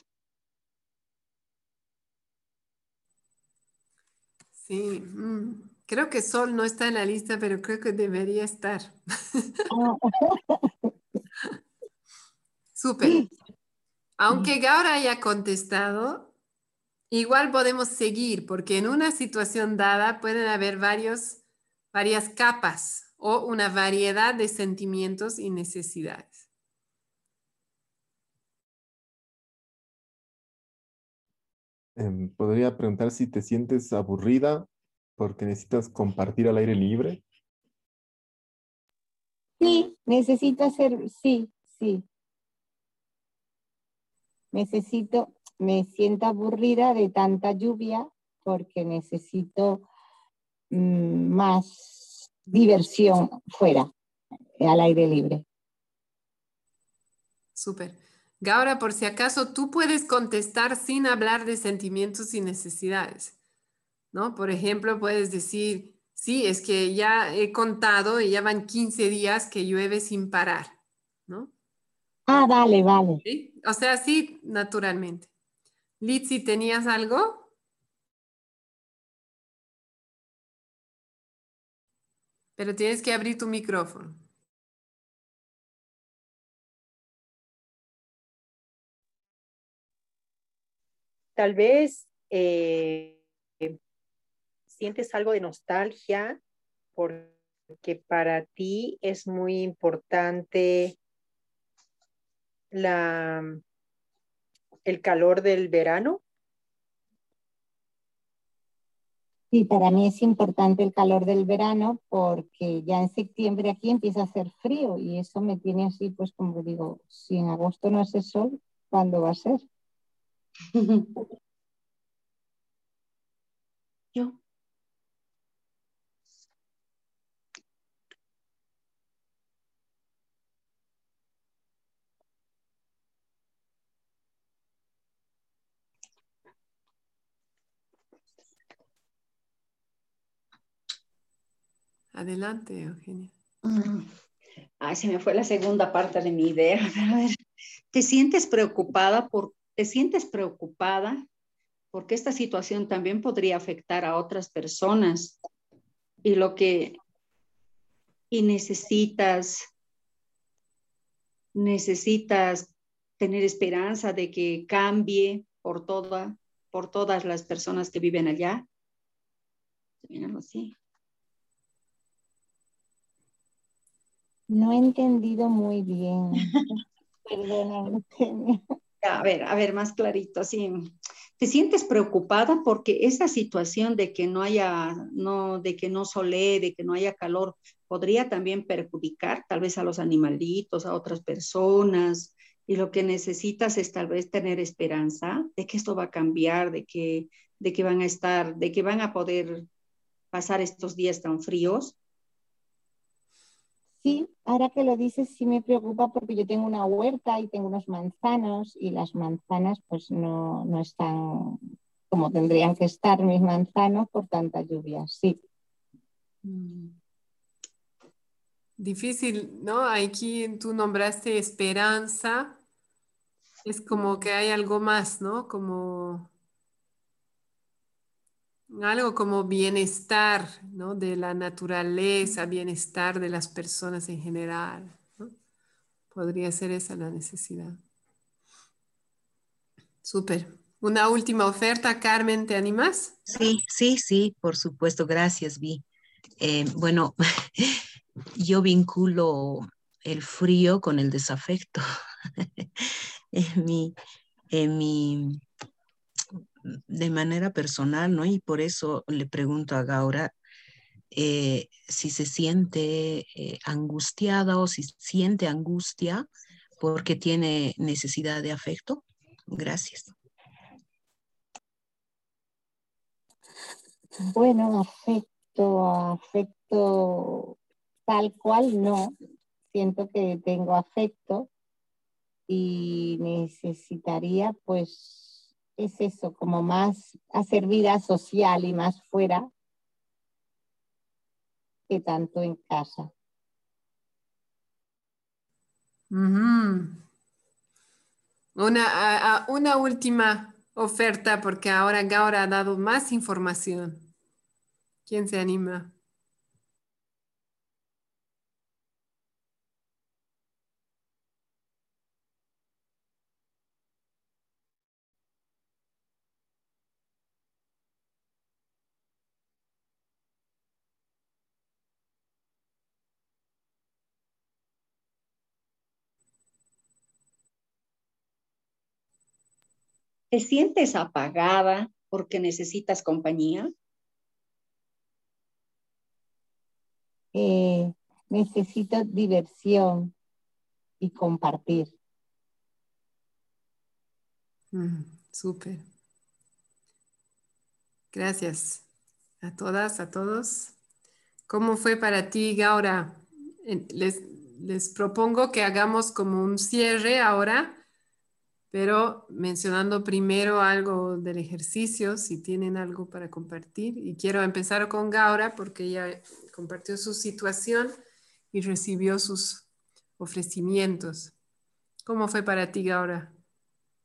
Sí, 4.53 5.01
mm, 5.01 5.69
creo 5.85 6.09
que 6.09 6.23
sol 6.23 6.57
no 6.57 6.65
está 6.65 6.89
en 6.89 6.95
la 6.95 7.05
lista, 7.05 7.39
pero 7.39 7.61
creo 7.61 7.79
que 7.79 7.93
debería 7.93 8.45
estar. 8.45 8.81
Súper. 12.73 13.29
Aunque 14.17 14.61
Gaura 14.61 14.95
haya 14.95 15.21
contestado, 15.21 16.34
Igual 17.15 17.53
podemos 17.53 17.91
seguir 17.91 18.45
porque 18.45 18.77
en 18.77 18.89
una 18.89 19.13
situación 19.13 19.77
dada 19.77 20.21
pueden 20.21 20.49
haber 20.49 20.79
varios, 20.79 21.45
varias 21.93 22.29
capas 22.31 23.15
o 23.19 23.47
una 23.47 23.69
variedad 23.69 24.35
de 24.35 24.49
sentimientos 24.49 25.39
y 25.39 25.51
necesidades. 25.51 26.51
Em, 31.95 32.35
podría 32.35 32.77
preguntar 32.77 33.13
si 33.13 33.29
te 33.29 33.43
sientes 33.43 33.93
aburrida 33.93 34.67
porque 35.15 35.45
necesitas 35.45 35.89
compartir 35.89 36.49
al 36.49 36.57
aire 36.57 36.75
libre. 36.75 37.23
Sí, 39.61 39.97
necesito 40.05 40.65
hacer, 40.65 40.99
sí, 41.23 41.49
sí. 41.79 42.03
Necesito, 44.51 45.33
me 45.59 45.85
siento 45.85 46.27
aburrida 46.27 46.95
de 46.95 47.09
tanta 47.09 47.53
lluvia 47.53 48.09
porque 48.43 48.85
necesito 48.85 49.83
mm, 50.71 51.29
más 51.29 52.31
diversión 52.45 53.43
fuera, 53.49 53.91
al 54.61 54.81
aire 54.81 55.07
libre. 55.07 55.45
Súper. 57.55 57.97
Gaura, 58.41 58.79
por 58.79 58.93
si 58.93 59.07
acaso, 59.07 59.55
tú 59.55 59.71
puedes 59.71 60.05
contestar 60.05 60.77
sin 60.77 61.07
hablar 61.07 61.47
de 61.47 61.57
sentimientos 61.57 62.35
y 62.35 62.43
necesidades, 62.43 63.39
¿no? 64.13 64.35
Por 64.35 64.51
ejemplo, 64.51 64.99
puedes 64.99 65.31
decir, 65.31 65.99
sí, 66.13 66.45
es 66.45 66.61
que 66.61 66.95
ya 66.95 67.35
he 67.35 67.53
contado 67.53 68.21
y 68.21 68.31
ya 68.31 68.43
van 68.43 68.67
15 68.67 69.09
días 69.09 69.47
que 69.47 69.67
llueve 69.67 70.01
sin 70.01 70.31
parar, 70.31 70.67
¿no? 71.27 71.51
Ah, 72.27 72.47
vale, 72.47 72.83
vale. 72.83 73.23
O 73.67 73.73
sea, 73.73 73.97
sí, 73.97 74.41
naturalmente. 74.43 75.34
Litsi, 76.05 76.45
¿tenías 76.45 76.87
algo? 76.87 77.51
Pero 82.57 82.75
tienes 82.75 83.01
que 83.01 83.15
abrir 83.15 83.39
tu 83.39 83.47
micrófono. 83.47 84.15
Tal 91.33 91.55
vez 91.55 92.07
eh, 92.29 93.19
sientes 94.67 95.15
algo 95.15 95.33
de 95.33 95.41
nostalgia 95.41 96.39
porque 96.93 98.05
para 98.07 98.45
ti 98.45 98.99
es 99.01 99.27
muy 99.27 99.63
importante 99.63 100.99
la, 102.69 103.43
el 104.85 105.01
calor 105.01 105.43
del 105.43 105.69
verano. 105.69 106.21
Sí, 109.51 109.65
para 109.65 109.91
mí 109.91 110.07
es 110.09 110.21
importante 110.23 110.83
el 110.83 110.93
calor 110.93 111.27
del 111.27 111.45
verano 111.45 112.01
porque 112.09 112.83
ya 112.83 113.01
en 113.01 113.09
septiembre 113.09 113.71
aquí 113.71 113.91
empieza 113.91 114.21
a 114.21 114.25
hacer 114.25 114.51
frío 114.63 114.99
y 114.99 115.19
eso 115.19 115.41
me 115.41 115.57
tiene 115.57 115.87
así, 115.87 116.11
pues 116.11 116.33
como 116.33 116.63
digo, 116.63 117.01
si 117.09 117.37
en 117.37 117.49
agosto 117.51 117.89
no 117.91 118.01
hace 118.01 118.21
sol, 118.21 118.61
¿cuándo 118.91 119.23
va 119.23 119.31
a 119.31 119.35
ser? 119.35 119.61
Yo. 124.15 124.44
Adelante, 142.15 142.81
Eugenia. 142.81 143.29
Mm. 143.63 144.07
Ay, 144.79 144.97
se 144.97 145.09
me 145.09 145.19
fue 145.19 145.35
la 145.35 145.43
segunda 145.43 145.93
parte 145.93 146.21
de 146.21 146.31
mi 146.31 146.49
idea. 146.49 146.79
A 147.13 147.17
ver, 147.17 147.31
¿te 147.91 148.03
sientes 148.03 148.47
preocupada 148.47 149.29
por, 149.29 149.53
te 149.75 149.85
sientes 149.85 150.25
preocupada 150.25 151.27
porque 151.91 152.15
esta 152.15 152.33
situación 152.33 152.89
también 152.89 153.21
podría 153.21 153.57
afectar 153.57 154.05
a 154.05 154.17
otras 154.17 154.51
personas 154.51 155.41
y 156.23 156.35
lo 156.35 156.55
que 156.55 156.97
y 158.31 158.43
necesitas 158.43 159.63
necesitas 161.53 162.69
tener 163.17 163.45
esperanza 163.45 164.13
de 164.13 164.31
que 164.31 164.67
cambie 164.67 165.45
por 165.63 165.87
toda 165.87 166.37
por 166.71 166.91
todas 166.91 167.25
las 167.25 167.45
personas 167.45 167.91
que 167.91 168.01
viven 168.01 168.27
allá. 168.27 168.67
así. 170.37 170.77
No 174.49 174.73
he 174.73 174.77
entendido 174.77 175.49
muy 175.49 175.83
bien. 175.83 176.33
Perdona, 177.29 178.03
A 179.03 179.23
ver, 179.23 179.43
a 179.45 179.55
ver, 179.55 179.73
más 179.73 179.93
clarito, 179.93 180.45
sí. 180.45 180.71
Te 181.39 181.47
sientes 181.47 181.85
preocupada 181.85 182.63
porque 182.65 183.01
esa 183.03 183.29
situación 183.29 183.97
de 183.97 184.13
que 184.13 184.27
no 184.27 184.43
haya, 184.43 184.95
no, 185.13 185.59
de 185.61 185.77
que 185.77 185.89
no 185.89 186.05
sole, 186.05 186.61
de 186.61 186.75
que 186.75 186.85
no 186.85 186.93
haya 186.93 187.15
calor, 187.15 187.57
podría 187.89 188.29
también 188.29 188.67
perjudicar 188.67 189.45
tal 189.49 189.61
vez 189.61 189.79
a 189.79 189.85
los 189.85 189.99
animalitos, 189.99 190.87
a 190.87 190.95
otras 190.95 191.23
personas, 191.23 192.37
y 192.67 192.77
lo 192.77 192.91
que 192.91 193.03
necesitas 193.03 193.79
es 193.79 193.93
tal 193.93 194.07
vez 194.07 194.31
tener 194.31 194.61
esperanza 194.61 195.45
de 195.57 195.67
que 195.67 195.77
esto 195.77 195.95
va 195.95 196.05
a 196.05 196.11
cambiar, 196.11 196.71
de 196.71 196.85
que, 196.85 197.29
de 197.59 197.73
que 197.73 197.83
van 197.83 198.01
a 198.01 198.07
estar, 198.07 198.57
de 198.57 198.73
que 198.73 198.83
van 198.83 199.01
a 199.01 199.13
poder 199.13 199.65
pasar 200.31 200.61
estos 200.61 200.97
días 200.97 201.21
tan 201.21 201.41
fríos 201.41 201.97
Sí, 204.05 204.29
ahora 204.45 204.69
que 204.69 204.85
lo 204.85 204.99
dices, 204.99 205.35
sí 205.35 205.47
me 205.47 205.63
preocupa 205.63 206.13
porque 206.13 206.37
yo 206.37 206.47
tengo 206.47 206.67
una 206.67 206.85
huerta 206.85 207.41
y 207.41 207.49
tengo 207.49 207.69
unos 207.69 207.89
manzanos 207.89 208.77
y 208.79 208.91
las 208.91 209.15
manzanas 209.15 209.81
pues 209.89 210.11
no, 210.11 210.63
no 210.67 210.79
están 210.83 211.59
como 212.11 212.31
tendrían 212.31 212.77
que 212.77 212.85
estar 212.85 213.23
mis 213.23 213.41
manzanos 213.41 214.11
por 214.11 214.29
tanta 214.29 214.61
lluvia, 214.61 215.07
sí. 215.07 215.41
Mm. 216.43 216.91
Difícil, 218.77 219.65
¿no? 219.65 219.81
Aquí 219.81 220.49
tú 220.61 220.75
nombraste 220.75 221.39
esperanza, 221.39 222.59
es 223.65 223.81
como 223.81 224.21
que 224.21 224.33
hay 224.33 224.51
algo 224.51 224.81
más, 224.81 225.23
¿no? 225.23 225.49
Como 225.49 226.31
algo 228.83 229.15
como 229.15 229.45
bienestar 229.45 230.49
¿no? 230.73 230.95
de 230.95 231.17
la 231.17 231.35
naturaleza, 231.35 232.47
bienestar 232.47 233.21
de 233.21 233.29
las 233.29 233.49
personas 233.49 234.09
en 234.09 234.21
general. 234.21 234.99
Podría 236.09 236.51
ser 236.53 236.71
esa 236.71 236.95
la 236.97 237.11
necesidad. 237.11 237.73
Súper. 240.01 240.47
Una 240.81 241.09
última 241.09 241.47
oferta, 241.47 241.99
Carmen, 241.99 242.47
¿te 242.47 242.57
animas? 242.57 243.15
Sí, 243.25 243.65
sí, 243.69 243.97
sí, 243.97 244.37
por 244.41 244.57
supuesto. 244.57 245.07
Gracias, 245.07 245.59
Vi. 245.59 245.83
Eh, 246.39 246.67
bueno, 246.77 247.15
yo 248.37 248.61
vinculo 248.61 249.67
el 250.03 250.23
frío 250.23 250.81
con 250.81 250.99
el 250.99 251.11
desafecto. 251.11 251.81
en 253.33 253.65
mi, 253.65 253.95
en 254.51 254.79
mi 254.79 255.41
de 256.87 257.11
manera 257.11 257.53
personal, 257.53 258.15
¿no? 258.15 258.25
Y 258.25 258.41
por 258.41 258.61
eso 258.61 259.05
le 259.07 259.27
pregunto 259.27 259.77
a 259.77 259.85
Gaura 259.85 260.35
eh, 261.11 261.69
si 261.89 262.11
se 262.11 262.27
siente 262.27 263.27
eh, 263.37 263.59
angustiada 263.65 264.59
o 264.59 264.67
si 264.67 264.83
siente 264.83 265.47
angustia 265.47 266.29
porque 266.81 267.15
tiene 267.15 267.75
necesidad 267.79 268.43
de 268.43 268.53
afecto. 268.53 269.05
Gracias. 269.47 270.13
Bueno, 274.33 274.81
afecto, 274.81 275.87
afecto 275.87 277.59
tal 278.05 278.33
cual 278.35 278.83
no. 278.83 279.15
Siento 279.73 280.11
que 280.11 280.41
tengo 280.45 280.75
afecto 280.75 281.51
y 282.47 283.19
necesitaría 283.21 284.53
pues 284.65 285.24
es 285.77 286.01
eso, 286.01 286.35
como 286.35 286.63
más 286.63 287.19
hacer 287.31 287.67
vida 287.67 287.99
social 288.01 288.65
y 288.65 288.73
más 288.73 289.03
fuera 289.11 289.49
que 291.89 292.01
tanto 292.01 292.43
en 292.43 292.57
casa. 292.69 293.11
una, 298.55 299.47
una 299.49 299.77
última 299.77 300.55
oferta 300.75 301.41
porque 301.41 301.71
ahora 301.71 302.03
Gaura 302.03 302.43
ha 302.43 302.47
dado 302.47 302.79
más 302.79 303.13
información. 303.13 303.99
¿Quién 305.07 305.29
se 305.29 305.39
anima? 305.39 305.94
¿Te 330.35 330.41
sientes 330.41 330.97
apagada 330.97 331.93
porque 332.09 332.41
necesitas 332.41 333.05
compañía? 333.05 333.71
Eh, 337.33 337.95
necesito 338.29 339.05
diversión 339.05 340.13
y 340.99 341.11
compartir. 341.11 341.97
Mm, 344.73 345.05
súper. 345.31 345.79
Gracias 348.11 348.83
a 349.41 349.55
todas, 349.55 350.01
a 350.01 350.11
todos. 350.11 350.71
¿Cómo 351.47 351.77
fue 351.77 351.97
para 351.97 352.29
ti, 352.29 352.57
Gaura? 352.57 353.25
Les, 353.91 354.21
les 354.59 354.89
propongo 354.89 355.53
que 355.53 355.63
hagamos 355.63 356.11
como 356.11 356.43
un 356.43 356.59
cierre 356.59 357.21
ahora 357.21 357.84
pero 358.75 359.25
mencionando 359.29 360.03
primero 360.03 360.61
algo 360.61 361.17
del 361.17 361.39
ejercicio, 361.39 362.17
si 362.17 362.43
tienen 362.43 362.77
algo 362.77 363.09
para 363.09 363.31
compartir. 363.31 363.97
Y 363.97 364.17
quiero 364.17 364.43
empezar 364.43 364.89
con 364.89 365.11
Gaura 365.11 365.55
porque 365.55 365.85
ella 365.85 366.21
compartió 366.53 366.97
su 366.97 367.15
situación 367.15 367.87
y 368.51 368.63
recibió 368.63 369.21
sus 369.21 369.69
ofrecimientos. 370.19 371.35
¿Cómo 372.05 372.27
fue 372.27 372.43
para 372.43 372.73
ti, 372.73 372.83
Gaura? 372.83 373.33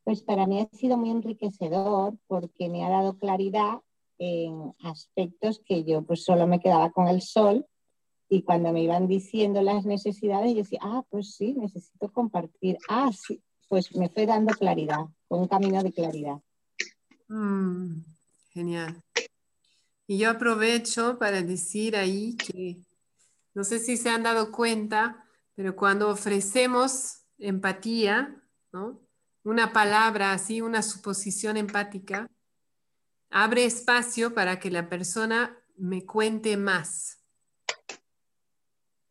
Pues 0.03 0.21
para 0.21 0.45
mí 0.45 0.59
ha 0.59 0.77
sido 0.77 0.97
muy 0.97 1.09
enriquecedor 1.09 2.19
porque 2.27 2.69
me 2.69 2.85
ha 2.85 2.89
dado 2.89 3.17
claridad 3.17 3.81
en 4.19 4.75
aspectos 4.83 5.63
que 5.65 5.83
yo 5.83 6.03
pues 6.03 6.23
solo 6.23 6.45
me 6.45 6.59
quedaba 6.59 6.91
con 6.91 7.07
el 7.07 7.23
sol 7.23 7.65
y 8.29 8.43
cuando 8.43 8.71
me 8.71 8.83
iban 8.83 9.07
diciendo 9.07 9.63
las 9.63 9.87
necesidades 9.87 10.51
yo 10.51 10.57
decía, 10.57 10.79
ah, 10.83 11.03
pues 11.09 11.33
sí, 11.33 11.55
necesito 11.55 12.11
compartir. 12.13 12.77
Ah, 12.87 13.09
sí, 13.11 13.41
pues 13.69 13.95
me 13.95 14.09
fue 14.09 14.25
dando 14.25 14.53
claridad, 14.53 15.05
un 15.29 15.47
camino 15.47 15.81
de 15.81 15.93
claridad. 15.93 16.41
Mm, 17.29 18.01
genial. 18.51 19.01
Y 20.07 20.17
yo 20.17 20.31
aprovecho 20.31 21.19
para 21.19 21.43
decir 21.43 21.95
ahí 21.95 22.35
que, 22.35 22.81
no 23.53 23.63
sé 23.63 23.79
si 23.79 23.95
se 23.95 24.09
han 24.09 24.23
dado 24.23 24.51
cuenta, 24.51 25.23
pero 25.53 25.75
cuando 25.75 26.09
ofrecemos 26.09 27.21
empatía, 27.37 28.43
¿no? 28.73 28.99
una 29.43 29.71
palabra 29.71 30.33
así, 30.33 30.61
una 30.61 30.81
suposición 30.81 31.57
empática, 31.57 32.29
abre 33.29 33.65
espacio 33.65 34.33
para 34.33 34.59
que 34.59 34.71
la 34.71 34.89
persona 34.89 35.57
me 35.77 36.05
cuente 36.05 36.57
más. 36.57 37.19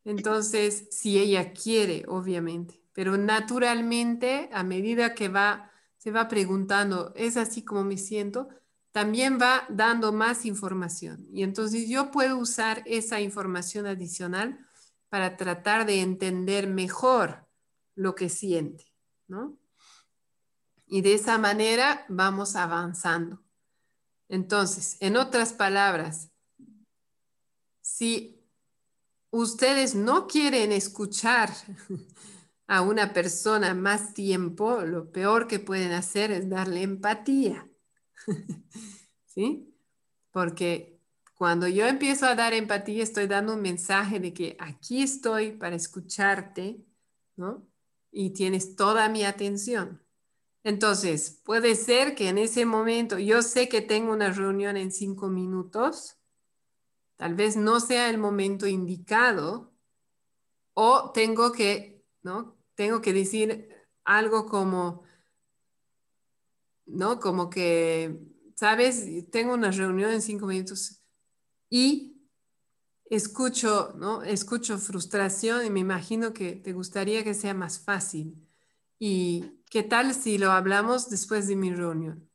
Entonces, 0.05 0.89
si 0.91 1.19
ella 1.19 1.53
quiere, 1.53 2.05
obviamente, 2.09 2.81
pero 2.99 3.17
naturalmente, 3.17 4.51
a 4.53 4.65
medida 4.65 5.15
que 5.15 5.29
va, 5.29 5.71
se 5.99 6.11
va 6.11 6.27
preguntando, 6.27 7.13
¿es 7.15 7.37
así 7.37 7.63
como 7.63 7.85
me 7.85 7.97
siento? 7.97 8.49
También 8.91 9.39
va 9.41 9.67
dando 9.69 10.13
más 10.13 10.45
información. 10.45 11.25
Y 11.33 11.45
entonces 11.45 11.89
yo 11.89 12.11
puedo 12.11 12.37
usar 12.37 12.83
esa 12.87 13.21
información 13.21 13.87
adicional 13.87 14.59
para 15.09 15.37
tratar 15.37 15.87
de 15.87 16.01
entender 16.01 16.67
mejor 16.67 17.47
lo 17.95 18.17
que 18.17 18.29
siente, 18.29 18.93
¿no? 19.29 19.57
Y 20.89 21.03
de 21.03 21.15
esa 21.15 21.39
manera 21.39 22.05
vamos 22.09 22.57
avanzando. 22.57 23.45
Entonces, 24.29 24.97
en 24.99 25.17
otras 25.17 25.53
palabras, 25.53 26.33
si 27.81 28.45
ustedes 29.31 29.95
no 29.95 30.27
quieren 30.27 30.73
escuchar 30.73 31.55
a 32.69 32.83
una 32.83 33.15
persona 33.15 33.75
más 33.75 34.13
tiempo, 34.13 34.83
lo 34.83 35.11
peor 35.11 35.49
que 35.49 35.59
pueden 35.59 35.93
hacer 35.93 36.31
es 36.31 36.49
darle 36.51 36.83
empatía. 36.83 37.67
¿Sí? 39.25 39.75
Porque 40.31 41.01
cuando 41.35 41.67
yo 41.67 41.87
empiezo 41.87 42.27
a 42.27 42.35
dar 42.35 42.53
empatía, 42.53 43.03
estoy 43.03 43.27
dando 43.27 43.55
un 43.55 43.63
mensaje 43.63 44.21
de 44.21 44.35
que 44.35 44.55
aquí 44.61 45.03
estoy 45.03 45.53
para 45.53 45.77
escucharte, 45.77 46.85
¿no? 47.37 47.67
Y 48.13 48.31
tienes 48.31 48.77
toda 48.77 49.09
mi 49.09 49.25
atención. 49.25 50.03
Entonces, 50.63 51.41
puede 51.45 51.75
ser 51.75 52.15
que 52.15 52.29
en 52.29 52.37
ese 52.37 52.67
momento, 52.67 53.19
yo 53.19 53.41
sé 53.41 53.71
que 53.71 53.81
tengo 53.81 54.13
una 54.13 54.31
reunión 54.31 54.77
en 54.77 54.93
cinco 54.93 55.29
minutos, 55.29 56.19
tal 57.17 57.35
vez 57.35 57.57
no 57.57 57.81
sea 57.81 58.11
el 58.11 58.19
momento 58.19 58.67
indicado, 58.67 59.73
o 60.75 61.13
tengo 61.13 61.53
que, 61.53 62.05
¿no? 62.23 62.58
Tengo 62.79 63.01
que 63.01 63.13
decir 63.13 63.75
algo 64.05 64.47
como, 64.47 65.03
¿no? 66.87 67.19
Como 67.19 67.51
que, 67.51 68.21
¿sabes? 68.55 69.05
Tengo 69.33 69.55
una 69.55 69.73
reunión 69.73 70.13
en 70.13 70.23
cinco 70.23 70.47
minutos 70.47 71.03
y 71.69 72.23
escucho, 73.11 73.95
¿no? 73.97 74.23
Escucho 74.23 74.79
frustración 74.79 75.67
y 75.67 75.71
me 75.71 75.81
imagino 75.81 76.33
que 76.33 76.53
te 76.53 76.73
gustaría 76.73 77.25
que 77.25 77.35
sea 77.35 77.53
más 77.53 77.81
fácil. 77.81 78.47
Y 79.01 79.61
¿qué 79.71 79.83
tal 79.83 80.15
si 80.15 80.39
lo 80.39 80.53
hablamos 80.53 81.11
después 81.11 81.49
de 81.49 81.57
mi 81.57 81.73
reunión? 81.73 82.31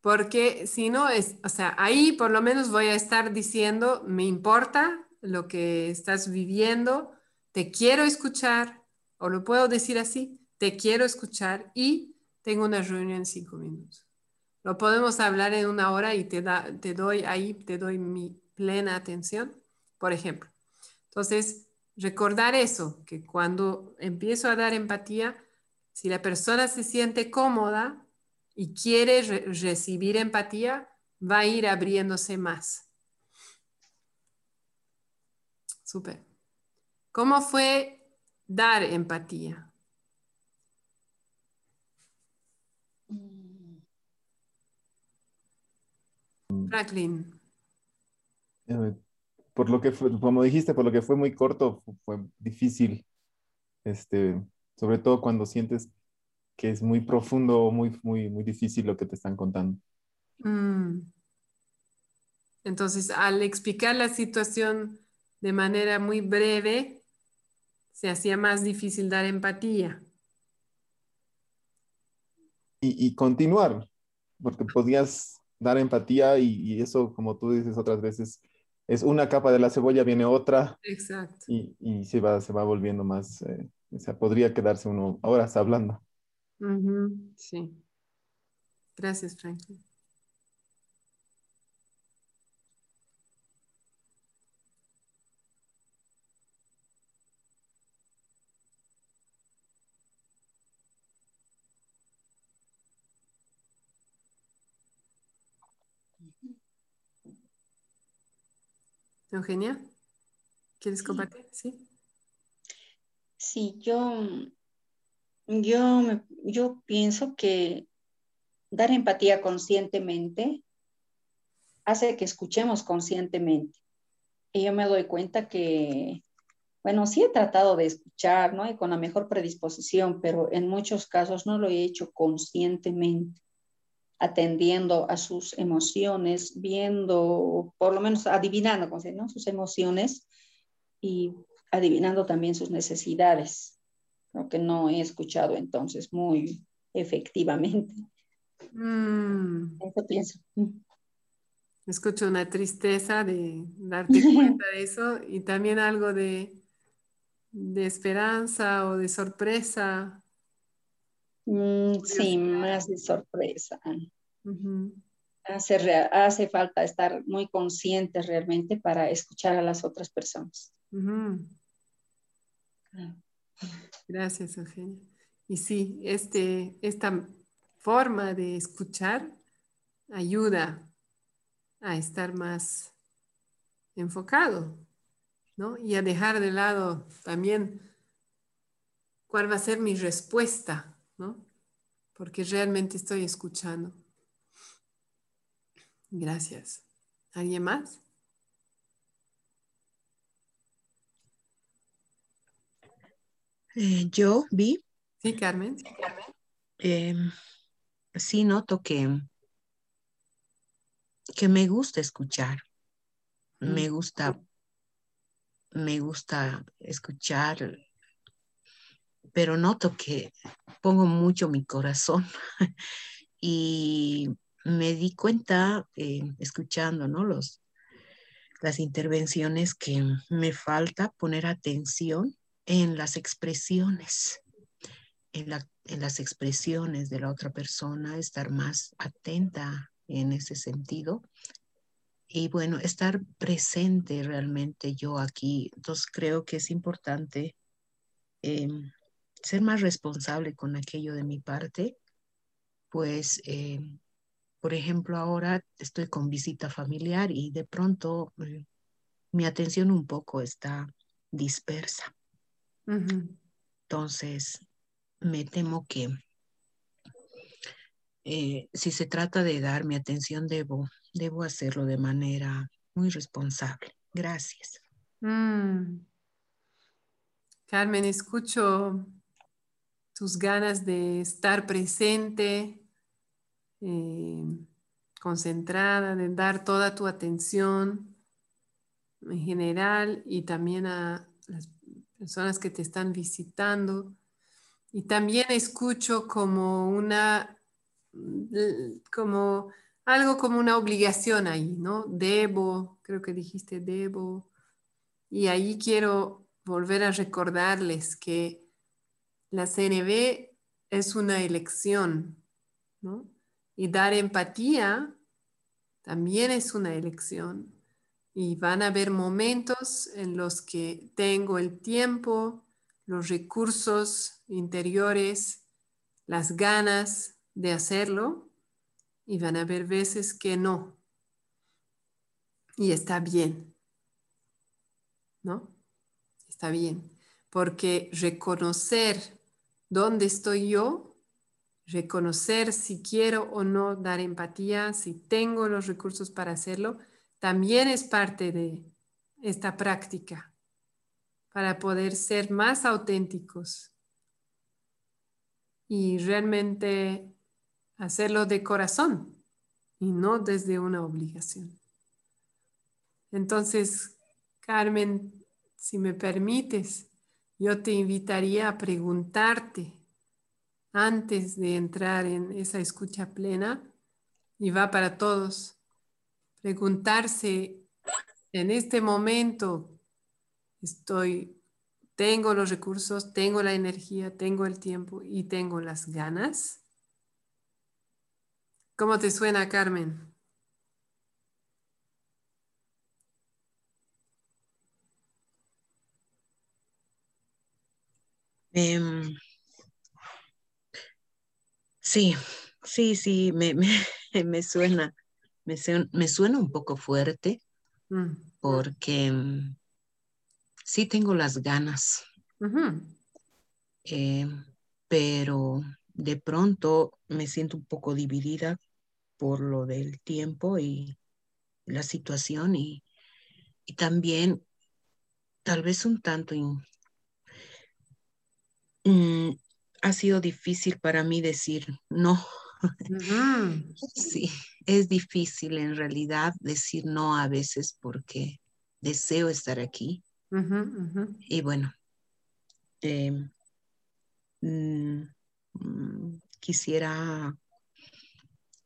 Porque 0.00 0.66
si 0.66 0.88
no, 0.88 1.10
es, 1.10 1.36
o 1.44 1.50
sea, 1.50 1.74
ahí 1.76 2.12
por 2.12 2.30
lo 2.30 2.40
menos 2.40 2.70
voy 2.70 2.86
a 2.86 2.94
estar 2.94 3.34
diciendo, 3.34 4.02
me 4.06 4.24
importa 4.24 5.06
lo 5.20 5.46
que 5.46 5.90
estás 5.90 6.30
viviendo, 6.30 7.12
te 7.52 7.70
quiero 7.70 8.02
escuchar, 8.02 8.82
o 9.18 9.28
lo 9.28 9.44
puedo 9.44 9.68
decir 9.68 9.98
así, 9.98 10.40
te 10.58 10.76
quiero 10.76 11.04
escuchar 11.04 11.70
y 11.74 12.16
tengo 12.42 12.64
una 12.64 12.82
reunión 12.82 13.18
en 13.18 13.26
cinco 13.26 13.56
minutos. 13.56 14.06
Lo 14.64 14.78
podemos 14.78 15.20
hablar 15.20 15.54
en 15.54 15.66
una 15.66 15.90
hora 15.90 16.14
y 16.14 16.24
te, 16.24 16.42
doy 16.94 17.24
ahí, 17.24 17.54
te 17.54 17.78
doy 17.78 17.98
mi 17.98 18.40
plena 18.54 18.96
atención, 18.96 19.54
por 19.98 20.12
ejemplo. 20.12 20.50
Entonces, 21.06 21.68
recordar 21.96 22.54
eso, 22.54 23.04
que 23.04 23.24
cuando 23.24 23.96
empiezo 23.98 24.48
a 24.48 24.56
dar 24.56 24.72
empatía, 24.72 25.36
si 25.92 26.08
la 26.08 26.22
persona 26.22 26.68
se 26.68 26.84
siente 26.84 27.30
cómoda 27.30 28.06
y 28.54 28.72
quiere 28.72 29.22
recibir 29.22 30.16
empatía, 30.16 30.88
va 31.20 31.40
a 31.40 31.46
ir 31.46 31.66
abriéndose 31.66 32.38
más. 32.38 32.88
Súper. 35.82 36.31
¿Cómo 37.12 37.42
fue 37.42 38.00
dar 38.46 38.82
empatía? 38.82 39.70
Franklin. 46.68 47.38
Eh, 48.66 48.94
por 49.52 49.68
lo 49.68 49.80
que 49.80 49.92
fue, 49.92 50.18
como 50.18 50.42
dijiste, 50.42 50.72
por 50.72 50.86
lo 50.86 50.92
que 50.92 51.02
fue 51.02 51.16
muy 51.16 51.34
corto, 51.34 51.82
fue 52.04 52.18
difícil. 52.38 53.04
Este, 53.84 54.40
sobre 54.76 54.98
todo 54.98 55.20
cuando 55.20 55.44
sientes 55.44 55.90
que 56.56 56.70
es 56.70 56.82
muy 56.82 57.00
profundo, 57.00 57.70
muy, 57.70 57.98
muy, 58.02 58.30
muy 58.30 58.42
difícil 58.42 58.86
lo 58.86 58.96
que 58.96 59.04
te 59.04 59.16
están 59.16 59.36
contando. 59.36 59.78
Mm. 60.38 61.00
Entonces, 62.64 63.10
al 63.10 63.42
explicar 63.42 63.96
la 63.96 64.08
situación 64.08 65.00
de 65.40 65.52
manera 65.52 65.98
muy 65.98 66.20
breve, 66.20 67.01
se 67.92 68.08
hacía 68.08 68.36
más 68.36 68.64
difícil 68.64 69.08
dar 69.08 69.24
empatía. 69.24 70.02
Y, 72.84 73.14
continuar, 73.14 73.88
porque 74.42 74.64
podías 74.64 75.40
dar 75.60 75.78
empatía 75.78 76.36
y, 76.38 76.80
eso, 76.82 77.14
como 77.14 77.38
tú 77.38 77.52
dices 77.52 77.78
otras 77.78 78.00
veces, 78.00 78.42
es 78.88 79.04
una 79.04 79.28
capa 79.28 79.52
de 79.52 79.60
la 79.60 79.70
cebolla, 79.70 80.02
viene 80.02 80.24
otra. 80.24 80.80
Exacto. 80.82 81.44
Y, 81.46 82.04
se, 82.04 82.20
va, 82.20 82.40
se 82.40 82.52
va 82.52 82.64
volviendo 82.64 83.04
más, 83.04 83.40
eh, 83.42 83.70
o 83.92 84.00
sea, 84.00 84.18
podría 84.18 84.52
quedarse 84.52 84.88
uno 84.88 85.20
horas 85.22 85.56
hablando. 85.56 86.02
Sí. 87.36 87.72
Gracias, 88.96 89.36
Franklin. 89.36 89.91
Eugenia, 109.32 109.80
¿quieres 110.78 111.02
compartir? 111.02 111.46
Sí. 111.52 111.88
Sí, 113.36 113.76
yo, 113.80 114.28
yo, 115.46 116.20
yo 116.44 116.82
pienso 116.86 117.34
que 117.34 117.88
dar 118.70 118.90
empatía 118.90 119.40
conscientemente 119.40 120.62
hace 121.84 122.16
que 122.16 122.24
escuchemos 122.24 122.82
conscientemente. 122.82 123.80
Y 124.52 124.64
yo 124.64 124.72
me 124.72 124.86
doy 124.86 125.04
cuenta 125.04 125.48
que, 125.48 126.22
bueno, 126.84 127.06
sí 127.06 127.22
he 127.22 127.28
tratado 127.28 127.74
de 127.76 127.86
escuchar, 127.86 128.54
¿no? 128.54 128.70
Y 128.70 128.76
con 128.76 128.90
la 128.90 128.98
mejor 128.98 129.28
predisposición, 129.28 130.20
pero 130.20 130.52
en 130.52 130.68
muchos 130.68 131.06
casos 131.06 131.46
no 131.46 131.58
lo 131.58 131.68
he 131.68 131.82
hecho 131.82 132.12
conscientemente 132.12 133.41
atendiendo 134.22 135.10
a 135.10 135.16
sus 135.16 135.52
emociones, 135.58 136.52
viendo, 136.60 137.74
por 137.76 137.92
lo 137.92 138.00
menos 138.00 138.28
adivinando 138.28 138.86
¿no? 138.86 139.28
sus 139.28 139.48
emociones 139.48 140.28
y 141.00 141.34
adivinando 141.72 142.24
también 142.24 142.54
sus 142.54 142.70
necesidades, 142.70 143.80
lo 144.32 144.48
que 144.48 144.60
no 144.60 144.88
he 144.88 145.00
escuchado 145.00 145.56
entonces 145.56 146.12
muy 146.12 146.64
efectivamente. 146.94 147.92
Mm. 148.70 149.78
Eso 149.82 150.06
pienso. 150.06 150.38
Escucho 151.84 152.28
una 152.28 152.48
tristeza 152.48 153.24
de 153.24 153.64
darte 153.76 154.22
cuenta 154.22 154.64
de 154.72 154.84
eso 154.84 155.18
y 155.26 155.40
también 155.40 155.80
algo 155.80 156.12
de, 156.12 156.62
de 157.50 157.86
esperanza 157.86 158.88
o 158.88 158.98
de 158.98 159.08
sorpresa 159.08 160.21
Mm, 161.44 162.00
sí, 162.04 162.38
más 162.38 162.86
de 162.86 162.98
sorpresa. 162.98 163.80
hace, 165.44 165.92
hace, 165.92 166.48
falta 166.48 166.84
estar 166.84 167.26
muy 167.26 167.48
conscientes 167.48 168.26
realmente 168.26 168.76
para 168.78 169.10
escuchar 169.10 169.56
a 169.56 169.62
las 169.62 169.84
otras 169.84 170.10
personas. 170.10 170.72
Gracias, 174.08 174.56
Eugenia. 174.56 175.00
Y 175.48 175.56
sí, 175.56 176.00
este, 176.04 176.76
esta 176.80 177.26
forma 177.78 178.34
de 178.34 178.56
escuchar 178.56 179.32
ayuda 180.10 180.88
a 181.80 181.96
estar 181.96 182.34
más 182.34 182.94
enfocado, 183.96 184.78
¿no? 185.56 185.76
Y 185.78 185.96
a 185.96 186.02
dejar 186.02 186.40
de 186.40 186.52
lado 186.52 187.08
también 187.24 187.92
cuál 189.26 189.50
va 189.50 189.56
a 189.56 189.58
ser 189.58 189.80
mi 189.80 189.94
respuesta 189.94 190.91
porque 192.14 192.44
realmente 192.44 192.96
estoy 192.96 193.24
escuchando. 193.24 193.92
Gracias. 196.10 196.82
¿Alguien 197.32 197.62
más? 197.62 198.00
Eh, 203.74 204.08
yo 204.10 204.44
vi. 204.50 204.84
Sí, 205.18 205.34
Carmen. 205.34 205.76
Eh, 206.78 207.14
sí, 208.14 208.44
noto 208.44 208.80
que, 208.82 209.08
que 211.34 211.48
me 211.48 211.66
gusta 211.68 212.00
escuchar. 212.00 212.58
Me 213.60 213.88
Mm. 213.88 213.92
gusta, 213.94 214.40
me 215.70 216.00
gusta 216.00 216.64
escuchar, 216.80 217.78
pero 219.32 219.56
noto 219.56 219.96
que 219.96 220.32
pongo 220.80 221.06
mucho 221.06 221.48
mi 221.48 221.64
corazón 221.64 222.26
y 223.40 224.28
me 224.64 224.94
di 224.94 225.14
cuenta 225.14 225.86
eh, 225.96 226.22
escuchando, 226.38 227.08
¿no? 227.08 227.24
Los, 227.24 227.62
las 228.60 228.78
intervenciones 228.78 229.74
que 229.74 230.04
me 230.30 230.52
falta 230.52 231.10
poner 231.18 231.46
atención 231.46 232.36
en 232.66 232.96
las 232.96 233.16
expresiones, 233.16 234.40
en, 235.32 235.50
la- 235.50 235.68
en 235.84 236.00
las 236.00 236.20
expresiones 236.20 237.10
de 237.10 237.20
la 237.20 237.30
otra 237.30 237.50
persona, 237.50 238.18
estar 238.18 238.50
más 238.50 238.94
atenta 238.98 239.90
en 240.06 240.32
ese 240.32 240.54
sentido. 240.54 241.22
Y 242.28 242.48
bueno, 242.48 242.78
estar 242.78 243.20
presente 243.36 244.22
realmente 244.22 244.94
yo 244.94 245.18
aquí. 245.18 245.70
Entonces 245.76 246.06
creo 246.06 246.44
que 246.44 246.56
es 246.56 246.70
importante 246.70 247.56
eh, 248.42 248.68
ser 249.42 249.62
más 249.62 249.80
responsable 249.80 250.54
con 250.54 250.76
aquello 250.76 251.14
de 251.14 251.24
mi 251.24 251.40
parte, 251.40 251.96
pues, 252.88 253.40
eh, 253.44 253.80
por 254.60 254.74
ejemplo, 254.74 255.16
ahora 255.16 255.64
estoy 255.78 256.08
con 256.08 256.30
visita 256.30 256.70
familiar 256.70 257.30
y 257.30 257.50
de 257.50 257.64
pronto 257.64 258.32
eh, 258.38 258.66
mi 259.32 259.44
atención 259.44 259.90
un 259.90 260.06
poco 260.06 260.40
está 260.40 260.86
dispersa. 261.30 262.14
Entonces, 263.88 264.64
me 265.20 265.44
temo 265.44 265.86
que 265.86 266.08
eh, 268.24 268.68
si 268.72 268.90
se 268.90 269.06
trata 269.06 269.42
de 269.42 269.60
dar 269.60 269.84
mi 269.84 269.96
atención, 269.96 270.46
debo, 270.46 270.86
debo 271.14 271.42
hacerlo 271.42 271.84
de 271.84 271.98
manera 271.98 272.70
muy 272.94 273.10
responsable. 273.10 273.96
Gracias. 274.12 274.80
Mm. 275.20 276.00
Carmen, 277.66 278.04
escucho 278.04 279.06
tus 280.14 280.38
ganas 280.38 280.84
de 280.84 281.20
estar 281.20 281.66
presente, 281.66 282.82
eh, 283.80 284.44
concentrada, 285.20 286.16
de 286.16 286.28
dar 286.28 286.64
toda 286.64 286.94
tu 286.94 287.06
atención 287.06 288.16
en 289.22 289.38
general 289.38 290.22
y 290.26 290.42
también 290.42 290.86
a 290.86 291.28
las 291.46 291.68
personas 292.16 292.58
que 292.58 292.70
te 292.70 292.82
están 292.82 293.12
visitando. 293.12 294.14
Y 294.92 295.02
también 295.02 295.46
escucho 295.50 296.28
como 296.28 296.90
una, 296.90 297.56
como 299.12 299.72
algo 300.04 300.36
como 300.36 300.58
una 300.58 300.76
obligación 300.76 301.46
ahí, 301.46 301.76
¿no? 301.78 302.04
Debo, 302.08 302.98
creo 303.02 303.22
que 303.22 303.32
dijiste 303.32 303.80
debo. 303.80 304.50
Y 305.30 305.46
ahí 305.46 305.78
quiero 305.78 306.46
volver 306.64 307.04
a 307.04 307.10
recordarles 307.10 308.16
que 308.16 308.61
la 309.52 309.66
CNB 309.66 310.48
es 310.90 311.14
una 311.14 311.42
elección, 311.42 312.42
¿no? 313.02 313.30
Y 313.76 313.88
dar 313.88 314.14
empatía 314.14 315.14
también 316.00 316.50
es 316.50 316.74
una 316.74 316.94
elección. 316.94 317.72
Y 318.34 318.56
van 318.56 318.80
a 318.80 318.86
haber 318.86 319.10
momentos 319.10 320.08
en 320.14 320.38
los 320.38 320.62
que 320.62 321.12
tengo 321.14 321.58
el 321.58 321.78
tiempo, 321.80 322.64
los 323.04 323.28
recursos 323.28 324.42
interiores, 324.48 325.64
las 326.26 326.56
ganas 326.56 327.34
de 327.54 327.72
hacerlo, 327.72 328.48
y 329.26 329.38
van 329.38 329.56
a 329.56 329.62
haber 329.62 329.84
veces 329.84 330.32
que 330.32 330.56
no. 330.56 330.96
Y 332.78 332.92
está 332.92 333.20
bien, 333.20 333.74
¿no? 335.42 335.68
Está 336.48 336.70
bien, 336.70 337.02
porque 337.50 338.08
reconocer 338.14 339.41
dónde 339.92 340.24
estoy 340.24 340.70
yo, 340.70 341.18
reconocer 341.84 342.72
si 342.72 343.02
quiero 343.02 343.42
o 343.52 343.62
no 343.62 343.94
dar 343.94 344.20
empatía, 344.20 344.94
si 344.94 345.12
tengo 345.12 345.68
los 345.68 345.86
recursos 345.86 346.30
para 346.30 346.52
hacerlo, 346.52 346.96
también 347.38 347.88
es 347.88 348.04
parte 348.04 348.52
de 348.52 348.90
esta 349.42 349.76
práctica 349.76 350.54
para 351.52 351.78
poder 351.78 352.16
ser 352.16 352.50
más 352.50 352.86
auténticos 352.86 353.92
y 355.88 356.16
realmente 356.16 357.30
hacerlo 357.98 358.46
de 358.46 358.62
corazón 358.62 359.44
y 359.98 360.10
no 360.10 360.38
desde 360.38 360.78
una 360.78 361.04
obligación. 361.04 361.78
Entonces, 363.30 364.18
Carmen, 364.60 365.44
si 365.76 365.98
me 365.98 366.14
permites, 366.14 367.11
yo 367.62 367.80
te 367.80 367.92
invitaría 367.92 368.68
a 368.68 368.76
preguntarte 368.76 369.92
antes 370.92 371.54
de 371.56 371.76
entrar 371.76 372.26
en 372.26 372.50
esa 372.50 372.80
escucha 372.80 373.32
plena, 373.34 373.88
y 374.58 374.70
va 374.70 374.90
para 374.90 375.16
todos, 375.16 375.78
preguntarse 376.60 377.80
en 378.50 378.70
este 378.72 379.00
momento, 379.00 379.96
estoy, 380.80 381.62
tengo 382.16 382.52
los 382.52 382.68
recursos, 382.68 383.32
tengo 383.32 383.62
la 383.62 383.74
energía, 383.74 384.36
tengo 384.36 384.66
el 384.66 384.80
tiempo 384.80 385.22
y 385.22 385.44
tengo 385.44 385.80
las 385.80 386.06
ganas. 386.08 386.84
¿Cómo 388.96 389.20
te 389.20 389.30
suena, 389.30 389.68
Carmen? 389.68 390.31
Em, 398.74 399.34
sí, 402.00 402.34
sí, 402.82 403.16
sí, 403.16 403.52
me, 403.52 403.74
me, 403.74 403.86
me 404.44 404.62
suena, 404.62 405.14
me, 405.64 405.76
me 406.12 406.28
suena 406.28 406.58
un 406.58 406.70
poco 406.72 406.96
fuerte 406.96 407.60
Mm. 408.10 408.36
porque 408.60 409.30
mm, 409.32 409.76
sí 410.84 411.06
tengo 411.06 411.34
las 411.34 411.58
ganas, 411.62 412.24
eh, 414.04 414.46
pero 415.08 415.82
de 416.14 416.36
pronto 416.36 417.18
me 417.28 417.46
siento 417.46 417.76
un 417.76 417.84
poco 417.84 418.14
dividida 418.14 418.78
por 419.36 419.60
lo 419.60 419.86
del 419.86 420.20
tiempo 420.20 420.78
y 420.78 421.18
la 421.86 422.02
situación 422.02 422.76
y, 422.76 423.04
y 423.86 423.94
también 423.96 424.64
tal 425.64 425.82
vez 425.82 426.06
un 426.06 426.20
tanto 426.22 426.54
in- 426.54 426.82
mm, 429.04 429.50
ha 430.02 430.12
sido 430.12 430.40
difícil 430.40 430.98
para 430.98 431.24
mí 431.24 431.40
decir 431.40 431.86
no. 432.08 432.44
Sí, 434.14 434.50
es 434.86 435.08
difícil 435.08 435.78
en 435.78 435.94
realidad 435.94 436.52
decir 436.58 437.04
no 437.06 437.36
a 437.36 437.46
veces 437.46 437.96
porque 438.00 438.60
deseo 439.00 439.48
estar 439.48 439.78
aquí 439.78 440.24
y 441.48 441.62
bueno, 441.62 441.94
em, 443.00 443.50
mm, 444.60 445.22
mm, 445.72 446.40
quisiera 446.60 447.56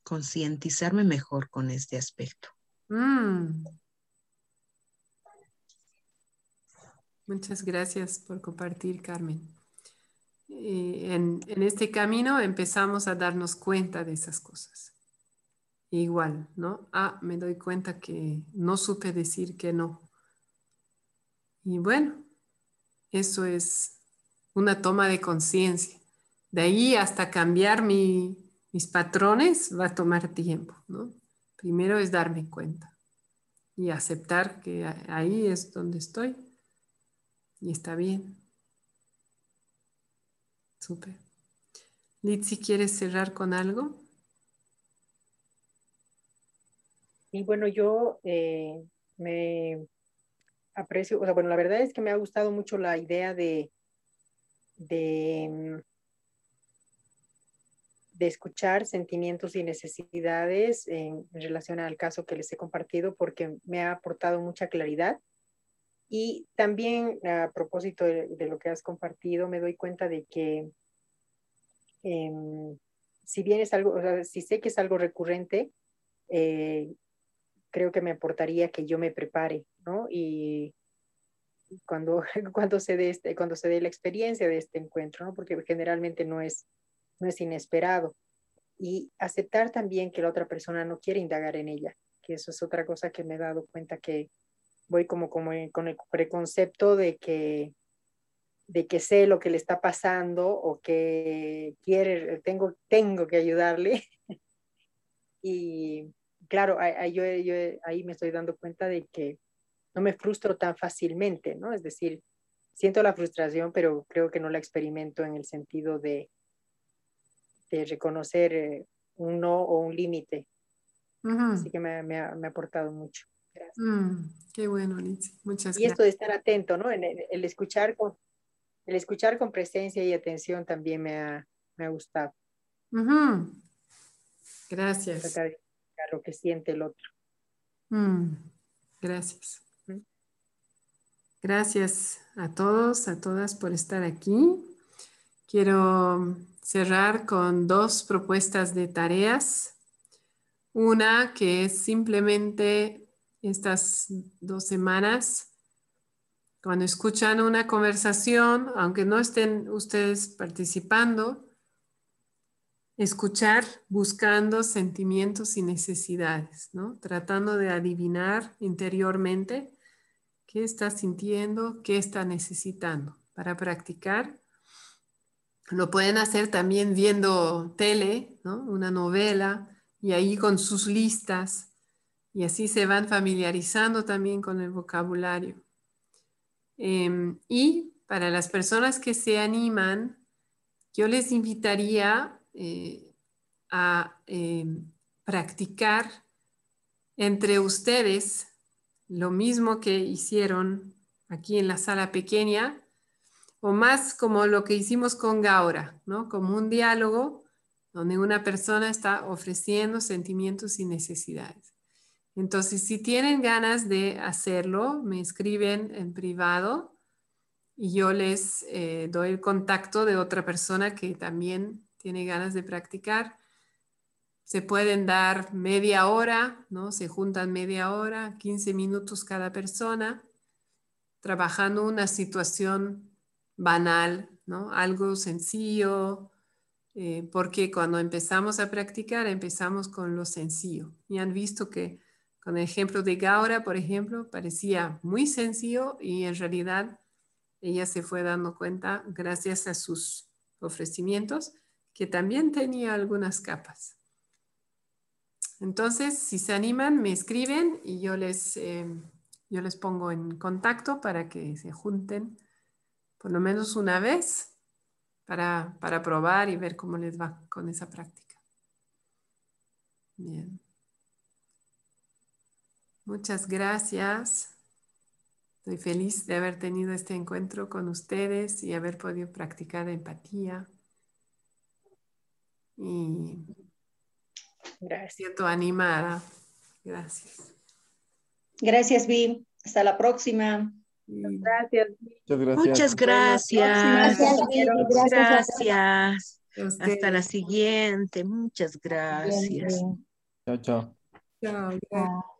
concientizarme 0.05 1.02
mejor 1.02 1.51
con 1.51 1.70
este 1.70 1.97
aspecto. 1.97 2.48
Mm. 2.88 3.64
Muchas 7.26 7.64
gracias 7.64 8.20
por 8.20 8.40
compartir, 8.40 9.02
Carmen. 9.02 9.56
Eh, 10.59 11.15
en, 11.15 11.41
este 11.62 11.91
camino 11.91 12.41
empezamos 12.41 13.09
a 13.09 13.15
darnos 13.15 13.57
cuenta 13.57 14.05
de 14.05 14.12
esas 14.12 14.41
cosas. 14.41 14.93
Igual, 15.91 16.49
¿no? 16.57 16.89
Ah, 16.93 17.19
me 17.23 17.37
doy 17.37 17.57
cuenta 17.57 17.99
que 17.99 18.43
no 18.55 18.77
supe 18.77 19.12
decir 19.12 19.57
que 19.57 19.73
no. 19.73 20.11
Y 21.62 21.78
bueno, 21.78 22.24
eso 23.11 23.45
es 23.45 23.99
una 24.55 24.81
toma 24.81 25.09
de 25.09 25.20
conciencia. 25.20 26.01
De 26.51 26.62
ahí 26.62 26.97
hasta 26.97 27.31
cambiar 27.31 27.83
mi- 27.83 28.51
mis 28.73 28.87
patrones 28.87 29.78
va 29.78 29.87
a 29.87 29.95
tomar 29.95 30.28
tiempo, 30.28 30.74
¿no? 30.89 31.12
Primero 31.57 31.99
es 31.99 32.11
darme 32.11 32.49
cuenta 32.49 32.99
y 33.77 33.91
aceptar 33.91 34.61
que 34.61 34.87
ahí 35.09 35.47
es 35.47 35.73
donde 35.73 35.99
estoy 35.99 36.35
y 37.61 37.70
está 37.70 37.95
bien. 37.95 38.45
Súper. 40.78 41.15
Litsi, 42.23 42.59
¿quieres 42.59 42.93
cerrar 42.93 43.32
con 43.32 43.53
algo? 43.53 43.94
Y 47.32 47.43
bueno, 47.43 47.69
yo 47.69 48.20
eh, 48.24 48.82
me 49.16 49.86
aprecio, 50.74 51.20
o 51.20 51.24
sea, 51.24 51.35
bueno, 51.35 51.48
la 51.48 51.57
verdad 51.57 51.81
es 51.81 51.93
que 51.93 52.01
me 52.01 52.11
ha 52.11 52.16
gustado 52.16 52.51
mucho 52.51 52.78
la 52.78 52.97
idea 52.98 53.35
de, 53.35 53.70
de, 54.77 55.48
mm, 55.51 55.81
de 58.19 58.27
escuchar 58.27 58.86
sentimientos 58.86 59.57
y 59.57 59.62
necesidades 59.62 60.89
en, 60.89 61.28
relación 61.32 61.81
al 61.81 61.97
caso 61.97 62.24
que 62.24 62.36
les 62.36 62.51
he 62.53 62.57
compartido 62.57 63.15
porque 63.15 63.57
me 63.65 63.82
ha 63.82 63.93
aportado 63.93 64.40
mucha 64.40 64.69
claridad. 64.69 65.19
Y 66.09 66.47
también 66.55 67.19
a 67.24 67.51
propósito 67.53 68.05
de, 68.05 68.47
lo 68.47 68.59
que 68.59 68.69
has 68.69 68.83
compartido, 68.83 69.49
me 69.49 69.61
doy 69.61 69.74
cuenta 69.74 70.09
de 70.09 70.24
que 70.24 70.69
em, 72.03 72.78
si 73.24 73.43
bien 73.43 73.61
es 73.61 73.74
algo, 73.74 73.91
o 73.91 74.01
sea, 74.01 74.24
si 74.24 74.41
sé 74.41 74.61
que 74.61 74.69
es 74.69 74.78
algo 74.78 74.99
recurrente, 74.99 75.73
eh, 76.28 76.95
creo 77.70 77.93
que 77.93 78.01
me 78.01 78.12
aportaría 78.12 78.70
que 78.70 78.87
yo 78.87 78.99
me 78.99 79.11
prepare, 79.11 79.65
¿no? 79.85 80.07
Y 80.09 80.73
cuando, 81.85 82.23
cuando, 82.53 82.81
se 82.81 82.97
dé 82.97 83.11
este, 83.11 83.35
cuando 83.35 83.57
se 83.57 83.69
dé 83.69 83.81
la 83.81 83.89
experiencia 83.89 84.49
de 84.49 84.59
este 84.59 84.78
encuentro, 84.78 85.27
¿no? 85.27 85.35
Porque 85.35 85.61
generalmente 85.66 86.24
no 86.24 86.41
es, 86.41 86.66
no 87.19 87.28
es 87.28 87.41
inesperado. 87.41 88.15
Y 88.78 89.11
aceptar 89.19 89.70
también 89.70 90.12
que 90.12 90.23
la 90.23 90.28
otra 90.28 90.47
persona 90.47 90.85
no 90.85 90.99
quiere 91.01 91.19
indagar 91.19 91.57
en 91.57 91.69
ella, 91.69 91.97
que 92.23 92.35
eso 92.35 92.51
es 92.51 92.62
otra 92.62 92.87
cosa 92.87 93.11
que 93.11 93.24
me 93.24 93.35
he 93.35 93.39
dado 93.39 93.66
cuenta 93.73 93.99
que 93.99 94.31
voy 94.88 95.06
como, 95.06 95.30
como 95.30 95.50
con 95.72 95.88
el 95.88 95.96
preconcepto 96.10 96.96
de 96.96 97.16
que 97.16 97.72
de 98.68 98.86
que 98.86 99.00
sé 99.00 99.26
lo 99.26 99.38
que 99.38 99.50
le 99.50 99.56
está 99.56 99.80
pasando 99.80 100.48
o 100.48 100.80
que 100.80 101.76
quiere, 101.82 102.40
tengo, 102.40 102.74
tengo 102.88 103.26
que 103.26 103.36
ayudarle. 103.36 104.04
y, 105.42 106.12
claro, 106.48 106.78
ahí, 106.80 107.12
yo, 107.12 107.22
ahí 107.84 108.04
me 108.04 108.12
estoy 108.12 108.30
dando 108.30 108.56
cuenta 108.56 108.88
de 108.88 109.06
que 109.12 109.38
no 109.94 110.02
me 110.02 110.14
frustro 110.14 110.56
tan 110.56 110.76
fácilmente, 110.76 111.54
¿no? 111.54 111.72
Es 111.72 111.82
decir, 111.82 112.20
siento 112.74 113.02
la 113.02 113.14
frustración, 113.14 113.72
pero 113.72 114.04
creo 114.08 114.30
que 114.30 114.40
no 114.40 114.50
la 114.50 114.58
experimento 114.58 115.24
en 115.24 115.36
el 115.36 115.44
sentido 115.44 115.98
de, 115.98 116.28
de 117.70 117.84
reconocer 117.84 118.52
eh, 118.52 118.86
un 119.16 119.40
no 119.40 119.62
o 119.62 119.78
un 119.78 119.94
límite. 119.94 120.46
Así 121.24 121.70
que 121.70 121.80
me, 121.80 122.04
me, 122.04 122.20
ha, 122.20 122.36
me, 122.36 122.46
ha, 122.46 122.50
aportado 122.50 122.92
mucho. 122.92 123.26
Gracias. 123.57 123.78
Mm, 123.78 124.28
qué 124.53 124.69
bueno, 124.69 125.01
Liz. 125.01 125.33
Muchas 125.45 125.77
gracias. 125.77 125.83
Y 125.83 125.87
esto 125.87 126.03
de 126.03 126.09
estar 126.11 126.31
atento, 126.31 126.77
¿no? 126.77 126.91
En 126.91 127.03
el, 127.05 127.45
escuchar 127.45 127.97
con, 127.97 128.16
el 128.87 128.95
escuchar 128.95 129.39
con 129.39 129.51
presencia 129.51 130.05
y 130.05 130.12
atención 130.12 130.65
también 130.65 131.03
me 131.03 131.19
ha, 131.19 131.49
me 131.77 131.87
ha 131.87 131.89
gustado. 131.89 132.33
Gracias 134.70 135.37
lo 136.12 136.23
que 136.23 136.33
siente 136.33 136.73
el 136.73 136.83
otro. 136.83 137.11
Mm, 137.91 138.35
gracias. 139.01 139.62
Gracias 141.43 142.20
a 142.35 142.55
todos, 142.55 143.07
a 143.09 143.20
todas 143.20 143.55
por 143.55 143.73
estar 143.73 144.03
aquí. 144.03 144.65
Quiero 145.47 146.37
cerrar 146.61 147.24
con 147.24 147.69
dos 147.69 148.03
propuestas 148.03 148.74
de 148.74 148.89
tareas. 148.89 149.74
Una 150.73 151.35
que 151.35 151.65
es 151.65 151.78
simplemente 151.78 153.06
estas 153.42 154.06
dos 154.40 154.66
semanas, 154.66 155.52
cuando 156.62 156.84
escuchan 156.84 157.40
una 157.40 157.66
conversación, 157.66 158.72
aunque 158.76 159.04
no 159.04 159.20
estén 159.20 159.68
ustedes 159.68 160.28
participando, 160.28 161.48
escuchar 162.96 163.64
buscando 163.88 164.62
sentimientos 164.62 165.56
y 165.56 165.62
necesidades, 165.62 166.70
¿no? 166.72 166.98
Tratando 166.98 167.56
de 167.56 167.68
adivinar 167.68 168.56
interiormente 168.58 169.70
qué 170.46 170.64
está 170.64 170.90
sintiendo, 170.90 171.82
qué 171.82 171.98
está 171.98 172.24
necesitando. 172.24 173.18
Para 173.34 173.56
practicar, 173.56 174.40
lo 175.70 175.90
pueden 175.90 176.16
hacer 176.16 176.48
también 176.48 176.94
viendo 176.94 177.74
tele, 177.76 178.40
¿no? 178.44 178.62
Una 178.64 178.90
novela 178.90 179.68
y 180.00 180.12
ahí 180.12 180.36
con 180.36 180.58
sus 180.58 180.86
listas 180.86 181.76
y 182.36 182.44
así 182.44 182.68
se 182.68 182.84
van 182.84 183.08
familiarizando 183.08 184.04
también 184.04 184.42
con 184.42 184.60
el 184.60 184.70
vocabulario. 184.70 185.56
Em, 186.76 187.38
y 187.48 187.94
para 188.06 188.28
las 188.28 188.50
personas 188.50 188.98
que 188.98 189.14
se 189.14 189.38
animan, 189.38 190.22
yo 190.92 191.08
les 191.08 191.32
invitaría 191.32 192.38
eh, 192.52 193.16
a 193.70 194.20
em, 194.26 194.92
practicar 195.24 196.26
entre 197.16 197.58
ustedes 197.58 198.48
lo 199.08 199.30
mismo 199.30 199.80
que 199.80 200.00
hicieron 200.00 200.94
aquí 201.28 201.58
en 201.58 201.68
la 201.68 201.78
sala 201.78 202.12
pequeña, 202.12 202.86
o 203.60 203.72
más 203.72 204.12
como 204.12 204.46
lo 204.46 204.62
que 204.62 204.74
hicimos 204.74 205.14
con 205.14 205.40
Gaura, 205.40 206.02
¿no? 206.04 206.28
Como 206.28 206.54
un 206.54 206.68
diálogo 206.68 207.44
donde 207.94 208.18
una 208.18 208.44
persona 208.44 208.90
está 208.90 209.26
ofreciendo 209.26 210.02
sentimientos 210.02 210.78
y 210.80 210.84
necesidades. 210.84 211.76
Entonces, 212.36 212.86
si 212.86 212.98
tienen 212.98 213.40
ganas 213.40 213.88
de 213.88 214.18
hacerlo, 214.18 215.02
me 215.02 215.20
escriben 215.20 215.94
en 215.94 216.12
privado 216.12 216.94
y 217.76 217.94
yo 217.94 218.12
les 218.12 218.64
eh, 218.68 219.08
doy 219.10 219.30
el 219.30 219.40
contacto 219.40 220.04
de 220.04 220.16
otra 220.16 220.44
persona 220.44 220.94
que 220.94 221.14
también 221.14 221.88
tiene 221.96 222.26
ganas 222.26 222.52
de 222.52 222.62
practicar. 222.62 223.38
Se 224.44 224.60
pueden 224.60 225.06
dar 225.06 225.54
media 225.54 226.08
hora, 226.08 226.66
¿no? 226.68 226.92
Se 226.92 227.08
juntan 227.08 227.52
media 227.52 227.92
hora, 227.92 228.36
15 228.38 228.74
minutos 228.74 229.24
cada 229.24 229.50
persona, 229.50 230.22
trabajando 231.20 231.84
una 231.84 232.06
situación 232.06 233.16
banal, 233.56 234.30
¿no? 234.44 234.72
Algo 234.72 235.16
sencillo, 235.16 236.30
eh, 236.94 237.28
porque 237.32 237.70
cuando 237.70 237.98
empezamos 237.98 238.60
a 238.60 238.70
practicar 238.70 239.26
empezamos 239.26 239.88
con 239.88 240.16
lo 240.16 240.26
sencillo. 240.26 240.92
Y 241.08 241.18
han 241.18 241.32
visto 241.32 241.70
que 241.70 241.98
con 242.47 242.56
el 242.56 242.62
ejemplo 242.62 243.02
de 243.02 243.16
Gaura, 243.16 243.64
por 243.64 243.77
ejemplo, 243.77 244.31
parecía 244.31 245.01
muy 245.02 245.27
sencillo 245.27 245.97
y 246.01 246.27
en 246.27 246.36
realidad 246.36 247.01
ella 247.60 247.86
se 247.86 248.05
fue 248.05 248.23
dando 248.23 248.55
cuenta 248.55 249.02
gracias 249.09 249.66
a 249.66 249.74
sus 249.74 250.31
ofrecimientos 250.60 251.55
que 251.93 252.06
también 252.06 252.52
tenía 252.52 252.94
algunas 252.94 253.40
capas. 253.40 253.97
Entonces, 255.59 256.20
si 256.20 256.39
se 256.39 256.52
animan, 256.52 257.02
me 257.02 257.10
escriben 257.10 257.81
y 257.82 258.01
yo 258.01 258.16
les, 258.16 258.56
eh, 258.56 258.86
yo 259.51 259.60
les 259.60 259.74
pongo 259.74 260.12
en 260.12 260.39
contacto 260.39 261.01
para 261.01 261.28
que 261.28 261.56
se 261.56 261.73
junten 261.73 262.39
por 263.18 263.32
lo 263.32 263.40
menos 263.40 263.74
una 263.74 263.98
vez 263.98 264.56
para, 265.24 265.77
para 265.81 266.01
probar 266.01 266.48
y 266.48 266.56
ver 266.56 266.77
cómo 266.77 266.97
les 266.97 267.20
va 267.20 267.44
con 267.48 267.68
esa 267.68 267.90
práctica. 267.90 268.36
Bien. 270.16 270.60
Muchas 273.07 273.47
gracias. 273.47 274.51
Estoy 275.59 275.78
feliz 275.78 276.27
de 276.27 276.35
haber 276.35 276.59
tenido 276.59 276.93
este 276.93 277.15
encuentro 277.15 277.69
con 277.69 277.89
ustedes 277.89 278.62
y 278.62 278.74
haber 278.74 278.99
podido 278.99 279.31
practicar 279.33 279.89
empatía 279.89 280.69
y 282.77 283.47
Gracias. 284.81 285.15
siento 285.15 285.47
animada. 285.47 286.23
Gracias. 286.85 287.55
Gracias, 288.61 289.07
Vi. 289.07 289.47
Hasta 289.65 289.83
la 289.85 289.97
próxima. 289.97 290.73
Gracias. 291.07 291.89
Muchas 292.28 292.95
gracias. 292.97 294.19
Gracias. 295.11 296.41
Hasta 296.81 297.11
la 297.11 297.23
siguiente. 297.23 298.24
Muchas 298.24 298.78
gracias. 298.81 299.81
Chao, 300.45 300.57
chao. 300.59 300.97
Chao. 301.41 302.35